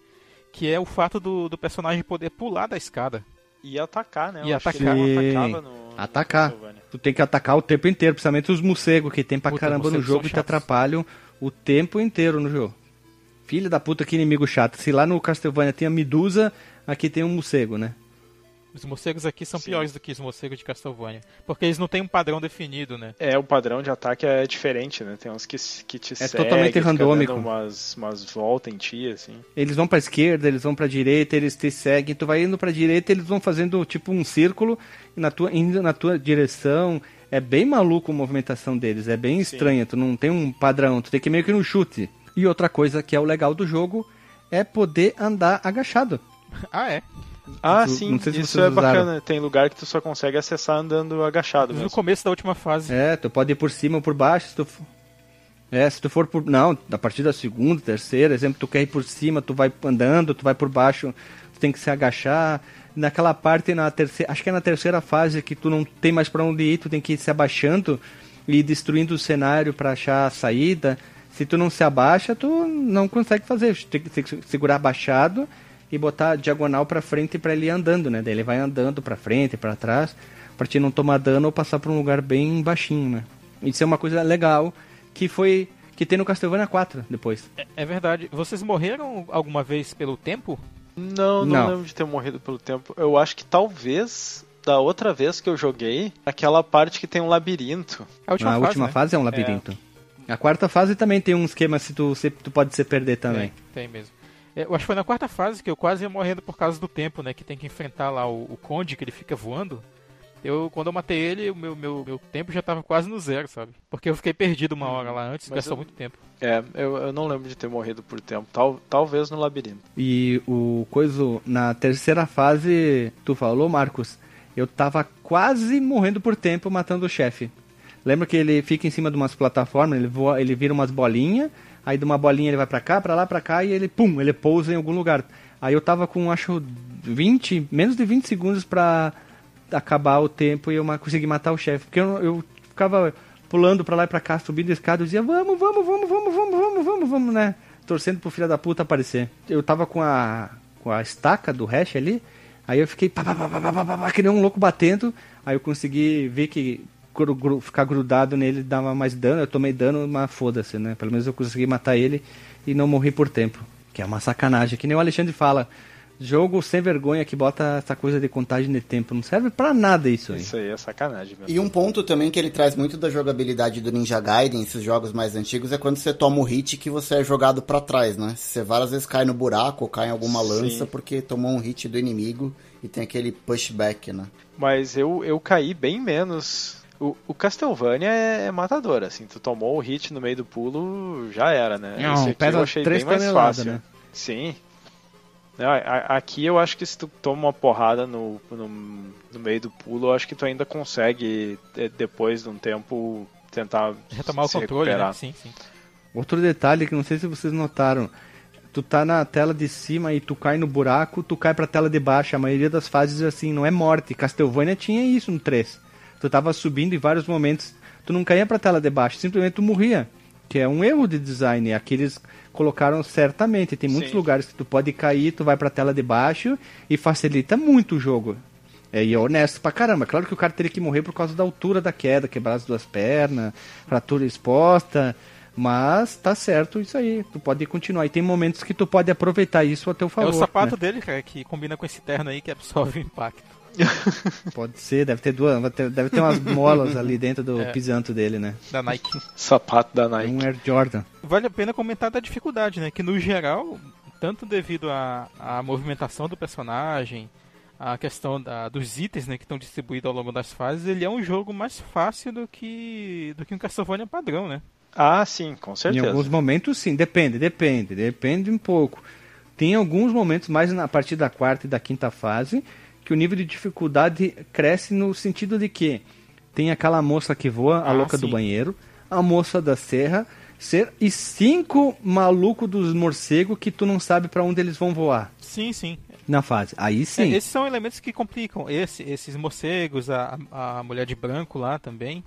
Que 0.52 0.72
é 0.72 0.80
o 0.80 0.84
fato 0.84 1.20
do, 1.20 1.48
do 1.48 1.58
personagem 1.58 2.02
poder 2.02 2.30
pular 2.30 2.66
da 2.66 2.76
escada. 2.76 3.22
E 3.62 3.78
atacar, 3.78 4.32
né? 4.32 4.42
E 4.44 4.52
atacar. 4.52 4.96
No, 4.96 5.94
atacar. 5.96 6.50
No 6.50 6.80
tu 6.90 6.98
tem 6.98 7.12
que 7.12 7.20
atacar 7.20 7.56
o 7.56 7.62
tempo 7.62 7.86
inteiro, 7.86 8.14
principalmente 8.14 8.50
os 8.50 8.60
morcegos 8.60 9.12
que 9.12 9.22
tem 9.22 9.38
pra 9.38 9.50
puta, 9.50 9.60
caramba 9.60 9.90
no 9.90 10.00
jogo 10.00 10.26
e 10.26 10.30
te 10.30 10.40
atrapalham 10.40 11.04
o 11.40 11.50
tempo 11.50 12.00
inteiro 12.00 12.40
no 12.40 12.50
jogo. 12.50 12.74
Filha 13.46 13.68
da 13.68 13.78
puta, 13.78 14.04
que 14.04 14.16
inimigo 14.16 14.46
chato. 14.46 14.76
Se 14.76 14.90
lá 14.90 15.06
no 15.06 15.20
Castlevania 15.20 15.72
tem 15.72 15.86
a 15.86 15.90
Medusa, 15.90 16.52
aqui 16.86 17.10
tem 17.10 17.22
um 17.22 17.28
morcego, 17.28 17.76
né? 17.76 17.94
Os 18.72 18.84
morcegos 18.84 19.26
aqui 19.26 19.44
são 19.44 19.58
Sim. 19.58 19.70
piores 19.70 19.92
do 19.92 19.98
que 19.98 20.12
os 20.12 20.20
morcegos 20.20 20.56
de 20.58 20.64
Castlevania. 20.64 21.20
Porque 21.46 21.64
eles 21.64 21.78
não 21.78 21.88
têm 21.88 22.00
um 22.02 22.06
padrão 22.06 22.40
definido, 22.40 22.96
né? 22.96 23.14
É, 23.18 23.36
o 23.36 23.42
padrão 23.42 23.82
de 23.82 23.90
ataque 23.90 24.24
é 24.24 24.46
diferente, 24.46 25.02
né? 25.02 25.16
Tem 25.20 25.30
uns 25.30 25.44
que, 25.44 25.56
que 25.86 25.98
te 25.98 26.14
É 26.22 26.28
totalmente 26.28 26.78
randômico. 26.78 27.32
umas, 27.32 27.96
umas 27.96 28.24
voltas 28.24 28.72
em 28.72 28.76
ti, 28.76 29.08
assim. 29.10 29.34
Eles 29.56 29.74
vão 29.74 29.88
pra 29.88 29.98
esquerda, 29.98 30.46
eles 30.46 30.62
vão 30.62 30.74
pra 30.74 30.86
direita, 30.86 31.34
eles 31.36 31.56
te 31.56 31.70
seguem. 31.70 32.14
Tu 32.14 32.24
vai 32.26 32.42
indo 32.44 32.56
pra 32.56 32.70
direita, 32.70 33.10
eles 33.10 33.24
vão 33.24 33.40
fazendo 33.40 33.84
tipo 33.84 34.12
um 34.12 34.22
círculo 34.24 34.78
na 35.16 35.30
tua, 35.30 35.52
indo 35.52 35.82
na 35.82 35.92
tua 35.92 36.18
direção. 36.18 37.02
É 37.30 37.40
bem 37.40 37.64
maluco 37.64 38.10
a 38.12 38.14
movimentação 38.14 38.76
deles, 38.78 39.08
é 39.08 39.16
bem 39.16 39.36
Sim. 39.36 39.54
estranha. 39.54 39.86
Tu 39.86 39.96
não 39.96 40.16
tem 40.16 40.30
um 40.30 40.52
padrão, 40.52 41.02
tu 41.02 41.10
tem 41.10 41.18
que 41.20 41.28
ir 41.28 41.32
meio 41.32 41.44
que 41.44 41.52
no 41.52 41.62
chute. 41.64 42.08
E 42.36 42.46
outra 42.46 42.68
coisa 42.68 43.02
que 43.02 43.16
é 43.16 43.20
o 43.20 43.24
legal 43.24 43.52
do 43.54 43.66
jogo 43.66 44.08
é 44.50 44.62
poder 44.62 45.14
andar 45.18 45.60
agachado. 45.64 46.20
ah, 46.72 46.90
é? 46.92 47.02
Ah, 47.62 47.84
tu, 47.84 47.92
sim, 47.92 48.18
se 48.18 48.30
isso 48.30 48.60
é 48.60 48.70
bacana. 48.70 49.20
Tem 49.20 49.40
lugar 49.40 49.68
que 49.70 49.76
tu 49.76 49.86
só 49.86 50.00
consegue 50.00 50.36
acessar 50.36 50.78
andando 50.78 51.22
agachado 51.22 51.72
mesmo. 51.72 51.84
No 51.84 51.90
começo 51.90 52.24
da 52.24 52.30
última 52.30 52.54
fase. 52.54 52.92
É, 52.92 53.16
tu 53.16 53.28
pode 53.28 53.52
ir 53.52 53.54
por 53.54 53.70
cima 53.70 53.96
ou 53.98 54.02
por 54.02 54.14
baixo. 54.14 54.48
Se 54.48 54.56
tu... 54.56 54.66
É, 55.70 55.88
se 55.88 56.00
tu 56.00 56.10
for 56.10 56.26
por. 56.26 56.44
Não, 56.44 56.76
a 56.90 56.98
partir 56.98 57.22
da 57.22 57.32
segunda, 57.32 57.80
terceira, 57.80 58.34
exemplo, 58.34 58.58
tu 58.58 58.66
quer 58.66 58.82
ir 58.82 58.86
por 58.86 59.04
cima, 59.04 59.40
tu 59.40 59.54
vai 59.54 59.72
andando, 59.84 60.34
tu 60.34 60.42
vai 60.42 60.54
por 60.54 60.68
baixo, 60.68 61.14
tu 61.54 61.60
tem 61.60 61.70
que 61.70 61.78
se 61.78 61.90
agachar. 61.90 62.60
Naquela 62.96 63.32
parte, 63.32 63.72
na 63.72 63.88
terceira. 63.90 64.32
Acho 64.32 64.42
que 64.42 64.48
é 64.48 64.52
na 64.52 64.60
terceira 64.60 65.00
fase 65.00 65.40
que 65.42 65.54
tu 65.54 65.70
não 65.70 65.84
tem 65.84 66.10
mais 66.10 66.28
para 66.28 66.42
onde 66.42 66.64
ir, 66.64 66.78
tu 66.78 66.88
tem 66.88 67.00
que 67.00 67.12
ir 67.12 67.18
se 67.18 67.30
abaixando 67.30 68.00
e 68.48 68.62
destruindo 68.64 69.14
o 69.14 69.18
cenário 69.18 69.72
para 69.72 69.92
achar 69.92 70.26
a 70.26 70.30
saída. 70.30 70.98
Se 71.32 71.46
tu 71.46 71.56
não 71.56 71.70
se 71.70 71.84
abaixa, 71.84 72.34
tu 72.34 72.66
não 72.66 73.06
consegue 73.06 73.46
fazer. 73.46 73.76
Tu 73.76 74.00
tem 74.00 74.24
que 74.24 74.40
segurar 74.48 74.74
abaixado 74.74 75.48
e 75.90 75.98
botar 75.98 76.36
diagonal 76.36 76.86
para 76.86 77.02
frente 77.02 77.38
para 77.38 77.52
ele 77.52 77.66
ir 77.66 77.70
andando, 77.70 78.10
né? 78.10 78.22
Daí 78.22 78.34
ele 78.34 78.42
vai 78.42 78.58
andando 78.58 79.02
para 79.02 79.16
frente, 79.16 79.56
para 79.56 79.74
trás, 79.74 80.14
para 80.56 80.66
te 80.66 80.78
não 80.78 80.90
tomar 80.90 81.18
dano 81.18 81.48
ou 81.48 81.52
passar 81.52 81.78
por 81.78 81.90
um 81.90 81.96
lugar 81.96 82.20
bem 82.20 82.62
baixinho, 82.62 83.10
né? 83.10 83.24
Isso 83.62 83.82
é 83.82 83.86
uma 83.86 83.98
coisa 83.98 84.22
legal 84.22 84.72
que 85.12 85.28
foi 85.28 85.68
que 85.96 86.06
tem 86.06 86.16
no 86.16 86.24
Castlevania 86.24 86.66
4 86.66 87.04
depois. 87.10 87.50
É, 87.56 87.66
é 87.76 87.84
verdade. 87.84 88.28
Vocês 88.32 88.62
morreram 88.62 89.26
alguma 89.28 89.62
vez 89.62 89.92
pelo 89.92 90.16
tempo? 90.16 90.58
Não, 90.96 91.44
não, 91.44 91.46
não, 91.46 91.68
lembro 91.68 91.84
de 91.84 91.94
ter 91.94 92.04
morrido 92.04 92.40
pelo 92.40 92.58
tempo. 92.58 92.94
Eu 92.96 93.18
acho 93.18 93.36
que 93.36 93.44
talvez 93.44 94.44
da 94.64 94.78
outra 94.78 95.12
vez 95.12 95.40
que 95.40 95.48
eu 95.48 95.56
joguei, 95.56 96.12
aquela 96.24 96.62
parte 96.62 97.00
que 97.00 97.06
tem 97.06 97.20
um 97.20 97.28
labirinto. 97.28 98.06
A 98.26 98.32
última, 98.32 98.50
a 98.50 98.54
fase, 98.54 98.66
última 98.66 98.86
né? 98.86 98.92
fase 98.92 99.16
é 99.16 99.18
um 99.18 99.22
labirinto. 99.22 99.76
É. 100.28 100.32
A 100.32 100.36
quarta 100.36 100.68
fase 100.68 100.94
também 100.94 101.20
tem 101.20 101.34
um 101.34 101.44
esquema 101.44 101.78
se 101.78 101.92
tu, 101.92 102.14
se 102.14 102.30
tu 102.30 102.50
pode 102.50 102.74
se 102.74 102.84
perder 102.84 103.16
também. 103.16 103.52
Tem, 103.74 103.86
tem 103.86 103.88
mesmo. 103.88 104.19
É, 104.54 104.64
eu 104.64 104.74
acho 104.74 104.82
que 104.82 104.86
foi 104.86 104.94
na 104.94 105.04
quarta 105.04 105.28
fase 105.28 105.62
que 105.62 105.70
eu 105.70 105.76
quase 105.76 106.02
ia 106.04 106.08
morrendo 106.08 106.42
por 106.42 106.56
causa 106.56 106.80
do 106.80 106.88
tempo, 106.88 107.22
né? 107.22 107.32
Que 107.32 107.44
tem 107.44 107.56
que 107.56 107.66
enfrentar 107.66 108.10
lá 108.10 108.26
o, 108.26 108.44
o 108.44 108.58
Conde, 108.60 108.96
que 108.96 109.04
ele 109.04 109.10
fica 109.10 109.36
voando. 109.36 109.82
Eu, 110.42 110.70
quando 110.72 110.86
eu 110.86 110.92
matei 110.92 111.18
ele, 111.18 111.50
o 111.50 111.54
meu, 111.54 111.76
meu, 111.76 112.02
meu 112.06 112.18
tempo 112.32 112.50
já 112.50 112.62
tava 112.62 112.82
quase 112.82 113.08
no 113.08 113.20
zero, 113.20 113.46
sabe? 113.46 113.72
Porque 113.90 114.08
eu 114.08 114.16
fiquei 114.16 114.32
perdido 114.32 114.72
uma 114.72 114.88
hora 114.88 115.10
lá 115.10 115.28
antes, 115.28 115.48
gastou 115.50 115.74
eu, 115.74 115.76
muito 115.76 115.92
tempo. 115.92 116.16
É, 116.40 116.64
eu, 116.74 116.96
eu 116.96 117.12
não 117.12 117.26
lembro 117.26 117.48
de 117.48 117.54
ter 117.54 117.68
morrido 117.68 118.02
por 118.02 118.20
tempo. 118.20 118.46
Tal, 118.50 118.80
talvez 118.88 119.30
no 119.30 119.38
labirinto. 119.38 119.80
E 119.96 120.40
o 120.46 120.86
coisa, 120.90 121.22
na 121.44 121.74
terceira 121.74 122.24
fase, 122.24 123.12
tu 123.22 123.34
falou, 123.34 123.68
Marcos, 123.68 124.18
eu 124.56 124.66
tava 124.66 125.06
quase 125.22 125.78
morrendo 125.78 126.20
por 126.20 126.34
tempo 126.34 126.70
matando 126.70 127.04
o 127.04 127.08
chefe. 127.08 127.50
Lembra 128.02 128.26
que 128.26 128.36
ele 128.36 128.62
fica 128.62 128.86
em 128.86 128.90
cima 128.90 129.10
de 129.10 129.16
umas 129.16 129.34
plataformas, 129.34 129.98
ele, 129.98 130.08
voa, 130.08 130.40
ele 130.40 130.54
vira 130.54 130.72
umas 130.72 130.90
bolinhas, 130.90 131.50
aí 131.84 131.96
de 131.96 132.04
uma 132.04 132.18
bolinha 132.18 132.50
ele 132.50 132.56
vai 132.56 132.66
para 132.66 132.80
cá, 132.80 133.00
para 133.00 133.14
lá, 133.14 133.26
para 133.26 133.40
cá, 133.40 133.64
e 133.64 133.70
ele, 133.70 133.88
pum, 133.88 134.20
ele 134.20 134.32
pousa 134.32 134.72
em 134.72 134.76
algum 134.76 134.92
lugar. 134.92 135.24
Aí 135.60 135.74
eu 135.74 135.80
tava 135.80 136.06
com, 136.06 136.30
acho, 136.30 136.62
20, 137.02 137.68
menos 137.70 137.96
de 137.96 138.04
20 138.04 138.26
segundos 138.26 138.64
pra 138.64 139.12
acabar 139.70 140.18
o 140.18 140.28
tempo 140.28 140.70
e 140.70 140.76
eu 140.76 140.84
conseguir 140.98 141.26
matar 141.26 141.52
o 141.52 141.58
chefe. 141.58 141.86
Porque 141.86 142.00
eu, 142.00 142.18
eu 142.22 142.44
ficava 142.68 143.14
pulando 143.48 143.84
pra 143.84 143.96
lá 143.96 144.04
e 144.04 144.06
pra 144.06 144.20
cá, 144.20 144.38
subindo 144.38 144.70
a 144.70 144.72
escada, 144.72 145.02
eu 145.02 145.06
dizia, 145.06 145.22
vamos, 145.22 145.58
vamos, 145.58 145.84
vamos, 145.84 146.08
vamos, 146.08 146.34
vamos, 146.34 146.58
vamos, 146.58 146.84
vamos, 146.84 147.10
vamos, 147.10 147.34
né? 147.34 147.54
Torcendo 147.86 148.20
pro 148.20 148.30
filho 148.30 148.48
da 148.48 148.56
puta 148.56 148.82
aparecer. 148.82 149.28
Eu 149.48 149.62
tava 149.62 149.86
com 149.86 150.00
a, 150.00 150.50
com 150.82 150.90
a 150.90 151.02
estaca 151.02 151.52
do 151.52 151.64
hash 151.64 151.96
ali, 151.96 152.22
aí 152.66 152.78
eu 152.78 152.86
fiquei 152.86 153.08
pá, 153.08 153.24
pá, 153.24 153.34
pá, 153.34 153.48
pá, 153.48 153.60
pá, 153.60 153.84
pá, 153.84 153.98
pá, 153.98 154.12
que 154.12 154.22
nem 154.22 154.30
um 154.30 154.40
louco 154.40 154.60
batendo, 154.60 155.12
aí 155.44 155.56
eu 155.56 155.60
consegui 155.60 156.28
ver 156.28 156.46
que 156.46 156.84
gru, 157.24 157.34
gru, 157.34 157.60
ficar 157.60 157.84
grudado 157.84 158.36
nele 158.36 158.62
dava 158.62 158.94
mais 158.94 159.14
dano, 159.14 159.42
eu 159.42 159.46
tomei 159.46 159.72
dano, 159.72 160.06
mas 160.08 160.30
foda-se, 160.30 160.78
né? 160.78 160.94
Pelo 160.94 161.10
menos 161.10 161.26
eu 161.26 161.32
consegui 161.32 161.66
matar 161.66 161.96
ele 161.96 162.22
e 162.66 162.74
não 162.74 162.86
morri 162.86 163.10
por 163.10 163.28
tempo. 163.28 163.58
Que 163.92 164.02
é 164.02 164.04
uma 164.04 164.20
sacanagem, 164.20 164.78
que 164.78 164.86
nem 164.86 164.96
o 164.96 165.00
Alexandre 165.00 165.32
fala, 165.32 165.68
Jogo 166.22 166.60
sem 166.60 166.82
vergonha 166.82 167.24
que 167.24 167.34
bota 167.34 167.78
essa 167.78 167.96
coisa 167.96 168.20
de 168.20 168.28
contagem 168.28 168.70
de 168.70 168.82
tempo. 168.82 169.14
Não 169.14 169.22
serve 169.22 169.48
para 169.48 169.72
nada 169.72 170.10
isso 170.10 170.34
aí. 170.34 170.40
Isso 170.42 170.54
aí 170.54 170.68
é 170.68 170.76
sacanagem. 170.76 171.34
E 171.48 171.58
um 171.58 171.66
ponto 171.66 172.02
também 172.02 172.30
que 172.30 172.38
ele 172.38 172.50
traz 172.50 172.76
muito 172.76 172.98
da 172.98 173.08
jogabilidade 173.08 173.80
do 173.80 173.90
Ninja 173.90 174.20
Gaiden, 174.20 174.60
esses 174.60 174.82
jogos 174.82 175.14
mais 175.14 175.34
antigos, 175.34 175.72
é 175.72 175.78
quando 175.78 175.96
você 175.96 176.12
toma 176.12 176.36
o 176.36 176.42
hit 176.42 176.76
que 176.76 176.90
você 176.90 177.14
é 177.14 177.24
jogado 177.24 177.62
para 177.62 177.80
trás, 177.80 178.18
né? 178.18 178.34
Você 178.36 178.62
várias 178.62 178.90
vezes 178.90 179.06
cai 179.06 179.24
no 179.24 179.32
buraco 179.32 179.84
ou 179.84 179.88
cai 179.88 180.08
em 180.08 180.10
alguma 180.10 180.42
lança 180.42 180.84
Sim. 180.84 180.86
porque 180.92 181.22
tomou 181.22 181.52
um 181.52 181.58
hit 181.58 181.88
do 181.88 181.98
inimigo 181.98 182.54
e 182.82 182.88
tem 182.88 183.02
aquele 183.02 183.32
pushback, 183.32 184.12
né? 184.12 184.26
Mas 184.58 184.98
eu, 184.98 185.24
eu 185.24 185.40
caí 185.40 185.72
bem 185.72 185.98
menos 185.98 186.79
o, 187.00 187.16
o 187.26 187.34
Castlevania 187.34 188.10
é, 188.10 188.46
é, 188.46 188.50
matador, 188.50 189.02
assim, 189.02 189.26
tu 189.26 189.40
tomou 189.40 189.76
o 189.76 189.80
hit 189.80 190.12
no 190.12 190.20
meio 190.20 190.36
do 190.36 190.44
pulo, 190.44 191.32
já 191.32 191.50
era, 191.50 191.78
né? 191.78 191.96
Não, 191.98 192.14
Esse 192.14 192.30
aqui 192.30 192.44
eu 192.44 192.62
achei 192.62 192.84
bem 192.84 193.04
mais 193.04 193.32
fácil. 193.32 193.72
Né? 193.72 193.82
Sim, 194.12 194.54
Aqui 196.08 196.44
eu 196.44 196.58
acho 196.58 196.76
que 196.76 196.86
se 196.86 196.96
tu 196.96 197.06
toma 197.20 197.48
uma 197.48 197.52
porrada 197.52 198.06
no, 198.06 198.40
no, 198.50 198.66
no, 198.66 199.40
meio 199.40 199.60
do 199.60 199.70
pulo, 199.70 200.08
eu 200.08 200.14
acho 200.14 200.26
que 200.26 200.34
tu 200.34 200.46
ainda 200.46 200.64
consegue, 200.64 201.58
depois 201.98 202.42
de 202.42 202.48
um 202.48 202.56
tempo, 202.56 203.26
tentar 203.50 203.94
retomar 204.10 204.46
o 204.46 204.48
controle, 204.48 204.90
né? 204.90 204.96
recuperar. 204.96 205.08
Né? 205.08 205.12
Sim, 205.12 205.34
sim. 205.42 205.52
Outro 206.14 206.40
detalhe 206.40 206.86
que 206.86 206.94
não 206.94 207.04
sei 207.04 207.18
se 207.18 207.26
vocês 207.26 207.52
notaram, 207.52 208.08
tu 208.72 208.82
tá 208.82 209.04
na 209.04 209.22
tela 209.24 209.52
de 209.52 209.68
cima 209.68 210.14
e 210.14 210.20
tu 210.20 210.34
cai 210.34 210.56
no 210.56 210.66
buraco, 210.66 211.22
tu 211.22 211.36
cai 211.36 211.52
pra 211.52 211.66
tela 211.66 211.90
de 211.90 212.00
baixo. 212.00 212.34
A 212.34 212.38
maioria 212.38 212.70
das 212.70 212.88
fases 212.88 213.20
assim 213.20 213.52
não 213.52 213.66
é 213.66 213.70
morte. 213.70 214.14
Castlevania 214.14 214.74
tinha 214.74 215.04
isso 215.04 215.30
no 215.30 215.38
3. 215.38 215.78
Tu 216.20 216.28
tava 216.28 216.52
subindo 216.52 216.94
em 216.94 216.98
vários 216.98 217.26
momentos, 217.26 217.74
tu 218.04 218.12
não 218.12 218.22
caía 218.22 218.44
pra 218.44 218.58
tela 218.58 218.80
de 218.80 218.90
baixo, 218.90 219.18
simplesmente 219.18 219.54
tu 219.54 219.62
morria. 219.62 220.08
Que 220.48 220.58
é 220.58 220.68
um 220.68 220.84
erro 220.84 221.06
de 221.06 221.18
design. 221.18 221.72
Aqueles 221.72 222.20
colocaram 222.52 223.02
certamente. 223.02 223.76
Tem 223.76 223.88
muitos 223.88 224.10
Sim. 224.10 224.16
lugares 224.16 224.46
que 224.46 224.54
tu 224.54 224.64
pode 224.64 224.92
cair, 224.92 225.32
tu 225.32 225.44
vai 225.44 225.56
pra 225.56 225.70
tela 225.70 225.94
de 225.94 226.02
baixo 226.02 226.58
e 226.88 226.96
facilita 226.96 227.56
muito 227.56 227.96
o 227.96 228.00
jogo. 228.00 228.36
É, 228.92 229.04
e 229.04 229.14
é 229.14 229.18
honesto 229.18 229.60
pra 229.60 229.70
caramba. 229.70 230.04
Claro 230.04 230.26
que 230.26 230.34
o 230.34 230.36
cara 230.36 230.52
teria 230.52 230.70
que 230.70 230.80
morrer 230.80 231.02
por 231.02 231.14
causa 231.14 231.34
da 231.34 231.42
altura 231.44 231.80
da 231.80 231.92
queda, 231.92 232.26
quebrar 232.26 232.54
as 232.54 232.64
duas 232.64 232.84
pernas, 232.84 233.52
fratura 233.86 234.24
exposta. 234.24 235.14
Mas 235.56 236.16
tá 236.16 236.34
certo 236.34 236.80
isso 236.80 236.96
aí. 236.96 237.24
Tu 237.32 237.38
pode 237.38 237.64
continuar. 237.66 238.06
E 238.06 238.08
tem 238.08 238.22
momentos 238.22 238.62
que 238.62 238.74
tu 238.74 238.86
pode 238.86 239.10
aproveitar 239.10 239.64
isso 239.64 239.90
a 239.90 239.94
teu 239.94 240.08
favor. 240.08 240.32
É 240.32 240.34
o 240.34 240.38
sapato 240.38 240.72
né? 240.72 240.80
dele, 240.80 241.00
cara, 241.00 241.22
que 241.22 241.44
combina 241.44 241.76
com 241.76 241.86
esse 241.86 242.00
terno 242.00 242.30
aí 242.30 242.40
que 242.40 242.50
absorve 242.50 243.00
o 243.00 243.02
impacto. 243.02 243.59
Pode 244.54 244.78
ser, 244.78 245.04
deve 245.04 245.20
ter 245.20 245.32
duas, 245.32 245.60
deve 245.90 246.10
ter 246.10 246.20
umas 246.20 246.38
molas 246.40 246.96
ali 246.96 247.16
dentro 247.16 247.42
do 247.42 247.60
é. 247.62 247.72
pisanto 247.72 248.12
dele, 248.12 248.38
né? 248.38 248.54
Da 248.70 248.82
Nike. 248.82 249.10
Sapato 249.36 249.94
da 249.94 250.08
Nike. 250.08 250.32
Um 250.32 250.42
Air 250.42 250.56
Jordan. 250.64 251.04
Vale 251.22 251.46
a 251.46 251.50
pena 251.50 251.72
comentar 251.72 252.10
da 252.10 252.20
dificuldade, 252.20 252.80
né? 252.80 252.90
Que 252.90 253.02
no 253.02 253.18
geral, 253.18 253.78
tanto 254.20 254.44
devido 254.44 254.90
à, 254.90 255.28
à 255.38 255.62
movimentação 255.62 256.28
do 256.28 256.36
personagem, 256.36 257.28
a 257.78 257.96
questão 257.96 258.40
da, 258.40 258.68
dos 258.68 258.98
itens 258.98 259.26
né, 259.26 259.38
que 259.38 259.44
estão 259.44 259.58
distribuídos 259.58 260.06
ao 260.06 260.14
longo 260.14 260.30
das 260.30 260.52
fases, 260.52 260.86
ele 260.86 261.02
é 261.02 261.08
um 261.08 261.22
jogo 261.22 261.52
mais 261.52 261.80
fácil 261.80 262.30
do 262.30 262.46
que, 262.46 263.34
do 263.38 263.46
que 263.46 263.54
um 263.54 263.58
Castlevania 263.58 264.06
padrão, 264.06 264.46
né? 264.46 264.60
Ah, 264.94 265.24
sim, 265.24 265.56
com 265.58 265.74
certeza. 265.74 266.04
Em 266.04 266.08
alguns 266.08 266.28
momentos, 266.28 266.76
sim, 266.76 266.94
depende, 266.94 267.38
depende, 267.38 267.94
depende 267.94 268.50
um 268.50 268.58
pouco. 268.58 269.02
Tem 269.56 269.74
alguns 269.74 270.12
momentos, 270.12 270.48
mais 270.48 270.72
na 270.72 270.88
partir 270.88 271.16
da 271.16 271.30
quarta 271.30 271.66
e 271.66 271.70
da 271.70 271.80
quinta 271.80 272.10
fase, 272.10 272.62
que 273.10 273.14
o 273.14 273.16
nível 273.16 273.36
de 273.36 273.44
dificuldade 273.44 274.36
cresce 274.52 274.94
no 274.94 275.12
sentido 275.12 275.58
de 275.58 275.68
que 275.68 276.00
tem 276.54 276.70
aquela 276.70 277.02
moça 277.02 277.34
que 277.34 277.50
voa, 277.50 277.78
a 277.78 277.90
ah, 277.90 277.92
louca 277.92 278.16
sim. 278.16 278.24
do 278.24 278.30
banheiro, 278.30 278.76
a 279.10 279.20
moça 279.20 279.60
da 279.60 279.74
serra, 279.74 280.24
ser 280.56 280.92
e 281.00 281.10
cinco 281.10 281.96
malucos 282.04 282.70
dos 282.70 282.94
morcegos 282.94 283.58
que 283.58 283.72
tu 283.72 283.84
não 283.84 283.98
sabe 283.98 284.28
para 284.28 284.44
onde 284.44 284.60
eles 284.60 284.76
vão 284.76 284.94
voar. 284.94 285.32
Sim, 285.40 285.72
sim. 285.72 285.98
Na 286.28 286.40
fase. 286.40 286.72
Aí 286.76 287.04
sim. 287.04 287.32
É, 287.32 287.36
esses 287.38 287.50
são 287.50 287.66
elementos 287.66 287.98
que 287.98 288.12
complicam. 288.12 288.70
Esse, 288.70 289.02
esses 289.02 289.34
morcegos, 289.34 290.08
a, 290.08 290.38
a 290.52 290.80
mulher 290.84 291.04
de 291.04 291.16
branco 291.16 291.58
lá 291.58 291.80
também. 291.80 292.22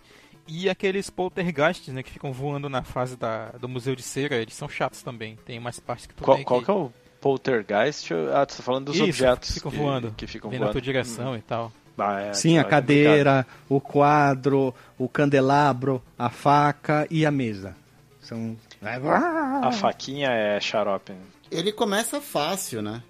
E 0.45 0.69
aqueles 0.69 1.09
poltergeists, 1.09 1.93
né, 1.93 2.03
que 2.03 2.11
ficam 2.11 2.33
voando 2.33 2.67
na 2.67 2.83
fase 2.83 3.15
da, 3.15 3.51
do 3.51 3.69
Museu 3.69 3.95
de 3.95 4.03
Cera, 4.03 4.35
eles 4.35 4.53
são 4.53 4.67
chatos 4.67 5.01
também. 5.01 5.37
Tem 5.45 5.61
mais 5.61 5.79
partes 5.79 6.07
que 6.07 6.13
tu 6.13 6.25
qual, 6.25 6.43
qual 6.43 6.59
que... 6.59 6.65
que 6.65 6.71
é 6.71 6.73
o 6.73 6.91
poltergeist. 7.23 8.11
Ah, 8.33 8.45
tu 8.45 8.57
tá 8.57 8.63
falando 8.63 8.87
dos 8.87 8.95
Isso, 8.95 9.05
objetos 9.05 9.51
ficam 9.53 9.71
que, 9.71 9.77
voando, 9.77 10.11
que 10.11 10.27
ficam 10.27 10.51
voando. 10.51 10.65
na 10.65 10.71
tua 10.73 10.81
direção 10.81 11.31
hum. 11.31 11.37
e 11.37 11.41
tal. 11.41 11.71
Ah, 11.97 12.19
é, 12.19 12.33
Sim, 12.33 12.57
a 12.57 12.61
é 12.61 12.63
cadeira, 12.65 13.47
o 13.69 13.79
quadro, 13.79 14.75
o 14.97 15.07
candelabro, 15.07 16.03
a 16.19 16.29
faca 16.29 17.07
e 17.09 17.25
a 17.25 17.31
mesa. 17.31 17.77
São. 18.21 18.57
A 18.81 19.71
faquinha 19.71 20.29
é 20.29 20.59
xarope. 20.59 21.13
Ele 21.49 21.71
começa 21.71 22.19
fácil, 22.19 22.81
né? 22.81 23.01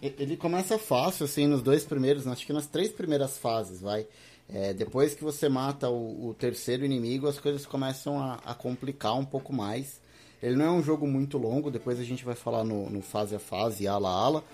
Ele 0.00 0.36
começa 0.36 0.78
fácil, 0.78 1.24
assim, 1.24 1.46
nos 1.46 1.62
dois 1.62 1.84
primeiros, 1.84 2.26
acho 2.26 2.46
que 2.46 2.52
nas 2.52 2.66
três 2.66 2.92
primeiras 2.92 3.36
fases, 3.38 3.80
vai. 3.80 4.06
É, 4.48 4.72
depois 4.72 5.14
que 5.14 5.24
você 5.24 5.48
mata 5.48 5.88
o, 5.88 6.28
o, 6.28 6.34
terceiro 6.34 6.84
inimigo, 6.84 7.26
as 7.26 7.40
coisas 7.40 7.66
começam 7.66 8.20
a, 8.20 8.38
a 8.44 8.54
complicar 8.54 9.14
um 9.14 9.24
pouco 9.24 9.52
mais. 9.52 10.00
Ele 10.42 10.56
não 10.56 10.64
é 10.64 10.70
um 10.70 10.82
jogo 10.82 11.06
muito 11.06 11.38
longo, 11.38 11.70
depois 11.70 11.98
a 11.98 12.04
gente 12.04 12.24
vai 12.24 12.34
falar 12.34 12.64
no, 12.64 12.90
no 12.90 13.00
fase 13.00 13.34
a 13.34 13.38
fase, 13.38 13.88
ala 13.88 14.08
a 14.08 14.12
ala. 14.12 14.44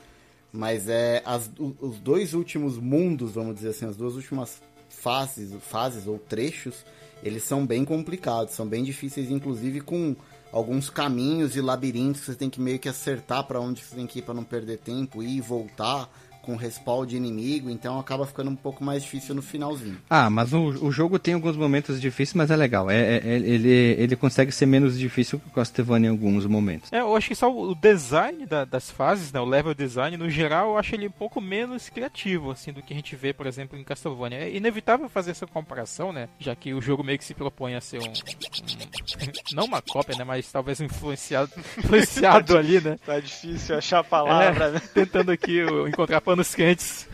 Mas 0.53 0.89
é 0.89 1.23
as, 1.25 1.51
os 1.81 1.99
dois 1.99 2.35
últimos 2.35 2.77
mundos, 2.77 3.33
vamos 3.33 3.55
dizer 3.55 3.71
assim, 3.71 3.87
as 3.87 3.97
duas 3.97 4.15
últimas 4.15 4.61
fases, 4.89 5.53
fases 5.63 6.07
ou 6.07 6.19
trechos, 6.19 6.85
eles 7.23 7.43
são 7.43 7.67
bem 7.67 7.85
complicados, 7.85 8.55
são 8.55 8.67
bem 8.67 8.85
difíceis, 8.85 9.31
inclusive 9.31 9.81
com 9.81 10.15
alguns 10.53 10.91
caminhos 10.91 11.57
e 11.57 11.61
labirintos 11.61 12.21
que 12.21 12.27
você 12.27 12.35
tem 12.35 12.51
que 12.51 12.61
meio 12.61 12.79
que 12.79 12.89
acertar 12.89 13.45
para 13.45 13.61
onde 13.61 13.83
você 13.83 13.97
tem 13.97 14.07
que 14.07 14.19
ir 14.19 14.23
para 14.23 14.35
não 14.35 14.45
perder 14.45 14.79
tempo, 14.79 15.23
ir 15.23 15.39
e 15.39 15.41
voltar 15.41 16.11
com 16.43 16.57
respawn 16.57 17.07
de 17.07 17.17
inimigo, 17.17 17.71
então 17.71 17.99
acaba 17.99 18.27
ficando 18.27 18.51
um 18.51 18.57
pouco 18.57 18.85
mais 18.85 19.03
difícil 19.03 19.35
no 19.35 19.43
finalzinho. 19.43 19.97
Ah, 20.11 20.29
mas 20.29 20.53
o, 20.53 20.61
o 20.85 20.91
jogo 20.91 21.19
tem 21.19 21.35
alguns 21.35 21.57
momentos 21.57 22.01
difíceis, 22.01 22.35
mas 22.35 22.51
é 22.51 22.57
legal. 22.57 22.91
É, 22.91 22.97
é, 22.97 23.17
é 23.17 23.35
ele, 23.37 23.71
ele 23.71 24.17
consegue 24.17 24.51
ser 24.53 24.67
menos 24.67 24.99
difícil 24.99 25.39
que 25.39 25.49
o 25.49 25.51
Castlevania 25.51 26.09
em 26.09 26.11
alguns 26.11 26.45
momentos. 26.47 26.93
É, 26.93 27.01
eu 27.01 27.17
acho 27.17 27.29
que 27.29 27.35
só 27.35 27.51
o 27.53 27.75
design 27.75 28.45
da, 28.45 28.65
das 28.65 28.91
fases, 28.91 29.33
né, 29.33 29.41
o 29.41 29.45
level 29.45 29.75
design, 29.75 30.17
no 30.17 30.29
geral, 30.29 30.71
eu 30.71 30.79
acho 30.79 30.95
ele 30.95 31.07
um 31.07 31.13
pouco 31.13 31.41
menos 31.41 31.89
criativo, 31.89 32.51
assim, 32.51 32.73
do 32.73 32.83
que 32.83 32.93
a 32.93 32.97
gente 32.97 33.15
vê, 33.15 33.33
por 33.33 33.47
exemplo, 33.47 33.79
em 33.79 33.85
Castlevania. 33.85 34.39
É 34.39 34.55
inevitável 34.55 35.09
fazer 35.09 35.31
essa 35.31 35.47
comparação, 35.47 36.13
né, 36.13 36.29
já 36.39 36.57
que 36.57 36.75
o 36.75 36.81
jogo 36.81 37.05
meio 37.05 37.19
que 37.19 37.25
se 37.25 37.35
propõe 37.35 37.75
a 37.75 37.81
ser 37.81 38.01
um... 38.01 38.09
um 38.09 39.55
não 39.55 39.65
uma 39.65 39.81
cópia, 39.81 40.17
né, 40.17 40.25
mas 40.25 40.51
talvez 40.51 40.81
um 40.81 40.85
influenciado, 40.85 41.53
influenciado 41.79 42.57
ali, 42.59 42.81
né. 42.81 42.99
Tá 43.05 43.21
difícil 43.21 43.77
achar 43.77 44.01
a 44.01 44.05
palavra, 44.05 44.67
é, 44.67 44.71
né. 44.73 44.83
Tentando 44.93 45.31
aqui 45.31 45.61
encontrar 45.89 46.21
panos 46.33 46.55
quentes. 46.55 47.07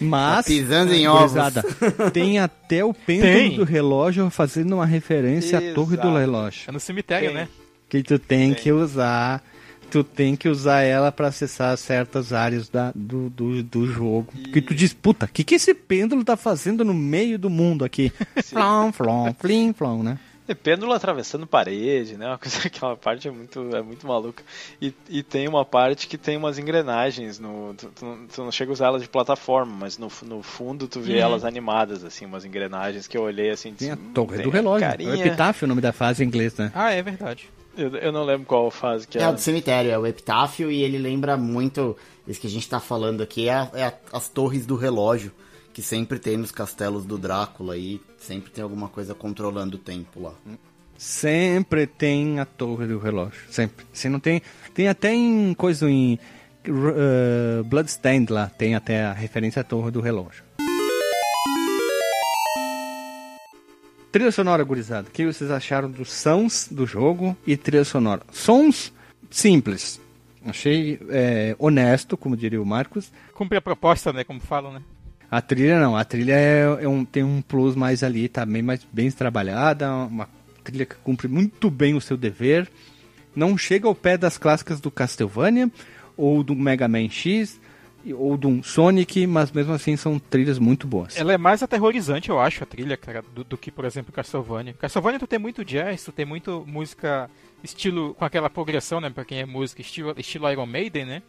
Mas, 0.00 0.44
tá 0.44 0.50
pisando 0.50 0.92
em 0.92 1.06
ovos. 1.06 1.32
tem 2.12 2.38
até 2.38 2.84
o 2.84 2.92
pêndulo 2.92 3.32
tem. 3.32 3.56
do 3.56 3.64
relógio 3.64 4.28
fazendo 4.28 4.74
uma 4.74 4.86
referência 4.86 5.56
Exato. 5.56 5.70
à 5.70 5.74
torre 5.74 5.96
do 5.96 6.16
relógio. 6.16 6.64
É 6.68 6.72
no 6.72 6.80
cemitério, 6.80 7.28
tem. 7.28 7.36
né? 7.36 7.48
Que 7.88 8.02
tu 8.02 8.18
tem, 8.18 8.52
tem, 8.52 8.62
que 8.62 8.72
usar. 8.72 9.42
Tu 9.90 10.02
tem 10.02 10.34
que 10.34 10.48
usar 10.48 10.80
ela 10.80 11.12
para 11.12 11.28
acessar 11.28 11.76
certas 11.78 12.32
áreas 12.32 12.68
da, 12.68 12.90
do, 12.94 13.30
do, 13.30 13.62
do 13.62 13.86
jogo. 13.86 14.26
E... 14.34 14.50
Que 14.50 14.60
tu 14.60 14.74
diz, 14.74 14.92
puta, 14.92 15.26
o 15.26 15.28
que, 15.28 15.44
que 15.44 15.54
esse 15.54 15.72
pêndulo 15.72 16.24
tá 16.24 16.36
fazendo 16.36 16.84
no 16.84 16.92
meio 16.92 17.38
do 17.38 17.48
mundo 17.48 17.84
aqui? 17.84 18.12
flom, 18.42 18.90
flom, 18.90 19.32
flim, 19.38 19.72
flom, 19.72 20.02
né? 20.02 20.18
É 20.46 20.54
pêndulo 20.54 20.92
atravessando 20.92 21.46
parede, 21.46 22.16
né? 22.16 22.28
Uma 22.28 22.36
coisa, 22.38 22.66
aquela 22.66 22.96
parte 22.96 23.26
é 23.26 23.30
muito, 23.30 23.74
é 23.74 23.82
muito 23.82 24.06
maluca. 24.06 24.42
E, 24.80 24.92
e 25.08 25.22
tem 25.22 25.48
uma 25.48 25.64
parte 25.64 26.06
que 26.06 26.18
tem 26.18 26.36
umas 26.36 26.58
engrenagens. 26.58 27.38
No, 27.38 27.74
tu, 27.74 27.88
tu, 27.94 28.18
tu 28.34 28.44
não 28.44 28.52
chega 28.52 28.70
a 28.70 28.74
usar 28.74 28.86
elas 28.86 29.02
de 29.02 29.08
plataforma, 29.08 29.74
mas 29.74 29.96
no, 29.96 30.10
no 30.22 30.42
fundo 30.42 30.86
tu 30.86 31.00
vê 31.00 31.14
uhum. 31.14 31.20
elas 31.20 31.44
animadas, 31.44 32.04
assim, 32.04 32.26
umas 32.26 32.44
engrenagens 32.44 33.06
que 33.06 33.16
eu 33.16 33.22
olhei 33.22 33.50
assim. 33.50 33.72
Tem 33.72 33.92
a 33.92 33.96
torre 34.12 34.42
do 34.42 34.50
relógio. 34.50 34.86
Carinha. 34.86 35.14
É 35.14 35.16
o 35.16 35.26
epitáfio, 35.26 35.64
o 35.64 35.68
nome 35.68 35.80
da 35.80 35.92
fase 35.92 36.22
em 36.22 36.26
inglês, 36.26 36.54
né? 36.56 36.70
Ah, 36.74 36.92
é 36.92 37.02
verdade. 37.02 37.48
Eu, 37.76 37.96
eu 37.96 38.12
não 38.12 38.24
lembro 38.24 38.46
qual 38.46 38.70
fase 38.70 39.08
que 39.08 39.18
é. 39.18 39.22
É 39.22 39.32
do 39.32 39.40
cemitério, 39.40 39.90
é 39.90 39.98
o 39.98 40.06
epitáfio, 40.06 40.70
e 40.70 40.82
ele 40.82 40.98
lembra 40.98 41.36
muito. 41.36 41.96
Isso 42.28 42.40
que 42.40 42.46
a 42.46 42.50
gente 42.50 42.68
tá 42.68 42.80
falando 42.80 43.22
aqui 43.22 43.48
é, 43.48 43.68
é 43.74 43.92
as 44.12 44.28
torres 44.28 44.64
do 44.64 44.76
relógio 44.76 45.32
que 45.74 45.82
sempre 45.82 46.20
tem 46.20 46.36
nos 46.36 46.52
castelos 46.52 47.04
do 47.04 47.18
Drácula 47.18 47.76
e 47.76 48.00
sempre 48.16 48.50
tem 48.52 48.62
alguma 48.62 48.88
coisa 48.88 49.12
controlando 49.12 49.76
o 49.76 49.78
tempo 49.78 50.22
lá. 50.22 50.32
Sempre 50.96 51.84
tem 51.84 52.38
a 52.38 52.44
torre 52.44 52.86
do 52.86 53.00
relógio, 53.00 53.42
sempre. 53.50 53.84
Se 53.92 54.08
não 54.08 54.20
tem, 54.20 54.40
tem 54.72 54.86
até 54.86 55.12
em 55.12 55.52
coisa 55.52 55.90
em 55.90 56.14
uh, 56.68 57.64
Bloodstained 57.64 58.32
lá, 58.32 58.48
tem 58.48 58.76
até 58.76 59.04
a 59.04 59.12
referência 59.12 59.60
à 59.60 59.64
torre 59.64 59.90
do 59.90 60.00
relógio. 60.00 60.44
Trilha 64.12 64.30
sonora, 64.30 64.62
gurizada. 64.62 65.08
O 65.08 65.10
que 65.10 65.26
vocês 65.26 65.50
acharam 65.50 65.90
dos 65.90 66.12
sons 66.12 66.68
do 66.70 66.86
jogo 66.86 67.36
e 67.44 67.56
trilha 67.56 67.84
sonora? 67.84 68.22
Sons 68.30 68.92
simples. 69.28 70.00
Achei 70.46 71.00
é, 71.08 71.56
honesto, 71.58 72.16
como 72.16 72.36
diria 72.36 72.62
o 72.62 72.66
Marcos. 72.66 73.10
Cumpre 73.32 73.58
a 73.58 73.60
proposta, 73.60 74.12
né? 74.12 74.22
Como 74.22 74.38
falam, 74.38 74.74
né? 74.74 74.82
A 75.34 75.40
trilha 75.40 75.80
não, 75.80 75.96
a 75.96 76.04
trilha 76.04 76.32
é, 76.32 76.84
é 76.84 76.88
um, 76.88 77.04
tem 77.04 77.24
um 77.24 77.42
plus 77.42 77.74
mais 77.74 78.04
ali, 78.04 78.28
tá 78.28 78.46
bem 78.46 78.62
mais 78.62 78.86
bem 78.92 79.10
trabalhada, 79.10 79.92
uma 79.92 80.28
trilha 80.62 80.86
que 80.86 80.94
cumpre 80.94 81.26
muito 81.26 81.68
bem 81.68 81.96
o 81.96 82.00
seu 82.00 82.16
dever. 82.16 82.70
Não 83.34 83.58
chega 83.58 83.88
ao 83.88 83.96
pé 83.96 84.16
das 84.16 84.38
clássicas 84.38 84.80
do 84.80 84.92
Castlevania 84.92 85.68
ou 86.16 86.44
do 86.44 86.54
Mega 86.54 86.86
Man 86.86 87.08
X 87.08 87.60
ou 88.16 88.36
do 88.36 88.62
Sonic, 88.62 89.26
mas 89.26 89.50
mesmo 89.50 89.72
assim 89.72 89.96
são 89.96 90.20
trilhas 90.20 90.60
muito 90.60 90.86
boas. 90.86 91.16
Ela 91.16 91.32
é 91.32 91.38
mais 91.38 91.64
aterrorizante, 91.64 92.30
eu 92.30 92.38
acho, 92.38 92.62
a 92.62 92.66
trilha, 92.66 92.96
cara, 92.96 93.24
do, 93.34 93.42
do 93.42 93.58
que, 93.58 93.72
por 93.72 93.84
exemplo, 93.84 94.12
Castlevania. 94.12 94.74
Castlevania 94.74 95.18
tu 95.18 95.26
tem 95.26 95.40
muito 95.40 95.64
jazz, 95.64 96.04
tu 96.04 96.12
tem 96.12 96.24
muito 96.24 96.64
música 96.64 97.28
estilo 97.60 98.14
com 98.14 98.24
aquela 98.24 98.48
progressão, 98.48 99.00
né, 99.00 99.10
para 99.10 99.24
quem 99.24 99.40
é 99.40 99.44
música, 99.44 99.80
estilo, 99.80 100.14
estilo 100.16 100.48
Iron 100.48 100.66
Maiden, 100.66 101.06
né? 101.06 101.22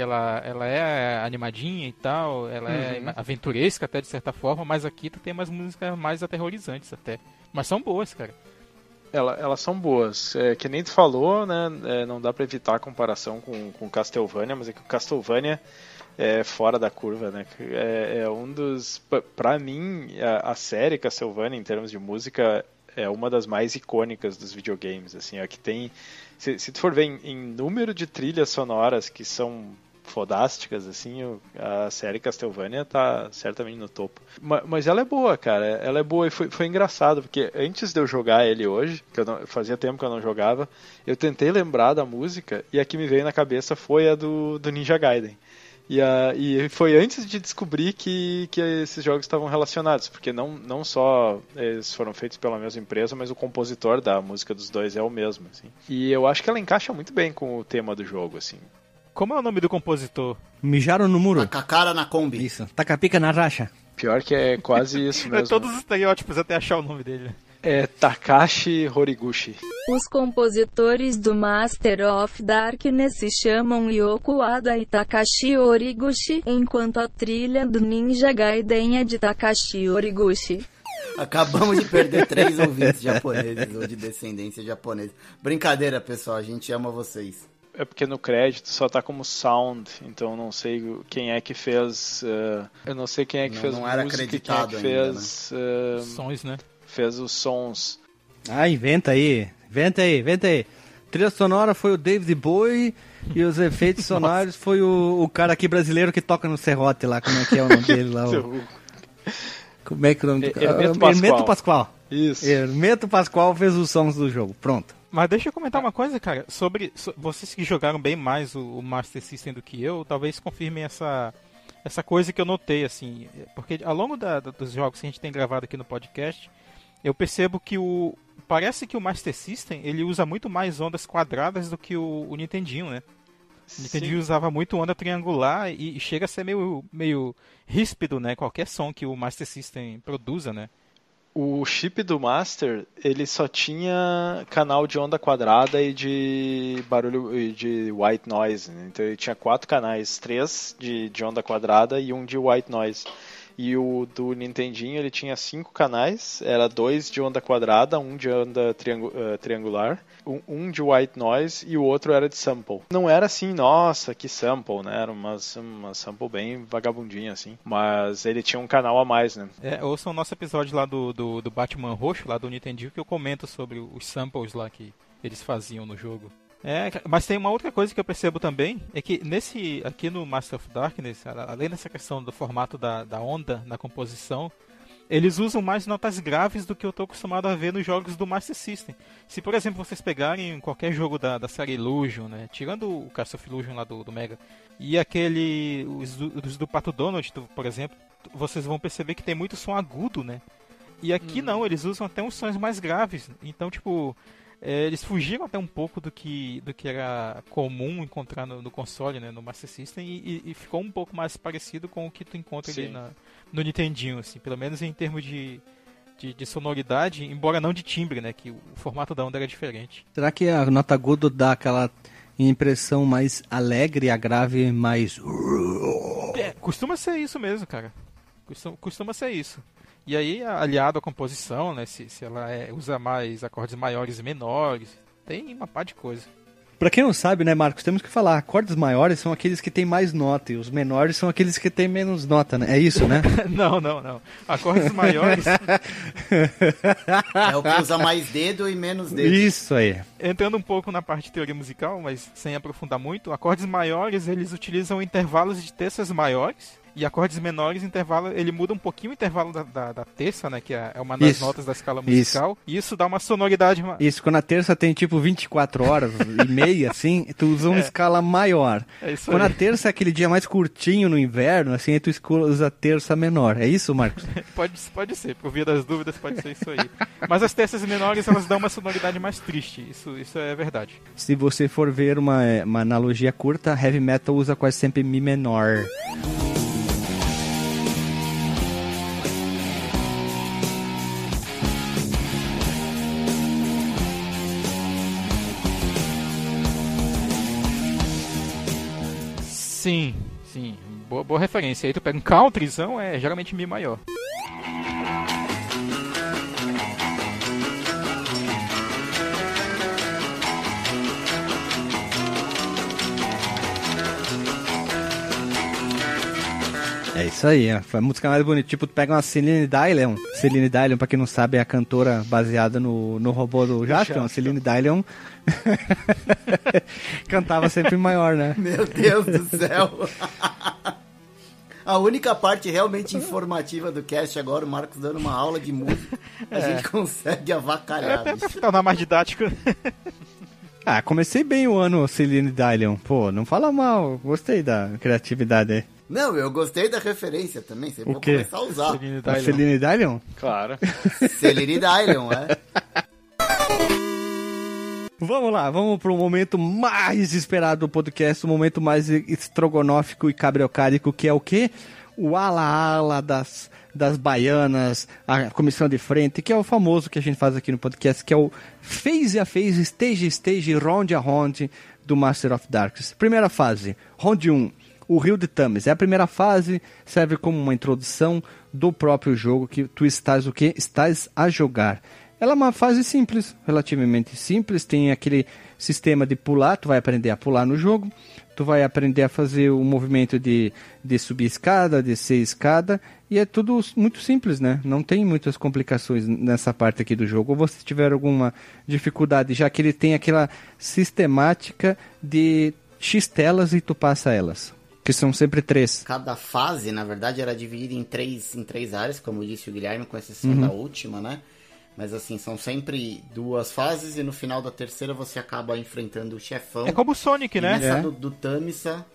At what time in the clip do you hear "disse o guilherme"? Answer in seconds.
409.46-410.04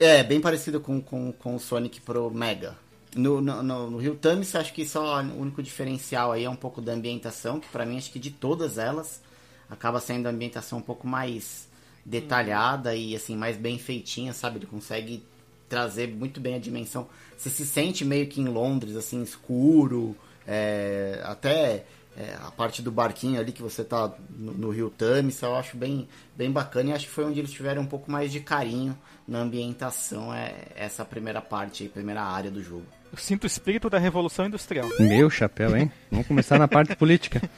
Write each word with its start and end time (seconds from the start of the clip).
É, 0.00 0.24
bem 0.24 0.40
parecido 0.40 0.80
com, 0.80 1.00
com, 1.00 1.30
com 1.30 1.54
o 1.54 1.60
Sonic 1.60 2.00
pro 2.00 2.28
Mega. 2.28 2.76
No, 3.14 3.40
no, 3.40 3.62
no, 3.62 3.90
no 3.92 3.98
Rio 3.98 4.16
Tamisa, 4.16 4.58
acho 4.58 4.74
que 4.74 4.84
só 4.84 5.22
o 5.22 5.40
único 5.40 5.62
diferencial 5.62 6.32
aí 6.32 6.42
é 6.42 6.50
um 6.50 6.56
pouco 6.56 6.82
da 6.82 6.92
ambientação, 6.92 7.60
que 7.60 7.68
para 7.68 7.86
mim 7.86 7.96
acho 7.96 8.10
que 8.10 8.18
de 8.18 8.32
todas 8.32 8.76
elas 8.76 9.22
acaba 9.70 10.00
sendo 10.00 10.26
a 10.26 10.30
ambientação 10.30 10.80
um 10.80 10.82
pouco 10.82 11.06
mais 11.06 11.68
detalhada 12.06 12.94
e 12.94 13.16
assim 13.16 13.36
mais 13.36 13.56
bem 13.56 13.78
feitinha, 13.78 14.32
sabe? 14.32 14.58
Ele 14.58 14.66
consegue 14.66 15.22
trazer 15.68 16.06
muito 16.08 16.40
bem 16.40 16.54
a 16.54 16.58
dimensão. 16.58 17.08
Você 17.36 17.50
se 17.50 17.66
sente 17.66 18.04
meio 18.04 18.28
que 18.28 18.40
em 18.40 18.46
Londres, 18.46 18.94
assim, 18.94 19.20
escuro, 19.22 20.16
é, 20.46 21.20
até 21.24 21.84
é, 22.16 22.34
a 22.40 22.50
parte 22.52 22.80
do 22.80 22.92
barquinho 22.92 23.40
ali 23.40 23.50
que 23.50 23.60
você 23.60 23.82
tá 23.82 24.14
no, 24.30 24.52
no 24.54 24.70
Rio 24.70 24.88
Thames, 24.88 25.42
eu 25.42 25.56
acho 25.56 25.76
bem, 25.76 26.08
bem 26.36 26.50
bacana 26.50 26.90
e 26.90 26.92
acho 26.92 27.06
que 27.06 27.12
foi 27.12 27.24
onde 27.24 27.40
eles 27.40 27.50
tiveram 27.50 27.82
um 27.82 27.86
pouco 27.86 28.10
mais 28.10 28.30
de 28.30 28.38
carinho 28.38 28.96
na 29.26 29.40
ambientação, 29.40 30.32
é 30.32 30.68
essa 30.76 31.04
primeira 31.04 31.42
parte, 31.42 31.88
primeira 31.88 32.22
área 32.22 32.50
do 32.50 32.62
jogo. 32.62 32.86
Eu 33.12 33.18
sinto 33.18 33.44
o 33.44 33.46
espírito 33.46 33.88
da 33.88 33.98
Revolução 33.98 34.46
Industrial. 34.46 34.88
Meu 34.98 35.30
chapéu, 35.30 35.76
hein? 35.76 35.90
Vamos 36.10 36.26
começar 36.26 36.58
na 36.58 36.68
parte 36.68 36.94
política. 36.96 37.40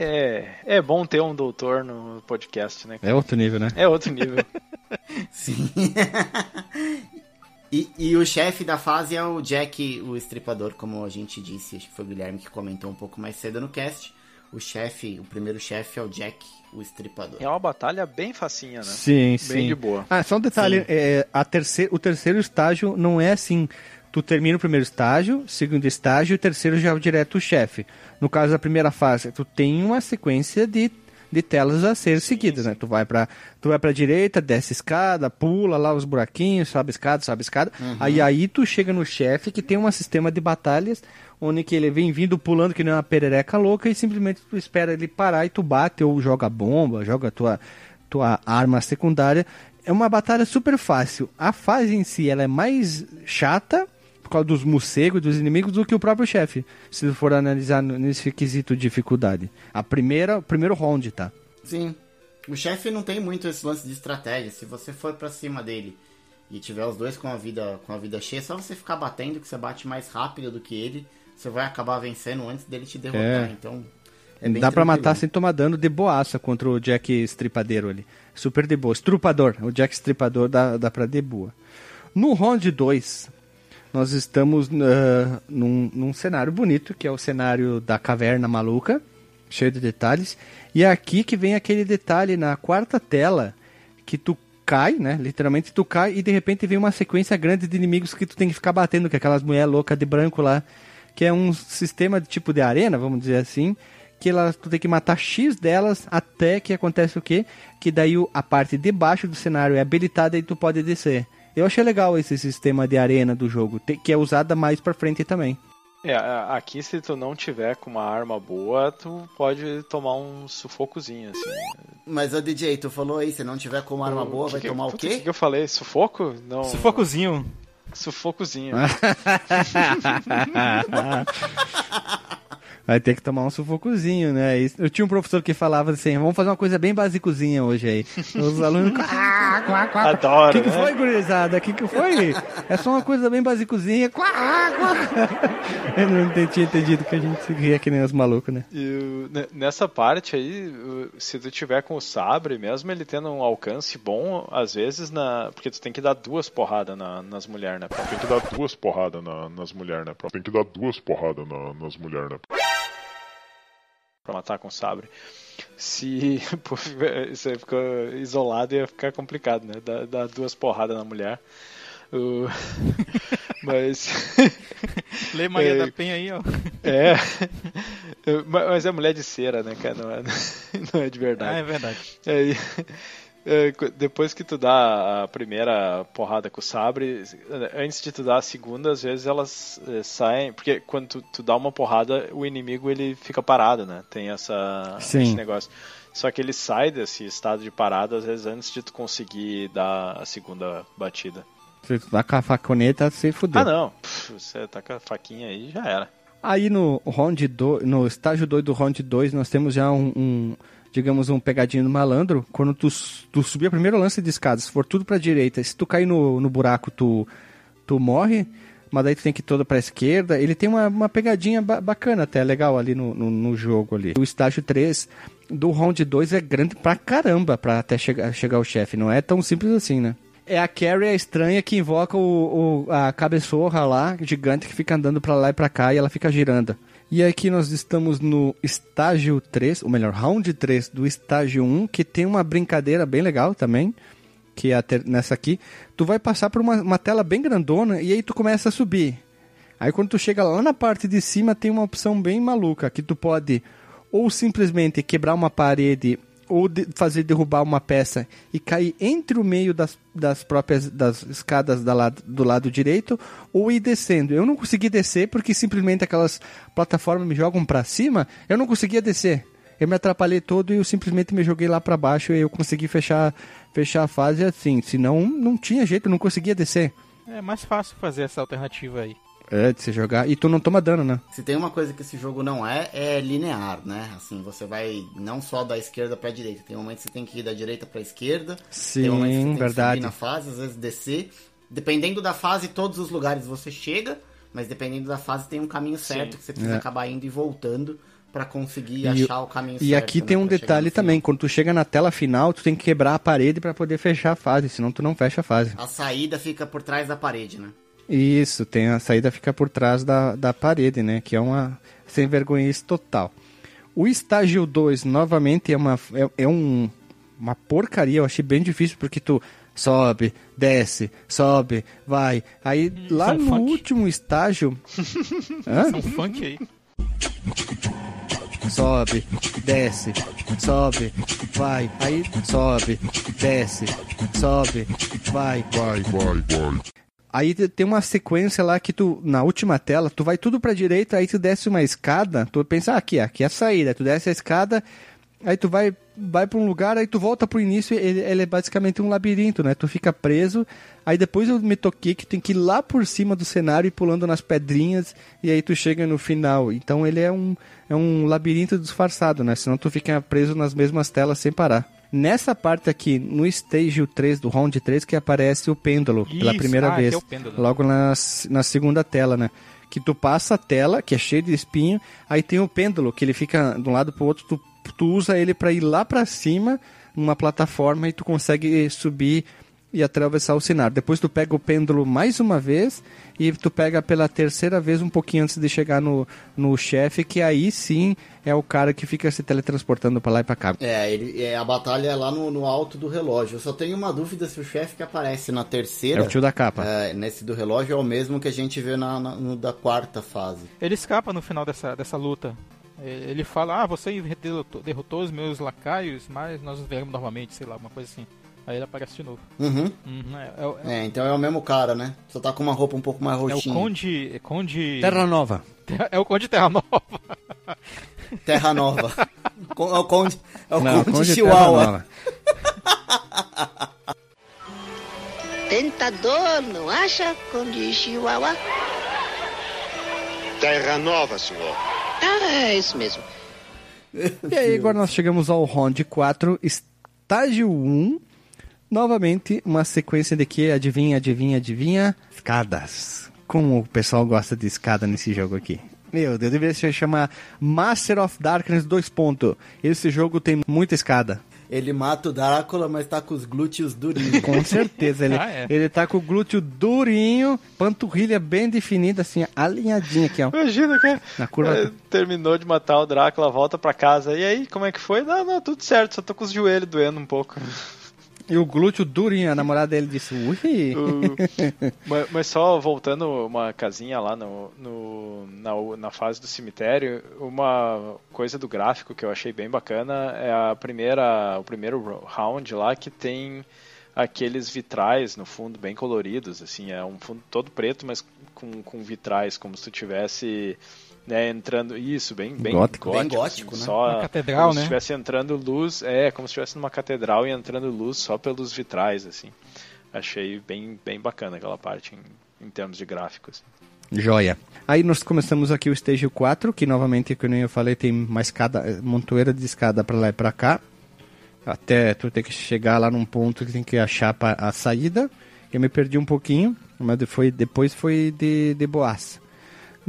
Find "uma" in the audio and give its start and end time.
17.48-17.58, 29.84-30.00, 42.92-43.02, 49.92-50.08, 96.76-96.92, 117.90-118.04, 123.96-124.06, 136.48-136.56, 142.92-143.02, 191.56-191.72, 220.68-220.88, 220.88-221.08, 242.26-242.44, 246.60-246.82, 246.82-246.98, 251.70-251.82, 255.32-255.48, 257.62-257.80, 281.56-281.70, 311.40-311.78, 315.76-315.98, 317.38-317.54, 337.84-338.00, 341.68-341.82, 382.40-382.60, 393.96-394.12, 407.76-407.88, 412.62-412.74, 439.64-439.84, 473.46-473.72, 477.38-478.16, 494.08-494.20, 508.10-508.40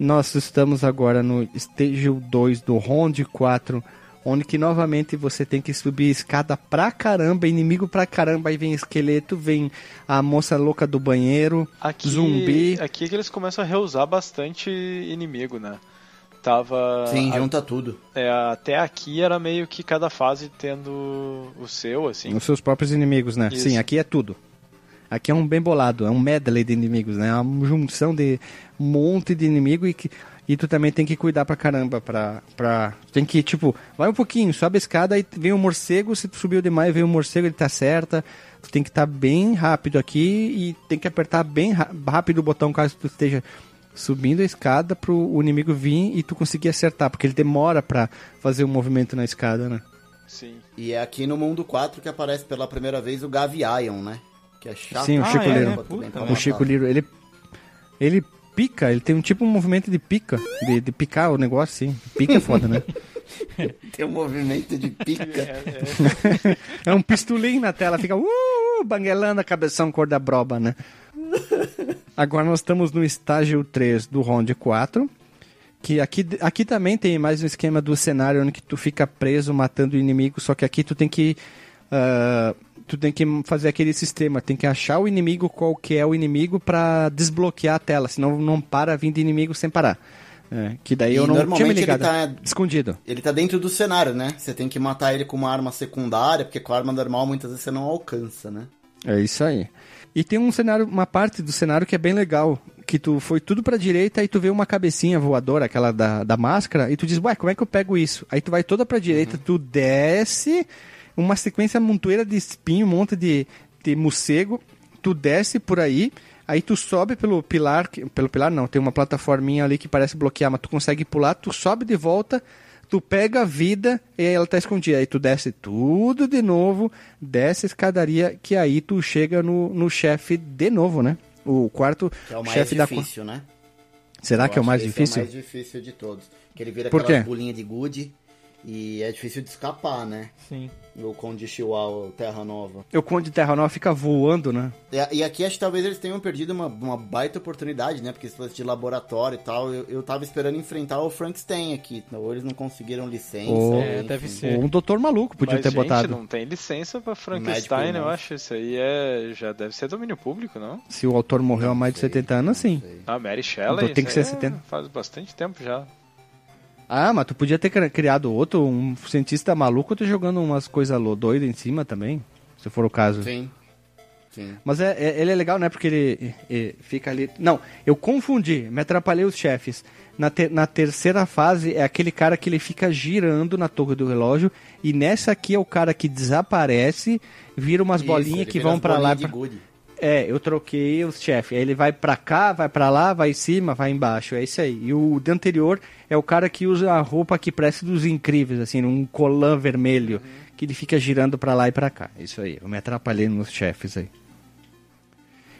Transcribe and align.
Nós 0.01 0.33
estamos 0.33 0.83
agora 0.85 1.21
no 1.21 1.43
stage 1.53 2.09
2 2.09 2.61
do 2.61 2.77
round 2.77 3.25
4, 3.25 3.83
onde 4.23 4.45
que 4.45 4.57
novamente 4.57 5.17
você 5.17 5.45
tem 5.45 5.61
que 5.61 5.73
subir 5.73 6.09
escada 6.09 6.55
pra 6.55 6.89
caramba, 6.89 7.47
inimigo 7.49 7.85
pra 7.85 8.05
caramba, 8.05 8.49
aí 8.49 8.55
vem 8.55 8.71
esqueleto, 8.71 9.35
vem 9.35 9.69
a 10.07 10.21
moça 10.21 10.55
louca 10.55 10.87
do 10.87 11.01
banheiro, 11.01 11.67
Aqui, 11.81 12.07
zumbi. 12.07 12.77
Aqui 12.79 13.03
é 13.03 13.07
que 13.09 13.15
eles 13.15 13.29
começam 13.29 13.61
a 13.61 13.67
reusar 13.67 14.07
bastante 14.07 14.69
inimigo, 14.69 15.59
né? 15.59 15.77
Tava. 16.41 17.05
Sim, 17.11 17.33
a- 17.33 17.37
junta 17.37 17.61
tudo. 17.61 17.99
é, 18.15 18.29
até 18.29 18.79
aqui 18.79 19.21
era 19.21 19.37
meio 19.37 19.67
que 19.67 19.83
cada 19.83 20.09
fase 20.09 20.49
tendo 20.57 21.51
o 21.59 21.67
seu, 21.67 22.07
assim. 22.07 22.33
Os 22.33 22.45
seus 22.45 22.61
próprios 22.61 22.93
inimigos, 22.93 23.35
né? 23.35 23.49
Isso. 23.51 23.67
Sim, 23.67 23.77
aqui 23.77 23.99
é 23.99 24.03
tudo. 24.05 24.33
Aqui 25.09 25.31
é 25.31 25.33
um 25.33 25.47
bem 25.47 25.61
bolado, 25.61 26.05
é 26.05 26.09
um 26.09 26.19
medley 26.19 26.63
de 26.63 26.73
inimigos, 26.73 27.17
né? 27.17 27.29
É 27.29 27.35
uma 27.35 27.65
junção 27.65 28.13
de 28.13 28.39
um 28.79 28.85
monte 28.85 29.33
de 29.33 29.45
inimigo 29.45 29.87
e 29.87 29.93
que 29.93 30.09
e 30.49 30.57
tu 30.57 30.67
também 30.67 30.91
tem 30.91 31.05
que 31.05 31.15
cuidar 31.15 31.45
pra 31.45 31.55
caramba 31.55 32.01
pra, 32.01 32.41
pra... 32.57 32.95
Tem 33.13 33.23
que, 33.23 33.43
tipo, 33.43 33.75
vai 33.95 34.09
um 34.09 34.13
pouquinho, 34.15 34.51
sobe 34.51 34.77
a 34.77 34.79
escada 34.79 35.15
e 35.15 35.23
vem 35.37 35.53
um 35.53 35.59
morcego, 35.59 36.15
se 36.15 36.27
tu 36.27 36.37
subiu 36.37 36.59
demais, 36.59 36.91
vem 36.91 37.03
um 37.03 37.07
morcego, 37.07 37.45
ele 37.45 37.53
tá 37.53 37.69
certa. 37.69 38.25
Tu 38.63 38.71
tem 38.71 38.81
que 38.81 38.89
estar 38.89 39.05
bem 39.05 39.53
rápido 39.53 39.99
aqui 39.99 40.19
e 40.19 40.75
tem 40.87 40.97
que 40.97 41.07
apertar 41.07 41.43
bem 41.43 41.71
rápido 41.71 42.39
o 42.39 42.43
botão 42.43 42.73
caso 42.73 42.97
tu 42.99 43.05
esteja 43.05 43.43
subindo 43.93 44.39
a 44.39 44.43
escada 44.43 44.95
pro 44.95 45.15
o 45.15 45.39
inimigo 45.39 45.71
vir 45.71 46.17
e 46.17 46.23
tu 46.23 46.33
conseguir 46.33 46.69
acertar, 46.69 47.11
porque 47.11 47.27
ele 47.27 47.33
demora 47.35 47.83
pra 47.83 48.09
fazer 48.41 48.63
o 48.63 48.67
movimento 48.67 49.15
na 49.15 49.23
escada, 49.23 49.69
né? 49.69 49.79
Sim. 50.27 50.55
E 50.75 50.93
é 50.93 51.01
aqui 51.01 51.27
no 51.27 51.37
mundo 51.37 51.63
4 51.63 52.01
que 52.01 52.09
aparece 52.09 52.43
pela 52.45 52.67
primeira 52.67 52.99
vez 52.99 53.21
o 53.21 53.29
Gaviion, 53.29 54.01
né? 54.01 54.19
Que 54.59 54.69
é 54.69 54.75
chato. 54.75 55.05
Sim, 55.05 55.19
o 55.19 55.23
Ah, 55.23 55.31
Chico 55.31 55.43
é, 55.43 55.57
Liro. 55.59 55.69
né? 55.69 55.77
Puta, 55.87 56.09
pra 56.09 56.25
né? 56.25 56.31
O. 56.31 56.35
Chico 56.35 56.63
Liro, 56.63 56.85
ele, 56.87 57.03
ele 57.99 58.23
pica, 58.55 58.91
ele 58.91 58.99
tem 58.99 59.15
um 59.15 59.21
tipo 59.21 59.45
um 59.45 59.47
movimento 59.47 59.89
de 59.89 59.97
pica, 59.97 60.37
de, 60.67 60.81
de 60.81 60.91
picar 60.91 61.31
o 61.31 61.37
negócio, 61.37 61.75
sim. 61.75 61.95
Pica 62.17 62.33
é 62.33 62.39
foda, 62.39 62.67
né? 62.67 62.83
Tem 63.95 64.05
um 64.05 64.09
movimento 64.09 64.75
de 64.75 64.89
pica. 64.89 65.61
É 66.83 66.93
um 66.93 67.01
pistolim 67.01 67.59
na 67.59 67.71
tela, 67.71 67.97
fica 67.99 68.15
uh, 68.15 68.19
uh, 68.21 68.83
banguelando 68.83 69.39
a 69.39 69.43
cabeção 69.43 69.91
cor 69.91 70.07
da 70.07 70.17
broba, 70.17 70.59
né? 70.59 70.75
Agora 72.17 72.43
nós 72.43 72.59
estamos 72.59 72.91
no 72.91 73.03
estágio 73.03 73.63
3 73.63 74.07
do 74.07 74.21
round 74.21 74.53
4. 74.55 75.09
Que 75.81 76.01
aqui, 76.01 76.25
aqui 76.41 76.65
também 76.65 76.97
tem 76.97 77.17
mais 77.17 77.41
um 77.41 77.45
esquema 77.45 77.81
do 77.81 77.95
cenário 77.95 78.41
onde 78.41 78.51
que 78.51 78.61
tu 78.63 78.75
fica 78.75 79.05
preso 79.07 79.53
matando 79.53 79.95
o 79.95 79.99
inimigo, 79.99 80.41
só 80.41 80.53
que 80.53 80.65
aqui 80.65 80.83
tu 80.83 80.93
tem 80.95 81.07
que. 81.07 81.37
ah, 81.91 82.53
tu 82.89 82.97
tem 82.97 83.11
que 83.11 83.23
fazer 83.45 83.69
aquele 83.69 83.93
sistema, 83.93 84.41
tem 84.41 84.55
que 84.57 84.67
achar 84.67 84.99
o 84.99 85.07
inimigo 85.07 85.47
qual 85.49 85.75
que 85.75 85.95
é 85.95 86.05
o 86.05 86.13
inimigo 86.15 86.59
pra 86.59 87.09
desbloquear 87.09 87.75
a 87.75 87.79
tela, 87.79 88.07
senão 88.07 88.37
não 88.39 88.59
para 88.59 88.95
vir 88.97 89.11
de 89.11 89.21
inimigo 89.21 89.53
sem 89.53 89.69
parar. 89.69 89.97
É, 90.51 90.77
que 90.83 90.95
daí 90.95 91.13
E 91.13 91.15
eu 91.17 91.27
não 91.27 91.35
tinha 91.35 91.43
me 91.45 91.49
normalmente 91.51 91.71
ele 91.73 91.79
ligado. 91.81 92.01
tá- 92.01 92.31
Escondido. 92.43 92.97
Ele 93.05 93.21
tá 93.21 93.31
dentro 93.31 93.59
do 93.59 93.69
cenário, 93.69 94.15
né? 94.15 94.33
Você 94.35 94.51
tem 94.53 94.67
que 94.67 94.79
matar 94.79 95.13
ele 95.13 95.23
com 95.23 95.37
uma 95.37 95.51
arma 95.51 95.71
secundária, 95.71 96.43
porque 96.43 96.59
com 96.59 96.73
a 96.73 96.77
arma 96.77 96.91
normal 96.91 97.25
muitas 97.27 97.51
vezes 97.51 97.63
você 97.63 97.69
não 97.71 97.83
alcança, 97.83 98.49
né? 98.49 98.63
É 99.05 99.19
isso 99.21 99.43
aí. 99.43 99.67
E 100.15 100.23
tem 100.23 100.39
um 100.39 100.51
cenário, 100.51 100.85
uma 100.85 101.05
parte 101.05 101.43
do 101.43 101.51
cenário 101.51 101.85
que 101.85 101.93
é 101.93 101.99
bem 101.99 102.13
legal, 102.13 102.59
que 102.87 102.97
tu 102.97 103.19
foi 103.19 103.39
tudo 103.39 103.61
pra 103.61 103.77
direita 103.77 104.23
e 104.23 104.27
tu 104.27 104.39
vê 104.39 104.49
uma 104.49 104.65
cabecinha 104.65 105.19
voadora, 105.19 105.65
aquela 105.65 105.91
da, 105.91 106.23
da 106.23 106.35
máscara, 106.35 106.91
e 106.91 106.97
tu 106.97 107.05
diz, 107.05 107.19
ué, 107.19 107.35
como 107.35 107.51
é 107.51 107.53
que 107.55 107.61
eu 107.61 107.67
pego 107.67 107.95
isso? 107.95 108.25
Aí 108.31 108.41
tu 108.41 108.49
vai 108.49 108.63
toda 108.63 108.83
pra 108.87 108.97
direita, 108.97 109.37
tu 109.37 109.59
desce, 109.59 110.65
uma 111.19 111.35
sequência 111.35 111.79
montoeira 111.79 112.25
de 112.25 112.35
espinho, 112.35 112.85
um 112.85 112.89
monte 112.89 113.15
de, 113.15 113.45
de 113.83 113.95
morcego, 113.95 114.61
tu 115.01 115.13
desce 115.13 115.59
por 115.59 115.79
aí, 115.79 116.11
aí 116.47 116.61
tu 116.61 116.75
sobe 116.75 117.15
pelo 117.15 117.41
pilar, 117.43 117.89
pelo 118.13 118.29
pilar 118.29 118.49
não, 118.49 118.67
tem 118.67 118.81
uma 118.81 118.91
plataforminha 118.91 119.63
ali 119.63 119.77
que 119.77 119.87
parece 119.87 120.17
bloquear, 120.17 120.49
mas 120.51 120.61
tu 120.61 120.69
consegue 120.69 121.05
pular, 121.05 121.33
tu 121.35 121.51
sobe 121.53 121.85
de 121.85 121.95
volta, 121.95 122.41
tu 122.89 122.99
pega 122.99 123.41
a 123.41 123.45
vida 123.45 124.01
e 124.17 124.25
aí 124.25 124.33
ela 124.33 124.47
tá 124.47 124.57
escondida. 124.57 124.97
Aí 124.97 125.05
tu 125.05 125.19
desce 125.19 125.51
tudo 125.51 126.27
de 126.27 126.41
novo, 126.41 126.91
desce 127.21 127.65
a 127.65 127.67
escadaria, 127.67 128.39
que 128.41 128.55
aí 128.55 128.81
tu 128.81 129.01
chega 129.01 129.43
no, 129.43 129.73
no 129.73 129.89
chefe 129.89 130.37
de 130.37 130.69
novo, 130.69 131.03
né? 131.03 131.17
O 131.45 131.69
quarto 131.69 132.11
Que 132.27 132.33
é 132.33 132.37
o 132.37 132.43
mais 132.43 132.53
chefe 132.53 132.75
da. 132.75 132.85
difícil, 132.85 133.23
né? 133.23 133.41
Será 134.21 134.45
Eu 134.45 134.49
que 134.49 134.59
é 134.59 134.61
o 134.61 134.65
mais 134.65 134.81
difícil? 134.81 135.21
É 135.21 135.25
o 135.25 135.25
mais 135.25 135.31
difícil 135.31 135.81
de 135.81 135.91
todos. 135.91 136.25
Que 136.55 136.63
ele 136.63 136.71
vira 136.71 136.89
Por 136.89 137.03
quê? 137.05 137.21
bolinhas 137.21 137.55
de 137.55 137.63
gude 137.63 138.13
e 138.65 139.01
é 139.03 139.11
difícil 139.11 139.41
de 139.41 139.49
escapar, 139.49 140.05
né? 140.05 140.29
Sim. 140.47 140.69
O 140.95 141.13
Conde 141.13 141.47
Chihuahua, 141.47 142.11
Terra 142.17 142.43
Nova. 142.43 142.83
O 142.93 143.01
Conde 143.01 143.31
Terra 143.31 143.55
Nova 143.55 143.69
fica 143.69 143.93
voando, 143.93 144.51
né? 144.51 144.69
E, 144.91 145.17
e 145.17 145.23
aqui 145.23 145.45
acho 145.45 145.53
que 145.55 145.59
talvez 145.59 145.85
eles 145.85 145.97
tenham 145.97 146.19
perdido 146.19 146.49
uma, 146.51 146.65
uma 146.65 146.97
baita 146.97 147.39
oportunidade, 147.39 148.03
né? 148.03 148.11
Porque 148.11 148.27
esse 148.27 148.41
lance 148.41 148.53
de 148.55 148.63
laboratório 148.65 149.37
e 149.37 149.41
tal, 149.41 149.73
eu, 149.73 149.85
eu 149.87 150.03
tava 150.03 150.25
esperando 150.25 150.57
enfrentar 150.57 150.99
o 150.99 151.09
Frankenstein 151.09 151.73
aqui. 151.73 152.03
Ou 152.11 152.33
eles 152.33 152.43
não 152.43 152.51
conseguiram 152.51 153.07
licença. 153.07 153.49
Ou- 153.49 153.81
É, 153.81 154.03
deve 154.03 154.27
ser. 154.27 154.57
Ou 154.57 154.65
um 154.65 154.67
Doutor 154.67 154.99
Maluco 154.99 155.37
podia 155.37 155.53
Mas, 155.55 155.63
ter 155.63 155.69
gente, 155.69 155.77
botado. 155.81 156.07
não 156.09 156.27
tem 156.27 156.43
licença 156.43 156.99
pra 156.99 157.15
Frankenstein, 157.15 157.87
eu 157.95 158.01
não. 158.01 158.09
acho. 158.09 158.33
Isso 158.33 158.53
aí 158.53 158.75
é, 158.77 159.31
já 159.33 159.53
deve 159.53 159.73
ser 159.73 159.87
domínio 159.87 160.17
público, 160.17 160.59
não? 160.59 160.81
Se 160.89 161.07
o 161.07 161.15
autor 161.15 161.41
morreu 161.41 161.71
há 161.71 161.75
mais 161.75 161.93
de 161.93 162.01
sei, 162.01 162.09
70 162.09 162.33
anos, 162.35 162.57
sim. 162.57 162.83
Ah, 163.07 163.17
Mary 163.17 163.41
Shelley, 163.43 163.85
Então 163.85 163.93
tem 163.93 164.03
que 164.03 164.11
ser 164.11 164.21
é- 164.21 164.23
70. 164.25 164.57
Faz 164.67 164.85
bastante 164.89 165.33
tempo 165.33 165.63
já. 165.63 165.85
Ah, 166.89 167.13
mas 167.13 167.25
tu 167.27 167.35
podia 167.35 167.59
ter 167.59 167.69
cri- 167.69 167.89
criado 167.89 168.33
outro, 168.33 168.65
um 168.65 168.95
cientista 168.95 169.53
maluco, 169.53 169.95
tu 169.95 170.05
jogando 170.05 170.41
umas 170.41 170.67
coisas 170.67 170.99
doidas 171.17 171.47
em 171.47 171.53
cima 171.53 171.85
também, 171.85 172.19
se 172.57 172.67
for 172.69 172.83
o 172.83 172.89
caso. 172.89 173.21
Sim. 173.23 173.47
Sim. 174.31 174.55
Mas 174.65 174.79
é, 174.79 174.95
é- 174.97 175.21
ele 175.21 175.31
é 175.31 175.35
legal, 175.35 175.57
né? 175.59 175.69
Porque 175.69 175.87
ele, 175.87 176.35
ele 176.49 176.75
fica 176.81 177.09
ali. 177.11 177.29
Não, 177.39 177.59
eu 177.85 177.95
confundi, 177.95 178.67
me 178.71 178.81
atrapalhei 178.81 179.25
os 179.25 179.35
chefes. 179.35 179.83
Na, 180.17 180.29
ter- 180.29 180.51
na 180.51 180.67
terceira 180.67 181.25
fase 181.25 181.73
é 181.75 181.81
aquele 181.83 182.11
cara 182.11 182.35
que 182.35 182.49
ele 182.49 182.59
fica 182.59 182.91
girando 182.91 183.57
na 183.57 183.67
torre 183.69 183.95
do 183.95 184.05
relógio. 184.07 184.51
E 184.83 184.91
nessa 184.93 185.31
aqui 185.31 185.55
é 185.55 185.59
o 185.59 185.63
cara 185.65 185.93
que 185.93 186.09
desaparece, 186.09 187.21
vira 187.55 187.81
umas 187.81 188.01
Isso, 188.01 188.07
bolinhas 188.07 188.47
que 188.47 188.59
vão 188.59 188.79
pra 188.79 188.97
lá. 188.97 189.15
pra- 189.15 189.27
gude. 189.29 189.59
É, 190.01 190.25
eu 190.29 190.39
troquei 190.39 191.03
os 191.03 191.21
chefes. 191.21 191.57
Aí 191.57 191.61
ele 191.61 191.75
vai 191.75 191.91
pra 191.91 192.15
cá, 192.15 192.53
vai 192.53 192.69
pra 192.69 192.89
lá, 192.89 193.13
vai 193.13 193.31
em 193.31 193.33
cima, 193.33 193.75
vai 193.75 193.91
embaixo. 193.91 194.35
É 194.35 194.43
isso 194.43 194.61
aí. 194.61 194.79
E 194.85 194.93
o 194.93 195.19
de 195.19 195.31
anterior 195.31 195.79
é 196.09 196.15
o 196.15 196.23
cara 196.23 196.49
que 196.49 196.65
usa 196.65 196.91
a 196.91 197.01
roupa 197.01 197.37
que 197.37 197.51
parece 197.51 197.83
dos 197.83 198.05
incríveis, 198.05 198.59
assim, 198.59 198.83
um 198.83 199.05
colã 199.05 199.57
vermelho, 199.57 200.21
que 200.55 200.65
ele 200.65 200.73
fica 200.73 200.97
girando 200.97 201.37
pra 201.37 201.53
lá 201.53 201.67
e 201.67 201.71
pra 201.71 201.89
cá. 201.89 202.09
É 202.17 202.23
Isso 202.23 202.41
aí. 202.41 202.57
Eu 202.61 202.67
me 202.67 202.77
atrapalhei 202.77 203.27
nos 203.27 203.49
chefes 203.51 203.97
aí. 203.97 204.09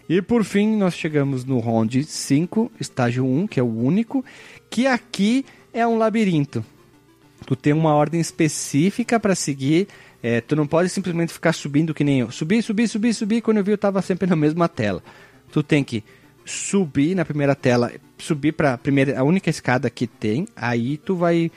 E 0.08 0.22
por 0.22 0.44
fim, 0.44 0.76
nós 0.76 0.96
chegamos 0.96 1.46
no 1.46 1.60
round 1.60 2.04
5, 2.04 2.72
estágio 2.80 3.26
1, 3.26 3.46
que 3.46 3.60
é 3.60 3.64
o 3.64 3.68
único, 3.68 4.26
que 4.70 4.88
aqui 4.88 5.46
é 5.72 5.86
um 5.86 5.98
labirinto. 5.98 6.66
Tu 7.46 7.56
tem 7.56 7.74
uma 7.74 7.94
ordem 7.94 8.20
específica 8.20 9.20
pra 9.20 9.36
seguir. 9.36 9.88
É, 10.22 10.42
tu 10.42 10.56
não 10.56 10.68
pode 10.68 10.90
simplesmente 10.90 11.32
ficar 11.32 11.54
subindo 11.54 11.94
que 11.94 12.04
nem 12.04 12.20
eu. 12.20 12.32
Subir, 12.32 12.62
subir, 12.62 12.88
subir, 12.88 13.14
subir. 13.14 13.42
Quando 13.42 13.58
eu 13.58 13.64
vi, 13.64 13.72
eu 13.72 13.78
tava 13.78 14.02
sempre 14.02 14.28
na 14.28 14.36
mesma 14.36 14.68
tela. 14.68 15.02
Tu 15.52 15.64
tem 15.64 15.84
que 15.84 16.04
subir 16.46 17.16
na 17.16 17.24
primeira 17.24 17.56
tela, 17.56 17.92
subir 18.18 18.54
pra 18.54 18.78
primeira, 18.78 19.20
a 19.20 19.24
única 19.24 19.50
escada 19.50 19.90
que 19.90 20.08
tem. 20.08 20.48
Aí 20.56 20.98
tu 20.98 21.16
vai 21.16 21.52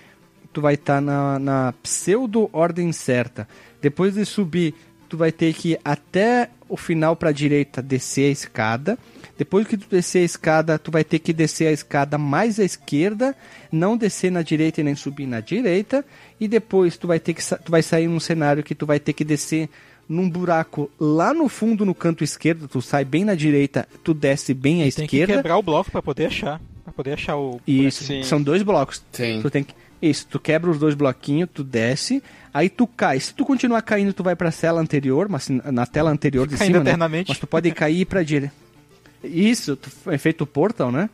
tu 0.53 0.61
vai 0.61 0.75
estar 0.75 1.01
na, 1.01 1.39
na 1.39 1.75
pseudo 1.83 2.49
ordem 2.53 2.93
certa. 2.93 3.49
Depois 3.81 4.15
de 4.15 4.25
subir, 4.25 4.75
tu 5.09 5.17
vai 5.17 5.33
ter 5.33 5.55
que 5.55 5.73
ir 5.73 5.81
até 5.85 6.51
o 6.69 6.77
final 6.77 7.17
para 7.17 7.33
direita 7.33 7.83
descer 7.83 8.29
a 8.29 8.33
escada. 8.33 8.99
Depois 9.39 9.67
que 9.67 9.77
tu 9.77 9.87
descer 9.91 10.19
a 10.19 10.25
escada, 10.25 10.79
tu 10.79 10.91
vai 10.91 11.03
ter 11.03 11.19
que 11.19 11.33
descer 11.33 11.67
a 11.67 11.73
escada 11.73 12.17
mais 12.19 12.61
à 12.61 12.65
esquerda, 12.65 13.35
não 13.71 13.97
descer 13.97 14.31
na 14.31 14.43
direita 14.43 14.81
e 14.81 14.85
nem 14.85 14.95
subir 14.95 15.27
na 15.27 15.41
direita. 15.41 16.05
E 16.41 16.47
depois 16.47 16.97
tu 16.97 17.07
vai 17.07 17.19
ter 17.19 17.35
que 17.35 17.43
tu 17.43 17.71
vai 17.71 17.83
sair 17.83 18.07
num 18.09 18.21
cenário 18.21 18.63
que 18.63 18.75
tu 18.75 18.85
vai 18.87 19.01
ter 19.01 19.13
que 19.13 19.25
descer 19.25 19.69
num 20.09 20.29
buraco 20.29 20.91
lá 21.01 21.33
no 21.33 21.49
fundo 21.49 21.87
no 21.87 21.95
canto 21.95 22.23
esquerdo, 22.23 22.69
tu 22.69 22.83
sai 22.83 23.05
bem 23.05 23.25
na 23.25 23.35
direita, 23.35 23.89
tu 24.05 24.13
desce 24.13 24.53
bem 24.53 24.81
à 24.83 24.91
Tem 24.93 25.07
que 25.07 25.17
esquerda. 25.17 25.35
quebrar 25.37 25.57
o 25.57 25.63
bloco 25.63 25.91
pra 25.91 26.03
poder 26.03 26.27
achar. 26.27 26.61
Pra 26.85 26.93
poder 26.93 27.13
achar 27.15 27.37
o. 27.37 27.61
Isso, 27.67 28.05
Sim. 28.05 28.23
são 28.23 28.43
dois 28.43 28.63
blocos. 28.63 29.03
Sim. 29.13 29.41
Tu 29.41 29.51
tem 29.51 29.65
que... 29.65 29.75
Isso, 30.03 30.27
tu 30.29 30.41
quebra 30.41 30.69
os 30.69 30.79
dois 30.81 30.97
bloquinhos, 30.97 31.49
tu 31.55 31.63
desce, 31.63 32.21
aí 32.53 32.69
tu 32.69 32.89
cai. 32.89 33.21
Se 33.21 33.33
tu 33.33 33.45
continuar 33.47 33.81
caindo, 33.83 34.13
tu 34.13 34.23
vai 34.25 34.35
pra 34.35 34.51
tela 34.51 34.81
anterior, 34.81 35.29
mas 35.29 35.49
na 35.49 35.87
tela 35.87 36.11
anterior 36.11 36.47
de 36.49 36.57
Caindo 36.57 36.73
cima, 36.73 36.85
né? 36.85 36.91
eternamente. 36.91 37.29
Mas 37.29 37.39
tu 37.39 37.47
pode 37.47 37.71
cair 37.71 37.97
e 37.99 38.01
ir 38.01 38.05
pra 38.05 38.23
direita. 38.25 38.53
Isso, 39.25 39.79
é 40.07 40.19
feito 40.19 40.43
o 40.43 40.47
portal, 40.47 40.91
né? 40.91 41.09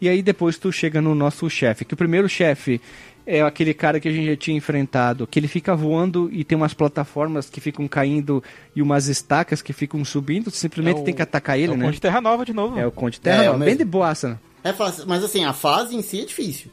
E 0.00 0.08
aí 0.08 0.22
depois 0.22 0.58
tu 0.58 0.70
chega 0.72 1.00
no 1.00 1.14
nosso 1.14 1.48
chefe, 1.48 1.84
que 1.84 1.94
o 1.94 1.96
primeiro 1.96 2.28
chefe 2.28 2.80
é 3.26 3.40
aquele 3.40 3.72
cara 3.72 3.98
que 3.98 4.06
a 4.08 4.12
gente 4.12 4.26
já 4.26 4.36
tinha 4.36 4.56
enfrentado, 4.56 5.26
que 5.26 5.38
ele 5.38 5.48
fica 5.48 5.74
voando 5.74 6.28
e 6.30 6.44
tem 6.44 6.56
umas 6.56 6.74
plataformas 6.74 7.48
que 7.48 7.58
ficam 7.60 7.88
caindo 7.88 8.42
e 8.76 8.82
umas 8.82 9.06
estacas 9.08 9.62
que 9.62 9.72
ficam 9.72 10.04
subindo, 10.04 10.50
tu 10.50 10.56
simplesmente 10.56 10.98
É 10.98 11.00
o- 11.00 11.04
tem 11.04 11.14
que 11.14 11.22
atacar 11.22 11.58
ele, 11.58 11.72
é 11.72 11.74
o 11.74 11.78
né? 11.78 11.86
Conde 11.86 12.00
Terra 12.00 12.20
Nova 12.20 12.44
de 12.44 12.52
novo. 12.52 12.78
É 12.78 12.86
o 12.86 12.92
Conde 12.92 13.18
Terra, 13.20 13.44
É, 13.44 13.50
o 13.50 13.56
bem 13.58 13.76
de 13.76 13.84
boaça, 13.84 14.28
né? 14.30 14.38
É 14.64 14.72
fácil, 14.74 15.04
mas 15.06 15.24
assim, 15.24 15.44
a 15.44 15.52
fase 15.54 15.94
em 15.96 16.02
si 16.02 16.20
é 16.20 16.24
difícil. 16.26 16.70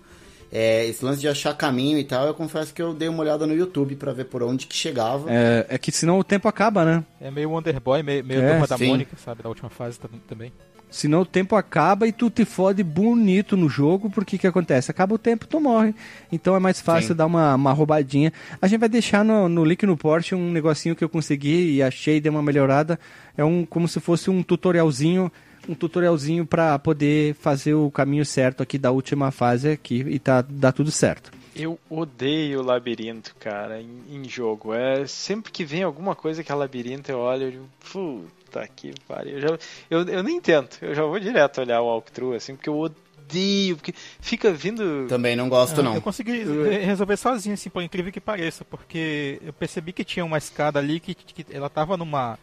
É, 0.53 0.85
esse 0.87 1.05
lance 1.05 1.21
de 1.21 1.29
achar 1.29 1.53
caminho 1.55 1.97
e 1.97 2.03
tal, 2.03 2.27
eu 2.27 2.33
confesso 2.33 2.73
que 2.73 2.81
eu 2.81 2.93
dei 2.93 3.07
uma 3.07 3.21
olhada 3.23 3.47
no 3.47 3.53
YouTube 3.55 3.95
pra 3.95 4.11
ver 4.11 4.25
por 4.25 4.43
onde 4.43 4.67
que 4.67 4.75
chegava. 4.75 5.31
É, 5.31 5.65
é 5.69 5.77
que 5.77 5.93
senão 5.93 6.19
o 6.19 6.23
tempo 6.25 6.45
acaba, 6.49 6.83
né? 6.83 7.05
É 7.21 7.31
meio 7.31 7.49
Wonder 7.51 7.79
Boy, 7.79 8.03
meio, 8.03 8.21
meio 8.25 8.41
É, 8.41 8.49
Turma 8.49 8.67
da 8.67 8.77
sim. 8.77 8.87
Mônica, 8.87 9.15
sabe? 9.23 9.41
Da 9.41 9.47
última 9.47 9.69
fase 9.69 9.97
tam- 9.97 10.09
também. 10.27 10.51
Senão 10.91 11.21
o 11.21 11.25
tempo 11.25 11.55
acaba 11.55 12.05
e 12.05 12.11
tu 12.11 12.29
te 12.29 12.43
fode 12.43 12.83
bonito 12.83 13.55
no 13.55 13.69
jogo, 13.69 14.09
porque 14.09 14.37
que 14.37 14.45
acontece? 14.45 14.91
Acaba 14.91 15.15
o 15.15 15.17
tempo, 15.17 15.47
tu 15.47 15.61
morre. 15.61 15.95
Então 16.29 16.53
é 16.53 16.59
mais 16.59 16.81
fácil 16.81 17.09
Sim. 17.09 17.15
dar 17.15 17.27
uma, 17.27 17.55
uma 17.55 17.71
roubadinha. 17.71 18.33
A 18.61 18.67
gente 18.67 18.81
vai 18.81 18.89
deixar 18.89 19.23
no, 19.23 19.47
no 19.47 19.63
link 19.63 19.85
no 19.85 19.95
Porsche 19.95 20.35
um 20.35 20.51
negocinho 20.51 20.93
que 20.93 21.03
eu 21.03 21.07
consegui 21.07 21.75
e 21.75 21.81
achei, 21.81 22.19
deu 22.19 22.33
uma 22.33 22.43
melhorada. 22.43 22.99
É 23.37 23.43
um 23.43 23.65
como 23.65 23.87
se 23.87 24.01
fosse 24.01 24.29
um 24.29 24.43
tutorialzinho, 24.43 25.31
um 25.67 25.73
tutorialzinho 25.73 26.45
para 26.45 26.77
poder 26.77 27.35
fazer 27.35 27.73
o 27.73 27.89
caminho 27.89 28.25
certo 28.25 28.61
aqui 28.61 28.77
da 28.77 28.91
última 28.91 29.31
fase 29.31 29.71
aqui 29.71 30.03
e 30.05 30.19
tá 30.19 30.41
dá 30.41 30.73
tudo 30.73 30.91
certo. 30.91 31.31
Eu 31.55 31.79
odeio 31.89 32.61
labirinto, 32.61 33.33
cara, 33.39 33.81
em, 33.81 34.01
em 34.09 34.27
jogo. 34.27 34.73
É 34.73 35.05
sempre 35.07 35.51
que 35.51 35.63
vem 35.63 35.83
alguma 35.83 36.15
coisa 36.15 36.43
que 36.43 36.51
é 36.51 36.55
labirinto, 36.55 37.11
eu 37.11 37.19
olho 37.19 37.47
e 37.47 37.51
digo, 37.51 37.69
puta 38.51 38.67
que 38.75 38.93
pariu. 39.07 39.37
Eu, 39.37 39.41
já, 39.41 39.47
eu, 39.89 40.01
eu 40.07 40.23
nem 40.23 40.39
tento, 40.41 40.77
eu 40.83 40.93
já 40.93 41.03
vou 41.03 41.19
direto 41.19 41.61
olhar 41.61 41.81
o 41.81 41.85
walkthrough, 41.87 42.35
assim, 42.35 42.55
porque 42.55 42.69
eu 42.69 42.77
odeio, 42.77 43.77
porque 43.77 43.93
fica 44.19 44.51
vindo. 44.51 45.07
Também 45.07 45.35
não 45.35 45.47
gosto, 45.49 45.79
Ah, 45.79 45.83
não. 45.83 45.95
Eu 45.95 46.01
consegui 46.01 46.43
re- 46.43 46.79
resolver 46.79 47.17
sozinho, 47.17 47.53
assim, 47.53 47.69
por 47.69 47.81
incrível 47.81 48.11
que 48.11 48.19
pareça, 48.21 48.65
porque 48.65 49.39
eu 49.43 49.53
percebi 49.53 49.93
que 49.93 50.03
tinha 50.03 50.25
uma 50.25 50.37
escada 50.37 50.79
ali 50.79 50.99
que, 50.99 51.15
que 51.15 51.45
ela 51.55 51.69
tava 51.69 51.95
numa, 51.95 52.37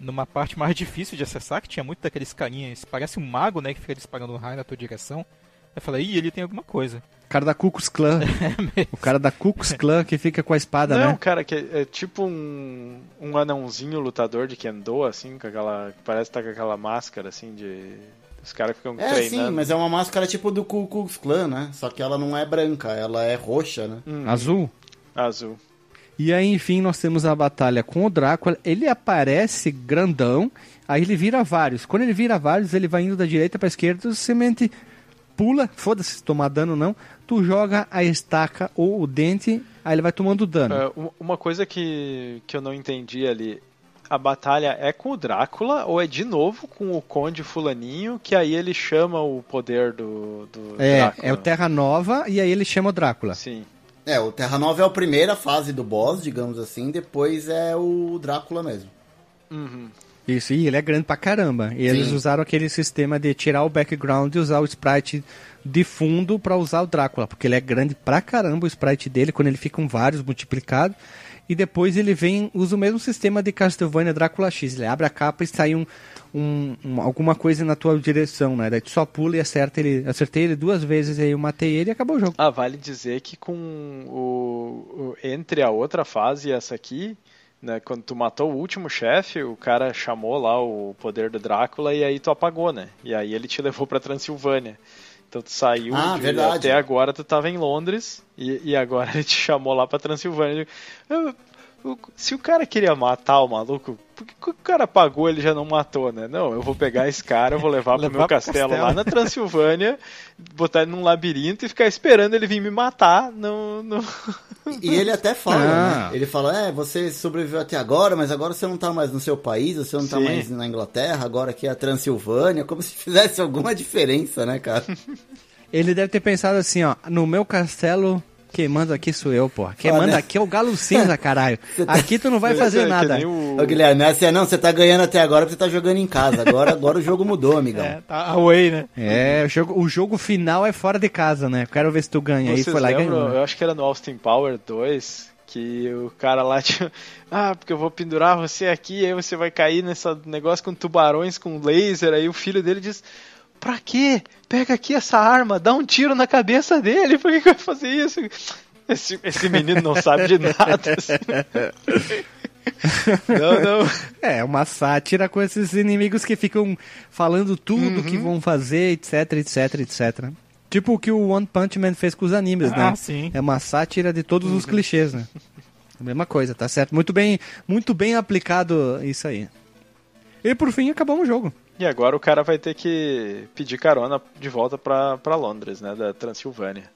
numa 0.00 0.26
parte 0.26 0.58
mais 0.58 0.74
difícil 0.74 1.16
de 1.16 1.22
acessar, 1.22 1.62
que 1.62 1.68
tinha 1.68 1.84
muito 1.84 2.00
daqueles 2.00 2.32
carinhas, 2.32 2.84
parece 2.84 3.18
um 3.18 3.24
mago, 3.26 3.60
né, 3.60 3.72
que 3.72 3.80
fica 3.80 3.94
disparando 3.94 4.32
um 4.32 4.36
raio 4.36 4.56
na 4.56 4.64
tua 4.64 4.76
direção. 4.76 5.24
Eu 5.74 5.82
falei, 5.82 6.04
ih, 6.04 6.16
ele 6.18 6.30
tem 6.30 6.42
alguma 6.42 6.62
coisa. 6.62 7.02
O 7.24 7.28
cara 7.32 7.46
da 7.46 7.54
Ku 7.54 7.70
Klux 7.70 7.88
Klan, 7.88 8.20
o 8.92 8.96
cara 8.98 9.18
da 9.18 9.30
Ku 9.30 9.54
Klux 9.54 9.72
Klan 9.72 10.04
que 10.04 10.18
fica 10.18 10.42
com 10.42 10.52
a 10.52 10.56
espada, 10.56 10.98
Não, 10.98 11.12
né? 11.12 11.18
cara, 11.18 11.42
que 11.42 11.54
é, 11.54 11.80
é 11.80 11.84
tipo 11.86 12.24
um, 12.26 13.00
um 13.18 13.38
anãozinho 13.38 13.98
lutador 14.00 14.46
de 14.46 14.54
Kendo, 14.54 15.04
assim, 15.04 15.38
com 15.38 15.46
aquela. 15.46 15.92
que 15.96 16.02
Parece 16.04 16.28
estar 16.28 16.42
com 16.42 16.50
aquela 16.50 16.76
máscara, 16.76 17.30
assim, 17.30 17.54
de. 17.54 17.94
Os 18.44 18.52
caras 18.52 18.76
ficam 18.76 18.96
É, 18.98 19.08
treinando. 19.14 19.46
sim, 19.48 19.50
mas 19.50 19.70
é 19.70 19.74
uma 19.74 19.88
máscara 19.88 20.26
tipo 20.26 20.50
do 20.50 20.62
Ku 20.64 20.86
Klux 20.86 21.16
Klan, 21.16 21.48
né? 21.48 21.70
Só 21.72 21.88
que 21.88 22.02
ela 22.02 22.18
não 22.18 22.36
é 22.36 22.44
branca, 22.44 22.88
ela 22.90 23.24
é 23.24 23.34
roxa, 23.34 23.88
né? 23.88 23.98
Uhum. 24.06 24.28
Azul. 24.28 24.70
Azul. 25.14 25.56
E 26.18 26.34
aí, 26.34 26.52
enfim, 26.52 26.82
nós 26.82 26.98
temos 26.98 27.24
a 27.24 27.34
batalha 27.34 27.82
com 27.82 28.04
o 28.04 28.10
Drácula. 28.10 28.58
Ele 28.62 28.86
aparece 28.86 29.70
grandão, 29.70 30.52
aí 30.86 31.00
ele 31.00 31.16
vira 31.16 31.42
vários. 31.42 31.86
Quando 31.86 32.02
ele 32.02 32.12
vira 32.12 32.38
vários, 32.38 32.74
ele 32.74 32.86
vai 32.86 33.04
indo 33.04 33.16
da 33.16 33.24
direita 33.24 33.58
pra 33.58 33.68
esquerda, 33.68 34.02
tu 34.02 34.14
semente 34.14 34.70
pula, 35.36 35.68
foda-se 35.74 36.16
se 36.16 36.22
tomar 36.24 36.48
dano 36.48 36.72
ou 36.72 36.78
não, 36.78 36.94
tu 37.26 37.42
joga 37.44 37.86
a 37.90 38.02
estaca 38.04 38.70
ou 38.74 39.00
o 39.02 39.06
dente, 39.06 39.62
aí 39.84 39.94
ele 39.94 40.02
vai 40.02 40.12
tomando 40.12 40.46
dano. 40.46 40.74
É, 40.74 40.88
um- 40.96 41.10
uma 41.18 41.36
coisa 41.36 41.64
que, 41.66 42.42
que 42.46 42.56
eu 42.56 42.60
não 42.60 42.72
entendi 42.74 43.26
ali. 43.26 43.62
A 44.10 44.18
batalha 44.18 44.76
é 44.78 44.92
com 44.92 45.12
o 45.12 45.16
Drácula 45.16 45.86
ou 45.86 45.98
é 45.98 46.06
de 46.06 46.22
novo 46.22 46.66
com 46.68 46.92
o 46.96 47.00
Conde 47.00 47.42
Fulaninho 47.42 48.20
que 48.22 48.34
aí 48.34 48.54
ele 48.54 48.74
chama 48.74 49.22
o 49.22 49.42
poder 49.42 49.92
do, 49.92 50.46
do 50.52 50.76
É, 50.78 50.98
Drácula? 50.98 51.26
é 51.28 51.32
o 51.32 51.36
Terra 51.38 51.68
Nova 51.68 52.24
e 52.28 52.38
aí 52.38 52.50
ele 52.50 52.64
chama 52.64 52.90
o 52.90 52.92
Drácula. 52.92 53.34
Sim. 53.34 53.64
É, 54.04 54.20
o 54.20 54.30
Terra 54.30 54.58
Nova 54.58 54.82
é 54.82 54.84
a 54.84 54.90
primeira 54.90 55.34
fase 55.34 55.72
do 55.72 55.82
boss, 55.82 56.22
digamos 56.22 56.58
assim, 56.58 56.90
depois 56.90 57.48
é 57.48 57.74
o 57.74 58.18
Drácula 58.20 58.62
mesmo. 58.62 58.90
Uhum. 59.50 59.88
Isso, 60.26 60.52
e 60.52 60.66
ele 60.66 60.76
é 60.76 60.82
grande 60.82 61.04
pra 61.04 61.16
caramba. 61.16 61.72
E 61.76 61.86
eles 61.86 62.08
Sim. 62.08 62.14
usaram 62.14 62.42
aquele 62.42 62.68
sistema 62.68 63.18
de 63.18 63.34
tirar 63.34 63.64
o 63.64 63.68
background 63.68 64.34
e 64.34 64.38
usar 64.38 64.60
o 64.60 64.64
sprite 64.64 65.24
de 65.64 65.84
fundo 65.84 66.38
pra 66.38 66.56
usar 66.56 66.82
o 66.82 66.86
Drácula, 66.86 67.26
porque 67.26 67.46
ele 67.46 67.54
é 67.54 67.60
grande 67.60 67.94
pra 67.94 68.20
caramba 68.20 68.64
o 68.64 68.68
sprite 68.68 69.08
dele, 69.08 69.32
quando 69.32 69.48
ele 69.48 69.56
fica 69.56 69.76
com 69.76 69.88
vários 69.88 70.22
multiplicados. 70.22 70.96
e 71.48 71.54
depois 71.54 71.96
ele 71.96 72.14
vem, 72.14 72.50
usa 72.54 72.76
o 72.76 72.78
mesmo 72.78 72.98
sistema 72.98 73.42
de 73.42 73.52
Castlevania 73.52 74.14
Drácula 74.14 74.50
X. 74.50 74.74
Ele 74.74 74.86
abre 74.86 75.06
a 75.06 75.10
capa 75.10 75.44
e 75.44 75.46
sai 75.46 75.74
um, 75.74 75.84
um, 76.34 76.76
um, 76.84 77.00
alguma 77.00 77.34
coisa 77.34 77.64
na 77.64 77.76
tua 77.76 77.98
direção, 77.98 78.56
né? 78.56 78.70
Daí 78.70 78.80
tu 78.80 78.90
só 78.90 79.04
pula 79.04 79.36
e 79.36 79.40
acerta 79.40 79.80
ele. 79.80 80.08
Acertei 80.08 80.44
ele 80.44 80.56
duas 80.56 80.82
vezes 80.82 81.18
aí 81.18 81.30
eu 81.30 81.38
matei 81.38 81.74
ele 81.74 81.90
e 81.90 81.92
acabou 81.92 82.16
o 82.16 82.20
jogo. 82.20 82.34
Ah, 82.38 82.48
vale 82.50 82.76
dizer 82.76 83.20
que 83.20 83.36
com 83.36 83.54
o, 84.06 85.12
o 85.12 85.16
entre 85.22 85.62
a 85.62 85.70
outra 85.70 86.04
fase 86.04 86.48
e 86.48 86.52
essa 86.52 86.74
aqui, 86.74 87.16
né, 87.62 87.78
quando 87.80 88.02
tu 88.02 88.14
matou 88.16 88.50
o 88.52 88.56
último 88.56 88.90
chefe, 88.90 89.42
o 89.42 89.54
cara 89.56 89.94
chamou 89.94 90.36
lá 90.36 90.60
o 90.60 90.94
poder 90.98 91.30
do 91.30 91.38
Drácula 91.38 91.94
e 91.94 92.02
aí 92.02 92.18
tu 92.18 92.30
apagou, 92.30 92.72
né? 92.72 92.88
E 93.04 93.14
aí 93.14 93.32
ele 93.34 93.46
te 93.46 93.62
levou 93.62 93.86
pra 93.86 94.00
Transilvânia. 94.00 94.78
Então 95.28 95.40
tu 95.40 95.50
saiu 95.50 95.94
Ah, 95.94 96.18
de- 96.18 96.38
até 96.40 96.72
agora 96.72 97.12
tu 97.12 97.22
tava 97.24 97.48
em 97.48 97.56
Londres 97.56 98.22
e, 98.36 98.60
e 98.70 98.76
agora 98.76 99.10
ele 99.14 99.24
te 99.24 99.36
chamou 99.36 99.72
lá 99.74 99.86
pra 99.86 99.98
Transilvânia. 99.98 100.66
Eu- 101.08 101.34
o- 101.84 101.98
se 102.16 102.34
o 102.34 102.38
cara 102.38 102.66
queria 102.66 102.94
matar 102.94 103.40
o 103.40 103.48
maluco, 103.48 103.98
que 104.24 104.34
que 104.34 104.50
o 104.50 104.54
cara 104.54 104.86
pagou 104.86 105.28
ele 105.28 105.40
já 105.40 105.52
não 105.54 105.64
matou, 105.64 106.12
né? 106.12 106.26
Não, 106.28 106.52
eu 106.52 106.62
vou 106.62 106.74
pegar 106.74 107.08
esse 107.08 107.22
cara, 107.22 107.54
eu 107.54 107.58
vou 107.58 107.70
levar 107.70 107.92
pro 107.94 108.02
Levar 108.02 108.18
meu 108.18 108.26
pro 108.26 108.36
castelo, 108.36 108.68
castelo. 108.70 108.82
lá 108.88 108.92
na 108.94 109.04
Transilvânia, 109.04 109.98
botar 110.54 110.82
ele 110.82 110.90
num 110.90 111.02
labirinto 111.02 111.64
e 111.64 111.68
ficar 111.68 111.86
esperando 111.86 112.34
ele 112.34 112.46
vir 112.46 112.60
me 112.60 112.70
matar 112.70 113.30
no, 113.32 113.82
no... 113.82 114.04
E 114.80 114.94
ele 114.94 115.10
até 115.10 115.34
fala, 115.34 115.56
Ah. 115.56 116.08
né? 116.10 116.16
Ele 116.16 116.26
fala, 116.26 116.68
é, 116.68 116.72
você 116.72 117.10
sobreviveu 117.10 117.60
até 117.60 117.76
agora, 117.76 118.14
mas 118.14 118.30
agora 118.30 118.54
você 118.54 118.66
não 118.66 118.76
tá 118.76 118.92
mais 118.92 119.12
no 119.12 119.18
seu 119.20 119.36
país, 119.36 119.76
você 119.76 119.96
não 119.96 120.06
tá 120.06 120.18
Sim. 120.18 120.24
mais 120.24 120.48
na 120.50 120.66
Inglaterra, 120.66 121.24
agora 121.24 121.50
aqui 121.50 121.66
é 121.66 121.70
a 121.70 121.74
Transilvânia, 121.74 122.64
como 122.64 122.80
se 122.82 122.94
fizesse 122.94 123.40
alguma 123.40 123.74
diferença, 123.74 124.46
né, 124.46 124.58
cara? 124.58 124.84
Ele 125.72 125.94
deve 125.94 126.08
ter 126.08 126.20
pensado 126.20 126.58
assim, 126.58 126.84
ó, 126.84 126.94
no 127.08 127.26
meu 127.26 127.44
castelo, 127.44 128.22
quem 128.52 128.68
manda 128.68 128.94
aqui 128.94 129.12
sou 129.12 129.32
eu, 129.32 129.48
porra. 129.48 129.74
Quem 129.78 129.90
Olha. 129.90 130.00
manda 130.02 130.16
aqui 130.18 130.36
é 130.36 130.40
o 130.40 130.46
galo 130.46 130.76
cinza, 130.76 131.16
caralho. 131.16 131.58
Aqui 131.88 132.18
tu 132.18 132.30
não 132.30 132.38
vai 132.38 132.54
fazer 132.54 132.82
que 132.84 132.88
nada. 132.88 133.18
o- 133.26 133.60
Ô, 133.60 133.66
Guilherme, 133.66 134.02
essa 134.04 134.26
é, 134.26 134.30
não, 134.30 134.44
você 134.44 134.56
tá 134.58 134.70
ganhando 134.70 135.02
até 135.02 135.20
agora 135.20 135.46
porque 135.46 135.54
você 135.54 135.58
tá 135.58 135.68
jogando 135.68 135.96
em 135.96 136.06
casa. 136.06 136.42
Agora, 136.46 136.70
agora 136.72 136.98
o 136.98 137.02
jogo 137.02 137.24
mudou, 137.24 137.56
amigão. 137.58 137.84
É, 137.84 138.00
tá 138.06 138.26
away, 138.28 138.70
né? 138.70 138.84
É, 138.96 139.42
o 139.44 139.48
jogo, 139.48 139.80
o 139.80 139.88
jogo 139.88 140.18
final 140.18 140.64
é 140.66 140.72
fora 140.72 140.98
de 140.98 141.08
casa, 141.08 141.48
né? 141.48 141.66
Quero 141.70 141.90
ver 141.90 142.02
se 142.02 142.10
tu 142.10 142.20
ganha. 142.20 142.50
Aí 142.52 142.56
Vocês 142.62 142.72
foi 142.72 142.80
lá 142.80 142.92
e 142.92 142.96
lembram? 142.96 143.16
ganhou. 143.16 143.30
né? 143.30 143.36
Eu 143.38 143.42
acho 143.42 143.56
que 143.56 143.64
era 143.64 143.74
no 143.74 143.82
Austin 143.82 144.16
Power 144.16 144.58
2 144.66 145.30
que 145.46 145.92
o 145.92 146.10
cara 146.18 146.42
lá 146.42 146.60
tinha. 146.62 146.90
Ah, 147.30 147.54
porque 147.54 147.72
eu 147.72 147.78
vou 147.78 147.90
pendurar 147.90 148.36
você 148.38 148.66
aqui, 148.68 149.04
aí 149.04 149.12
você 149.14 149.36
vai 149.36 149.50
cair 149.50 149.82
nesse 149.82 150.06
negócio 150.26 150.64
com 150.64 150.72
tubarões 150.74 151.36
com 151.38 151.58
laser. 151.58 152.12
Aí 152.14 152.28
o 152.28 152.32
filho 152.32 152.62
dele 152.62 152.80
diz: 152.80 153.02
Pra 153.60 153.78
quê? 153.84 154.22
Pega 154.52 154.74
aqui 154.74 154.94
essa 154.94 155.18
arma, 155.18 155.58
dá 155.58 155.72
um 155.72 155.82
tiro 155.82 156.14
na 156.14 156.26
cabeça 156.26 156.78
dele. 156.78 157.16
Por 157.16 157.30
que, 157.32 157.38
que 157.40 157.44
vai 157.50 157.58
fazer 157.58 157.88
isso? 157.88 158.20
Esse, 158.86 159.18
esse 159.24 159.48
menino 159.48 159.80
não 159.80 159.94
sabe 159.94 160.28
de 160.28 160.38
nada. 160.38 160.78
assim. 160.98 161.14
Não, 163.28 163.60
não. 163.80 163.90
É, 164.20 164.44
uma 164.44 164.64
sátira 164.64 165.28
com 165.28 165.42
esses 165.42 165.72
inimigos 165.72 166.24
que 166.24 166.36
ficam 166.36 166.76
falando 167.10 167.56
tudo 167.56 168.02
que 168.04 168.16
Uhum. 168.16 168.22
vão 168.22 168.40
fazer, 168.40 168.92
etc, 168.92 169.32
etc, 169.32 169.80
etc. 169.80 170.30
Tipo 170.70 170.94
o 170.94 170.98
que 170.98 171.10
o 171.10 171.28
One 171.28 171.46
Punch 171.46 171.76
Man 171.78 171.94
fez 171.94 172.14
com 172.14 172.24
os 172.24 172.32
animes, 172.32 172.70
né? 172.70 172.90
Ah, 172.92 172.94
sim. 172.96 173.30
É 173.34 173.40
uma 173.40 173.58
sátira 173.58 174.12
de 174.12 174.22
todos 174.22 174.50
Uhum. 174.50 174.56
os 174.58 174.64
clichês, 174.66 175.12
né? 175.12 175.26
A 176.00 176.04
mesma 176.04 176.24
coisa, 176.24 176.54
tá 176.54 176.68
certo? 176.68 176.94
Muito 176.94 177.12
bem, 177.12 177.38
muito 177.66 177.92
bem 177.94 178.14
aplicado 178.14 179.00
isso 179.02 179.26
aí. 179.26 179.48
E 180.44 180.54
por 180.54 180.70
fim, 180.72 180.90
acabamos 180.90 181.22
o 181.22 181.26
jogo. 181.26 181.52
E 181.78 181.86
agora 181.86 182.14
o 182.16 182.20
cara 182.20 182.42
vai 182.42 182.58
ter 182.58 182.74
que 182.74 183.44
pedir 183.54 183.78
carona 183.78 184.20
de 184.40 184.48
volta 184.48 184.76
pra, 184.76 185.16
pra 185.18 185.36
Londres, 185.36 185.80
né? 185.80 185.94
Da 185.94 186.12
Transilvânia. 186.12 186.90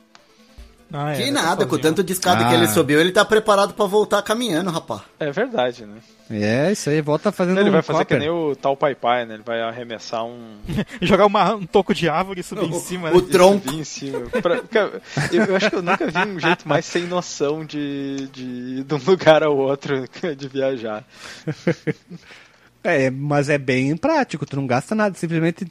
Ah, 0.93 1.13
é, 1.13 1.17
que 1.17 1.25
tá 1.27 1.33
nada, 1.43 1.67
com 1.67 1.75
o 1.75 1.79
tanto 1.81 2.05
de 2.05 2.13
escada 2.13 2.45
que 2.45 2.55
Ah. 2.55 2.59
ele 2.59 2.69
subiu, 2.69 3.01
ele 3.01 3.11
tá 3.11 3.25
preparado 3.25 3.75
pra 3.75 3.87
voltar 3.87 4.23
caminhando, 4.23 4.71
rapaz. 4.71 5.01
É 5.19 5.33
verdade, 5.33 5.85
né? 5.85 5.97
É, 6.31 6.71
isso 6.71 6.89
aí, 6.91 7.01
volta 7.01 7.33
fazendo 7.33 7.59
Ele 7.59 7.71
um 7.71 7.73
vai 7.73 7.83
fazer 7.83 8.05
que 8.05 8.15
copper. 8.15 8.19
nem 8.21 8.31
o 8.31 8.55
tal 8.55 8.77
Pai 8.77 8.95
Pai, 8.95 9.27
né? 9.27 9.35
Ele 9.35 9.43
vai 9.45 9.61
arremessar 9.63 10.25
um. 10.25 10.59
Jogar 11.03 11.27
uma- 11.27 11.57
um 11.57 11.67
toco 11.67 11.93
de 11.93 12.09
árvore 12.09 12.39
e 12.41 12.45
subir 12.45 12.67
em 12.69 12.79
cima, 12.79 13.11
o 13.11 13.21
né? 13.21 13.29
tronco. 13.33 13.65
Subir 13.65 13.81
em 13.81 13.85
cima. 13.85 14.21
Pra- 14.41 14.61
eu, 15.33 15.45
eu 15.45 15.57
acho 15.57 15.71
que 15.71 15.77
eu 15.77 15.83
nunca 15.83 16.07
vi 16.07 16.19
um 16.19 16.39
jeito 16.39 16.69
mais 16.69 16.85
sem 16.87 17.03
noção 17.05 17.65
de, 17.65 18.29
de, 18.33 18.85
de 18.85 18.95
um 18.95 19.01
lugar 19.05 19.43
ao 19.43 19.57
outro 19.57 20.05
de 20.37 20.49
viajar. 20.49 21.05
É, 22.87 23.11
mas 23.11 23.49
é 23.49 23.59
bem 23.59 23.97
prático, 23.97 24.47
tu 24.47 24.57
não 24.57 24.67
gasta 24.67 24.95
nada, 24.95 25.17
simplesmente 25.17 25.67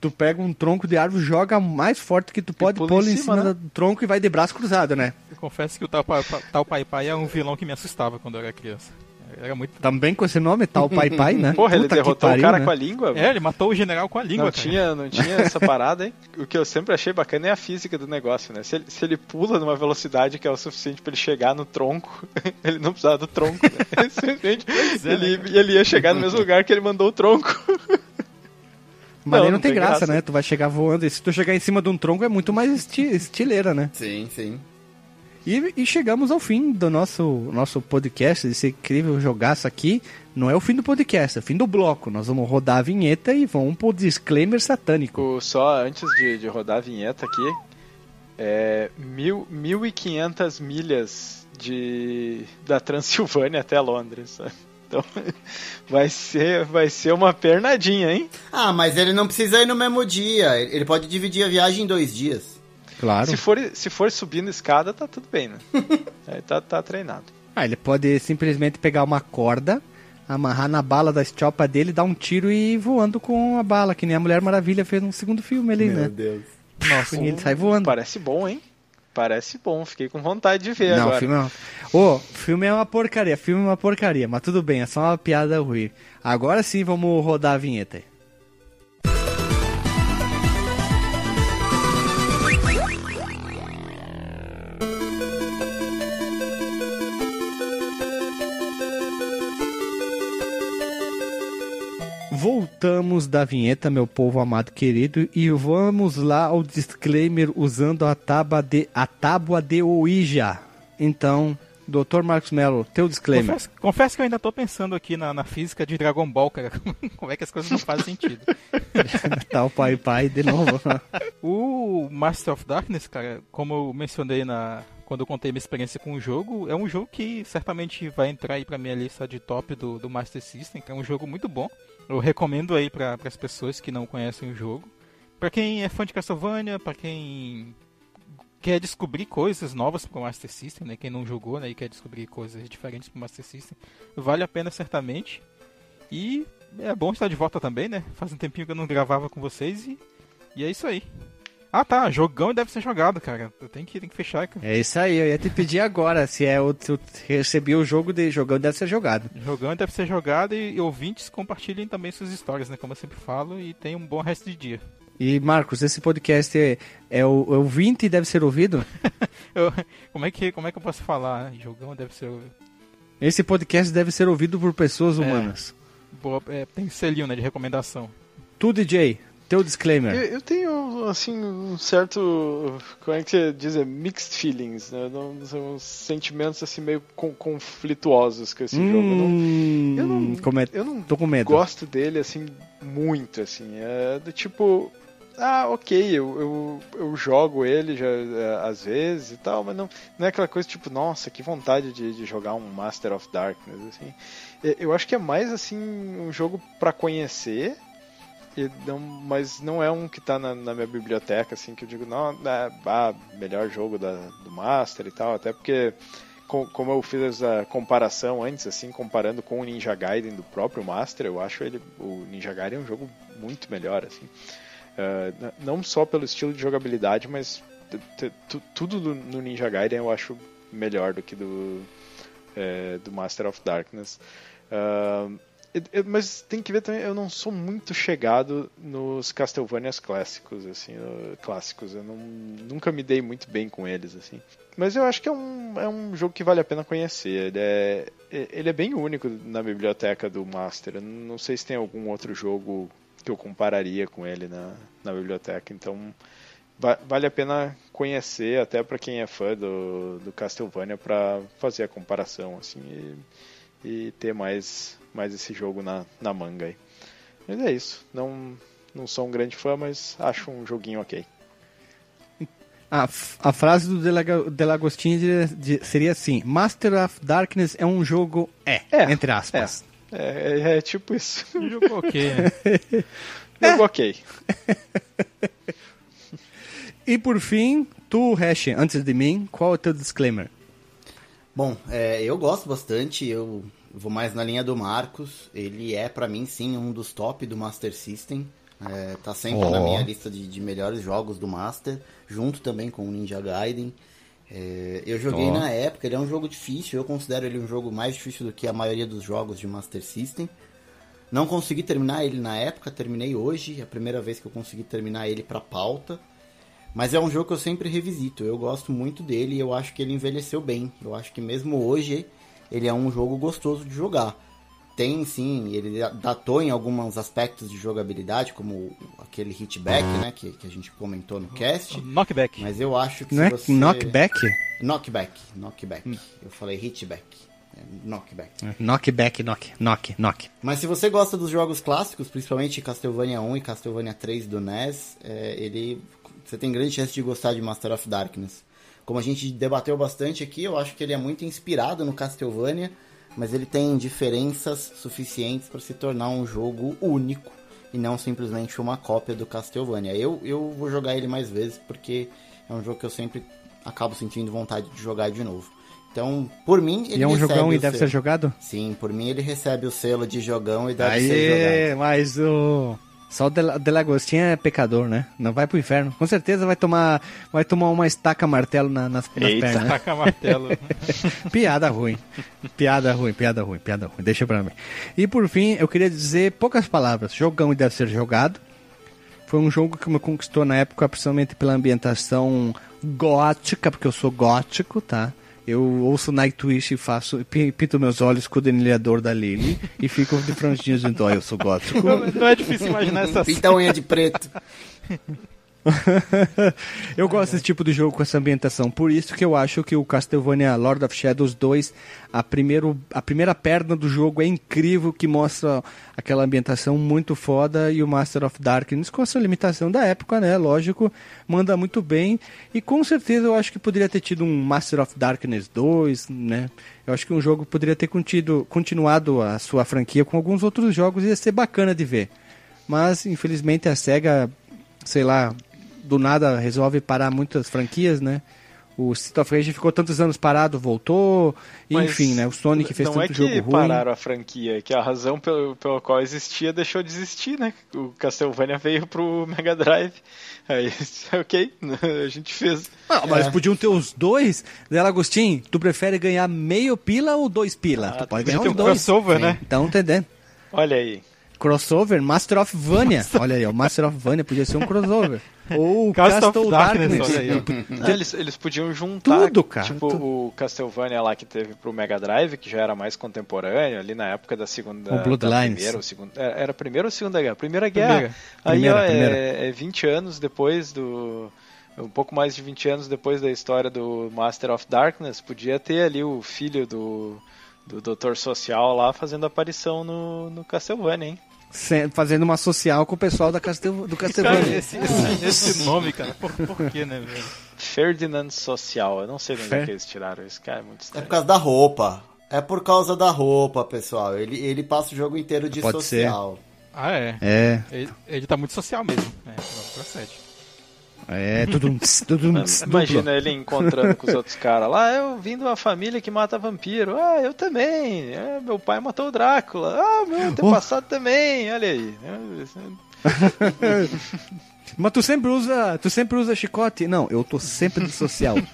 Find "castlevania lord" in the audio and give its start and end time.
410.04-411.04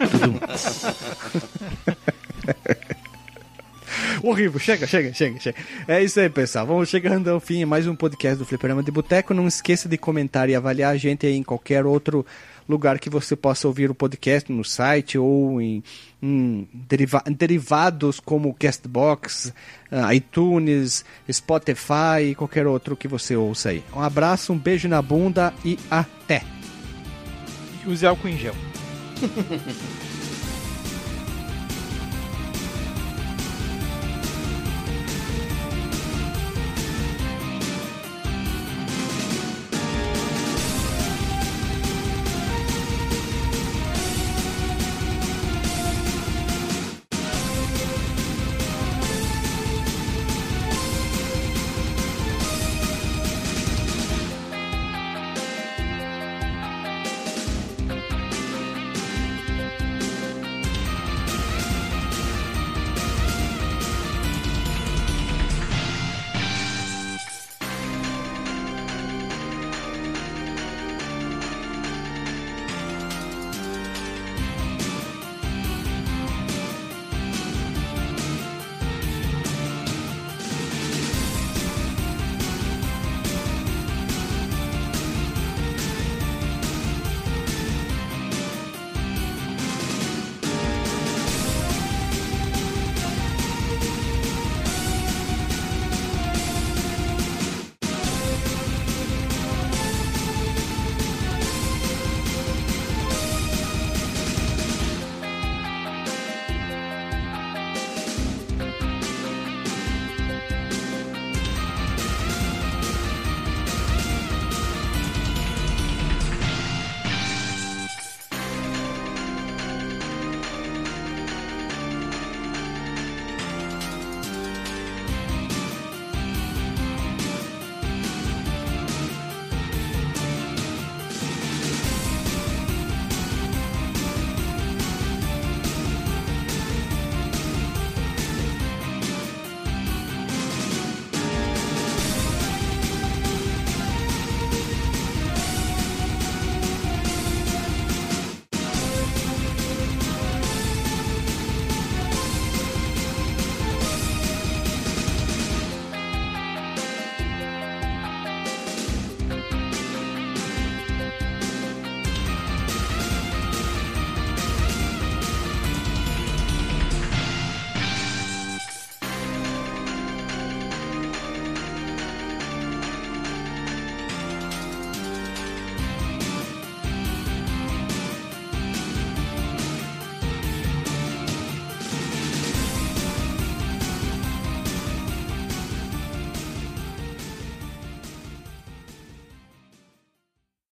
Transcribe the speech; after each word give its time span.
Horrível, 4.26 4.58
chega, 4.58 4.86
chega, 4.86 5.12
chega, 5.12 5.38
chega. 5.38 5.58
É 5.86 6.02
isso 6.02 6.18
aí, 6.18 6.30
pessoal. 6.30 6.66
Vamos 6.66 6.88
chegando 6.88 7.28
ao 7.28 7.38
fim 7.38 7.62
mais 7.66 7.86
um 7.86 7.94
podcast 7.94 8.38
do 8.38 8.46
Fliperama 8.46 8.82
de 8.82 8.90
Boteco. 8.90 9.34
Não 9.34 9.46
esqueça 9.46 9.86
de 9.86 9.98
comentar 9.98 10.48
e 10.48 10.54
avaliar 10.54 10.94
a 10.94 10.96
gente 10.96 11.26
aí 11.26 11.34
em 11.36 11.42
qualquer 11.42 11.84
outro 11.84 12.24
lugar 12.66 12.98
que 12.98 13.10
você 13.10 13.36
possa 13.36 13.68
ouvir 13.68 13.90
o 13.90 13.94
podcast, 13.94 14.50
no 14.50 14.64
site 14.64 15.18
ou 15.18 15.60
em, 15.60 15.82
em 16.22 16.66
deriva- 16.72 17.22
derivados 17.36 18.18
como 18.18 18.54
Castbox, 18.54 19.52
ah, 19.92 20.14
iTunes, 20.14 21.04
Spotify 21.30 22.30
e 22.30 22.34
qualquer 22.34 22.66
outro 22.66 22.96
que 22.96 23.06
você 23.06 23.36
ouça 23.36 23.68
aí. 23.68 23.84
Um 23.94 24.00
abraço, 24.00 24.54
um 24.54 24.58
beijo 24.58 24.88
na 24.88 25.02
bunda 25.02 25.52
e 25.62 25.78
até! 25.90 26.42
Use 27.86 28.06
álcool 28.06 28.28
em 28.28 28.38
gel. 28.38 28.54